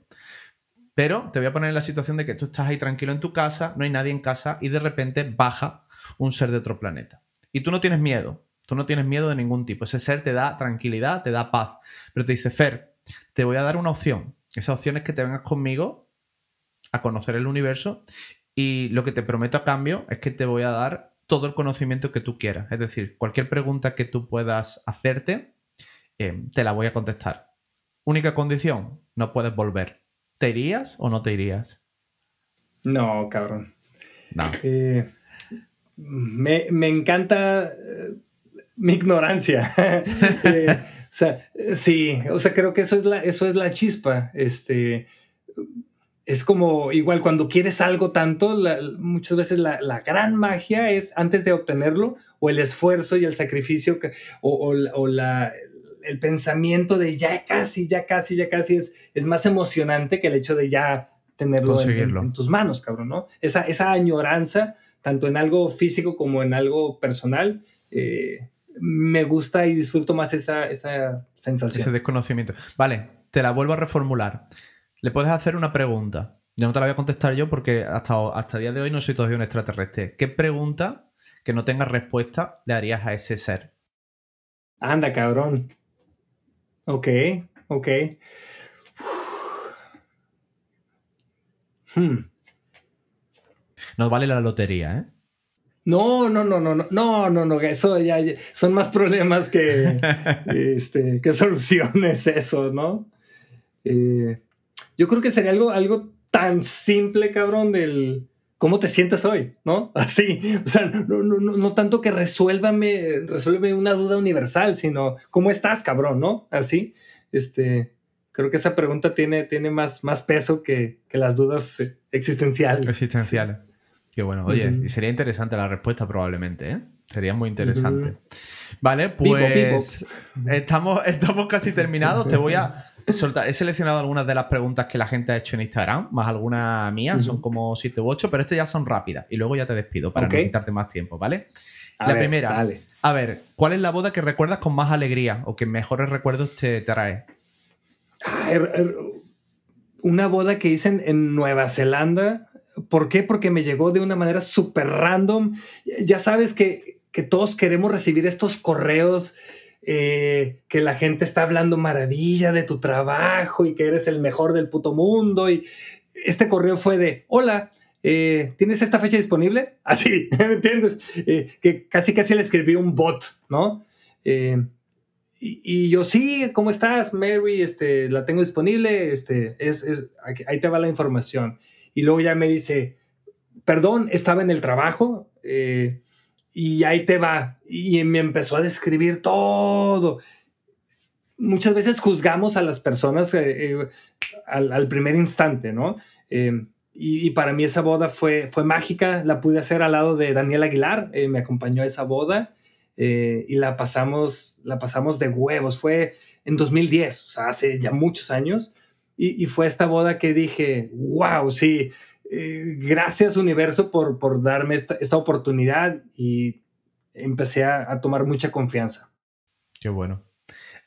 Pero 0.95 1.29
te 1.31 1.39
voy 1.39 1.47
a 1.47 1.53
poner 1.53 1.69
en 1.69 1.75
la 1.75 1.81
situación 1.81 2.17
de 2.17 2.25
que 2.25 2.35
tú 2.35 2.45
estás 2.45 2.67
ahí 2.67 2.77
tranquilo 2.77 3.11
en 3.11 3.19
tu 3.19 3.33
casa, 3.33 3.73
no 3.75 3.83
hay 3.83 3.89
nadie 3.89 4.11
en 4.11 4.19
casa 4.19 4.59
y 4.61 4.69
de 4.69 4.79
repente 4.79 5.23
baja 5.23 5.87
un 6.17 6.31
ser 6.31 6.51
de 6.51 6.57
otro 6.57 6.79
planeta. 6.79 7.23
Y 7.51 7.61
tú 7.61 7.71
no 7.71 7.81
tienes 7.81 7.99
miedo, 7.99 8.45
Tú 8.65 8.75
no 8.75 8.85
tienes 8.85 9.05
miedo 9.05 9.29
de 9.29 9.35
ningún 9.35 9.65
tipo. 9.65 9.83
Ese 9.83 9.99
ser 9.99 10.23
te 10.23 10.33
da 10.33 10.57
tranquilidad, 10.57 11.23
te 11.23 11.31
da 11.31 11.51
paz. 11.51 11.77
Pero 12.13 12.25
te 12.25 12.33
dice, 12.33 12.49
Fer, 12.49 12.95
te 13.33 13.43
voy 13.43 13.57
a 13.57 13.61
dar 13.61 13.77
una 13.77 13.89
opción. 13.89 14.35
Esa 14.55 14.73
opción 14.73 14.97
es 14.97 15.03
que 15.03 15.13
te 15.13 15.23
vengas 15.23 15.41
conmigo 15.41 16.09
a 16.91 17.01
conocer 17.01 17.35
el 17.35 17.47
universo 17.47 18.05
y 18.55 18.89
lo 18.89 19.03
que 19.03 19.11
te 19.11 19.23
prometo 19.23 19.57
a 19.57 19.63
cambio 19.63 20.05
es 20.09 20.19
que 20.19 20.31
te 20.31 20.45
voy 20.45 20.63
a 20.63 20.69
dar 20.69 21.15
todo 21.27 21.47
el 21.47 21.53
conocimiento 21.53 22.11
que 22.11 22.19
tú 22.19 22.37
quieras. 22.37 22.71
Es 22.71 22.79
decir, 22.79 23.17
cualquier 23.17 23.49
pregunta 23.49 23.95
que 23.95 24.05
tú 24.05 24.27
puedas 24.27 24.83
hacerte, 24.85 25.55
eh, 26.19 26.43
te 26.53 26.63
la 26.63 26.71
voy 26.71 26.85
a 26.85 26.93
contestar. 26.93 27.53
Única 28.03 28.35
condición, 28.35 29.01
no 29.15 29.33
puedes 29.33 29.55
volver. 29.55 30.03
¿Te 30.37 30.49
irías 30.49 30.95
o 30.99 31.09
no 31.09 31.21
te 31.21 31.33
irías? 31.33 31.83
No, 32.83 33.29
cabrón. 33.29 33.63
No. 34.35 34.51
Eh, 34.61 35.09
me, 35.95 36.67
me, 36.69 36.87
encanta 36.87 37.65
eh, 37.65 38.15
mi 38.75 38.93
ignorancia. 38.93 39.73
Eh, 40.45 40.79
o 41.13 41.15
sea, 41.15 41.37
sí, 41.75 42.19
o 42.31 42.39
sea, 42.39 42.55
creo 42.55 42.73
que 42.73 42.81
eso 42.81 42.95
es 42.95 43.05
la, 43.05 43.19
eso 43.19 43.47
es 43.47 43.53
la 43.53 43.69
chispa. 43.69 44.31
Este, 44.33 45.05
es 46.25 46.43
como 46.43 46.91
igual 46.91 47.21
cuando 47.21 47.47
quieres 47.47 47.81
algo 47.81 48.11
tanto, 48.11 48.57
muchas 48.97 49.37
veces 49.37 49.59
la, 49.59 50.01
gran 50.05 50.35
magia 50.35 50.89
es 50.91 51.13
antes 51.15 51.45
de 51.45 51.51
obtenerlo 51.51 52.17
o 52.39 52.49
el 52.49 52.59
esfuerzo 52.59 53.17
y 53.17 53.25
el 53.25 53.35
sacrificio 53.35 53.99
que, 53.99 54.11
o, 54.41 54.73
la, 55.07 55.53
el 56.01 56.19
pensamiento 56.19 56.97
de 56.97 57.15
ya 57.17 57.45
casi, 57.45 57.87
ya 57.87 58.05
casi, 58.05 58.35
ya 58.35 58.49
casi 58.49 58.77
es, 58.77 59.11
es 59.13 59.25
más 59.25 59.45
emocionante 59.45 60.19
que 60.19 60.27
el 60.27 60.35
hecho 60.35 60.55
de 60.55 60.69
ya 60.69 61.09
tenerlo 61.35 61.79
en, 61.81 62.33
tus 62.33 62.49
manos, 62.49 62.81
cabrón, 62.81 63.09
¿no? 63.09 63.27
Esa, 63.41 63.61
esa 63.61 63.91
añoranza, 63.91 64.77
tanto 65.01 65.27
en 65.27 65.37
algo 65.37 65.69
físico 65.69 66.15
como 66.15 66.41
en 66.41 66.53
algo 66.53 66.99
personal, 66.99 67.61
eh, 67.91 68.49
me 68.79 69.23
gusta 69.23 69.65
y 69.65 69.75
disfruto 69.75 70.13
más 70.13 70.33
esa, 70.33 70.67
esa 70.67 71.27
sensación. 71.35 71.81
Ese 71.81 71.91
desconocimiento. 71.91 72.53
Vale, 72.77 73.09
te 73.31 73.41
la 73.41 73.51
vuelvo 73.51 73.73
a 73.73 73.77
reformular. 73.77 74.47
Le 75.01 75.11
puedes 75.11 75.31
hacer 75.31 75.55
una 75.55 75.73
pregunta. 75.73 76.39
Yo 76.55 76.67
no 76.67 76.73
te 76.73 76.79
la 76.79 76.85
voy 76.85 76.93
a 76.93 76.95
contestar 76.95 77.33
yo 77.33 77.49
porque 77.49 77.83
hasta, 77.83 78.29
hasta 78.29 78.57
el 78.57 78.61
día 78.61 78.71
de 78.71 78.81
hoy 78.81 78.91
no 78.91 79.01
soy 79.01 79.15
todavía 79.15 79.37
un 79.37 79.43
extraterrestre. 79.43 80.15
¿Qué 80.15 80.27
pregunta 80.27 81.09
que 81.43 81.53
no 81.53 81.65
tenga 81.65 81.85
respuesta 81.85 82.61
le 82.65 82.73
harías 82.73 83.05
a 83.05 83.13
ese 83.13 83.37
ser? 83.37 83.73
Anda, 84.79 85.11
cabrón. 85.13 85.73
Ok, 86.85 87.07
ok. 87.67 87.87
Hmm. 91.95 92.25
Nos 93.97 94.09
vale 94.09 94.27
la 94.27 94.41
lotería, 94.41 94.97
¿eh? 94.97 95.12
No, 95.85 96.29
no, 96.29 96.43
no, 96.45 96.61
no, 96.61 96.75
no, 96.75 96.87
no, 96.89 97.29
no, 97.29 97.45
no, 97.45 97.61
eso 97.61 97.99
ya, 97.99 98.17
son 98.53 98.73
más 98.73 98.87
problemas 98.87 99.49
que, 99.49 99.99
este, 100.47 101.19
que 101.21 101.33
soluciones, 101.33 102.25
eso, 102.27 102.71
¿no? 102.71 103.09
Eh, 103.83 104.39
yo 104.97 105.07
creo 105.07 105.21
que 105.21 105.31
sería 105.31 105.51
algo, 105.51 105.71
algo 105.71 106.13
tan 106.31 106.61
simple, 106.61 107.31
cabrón, 107.31 107.73
del 107.73 108.27
cómo 108.57 108.79
te 108.79 108.87
sientes 108.87 109.25
hoy, 109.25 109.55
¿no? 109.65 109.91
Así, 109.95 110.39
o 110.63 110.67
sea, 110.67 110.85
no, 110.85 111.21
no, 111.21 111.39
no, 111.39 111.57
no 111.57 111.73
tanto 111.73 111.99
que 111.99 112.11
resuélvame, 112.11 113.19
resuélveme 113.27 113.73
una 113.73 113.93
duda 113.93 114.17
universal, 114.17 114.77
sino 114.77 115.17
cómo 115.31 115.51
estás, 115.51 115.83
cabrón, 115.83 116.21
¿no? 116.21 116.47
Así, 116.49 116.93
este, 117.33 117.93
creo 118.31 118.49
que 118.49 118.55
esa 118.55 118.73
pregunta 118.73 119.13
tiene, 119.13 119.43
tiene 119.43 119.69
más, 119.69 120.05
más 120.05 120.21
peso 120.21 120.63
que, 120.63 120.99
que 121.09 121.17
las 121.17 121.35
dudas 121.35 121.77
existenciales. 122.13 122.87
Existenciales. 122.87 123.57
Qué 124.13 124.21
bueno. 124.21 124.45
Oye, 124.45 124.79
y 124.83 124.89
sería 124.89 125.09
interesante 125.09 125.57
la 125.57 125.67
respuesta 125.67 126.07
probablemente, 126.07 126.71
¿eh? 126.71 126.79
Sería 127.05 127.33
muy 127.33 127.49
interesante. 127.49 128.17
Vale, 128.79 129.09
pues 129.09 130.05
Estamos, 130.47 131.01
estamos 131.05 131.47
casi 131.47 131.71
terminados. 131.71 132.27
Te 132.27 132.37
voy 132.37 132.53
a 132.53 132.91
soltar. 133.07 133.47
He 133.47 133.53
seleccionado 133.53 133.99
algunas 133.99 134.25
de 134.27 134.35
las 134.35 134.45
preguntas 134.45 134.85
que 134.85 134.97
la 134.97 135.07
gente 135.07 135.31
ha 135.31 135.37
hecho 135.37 135.55
en 135.55 135.63
Instagram, 135.63 136.09
más 136.11 136.27
algunas 136.27 136.93
mías, 136.93 137.23
son 137.23 137.41
como 137.41 137.75
7 137.75 138.01
u 138.01 138.09
8, 138.09 138.29
pero 138.29 138.41
estas 138.41 138.55
ya 138.55 138.65
son 138.65 138.85
rápidas. 138.85 139.25
Y 139.29 139.37
luego 139.37 139.55
ya 139.55 139.65
te 139.65 139.73
despido 139.73 140.13
para 140.13 140.27
no 140.27 140.35
quitarte 140.35 140.71
más 140.71 140.89
tiempo, 140.89 141.17
¿vale? 141.17 141.47
la 141.99 142.17
primera. 142.17 142.67
A 143.01 143.13
ver, 143.13 143.39
¿cuál 143.55 143.73
es 143.73 143.81
la 143.81 143.91
boda 143.91 144.11
que 144.13 144.21
recuerdas 144.21 144.59
con 144.59 144.73
más 144.73 144.91
alegría 144.91 145.41
o 145.45 145.55
que 145.55 145.65
mejores 145.65 146.09
recuerdos 146.09 146.55
te 146.55 146.81
trae? 146.81 147.25
Er, 148.49 148.71
er, 148.73 148.95
una 150.01 150.27
boda 150.27 150.59
que 150.59 150.69
hice 150.69 151.03
en 151.05 151.35
Nueva 151.35 151.67
Zelanda 151.67 152.49
¿Por 152.89 153.09
qué? 153.09 153.23
Porque 153.23 153.51
me 153.51 153.63
llegó 153.63 153.91
de 153.91 153.99
una 153.99 154.15
manera 154.15 154.41
súper 154.41 154.87
random. 154.87 155.55
Ya 156.05 156.19
sabes 156.19 156.53
que, 156.53 156.99
todos 157.29 157.55
queremos 157.55 157.91
recibir 157.91 158.25
estos 158.25 158.57
correos 158.57 159.35
eh, 159.83 160.61
que 160.67 160.81
la 160.81 160.95
gente 160.95 161.25
está 161.25 161.43
hablando 161.43 161.77
maravilla 161.77 162.51
de 162.51 162.63
tu 162.63 162.79
trabajo 162.79 163.65
y 163.65 163.75
que 163.75 163.85
eres 163.85 164.07
el 164.07 164.19
mejor 164.19 164.53
del 164.53 164.69
puto 164.69 164.93
mundo. 164.93 165.49
Y 165.49 165.65
este 166.25 166.47
correo 166.47 166.77
fue 166.77 166.97
de, 166.97 167.25
hola, 167.27 167.69
eh, 168.01 168.53
¿tienes 168.57 168.81
esta 168.81 168.99
fecha 168.99 169.17
disponible? 169.17 169.75
Así, 169.83 170.29
¿me 170.39 170.53
entiendes? 170.53 170.97
Eh, 171.27 171.47
que 171.61 171.87
casi 171.87 172.13
casi 172.13 172.33
le 172.33 172.41
escribí 172.41 172.75
un 172.75 172.95
bot, 172.95 173.23
¿no? 173.49 173.83
y, 175.45 175.89
yo, 175.89 176.05
sí, 176.05 176.49
¿cómo 176.53 176.71
estás, 176.71 177.13
Mary? 177.13 177.61
Este, 177.61 178.09
la 178.09 178.23
tengo 178.23 178.39
disponible, 178.39 179.11
este, 179.11 179.57
es, 179.59 179.83
es, 179.83 180.11
ahí 180.47 180.61
te 180.61 180.69
va 180.69 180.79
la 180.79 180.87
información. 180.87 181.59
Y 181.93 182.03
luego 182.03 182.21
ya 182.21 182.35
me 182.35 182.47
dice, 182.47 182.97
perdón, 183.65 184.09
estaba 184.11 184.41
en 184.41 184.51
el 184.51 184.61
trabajo 184.61 185.29
eh, 185.43 186.01
y 186.53 186.83
ahí 186.83 187.05
te 187.05 187.17
va. 187.17 187.59
Y 187.67 188.03
me 188.03 188.19
empezó 188.19 188.57
a 188.57 188.61
describir 188.61 189.21
todo. 189.21 190.19
Muchas 191.37 191.73
veces 191.73 191.99
juzgamos 191.99 192.57
a 192.57 192.61
las 192.61 192.79
personas 192.79 193.33
eh, 193.33 193.73
eh, 193.73 193.87
al, 194.45 194.87
primer 194.87 195.15
instante, 195.15 195.73
¿no? 195.73 195.97
Y, 196.95 197.31
para 197.31 197.53
mí 197.53 197.63
esa 197.63 197.81
boda 197.81 198.09
fue, 198.09 198.49
fue 198.51 198.63
mágica. 198.63 199.23
La 199.23 199.41
pude 199.41 199.59
hacer 199.59 199.81
al 199.81 199.93
lado 199.93 200.15
de 200.15 200.33
Daniel 200.33 200.63
Aguilar, 200.63 201.11
me 201.27 201.39
acompañó 201.39 201.83
a 201.83 201.85
esa 201.85 202.03
boda 202.03 202.53
y 202.95 203.55
la 203.55 203.75
pasamos, 203.77 204.59
la 204.63 204.79
pasamos 204.79 205.19
de 205.19 205.29
huevos. 205.29 205.79
Fue 205.79 206.15
en 206.45 206.57
2010, 206.57 207.25
o 207.25 207.29
sea, 207.29 207.47
hace 207.47 207.79
ya 207.79 207.91
muchos 207.91 208.31
años. 208.31 208.75
Y, 209.15 209.45
fue 209.45 209.67
esta 209.67 209.85
boda 209.85 210.17
que 210.17 210.33
dije, 210.33 210.89
wow, 210.93 211.51
sí, 211.51 211.91
eh, 212.31 212.75
gracias 212.79 213.37
universo 213.37 213.91
por, 213.91 214.17
por 214.17 214.41
darme 214.41 214.75
esta, 214.75 215.17
oportunidad 215.17 216.03
y 216.15 216.63
empecé 217.13 217.63
a, 217.63 218.01
tomar 218.01 218.25
mucha 218.25 218.51
confianza. 218.51 219.13
Qué 219.79 219.89
bueno. 219.89 220.23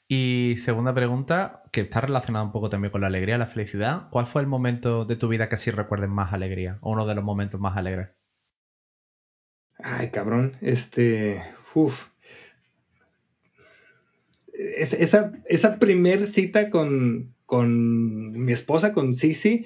Y 0.09 0.57
segunda 0.59 0.93
pregunta, 0.93 1.63
que 1.73 1.83
está 1.83 2.01
relacionada 2.01 2.45
un 2.45 2.53
poco 2.53 2.69
también 2.69 2.91
con 2.91 3.01
la 3.01 3.07
alegría, 3.07 3.39
la 3.39 3.47
felicidad. 3.47 4.09
¿Cuál 4.11 4.27
fue 4.27 4.43
el 4.43 4.49
momento 4.49 5.05
de 5.05 5.17
tu 5.17 5.29
vida 5.29 5.49
que 5.49 5.57
sí 5.57 5.71
recuerdes 5.71 6.09
más 6.09 6.33
alegría? 6.33 6.79
O 6.81 6.93
uno 6.93 7.07
de 7.07 7.15
los 7.15 7.25
momentos 7.25 7.61
más 7.61 7.77
alegres. 7.77 8.09
Ay, 9.79 10.11
cabrón. 10.11 10.57
Este. 10.61 11.43
Uf. 11.75 12.09
esa, 14.53 15.33
esa 15.45 15.79
primer 15.79 16.25
cita 16.25 16.71
con, 16.71 17.36
con 17.47 18.33
mi 18.33 18.53
esposa, 18.53 18.93
con 18.93 19.15
Sisi, 19.15 19.65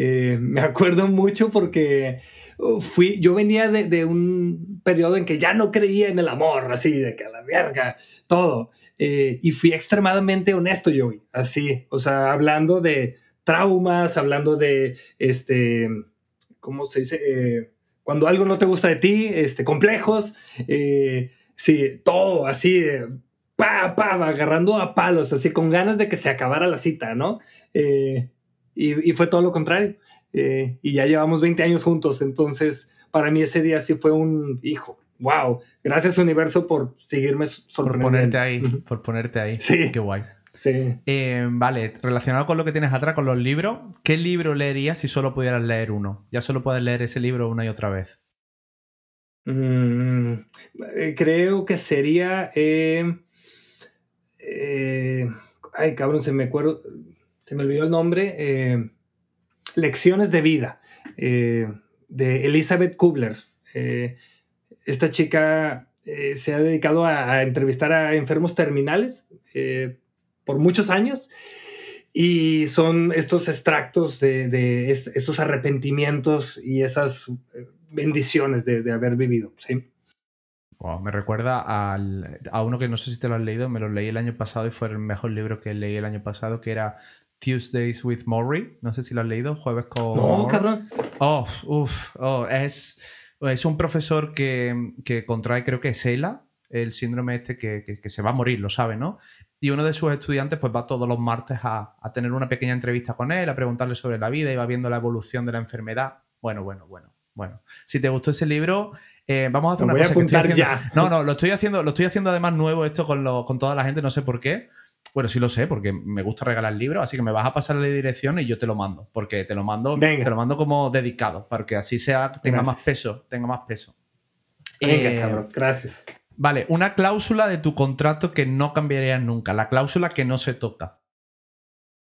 eh, 0.00 0.38
me 0.40 0.60
acuerdo 0.62 1.08
mucho 1.08 1.50
porque 1.50 2.20
uh, 2.58 2.80
fui, 2.80 3.20
yo 3.20 3.34
venía 3.34 3.68
de, 3.68 4.04
un 4.04 4.80
periodo 4.84 5.16
en 5.16 5.24
que 5.24 5.38
ya 5.38 5.54
no 5.54 5.70
creía 5.70 6.08
en 6.08 6.18
el 6.18 6.28
amor, 6.28 6.72
así, 6.72 6.92
de 6.92 7.16
que 7.16 7.24
a 7.24 7.30
la 7.30 7.42
verga, 7.42 7.96
todo. 8.26 8.70
Eh, 8.98 9.38
y 9.42 9.50
fui 9.52 9.72
extremadamente 9.72 10.54
honesto, 10.54 10.90
yo, 10.90 11.10
así, 11.32 11.86
o 11.90 11.98
sea, 11.98 12.32
hablando 12.32 12.80
de 12.80 13.16
traumas, 13.44 14.16
hablando 14.16 14.56
de, 14.56 14.96
este, 15.18 15.88
¿cómo 16.60 16.84
se 16.84 17.00
dice? 17.00 17.20
Eh, 17.26 17.72
cuando 18.02 18.26
algo 18.26 18.44
no 18.44 18.58
te 18.58 18.66
gusta 18.66 18.88
de 18.88 18.96
ti, 18.96 19.30
este, 19.32 19.64
complejos, 19.64 20.36
sí, 21.56 22.00
todo 22.04 22.46
así, 22.46 22.84
pa, 23.58 23.96
pa, 23.96 24.12
agarrando 24.12 24.76
a 24.76 24.94
palos, 24.94 25.32
así 25.32 25.50
con 25.52 25.68
ganas 25.68 25.98
de 25.98 26.08
que 26.08 26.14
se 26.14 26.30
acabara 26.30 26.68
la 26.68 26.76
cita, 26.76 27.16
¿no? 27.16 27.40
Eh, 27.74 28.30
y, 28.76 29.12
fue 29.12 29.26
todo 29.26 29.42
lo 29.42 29.50
contrario. 29.50 29.96
Eh, 30.32 30.78
y 30.80 30.92
ya 30.92 31.06
llevamos 31.06 31.40
20 31.40 31.64
años 31.64 31.82
juntos, 31.82 32.22
entonces 32.22 32.88
para 33.10 33.32
mí 33.32 33.42
ese 33.42 33.60
día 33.60 33.80
sí 33.80 33.94
fue 33.94 34.12
un 34.12 34.60
hijo. 34.62 35.00
Wow, 35.18 35.58
gracias 35.82 36.18
universo 36.18 36.68
por 36.68 36.94
seguirme 37.00 37.46
sorprendiendo. 37.46 38.04
Por 38.04 38.12
ponerte 38.12 38.38
ahí, 38.38 38.60
por 38.60 39.02
ponerte 39.02 39.40
ahí. 39.40 39.56
Sí. 39.56 39.90
Qué 39.90 39.98
guay. 39.98 40.22
Sí. 40.54 40.94
Eh, 41.06 41.48
vale, 41.50 41.94
relacionado 42.00 42.46
con 42.46 42.58
lo 42.58 42.64
que 42.64 42.70
tienes 42.70 42.92
atrás, 42.92 43.14
con 43.14 43.24
los 43.24 43.38
libros, 43.38 43.80
¿qué 44.04 44.16
libro 44.16 44.54
leerías 44.54 44.98
si 44.98 45.08
solo 45.08 45.34
pudieras 45.34 45.62
leer 45.62 45.90
uno? 45.90 46.28
Ya 46.30 46.42
solo 46.42 46.62
puedes 46.62 46.82
leer 46.82 47.02
ese 47.02 47.18
libro 47.18 47.48
una 47.48 47.64
y 47.64 47.68
otra 47.68 47.88
vez. 47.88 48.20
Mm, 49.46 50.34
creo 51.16 51.64
que 51.64 51.76
sería 51.76 52.52
eh, 52.54 53.18
ay, 55.74 55.94
cabrón, 55.94 56.20
se 56.20 56.32
me 56.32 56.44
acuerdo, 56.44 56.82
se 57.40 57.54
me 57.54 57.62
olvidó 57.62 57.84
el 57.84 57.90
nombre. 57.90 58.34
Eh, 58.38 58.90
Lecciones 59.74 60.32
de 60.32 60.40
vida 60.40 60.80
eh, 61.16 61.68
de 62.08 62.46
Elizabeth 62.46 62.96
Kubler. 62.96 63.36
esta 64.84 65.10
chica 65.10 65.88
se 66.34 66.54
ha 66.54 66.58
dedicado 66.58 67.04
a, 67.04 67.42
entrevistar 67.42 67.92
a 67.92 68.14
enfermos 68.14 68.54
terminales 68.54 69.28
por 70.44 70.58
muchos 70.58 70.88
años 70.90 71.30
y 72.12 72.66
son 72.66 73.12
estos 73.14 73.48
extractos 73.48 74.18
de, 74.18 74.90
estos 74.90 75.38
arrepentimientos 75.38 76.58
y 76.64 76.82
esas 76.82 77.30
bendiciones 77.90 78.64
de, 78.64 78.82
de 78.82 78.92
haber 78.92 79.16
vivido. 79.16 79.52
¿sí? 79.58 79.84
Me 81.00 81.10
recuerda 81.10 81.60
a 81.60 82.62
uno 82.62 82.78
que 82.78 82.88
no 82.88 82.96
sé 82.96 83.10
si 83.10 83.18
te 83.18 83.28
lo 83.28 83.34
has 83.34 83.40
leído, 83.40 83.68
me 83.68 83.80
lo 83.80 83.88
leí 83.88 84.08
el 84.08 84.16
año 84.16 84.36
pasado 84.36 84.66
y 84.66 84.70
fue 84.70 84.88
el 84.88 84.98
mejor 84.98 85.32
libro 85.32 85.60
que 85.60 85.74
leí 85.74 85.96
el 85.96 86.04
año 86.04 86.22
pasado, 86.22 86.60
que 86.60 86.70
era 86.70 86.98
Tuesdays 87.40 88.04
with 88.04 88.24
Maury. 88.26 88.78
No 88.80 88.92
sé 88.92 89.02
si 89.02 89.14
lo 89.14 89.20
has 89.20 89.26
leído, 89.26 89.56
jueves 89.56 89.86
con. 89.86 90.16
No, 90.16 90.46
cabrón. 90.48 90.88
Oh, 91.18 91.46
uff, 91.64 92.16
oh, 92.16 92.46
es, 92.46 93.00
es 93.40 93.64
un 93.64 93.76
profesor 93.76 94.34
que, 94.34 94.92
que 95.04 95.24
contrae, 95.26 95.64
creo 95.64 95.80
que 95.80 95.88
es 95.88 96.06
ELA, 96.06 96.44
el 96.70 96.92
síndrome 96.92 97.34
este 97.36 97.58
que, 97.58 97.82
que, 97.84 98.08
se 98.08 98.22
va 98.22 98.30
a 98.30 98.34
morir, 98.34 98.60
lo 98.60 98.70
sabe, 98.70 98.96
¿no? 98.96 99.18
Y 99.60 99.70
uno 99.70 99.82
de 99.82 99.92
sus 99.92 100.12
estudiantes 100.12 100.60
pues 100.60 100.72
va 100.74 100.86
todos 100.86 101.08
los 101.08 101.18
martes 101.18 101.58
a, 101.62 101.96
a, 102.00 102.12
tener 102.12 102.32
una 102.32 102.48
pequeña 102.48 102.72
entrevista 102.72 103.14
con 103.14 103.32
él, 103.32 103.48
a 103.48 103.56
preguntarle 103.56 103.96
sobre 103.96 104.18
la 104.18 104.30
vida 104.30 104.52
y 104.52 104.56
va 104.56 104.66
viendo 104.66 104.88
la 104.88 104.98
evolución 104.98 105.44
de 105.46 105.52
la 105.52 105.58
enfermedad. 105.58 106.18
Bueno, 106.40 106.62
bueno, 106.62 106.86
bueno, 106.86 107.12
bueno. 107.34 107.62
Si 107.86 107.98
te 107.98 108.08
gustó 108.08 108.30
ese 108.30 108.46
libro, 108.46 108.92
eh, 109.30 109.50
vamos 109.52 109.70
a 109.70 109.74
hacer 109.74 109.84
una 109.84 109.92
voy 109.92 110.00
cosa 110.00 110.10
a 110.10 110.12
apuntar 110.12 110.54
ya. 110.54 110.90
No, 110.94 111.10
no, 111.10 111.22
lo 111.22 111.32
estoy 111.32 111.50
haciendo, 111.50 111.82
lo 111.82 111.90
estoy 111.90 112.06
haciendo 112.06 112.30
además 112.30 112.54
nuevo 112.54 112.86
esto 112.86 113.06
con, 113.06 113.22
con 113.44 113.58
toda 113.58 113.74
la 113.74 113.84
gente, 113.84 114.00
no 114.00 114.10
sé 114.10 114.22
por 114.22 114.40
qué. 114.40 114.70
Bueno, 115.14 115.28
sí 115.28 115.38
lo 115.38 115.50
sé, 115.50 115.66
porque 115.66 115.92
me 115.92 116.22
gusta 116.22 116.46
regalar 116.46 116.72
libros, 116.72 117.02
así 117.02 117.16
que 117.16 117.22
me 117.22 117.30
vas 117.30 117.46
a 117.46 117.52
pasar 117.52 117.76
la 117.76 117.88
dirección 117.88 118.38
y 118.38 118.46
yo 118.46 118.58
te 118.58 118.66
lo 118.66 118.74
mando, 118.74 119.08
porque 119.12 119.44
te 119.44 119.54
lo 119.54 119.64
mando, 119.64 119.98
te 119.98 120.24
lo 120.24 120.36
mando 120.36 120.56
como 120.56 120.90
dedicado, 120.90 121.46
para 121.46 121.66
que 121.66 121.76
así 121.76 121.98
sea, 121.98 122.32
tenga 122.32 122.62
más 122.62 122.82
peso, 122.82 123.26
tenga 123.28 123.46
más 123.46 123.60
peso. 123.60 123.94
Venga, 124.80 125.10
eh, 125.10 125.20
cabrón, 125.20 125.48
gracias. 125.52 126.04
Vale, 126.36 126.66
una 126.68 126.94
cláusula 126.94 127.48
de 127.48 127.58
tu 127.58 127.74
contrato 127.74 128.32
que 128.32 128.46
no 128.46 128.72
cambiaría 128.72 129.18
nunca, 129.18 129.52
la 129.52 129.68
cláusula 129.68 130.10
que 130.10 130.24
no 130.24 130.38
se 130.38 130.54
toca. 130.54 131.00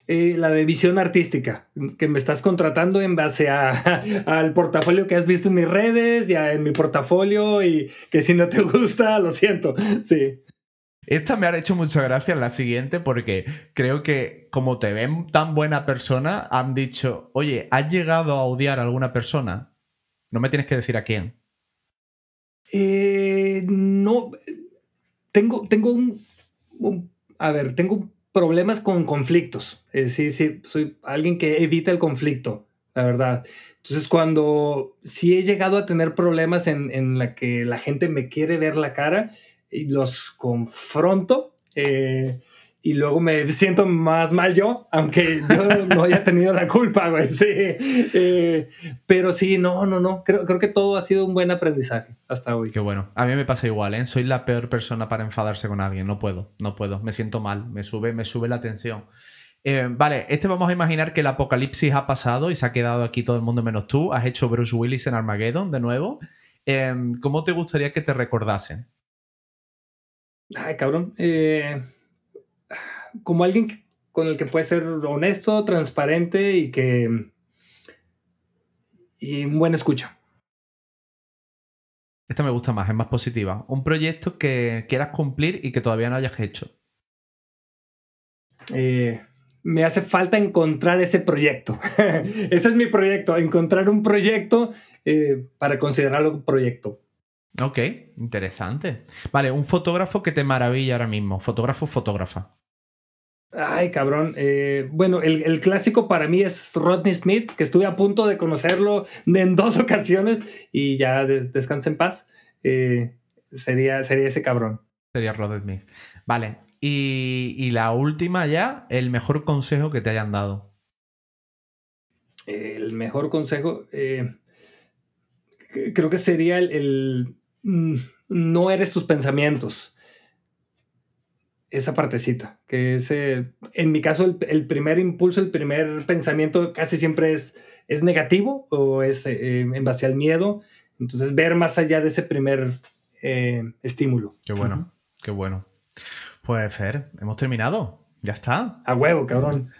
Eh, 0.09 0.37
la 0.39 0.51
de 0.51 0.65
visión 0.65 1.01
artística, 1.01 1.69
que 1.99 2.07
me 2.07 2.21
estás 2.21 2.41
contratando 2.41 3.01
en 3.01 3.17
base 3.17 3.49
a, 3.49 4.03
al 4.27 4.53
portafolio 4.53 5.09
que 5.09 5.17
has 5.17 5.27
visto 5.27 5.49
en 5.49 5.55
mis 5.55 5.69
redes, 5.69 6.29
ya 6.29 6.53
en 6.53 6.63
mi 6.63 6.71
portafolio 6.71 7.61
y 7.65 7.91
que 8.09 8.23
si 8.23 8.33
no 8.35 8.49
te 8.49 8.63
gusta, 8.63 9.19
lo 9.21 9.33
siento, 9.33 9.75
sí. 10.03 10.45
Esta 11.07 11.37
me 11.37 11.47
ha 11.49 11.57
hecho 11.57 11.75
mucha 11.75 12.03
gracia 12.03 12.35
en 12.35 12.41
la 12.41 12.51
siguiente 12.51 13.01
porque 13.01 13.47
creo 13.75 14.05
que 14.05 14.49
como 14.53 14.79
te 14.79 14.93
ven 14.93 15.27
tan 15.27 15.57
buena 15.57 15.85
persona, 15.85 16.47
han 16.53 16.75
dicho, 16.75 17.31
oye, 17.33 17.67
¿has 17.73 17.91
llegado 17.91 18.35
a 18.35 18.45
odiar 18.45 18.79
a 18.79 18.83
alguna 18.83 19.13
persona? 19.13 19.73
No 20.31 20.39
me 20.39 20.51
tienes 20.51 20.69
que 20.69 20.77
decir 20.77 20.97
a 20.97 21.05
quién. 21.05 21.35
Eh, 22.73 23.65
no, 23.69 24.31
tengo, 25.33 25.67
tengo 25.69 25.91
un, 25.91 26.21
a 27.39 27.51
ver, 27.51 27.75
tengo 27.75 28.09
problemas 28.39 28.81
con 28.81 29.05
conflictos. 29.05 29.85
Sí, 30.09 30.31
sí, 30.31 30.61
soy 30.65 30.99
alguien 31.03 31.39
que 31.39 31.65
evita 31.65 31.91
el 31.91 31.99
conflicto, 31.99 32.67
la 32.95 33.03
verdad. 33.05 33.47
Entonces, 33.79 34.09
cuando 34.09 34.97
sí 35.03 35.39
he 35.39 35.43
llegado 35.43 35.79
a 35.79 35.87
tener 35.87 36.15
problemas 36.15 36.67
en, 36.67 36.91
en 36.91 37.19
la 37.19 37.35
que 37.35 37.65
la 37.65 37.79
gente 37.79 38.09
me 38.11 38.29
quiere 38.29 38.59
ver 38.59 38.77
la 38.77 38.93
cara, 38.93 39.31
y 39.71 39.89
los 39.89 40.31
confronto. 40.31 41.55
Eh, 41.75 42.41
y 42.87 42.95
luego 42.95 43.19
me 43.19 43.51
siento 43.51 43.85
más 43.85 44.33
mal 44.33 44.55
yo, 44.55 44.87
aunque 44.93 45.43
yo 45.49 45.87
no 45.87 46.05
haya 46.05 46.23
tenido 46.23 46.53
la 46.53 46.69
culpa, 46.69 47.09
güey. 47.09 47.25
Sí. 47.25 47.45
Eh, 47.49 48.69
pero 49.07 49.33
sí, 49.33 49.59
no, 49.59 49.87
no, 49.87 49.99
no. 49.99 50.23
Creo, 50.23 50.45
creo 50.45 50.61
que 50.61 50.69
todo 50.69 50.97
ha 50.97 51.03
sido 51.03 51.25
un 51.25 51.35
buen 51.35 51.51
aprendizaje 51.51 52.15
hasta 52.29 52.55
hoy. 52.55 52.71
Qué 52.71 52.79
bueno. 52.79 53.11
A 53.17 53.27
mí 53.27 53.35
me 53.35 53.45
pasa 53.45 53.67
igual, 53.67 53.95
¿eh? 53.95 54.07
Soy 54.07 54.23
la 54.23 54.45
peor 54.45 54.69
persona 54.69 55.09
para 55.09 55.25
enfadarse 55.25 55.67
con 55.67 55.81
alguien. 55.81 56.07
No 56.07 56.21
puedo, 56.21 56.53
no 56.61 56.77
puedo. 56.77 57.01
Me 57.01 57.13
siento 57.13 57.41
mal. 57.41 57.69
Me 57.69 57.83
sube, 57.83 58.13
me 58.13 58.25
sube 58.25 58.47
la 58.47 58.61
tensión. 58.61 59.07
Eh, 59.65 59.89
vale, 59.91 60.25
este 60.29 60.47
vamos 60.47 60.69
a 60.69 60.73
imaginar 60.73 61.13
que 61.13 61.23
el 61.23 61.27
apocalipsis 61.27 61.93
ha 61.93 62.07
pasado 62.07 62.53
y 62.53 62.55
se 62.55 62.67
ha 62.67 62.73
quedado 62.73 63.03
aquí 63.03 63.25
todo 63.25 63.35
el 63.35 63.43
mundo 63.43 63.65
menos 63.65 63.89
tú. 63.89 64.13
Has 64.13 64.27
hecho 64.27 64.49
Bruce 64.49 64.77
Willis 64.77 65.09
en 65.09 65.15
Armageddon 65.15 65.73
de 65.73 65.81
nuevo. 65.81 66.21
¿Cómo 67.21 67.43
te 67.43 67.51
gustaría 67.51 67.93
que 67.93 68.01
te 68.01 68.15
recordasen? 68.15 68.87
Ay, 70.55 70.77
cabrón. 70.77 71.15
Eh, 71.19 71.83
como 73.23 73.45
alguien 73.45 73.85
con 74.13 74.27
el 74.29 74.37
que 74.37 74.47
puede 74.47 74.65
ser 74.65 74.85
honesto, 74.85 75.65
transparente 75.65 76.57
y 76.57 76.71
que. 76.71 77.31
y 79.19 79.45
un 79.45 79.59
buen 79.59 79.75
escucha. 79.75 80.19
Esta 82.29 82.43
me 82.43 82.51
gusta 82.51 82.73
más, 82.73 82.89
es 82.89 82.95
más 82.95 83.07
positiva. 83.07 83.65
Un 83.69 83.85
proyecto 83.85 84.37
que 84.39 84.87
quieras 84.89 85.09
cumplir 85.09 85.61
y 85.63 85.71
que 85.71 85.81
todavía 85.81 86.11
no 86.11 86.17
hayas 86.17 86.39
hecho. 86.41 86.71
Eh, 88.75 89.21
me 89.63 89.85
hace 89.85 90.03
falta 90.03 90.37
encontrar 90.37 91.01
ese 91.01 91.21
proyecto. 91.21 91.79
ese 91.99 92.69
es 92.69 92.75
mi 92.75 92.87
proyecto, 92.87 93.37
encontrar 93.37 93.89
un 93.89 94.03
proyecto 94.03 94.73
eh, 95.05 95.47
para 95.59 95.79
considerarlo 95.79 96.33
un 96.33 96.45
proyecto. 96.45 97.01
Ok, 97.63 97.79
interesante. 98.17 99.05
Vale, 99.33 99.51
un 99.51 99.65
fotógrafo 99.65 100.23
que 100.23 100.33
te 100.33 100.45
maravilla 100.45 100.95
ahora 100.95 101.07
mismo. 101.07 101.41
Fotógrafo, 101.41 101.87
fotógrafa. 101.87 102.57
Ay, 103.53 103.91
cabrón. 103.91 104.35
Eh, 104.37 104.89
bueno, 104.93 105.23
el, 105.23 105.61
clásico 105.61 106.09
para 106.09 106.29
mí 106.29 106.43
es 106.43 106.73
Rodney 106.75 107.15
Smith, 107.15 107.53
que 107.53 107.65
estuve 107.65 107.87
a 107.87 107.97
punto 107.97 108.27
de 108.27 108.37
conocerlo 108.37 109.07
en 109.27 109.57
dos 109.57 109.79
ocasiones 109.79 110.69
y 110.73 110.97
ya 110.97 111.25
descansa 111.25 111.91
en 111.91 111.97
paz. 111.97 112.29
Eh, 112.63 113.17
sería, 113.53 114.03
sería 114.03 114.29
ese 114.29 114.43
cabrón. 114.43 114.81
Sería 115.15 115.33
Rodney 115.33 115.61
Smith. 115.61 115.83
Vale. 116.27 116.59
Y, 116.81 117.55
y, 117.59 117.71
la 117.71 117.93
última 117.93 118.47
ya, 118.47 118.87
el 118.91 119.11
mejor 119.11 119.45
consejo 119.45 119.91
que 119.91 120.01
te 120.01 120.11
hayan 120.11 120.33
dado. 120.33 120.75
El 122.47 122.93
mejor 122.93 123.31
consejo. 123.31 123.87
Eh, 123.93 124.35
creo 125.95 126.11
que 126.11 126.19
sería 126.19 126.59
el 126.59 127.37
Mm, 127.67 127.97
no 128.29 128.71
eres 128.71 128.93
tus 128.93 129.03
pensamientos. 129.05 129.96
Esa 131.77 131.93
partecita, 131.93 132.59
que 132.67 132.95
es, 132.95 133.11
en 133.11 133.93
mi 133.93 134.01
caso, 134.01 134.39
el, 134.49 134.67
primer 134.67 134.99
impulso, 134.99 135.41
el 135.41 135.51
primer 135.51 136.07
pensamiento 136.07 136.73
casi 136.73 136.97
siempre 136.97 137.35
es, 137.35 137.57
es 137.87 138.03
negativo 138.03 138.67
o 138.71 139.03
es 139.03 139.27
eh, 139.27 139.61
en 139.61 139.85
base 139.85 140.07
al 140.07 140.15
miedo. 140.15 140.63
Entonces, 140.99 141.35
ver 141.35 141.55
más 141.55 141.77
allá 141.77 142.01
de 142.01 142.09
ese 142.09 142.23
primer 142.23 142.71
eh, 143.21 143.75
estímulo. 143.83 144.37
Qué 144.45 144.55
bueno, 144.55 144.91
qué 145.23 145.31
bueno. 145.31 145.67
Pues, 146.43 146.75
Fer, 146.75 147.11
hemos 147.21 147.37
terminado. 147.37 148.07
Ya 148.23 148.33
está. 148.33 148.81
A 148.87 148.95
huevo, 148.95 149.27
cabrón. 149.27 149.71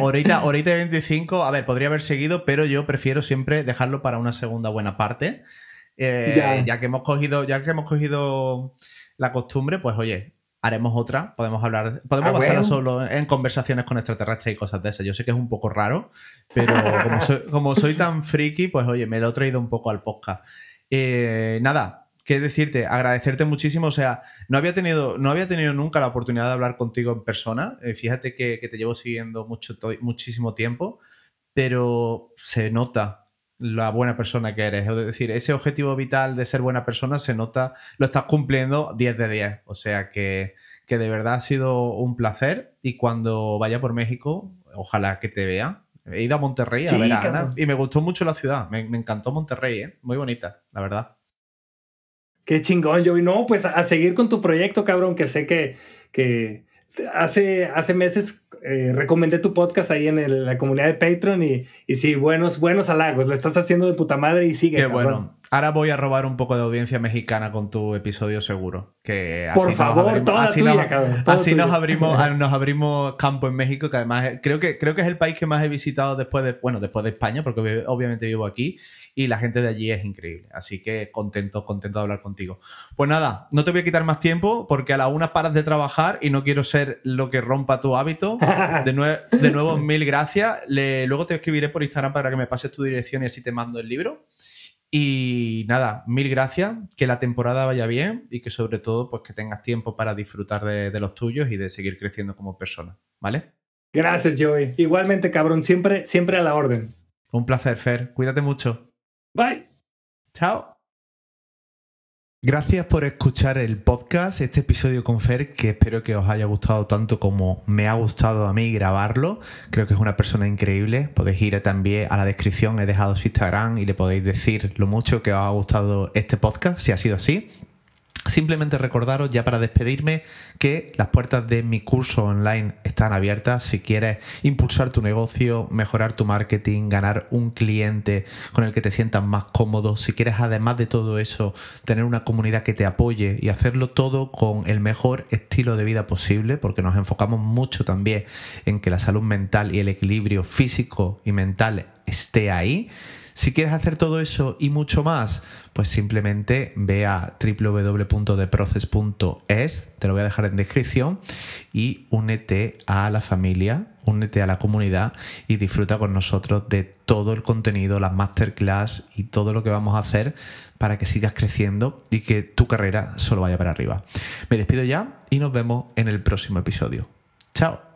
ahorita, 0.00 0.40
ahorita 0.40 0.74
25, 0.74 1.44
a 1.44 1.50
ver, 1.50 1.64
podría 1.64 1.88
haber 1.88 2.02
seguido, 2.02 2.44
pero 2.44 2.64
yo 2.64 2.86
prefiero 2.86 3.22
siempre 3.22 3.64
dejarlo 3.64 4.02
para 4.02 4.18
una 4.18 4.32
segunda 4.32 4.68
buena 4.68 4.96
parte. 4.96 5.44
Eh, 5.96 6.62
ya. 6.66 6.78
que 6.78 6.86
hemos 6.86 7.02
cogido, 7.02 7.44
ya 7.44 7.64
que 7.64 7.70
hemos 7.70 7.86
cogido 7.86 8.74
la 9.16 9.32
costumbre, 9.32 9.78
pues 9.78 9.96
oye, 9.96 10.34
haremos 10.66 10.92
otra. 10.96 11.34
Podemos 11.36 11.62
hablar, 11.62 12.00
podemos 12.08 12.32
pasar 12.32 12.64
solo 12.64 13.06
en 13.06 13.26
conversaciones 13.26 13.84
con 13.84 13.98
extraterrestres 13.98 14.54
y 14.54 14.58
cosas 14.58 14.82
de 14.82 14.90
esas. 14.90 15.06
Yo 15.06 15.14
sé 15.14 15.24
que 15.24 15.30
es 15.30 15.36
un 15.36 15.48
poco 15.48 15.68
raro, 15.68 16.10
pero 16.54 16.74
como 17.50 17.74
soy, 17.74 17.94
tan 17.94 18.24
friki, 18.24 18.68
pues 18.68 18.86
oye, 18.86 19.06
me 19.06 19.20
lo 19.20 19.28
he 19.28 19.32
traído 19.32 19.60
un 19.60 19.68
poco 19.68 19.90
al 19.90 20.02
podcast. 20.02 20.44
Eh, 20.90 21.60
nada, 21.62 22.10
qué 22.24 22.40
decirte, 22.40 22.86
agradecerte 22.86 23.44
muchísimo. 23.44 23.86
O 23.86 23.92
sea, 23.92 24.22
no 24.48 24.58
había 24.58 24.74
tenido, 24.74 25.18
no 25.18 25.30
había 25.30 25.48
tenido 25.48 25.72
nunca 25.72 26.00
la 26.00 26.08
oportunidad 26.08 26.46
de 26.46 26.52
hablar 26.52 26.76
contigo 26.76 27.12
en 27.12 27.24
persona. 27.24 27.78
Eh, 27.82 27.94
fíjate 27.94 28.34
que, 28.34 28.58
que, 28.60 28.68
te 28.68 28.76
llevo 28.76 28.94
siguiendo 28.94 29.46
mucho, 29.46 29.76
muchísimo 30.00 30.54
tiempo, 30.54 30.98
pero 31.54 32.32
se 32.36 32.70
nota 32.70 33.25
la 33.58 33.90
buena 33.90 34.16
persona 34.16 34.54
que 34.54 34.62
eres. 34.62 34.88
Es 34.88 34.96
decir, 34.96 35.30
ese 35.30 35.52
objetivo 35.52 35.96
vital 35.96 36.36
de 36.36 36.46
ser 36.46 36.62
buena 36.62 36.84
persona 36.84 37.18
se 37.18 37.34
nota, 37.34 37.74
lo 37.98 38.06
estás 38.06 38.24
cumpliendo 38.24 38.94
10 38.96 39.18
de 39.18 39.28
10. 39.28 39.60
O 39.64 39.74
sea 39.74 40.10
que, 40.10 40.54
que 40.86 40.98
de 40.98 41.08
verdad 41.08 41.34
ha 41.34 41.40
sido 41.40 41.92
un 41.92 42.16
placer 42.16 42.74
y 42.82 42.96
cuando 42.96 43.58
vaya 43.58 43.80
por 43.80 43.92
México, 43.92 44.52
ojalá 44.74 45.18
que 45.18 45.28
te 45.28 45.46
vea. 45.46 45.82
He 46.04 46.22
ido 46.22 46.36
a 46.36 46.38
Monterrey 46.38 46.86
a 46.86 46.96
ver 46.98 47.12
a 47.12 47.20
Ana 47.20 47.52
y 47.56 47.66
me 47.66 47.74
gustó 47.74 48.00
mucho 48.00 48.24
la 48.24 48.34
ciudad. 48.34 48.70
Me, 48.70 48.80
encantó 48.80 49.32
Monterrey, 49.32 49.80
¿eh? 49.80 49.98
muy 50.02 50.16
bonita, 50.16 50.62
la 50.72 50.80
verdad. 50.80 51.16
Qué 52.44 52.62
chingón, 52.62 53.04
Joey. 53.04 53.22
No, 53.22 53.44
pues 53.46 53.64
a 53.64 53.82
seguir 53.82 54.14
con 54.14 54.28
tu 54.28 54.40
proyecto, 54.40 54.84
cabrón, 54.84 55.16
que 55.16 55.26
sé 55.26 55.48
que, 55.48 55.76
que 56.12 56.64
hace, 57.12 57.66
hace 57.66 57.92
meses 57.92 58.45
eh, 58.66 58.92
recomendé 58.92 59.38
tu 59.38 59.54
podcast 59.54 59.92
ahí 59.92 60.08
en 60.08 60.44
la 60.44 60.58
comunidad 60.58 60.86
de 60.86 60.94
Patreon 60.94 61.42
y, 61.42 61.66
y, 61.86 61.94
sí, 61.94 62.16
buenos, 62.16 62.58
buenos 62.58 62.88
halagos. 62.90 63.28
Lo 63.28 63.34
estás 63.34 63.56
haciendo 63.56 63.86
de 63.86 63.94
puta 63.94 64.16
madre 64.16 64.46
y 64.48 64.54
sigue. 64.54 64.78
Qué 64.78 64.86
bueno. 64.86 65.36
Ahora 65.50 65.70
voy 65.70 65.90
a 65.90 65.96
robar 65.96 66.26
un 66.26 66.36
poco 66.36 66.56
de 66.56 66.62
audiencia 66.62 66.98
mexicana 66.98 67.52
con 67.52 67.70
tu 67.70 67.94
episodio 67.94 68.40
seguro. 68.40 68.96
Que 69.02 69.48
Por 69.54 69.72
favor, 69.72 70.24
toda 70.24 70.44
así 70.44 70.60
tuya, 70.60 70.74
nos, 70.74 70.86
cabrón. 70.86 71.22
así 71.26 71.54
nos 71.54 71.70
abrimos, 71.70 72.18
nos 72.36 72.52
abrimos 72.52 73.14
campo 73.14 73.46
en 73.46 73.54
México, 73.54 73.88
que 73.88 73.96
además 73.98 74.40
creo 74.42 74.58
que, 74.58 74.76
creo 74.78 74.96
que 74.96 75.02
es 75.02 75.06
el 75.06 75.16
país 75.16 75.38
que 75.38 75.46
más 75.46 75.62
he 75.64 75.68
visitado 75.68 76.16
después 76.16 76.44
de, 76.44 76.58
bueno, 76.60 76.80
después 76.80 77.04
de 77.04 77.10
España, 77.10 77.44
porque 77.44 77.84
obviamente 77.86 78.26
vivo 78.26 78.44
aquí 78.44 78.78
y 79.14 79.28
la 79.28 79.38
gente 79.38 79.62
de 79.62 79.68
allí 79.68 79.92
es 79.92 80.04
increíble. 80.04 80.48
Así 80.52 80.82
que 80.82 81.10
contento, 81.12 81.64
contento 81.64 82.00
de 82.00 82.02
hablar 82.02 82.22
contigo. 82.22 82.58
Pues 82.96 83.08
nada, 83.08 83.46
no 83.52 83.64
te 83.64 83.70
voy 83.70 83.80
a 83.80 83.84
quitar 83.84 84.02
más 84.02 84.18
tiempo 84.18 84.66
porque 84.66 84.92
a 84.92 84.96
la 84.96 85.06
una 85.06 85.32
paras 85.32 85.54
de 85.54 85.62
trabajar 85.62 86.18
y 86.20 86.30
no 86.30 86.42
quiero 86.42 86.64
ser 86.64 87.00
lo 87.04 87.30
que 87.30 87.40
rompa 87.40 87.80
tu 87.80 87.96
hábito. 87.96 88.38
De, 88.84 88.92
de 88.92 89.50
nuevo, 89.50 89.78
mil 89.78 90.04
gracias. 90.04 90.60
luego 90.68 91.26
te 91.26 91.36
escribiré 91.36 91.68
por 91.68 91.82
Instagram 91.82 92.12
para 92.12 92.30
que 92.30 92.36
me 92.36 92.46
pases 92.46 92.70
tu 92.72 92.82
dirección 92.82 93.22
y 93.22 93.26
así 93.26 93.42
te 93.42 93.52
mando 93.52 93.78
el 93.80 93.88
libro. 93.88 94.26
Y 94.98 95.66
nada, 95.68 96.04
mil 96.06 96.30
gracias, 96.30 96.74
que 96.96 97.06
la 97.06 97.18
temporada 97.18 97.66
vaya 97.66 97.86
bien 97.86 98.26
y 98.30 98.40
que 98.40 98.48
sobre 98.48 98.78
todo 98.78 99.10
pues 99.10 99.20
que 99.22 99.34
tengas 99.34 99.60
tiempo 99.60 99.94
para 99.94 100.14
disfrutar 100.14 100.64
de, 100.64 100.90
de 100.90 101.00
los 101.00 101.14
tuyos 101.14 101.52
y 101.52 101.58
de 101.58 101.68
seguir 101.68 101.98
creciendo 101.98 102.34
como 102.34 102.56
persona, 102.56 102.96
¿vale? 103.20 103.52
Gracias, 103.92 104.36
Joey. 104.38 104.72
Igualmente, 104.78 105.30
cabrón, 105.30 105.64
siempre, 105.64 106.06
siempre 106.06 106.38
a 106.38 106.42
la 106.42 106.54
orden. 106.54 106.94
Un 107.30 107.44
placer, 107.44 107.76
Fer. 107.76 108.14
Cuídate 108.14 108.40
mucho. 108.40 108.90
Bye. 109.34 109.66
Chao. 110.32 110.75
Gracias 112.46 112.86
por 112.86 113.02
escuchar 113.02 113.58
el 113.58 113.76
podcast, 113.76 114.40
este 114.40 114.60
episodio 114.60 115.02
con 115.02 115.18
Fer, 115.18 115.52
que 115.52 115.70
espero 115.70 116.04
que 116.04 116.14
os 116.14 116.28
haya 116.28 116.44
gustado 116.44 116.86
tanto 116.86 117.18
como 117.18 117.64
me 117.66 117.88
ha 117.88 117.94
gustado 117.94 118.46
a 118.46 118.52
mí 118.52 118.70
grabarlo. 118.70 119.40
Creo 119.70 119.88
que 119.88 119.94
es 119.94 119.98
una 119.98 120.16
persona 120.16 120.46
increíble. 120.46 121.08
Podéis 121.12 121.42
ir 121.42 121.60
también 121.60 122.06
a 122.08 122.16
la 122.16 122.24
descripción, 122.24 122.78
he 122.78 122.86
dejado 122.86 123.16
su 123.16 123.26
Instagram 123.26 123.78
y 123.78 123.84
le 123.84 123.94
podéis 123.94 124.22
decir 124.22 124.74
lo 124.76 124.86
mucho 124.86 125.24
que 125.24 125.32
os 125.32 125.40
ha 125.40 125.48
gustado 125.48 126.12
este 126.14 126.36
podcast, 126.36 126.78
si 126.78 126.92
ha 126.92 126.98
sido 126.98 127.16
así. 127.16 127.50
Simplemente 128.28 128.78
recordaros 128.78 129.30
ya 129.30 129.44
para 129.44 129.58
despedirme 129.58 130.22
que 130.58 130.92
las 130.96 131.08
puertas 131.08 131.46
de 131.46 131.62
mi 131.62 131.80
curso 131.80 132.24
online 132.24 132.74
están 132.84 133.12
abiertas 133.12 133.64
si 133.64 133.80
quieres 133.80 134.18
impulsar 134.42 134.90
tu 134.90 135.02
negocio, 135.02 135.68
mejorar 135.70 136.14
tu 136.14 136.24
marketing, 136.24 136.88
ganar 136.88 137.26
un 137.30 137.50
cliente 137.50 138.24
con 138.52 138.64
el 138.64 138.72
que 138.72 138.80
te 138.80 138.90
sientas 138.90 139.22
más 139.22 139.44
cómodo, 139.44 139.96
si 139.96 140.12
quieres 140.12 140.36
además 140.38 140.76
de 140.76 140.86
todo 140.86 141.18
eso 141.18 141.54
tener 141.84 142.04
una 142.04 142.24
comunidad 142.24 142.62
que 142.62 142.74
te 142.74 142.86
apoye 142.86 143.38
y 143.40 143.48
hacerlo 143.48 143.90
todo 143.90 144.32
con 144.32 144.68
el 144.68 144.80
mejor 144.80 145.26
estilo 145.30 145.76
de 145.76 145.84
vida 145.84 146.06
posible, 146.06 146.56
porque 146.56 146.82
nos 146.82 146.96
enfocamos 146.96 147.40
mucho 147.40 147.84
también 147.84 148.24
en 148.64 148.80
que 148.80 148.90
la 148.90 148.98
salud 148.98 149.22
mental 149.22 149.74
y 149.74 149.80
el 149.80 149.88
equilibrio 149.88 150.44
físico 150.44 151.20
y 151.24 151.32
mental 151.32 151.86
esté 152.06 152.50
ahí. 152.50 152.88
Si 153.36 153.52
quieres 153.52 153.74
hacer 153.74 153.96
todo 153.96 154.18
eso 154.18 154.56
y 154.58 154.70
mucho 154.70 155.04
más, 155.04 155.42
pues 155.74 155.88
simplemente 155.88 156.72
ve 156.74 157.04
a 157.04 157.36
www.theprocess.es, 157.38 159.92
te 159.98 160.08
lo 160.08 160.14
voy 160.14 160.22
a 160.22 160.24
dejar 160.24 160.46
en 160.46 160.56
descripción, 160.56 161.20
y 161.70 162.06
únete 162.08 162.78
a 162.86 163.10
la 163.10 163.20
familia, 163.20 163.88
únete 164.06 164.40
a 164.40 164.46
la 164.46 164.58
comunidad 164.58 165.12
y 165.48 165.56
disfruta 165.56 165.98
con 165.98 166.14
nosotros 166.14 166.70
de 166.70 166.84
todo 167.04 167.34
el 167.34 167.42
contenido, 167.42 168.00
las 168.00 168.14
masterclass 168.14 169.06
y 169.14 169.24
todo 169.24 169.52
lo 169.52 169.62
que 169.62 169.68
vamos 169.68 169.96
a 169.96 169.98
hacer 169.98 170.34
para 170.78 170.96
que 170.96 171.04
sigas 171.04 171.34
creciendo 171.34 172.06
y 172.08 172.20
que 172.20 172.42
tu 172.42 172.66
carrera 172.66 173.18
solo 173.18 173.42
vaya 173.42 173.58
para 173.58 173.72
arriba. 173.72 174.04
Me 174.48 174.56
despido 174.56 174.82
ya 174.82 175.18
y 175.28 175.40
nos 175.40 175.52
vemos 175.52 175.88
en 175.96 176.08
el 176.08 176.22
próximo 176.22 176.60
episodio. 176.60 177.06
Chao. 177.52 177.95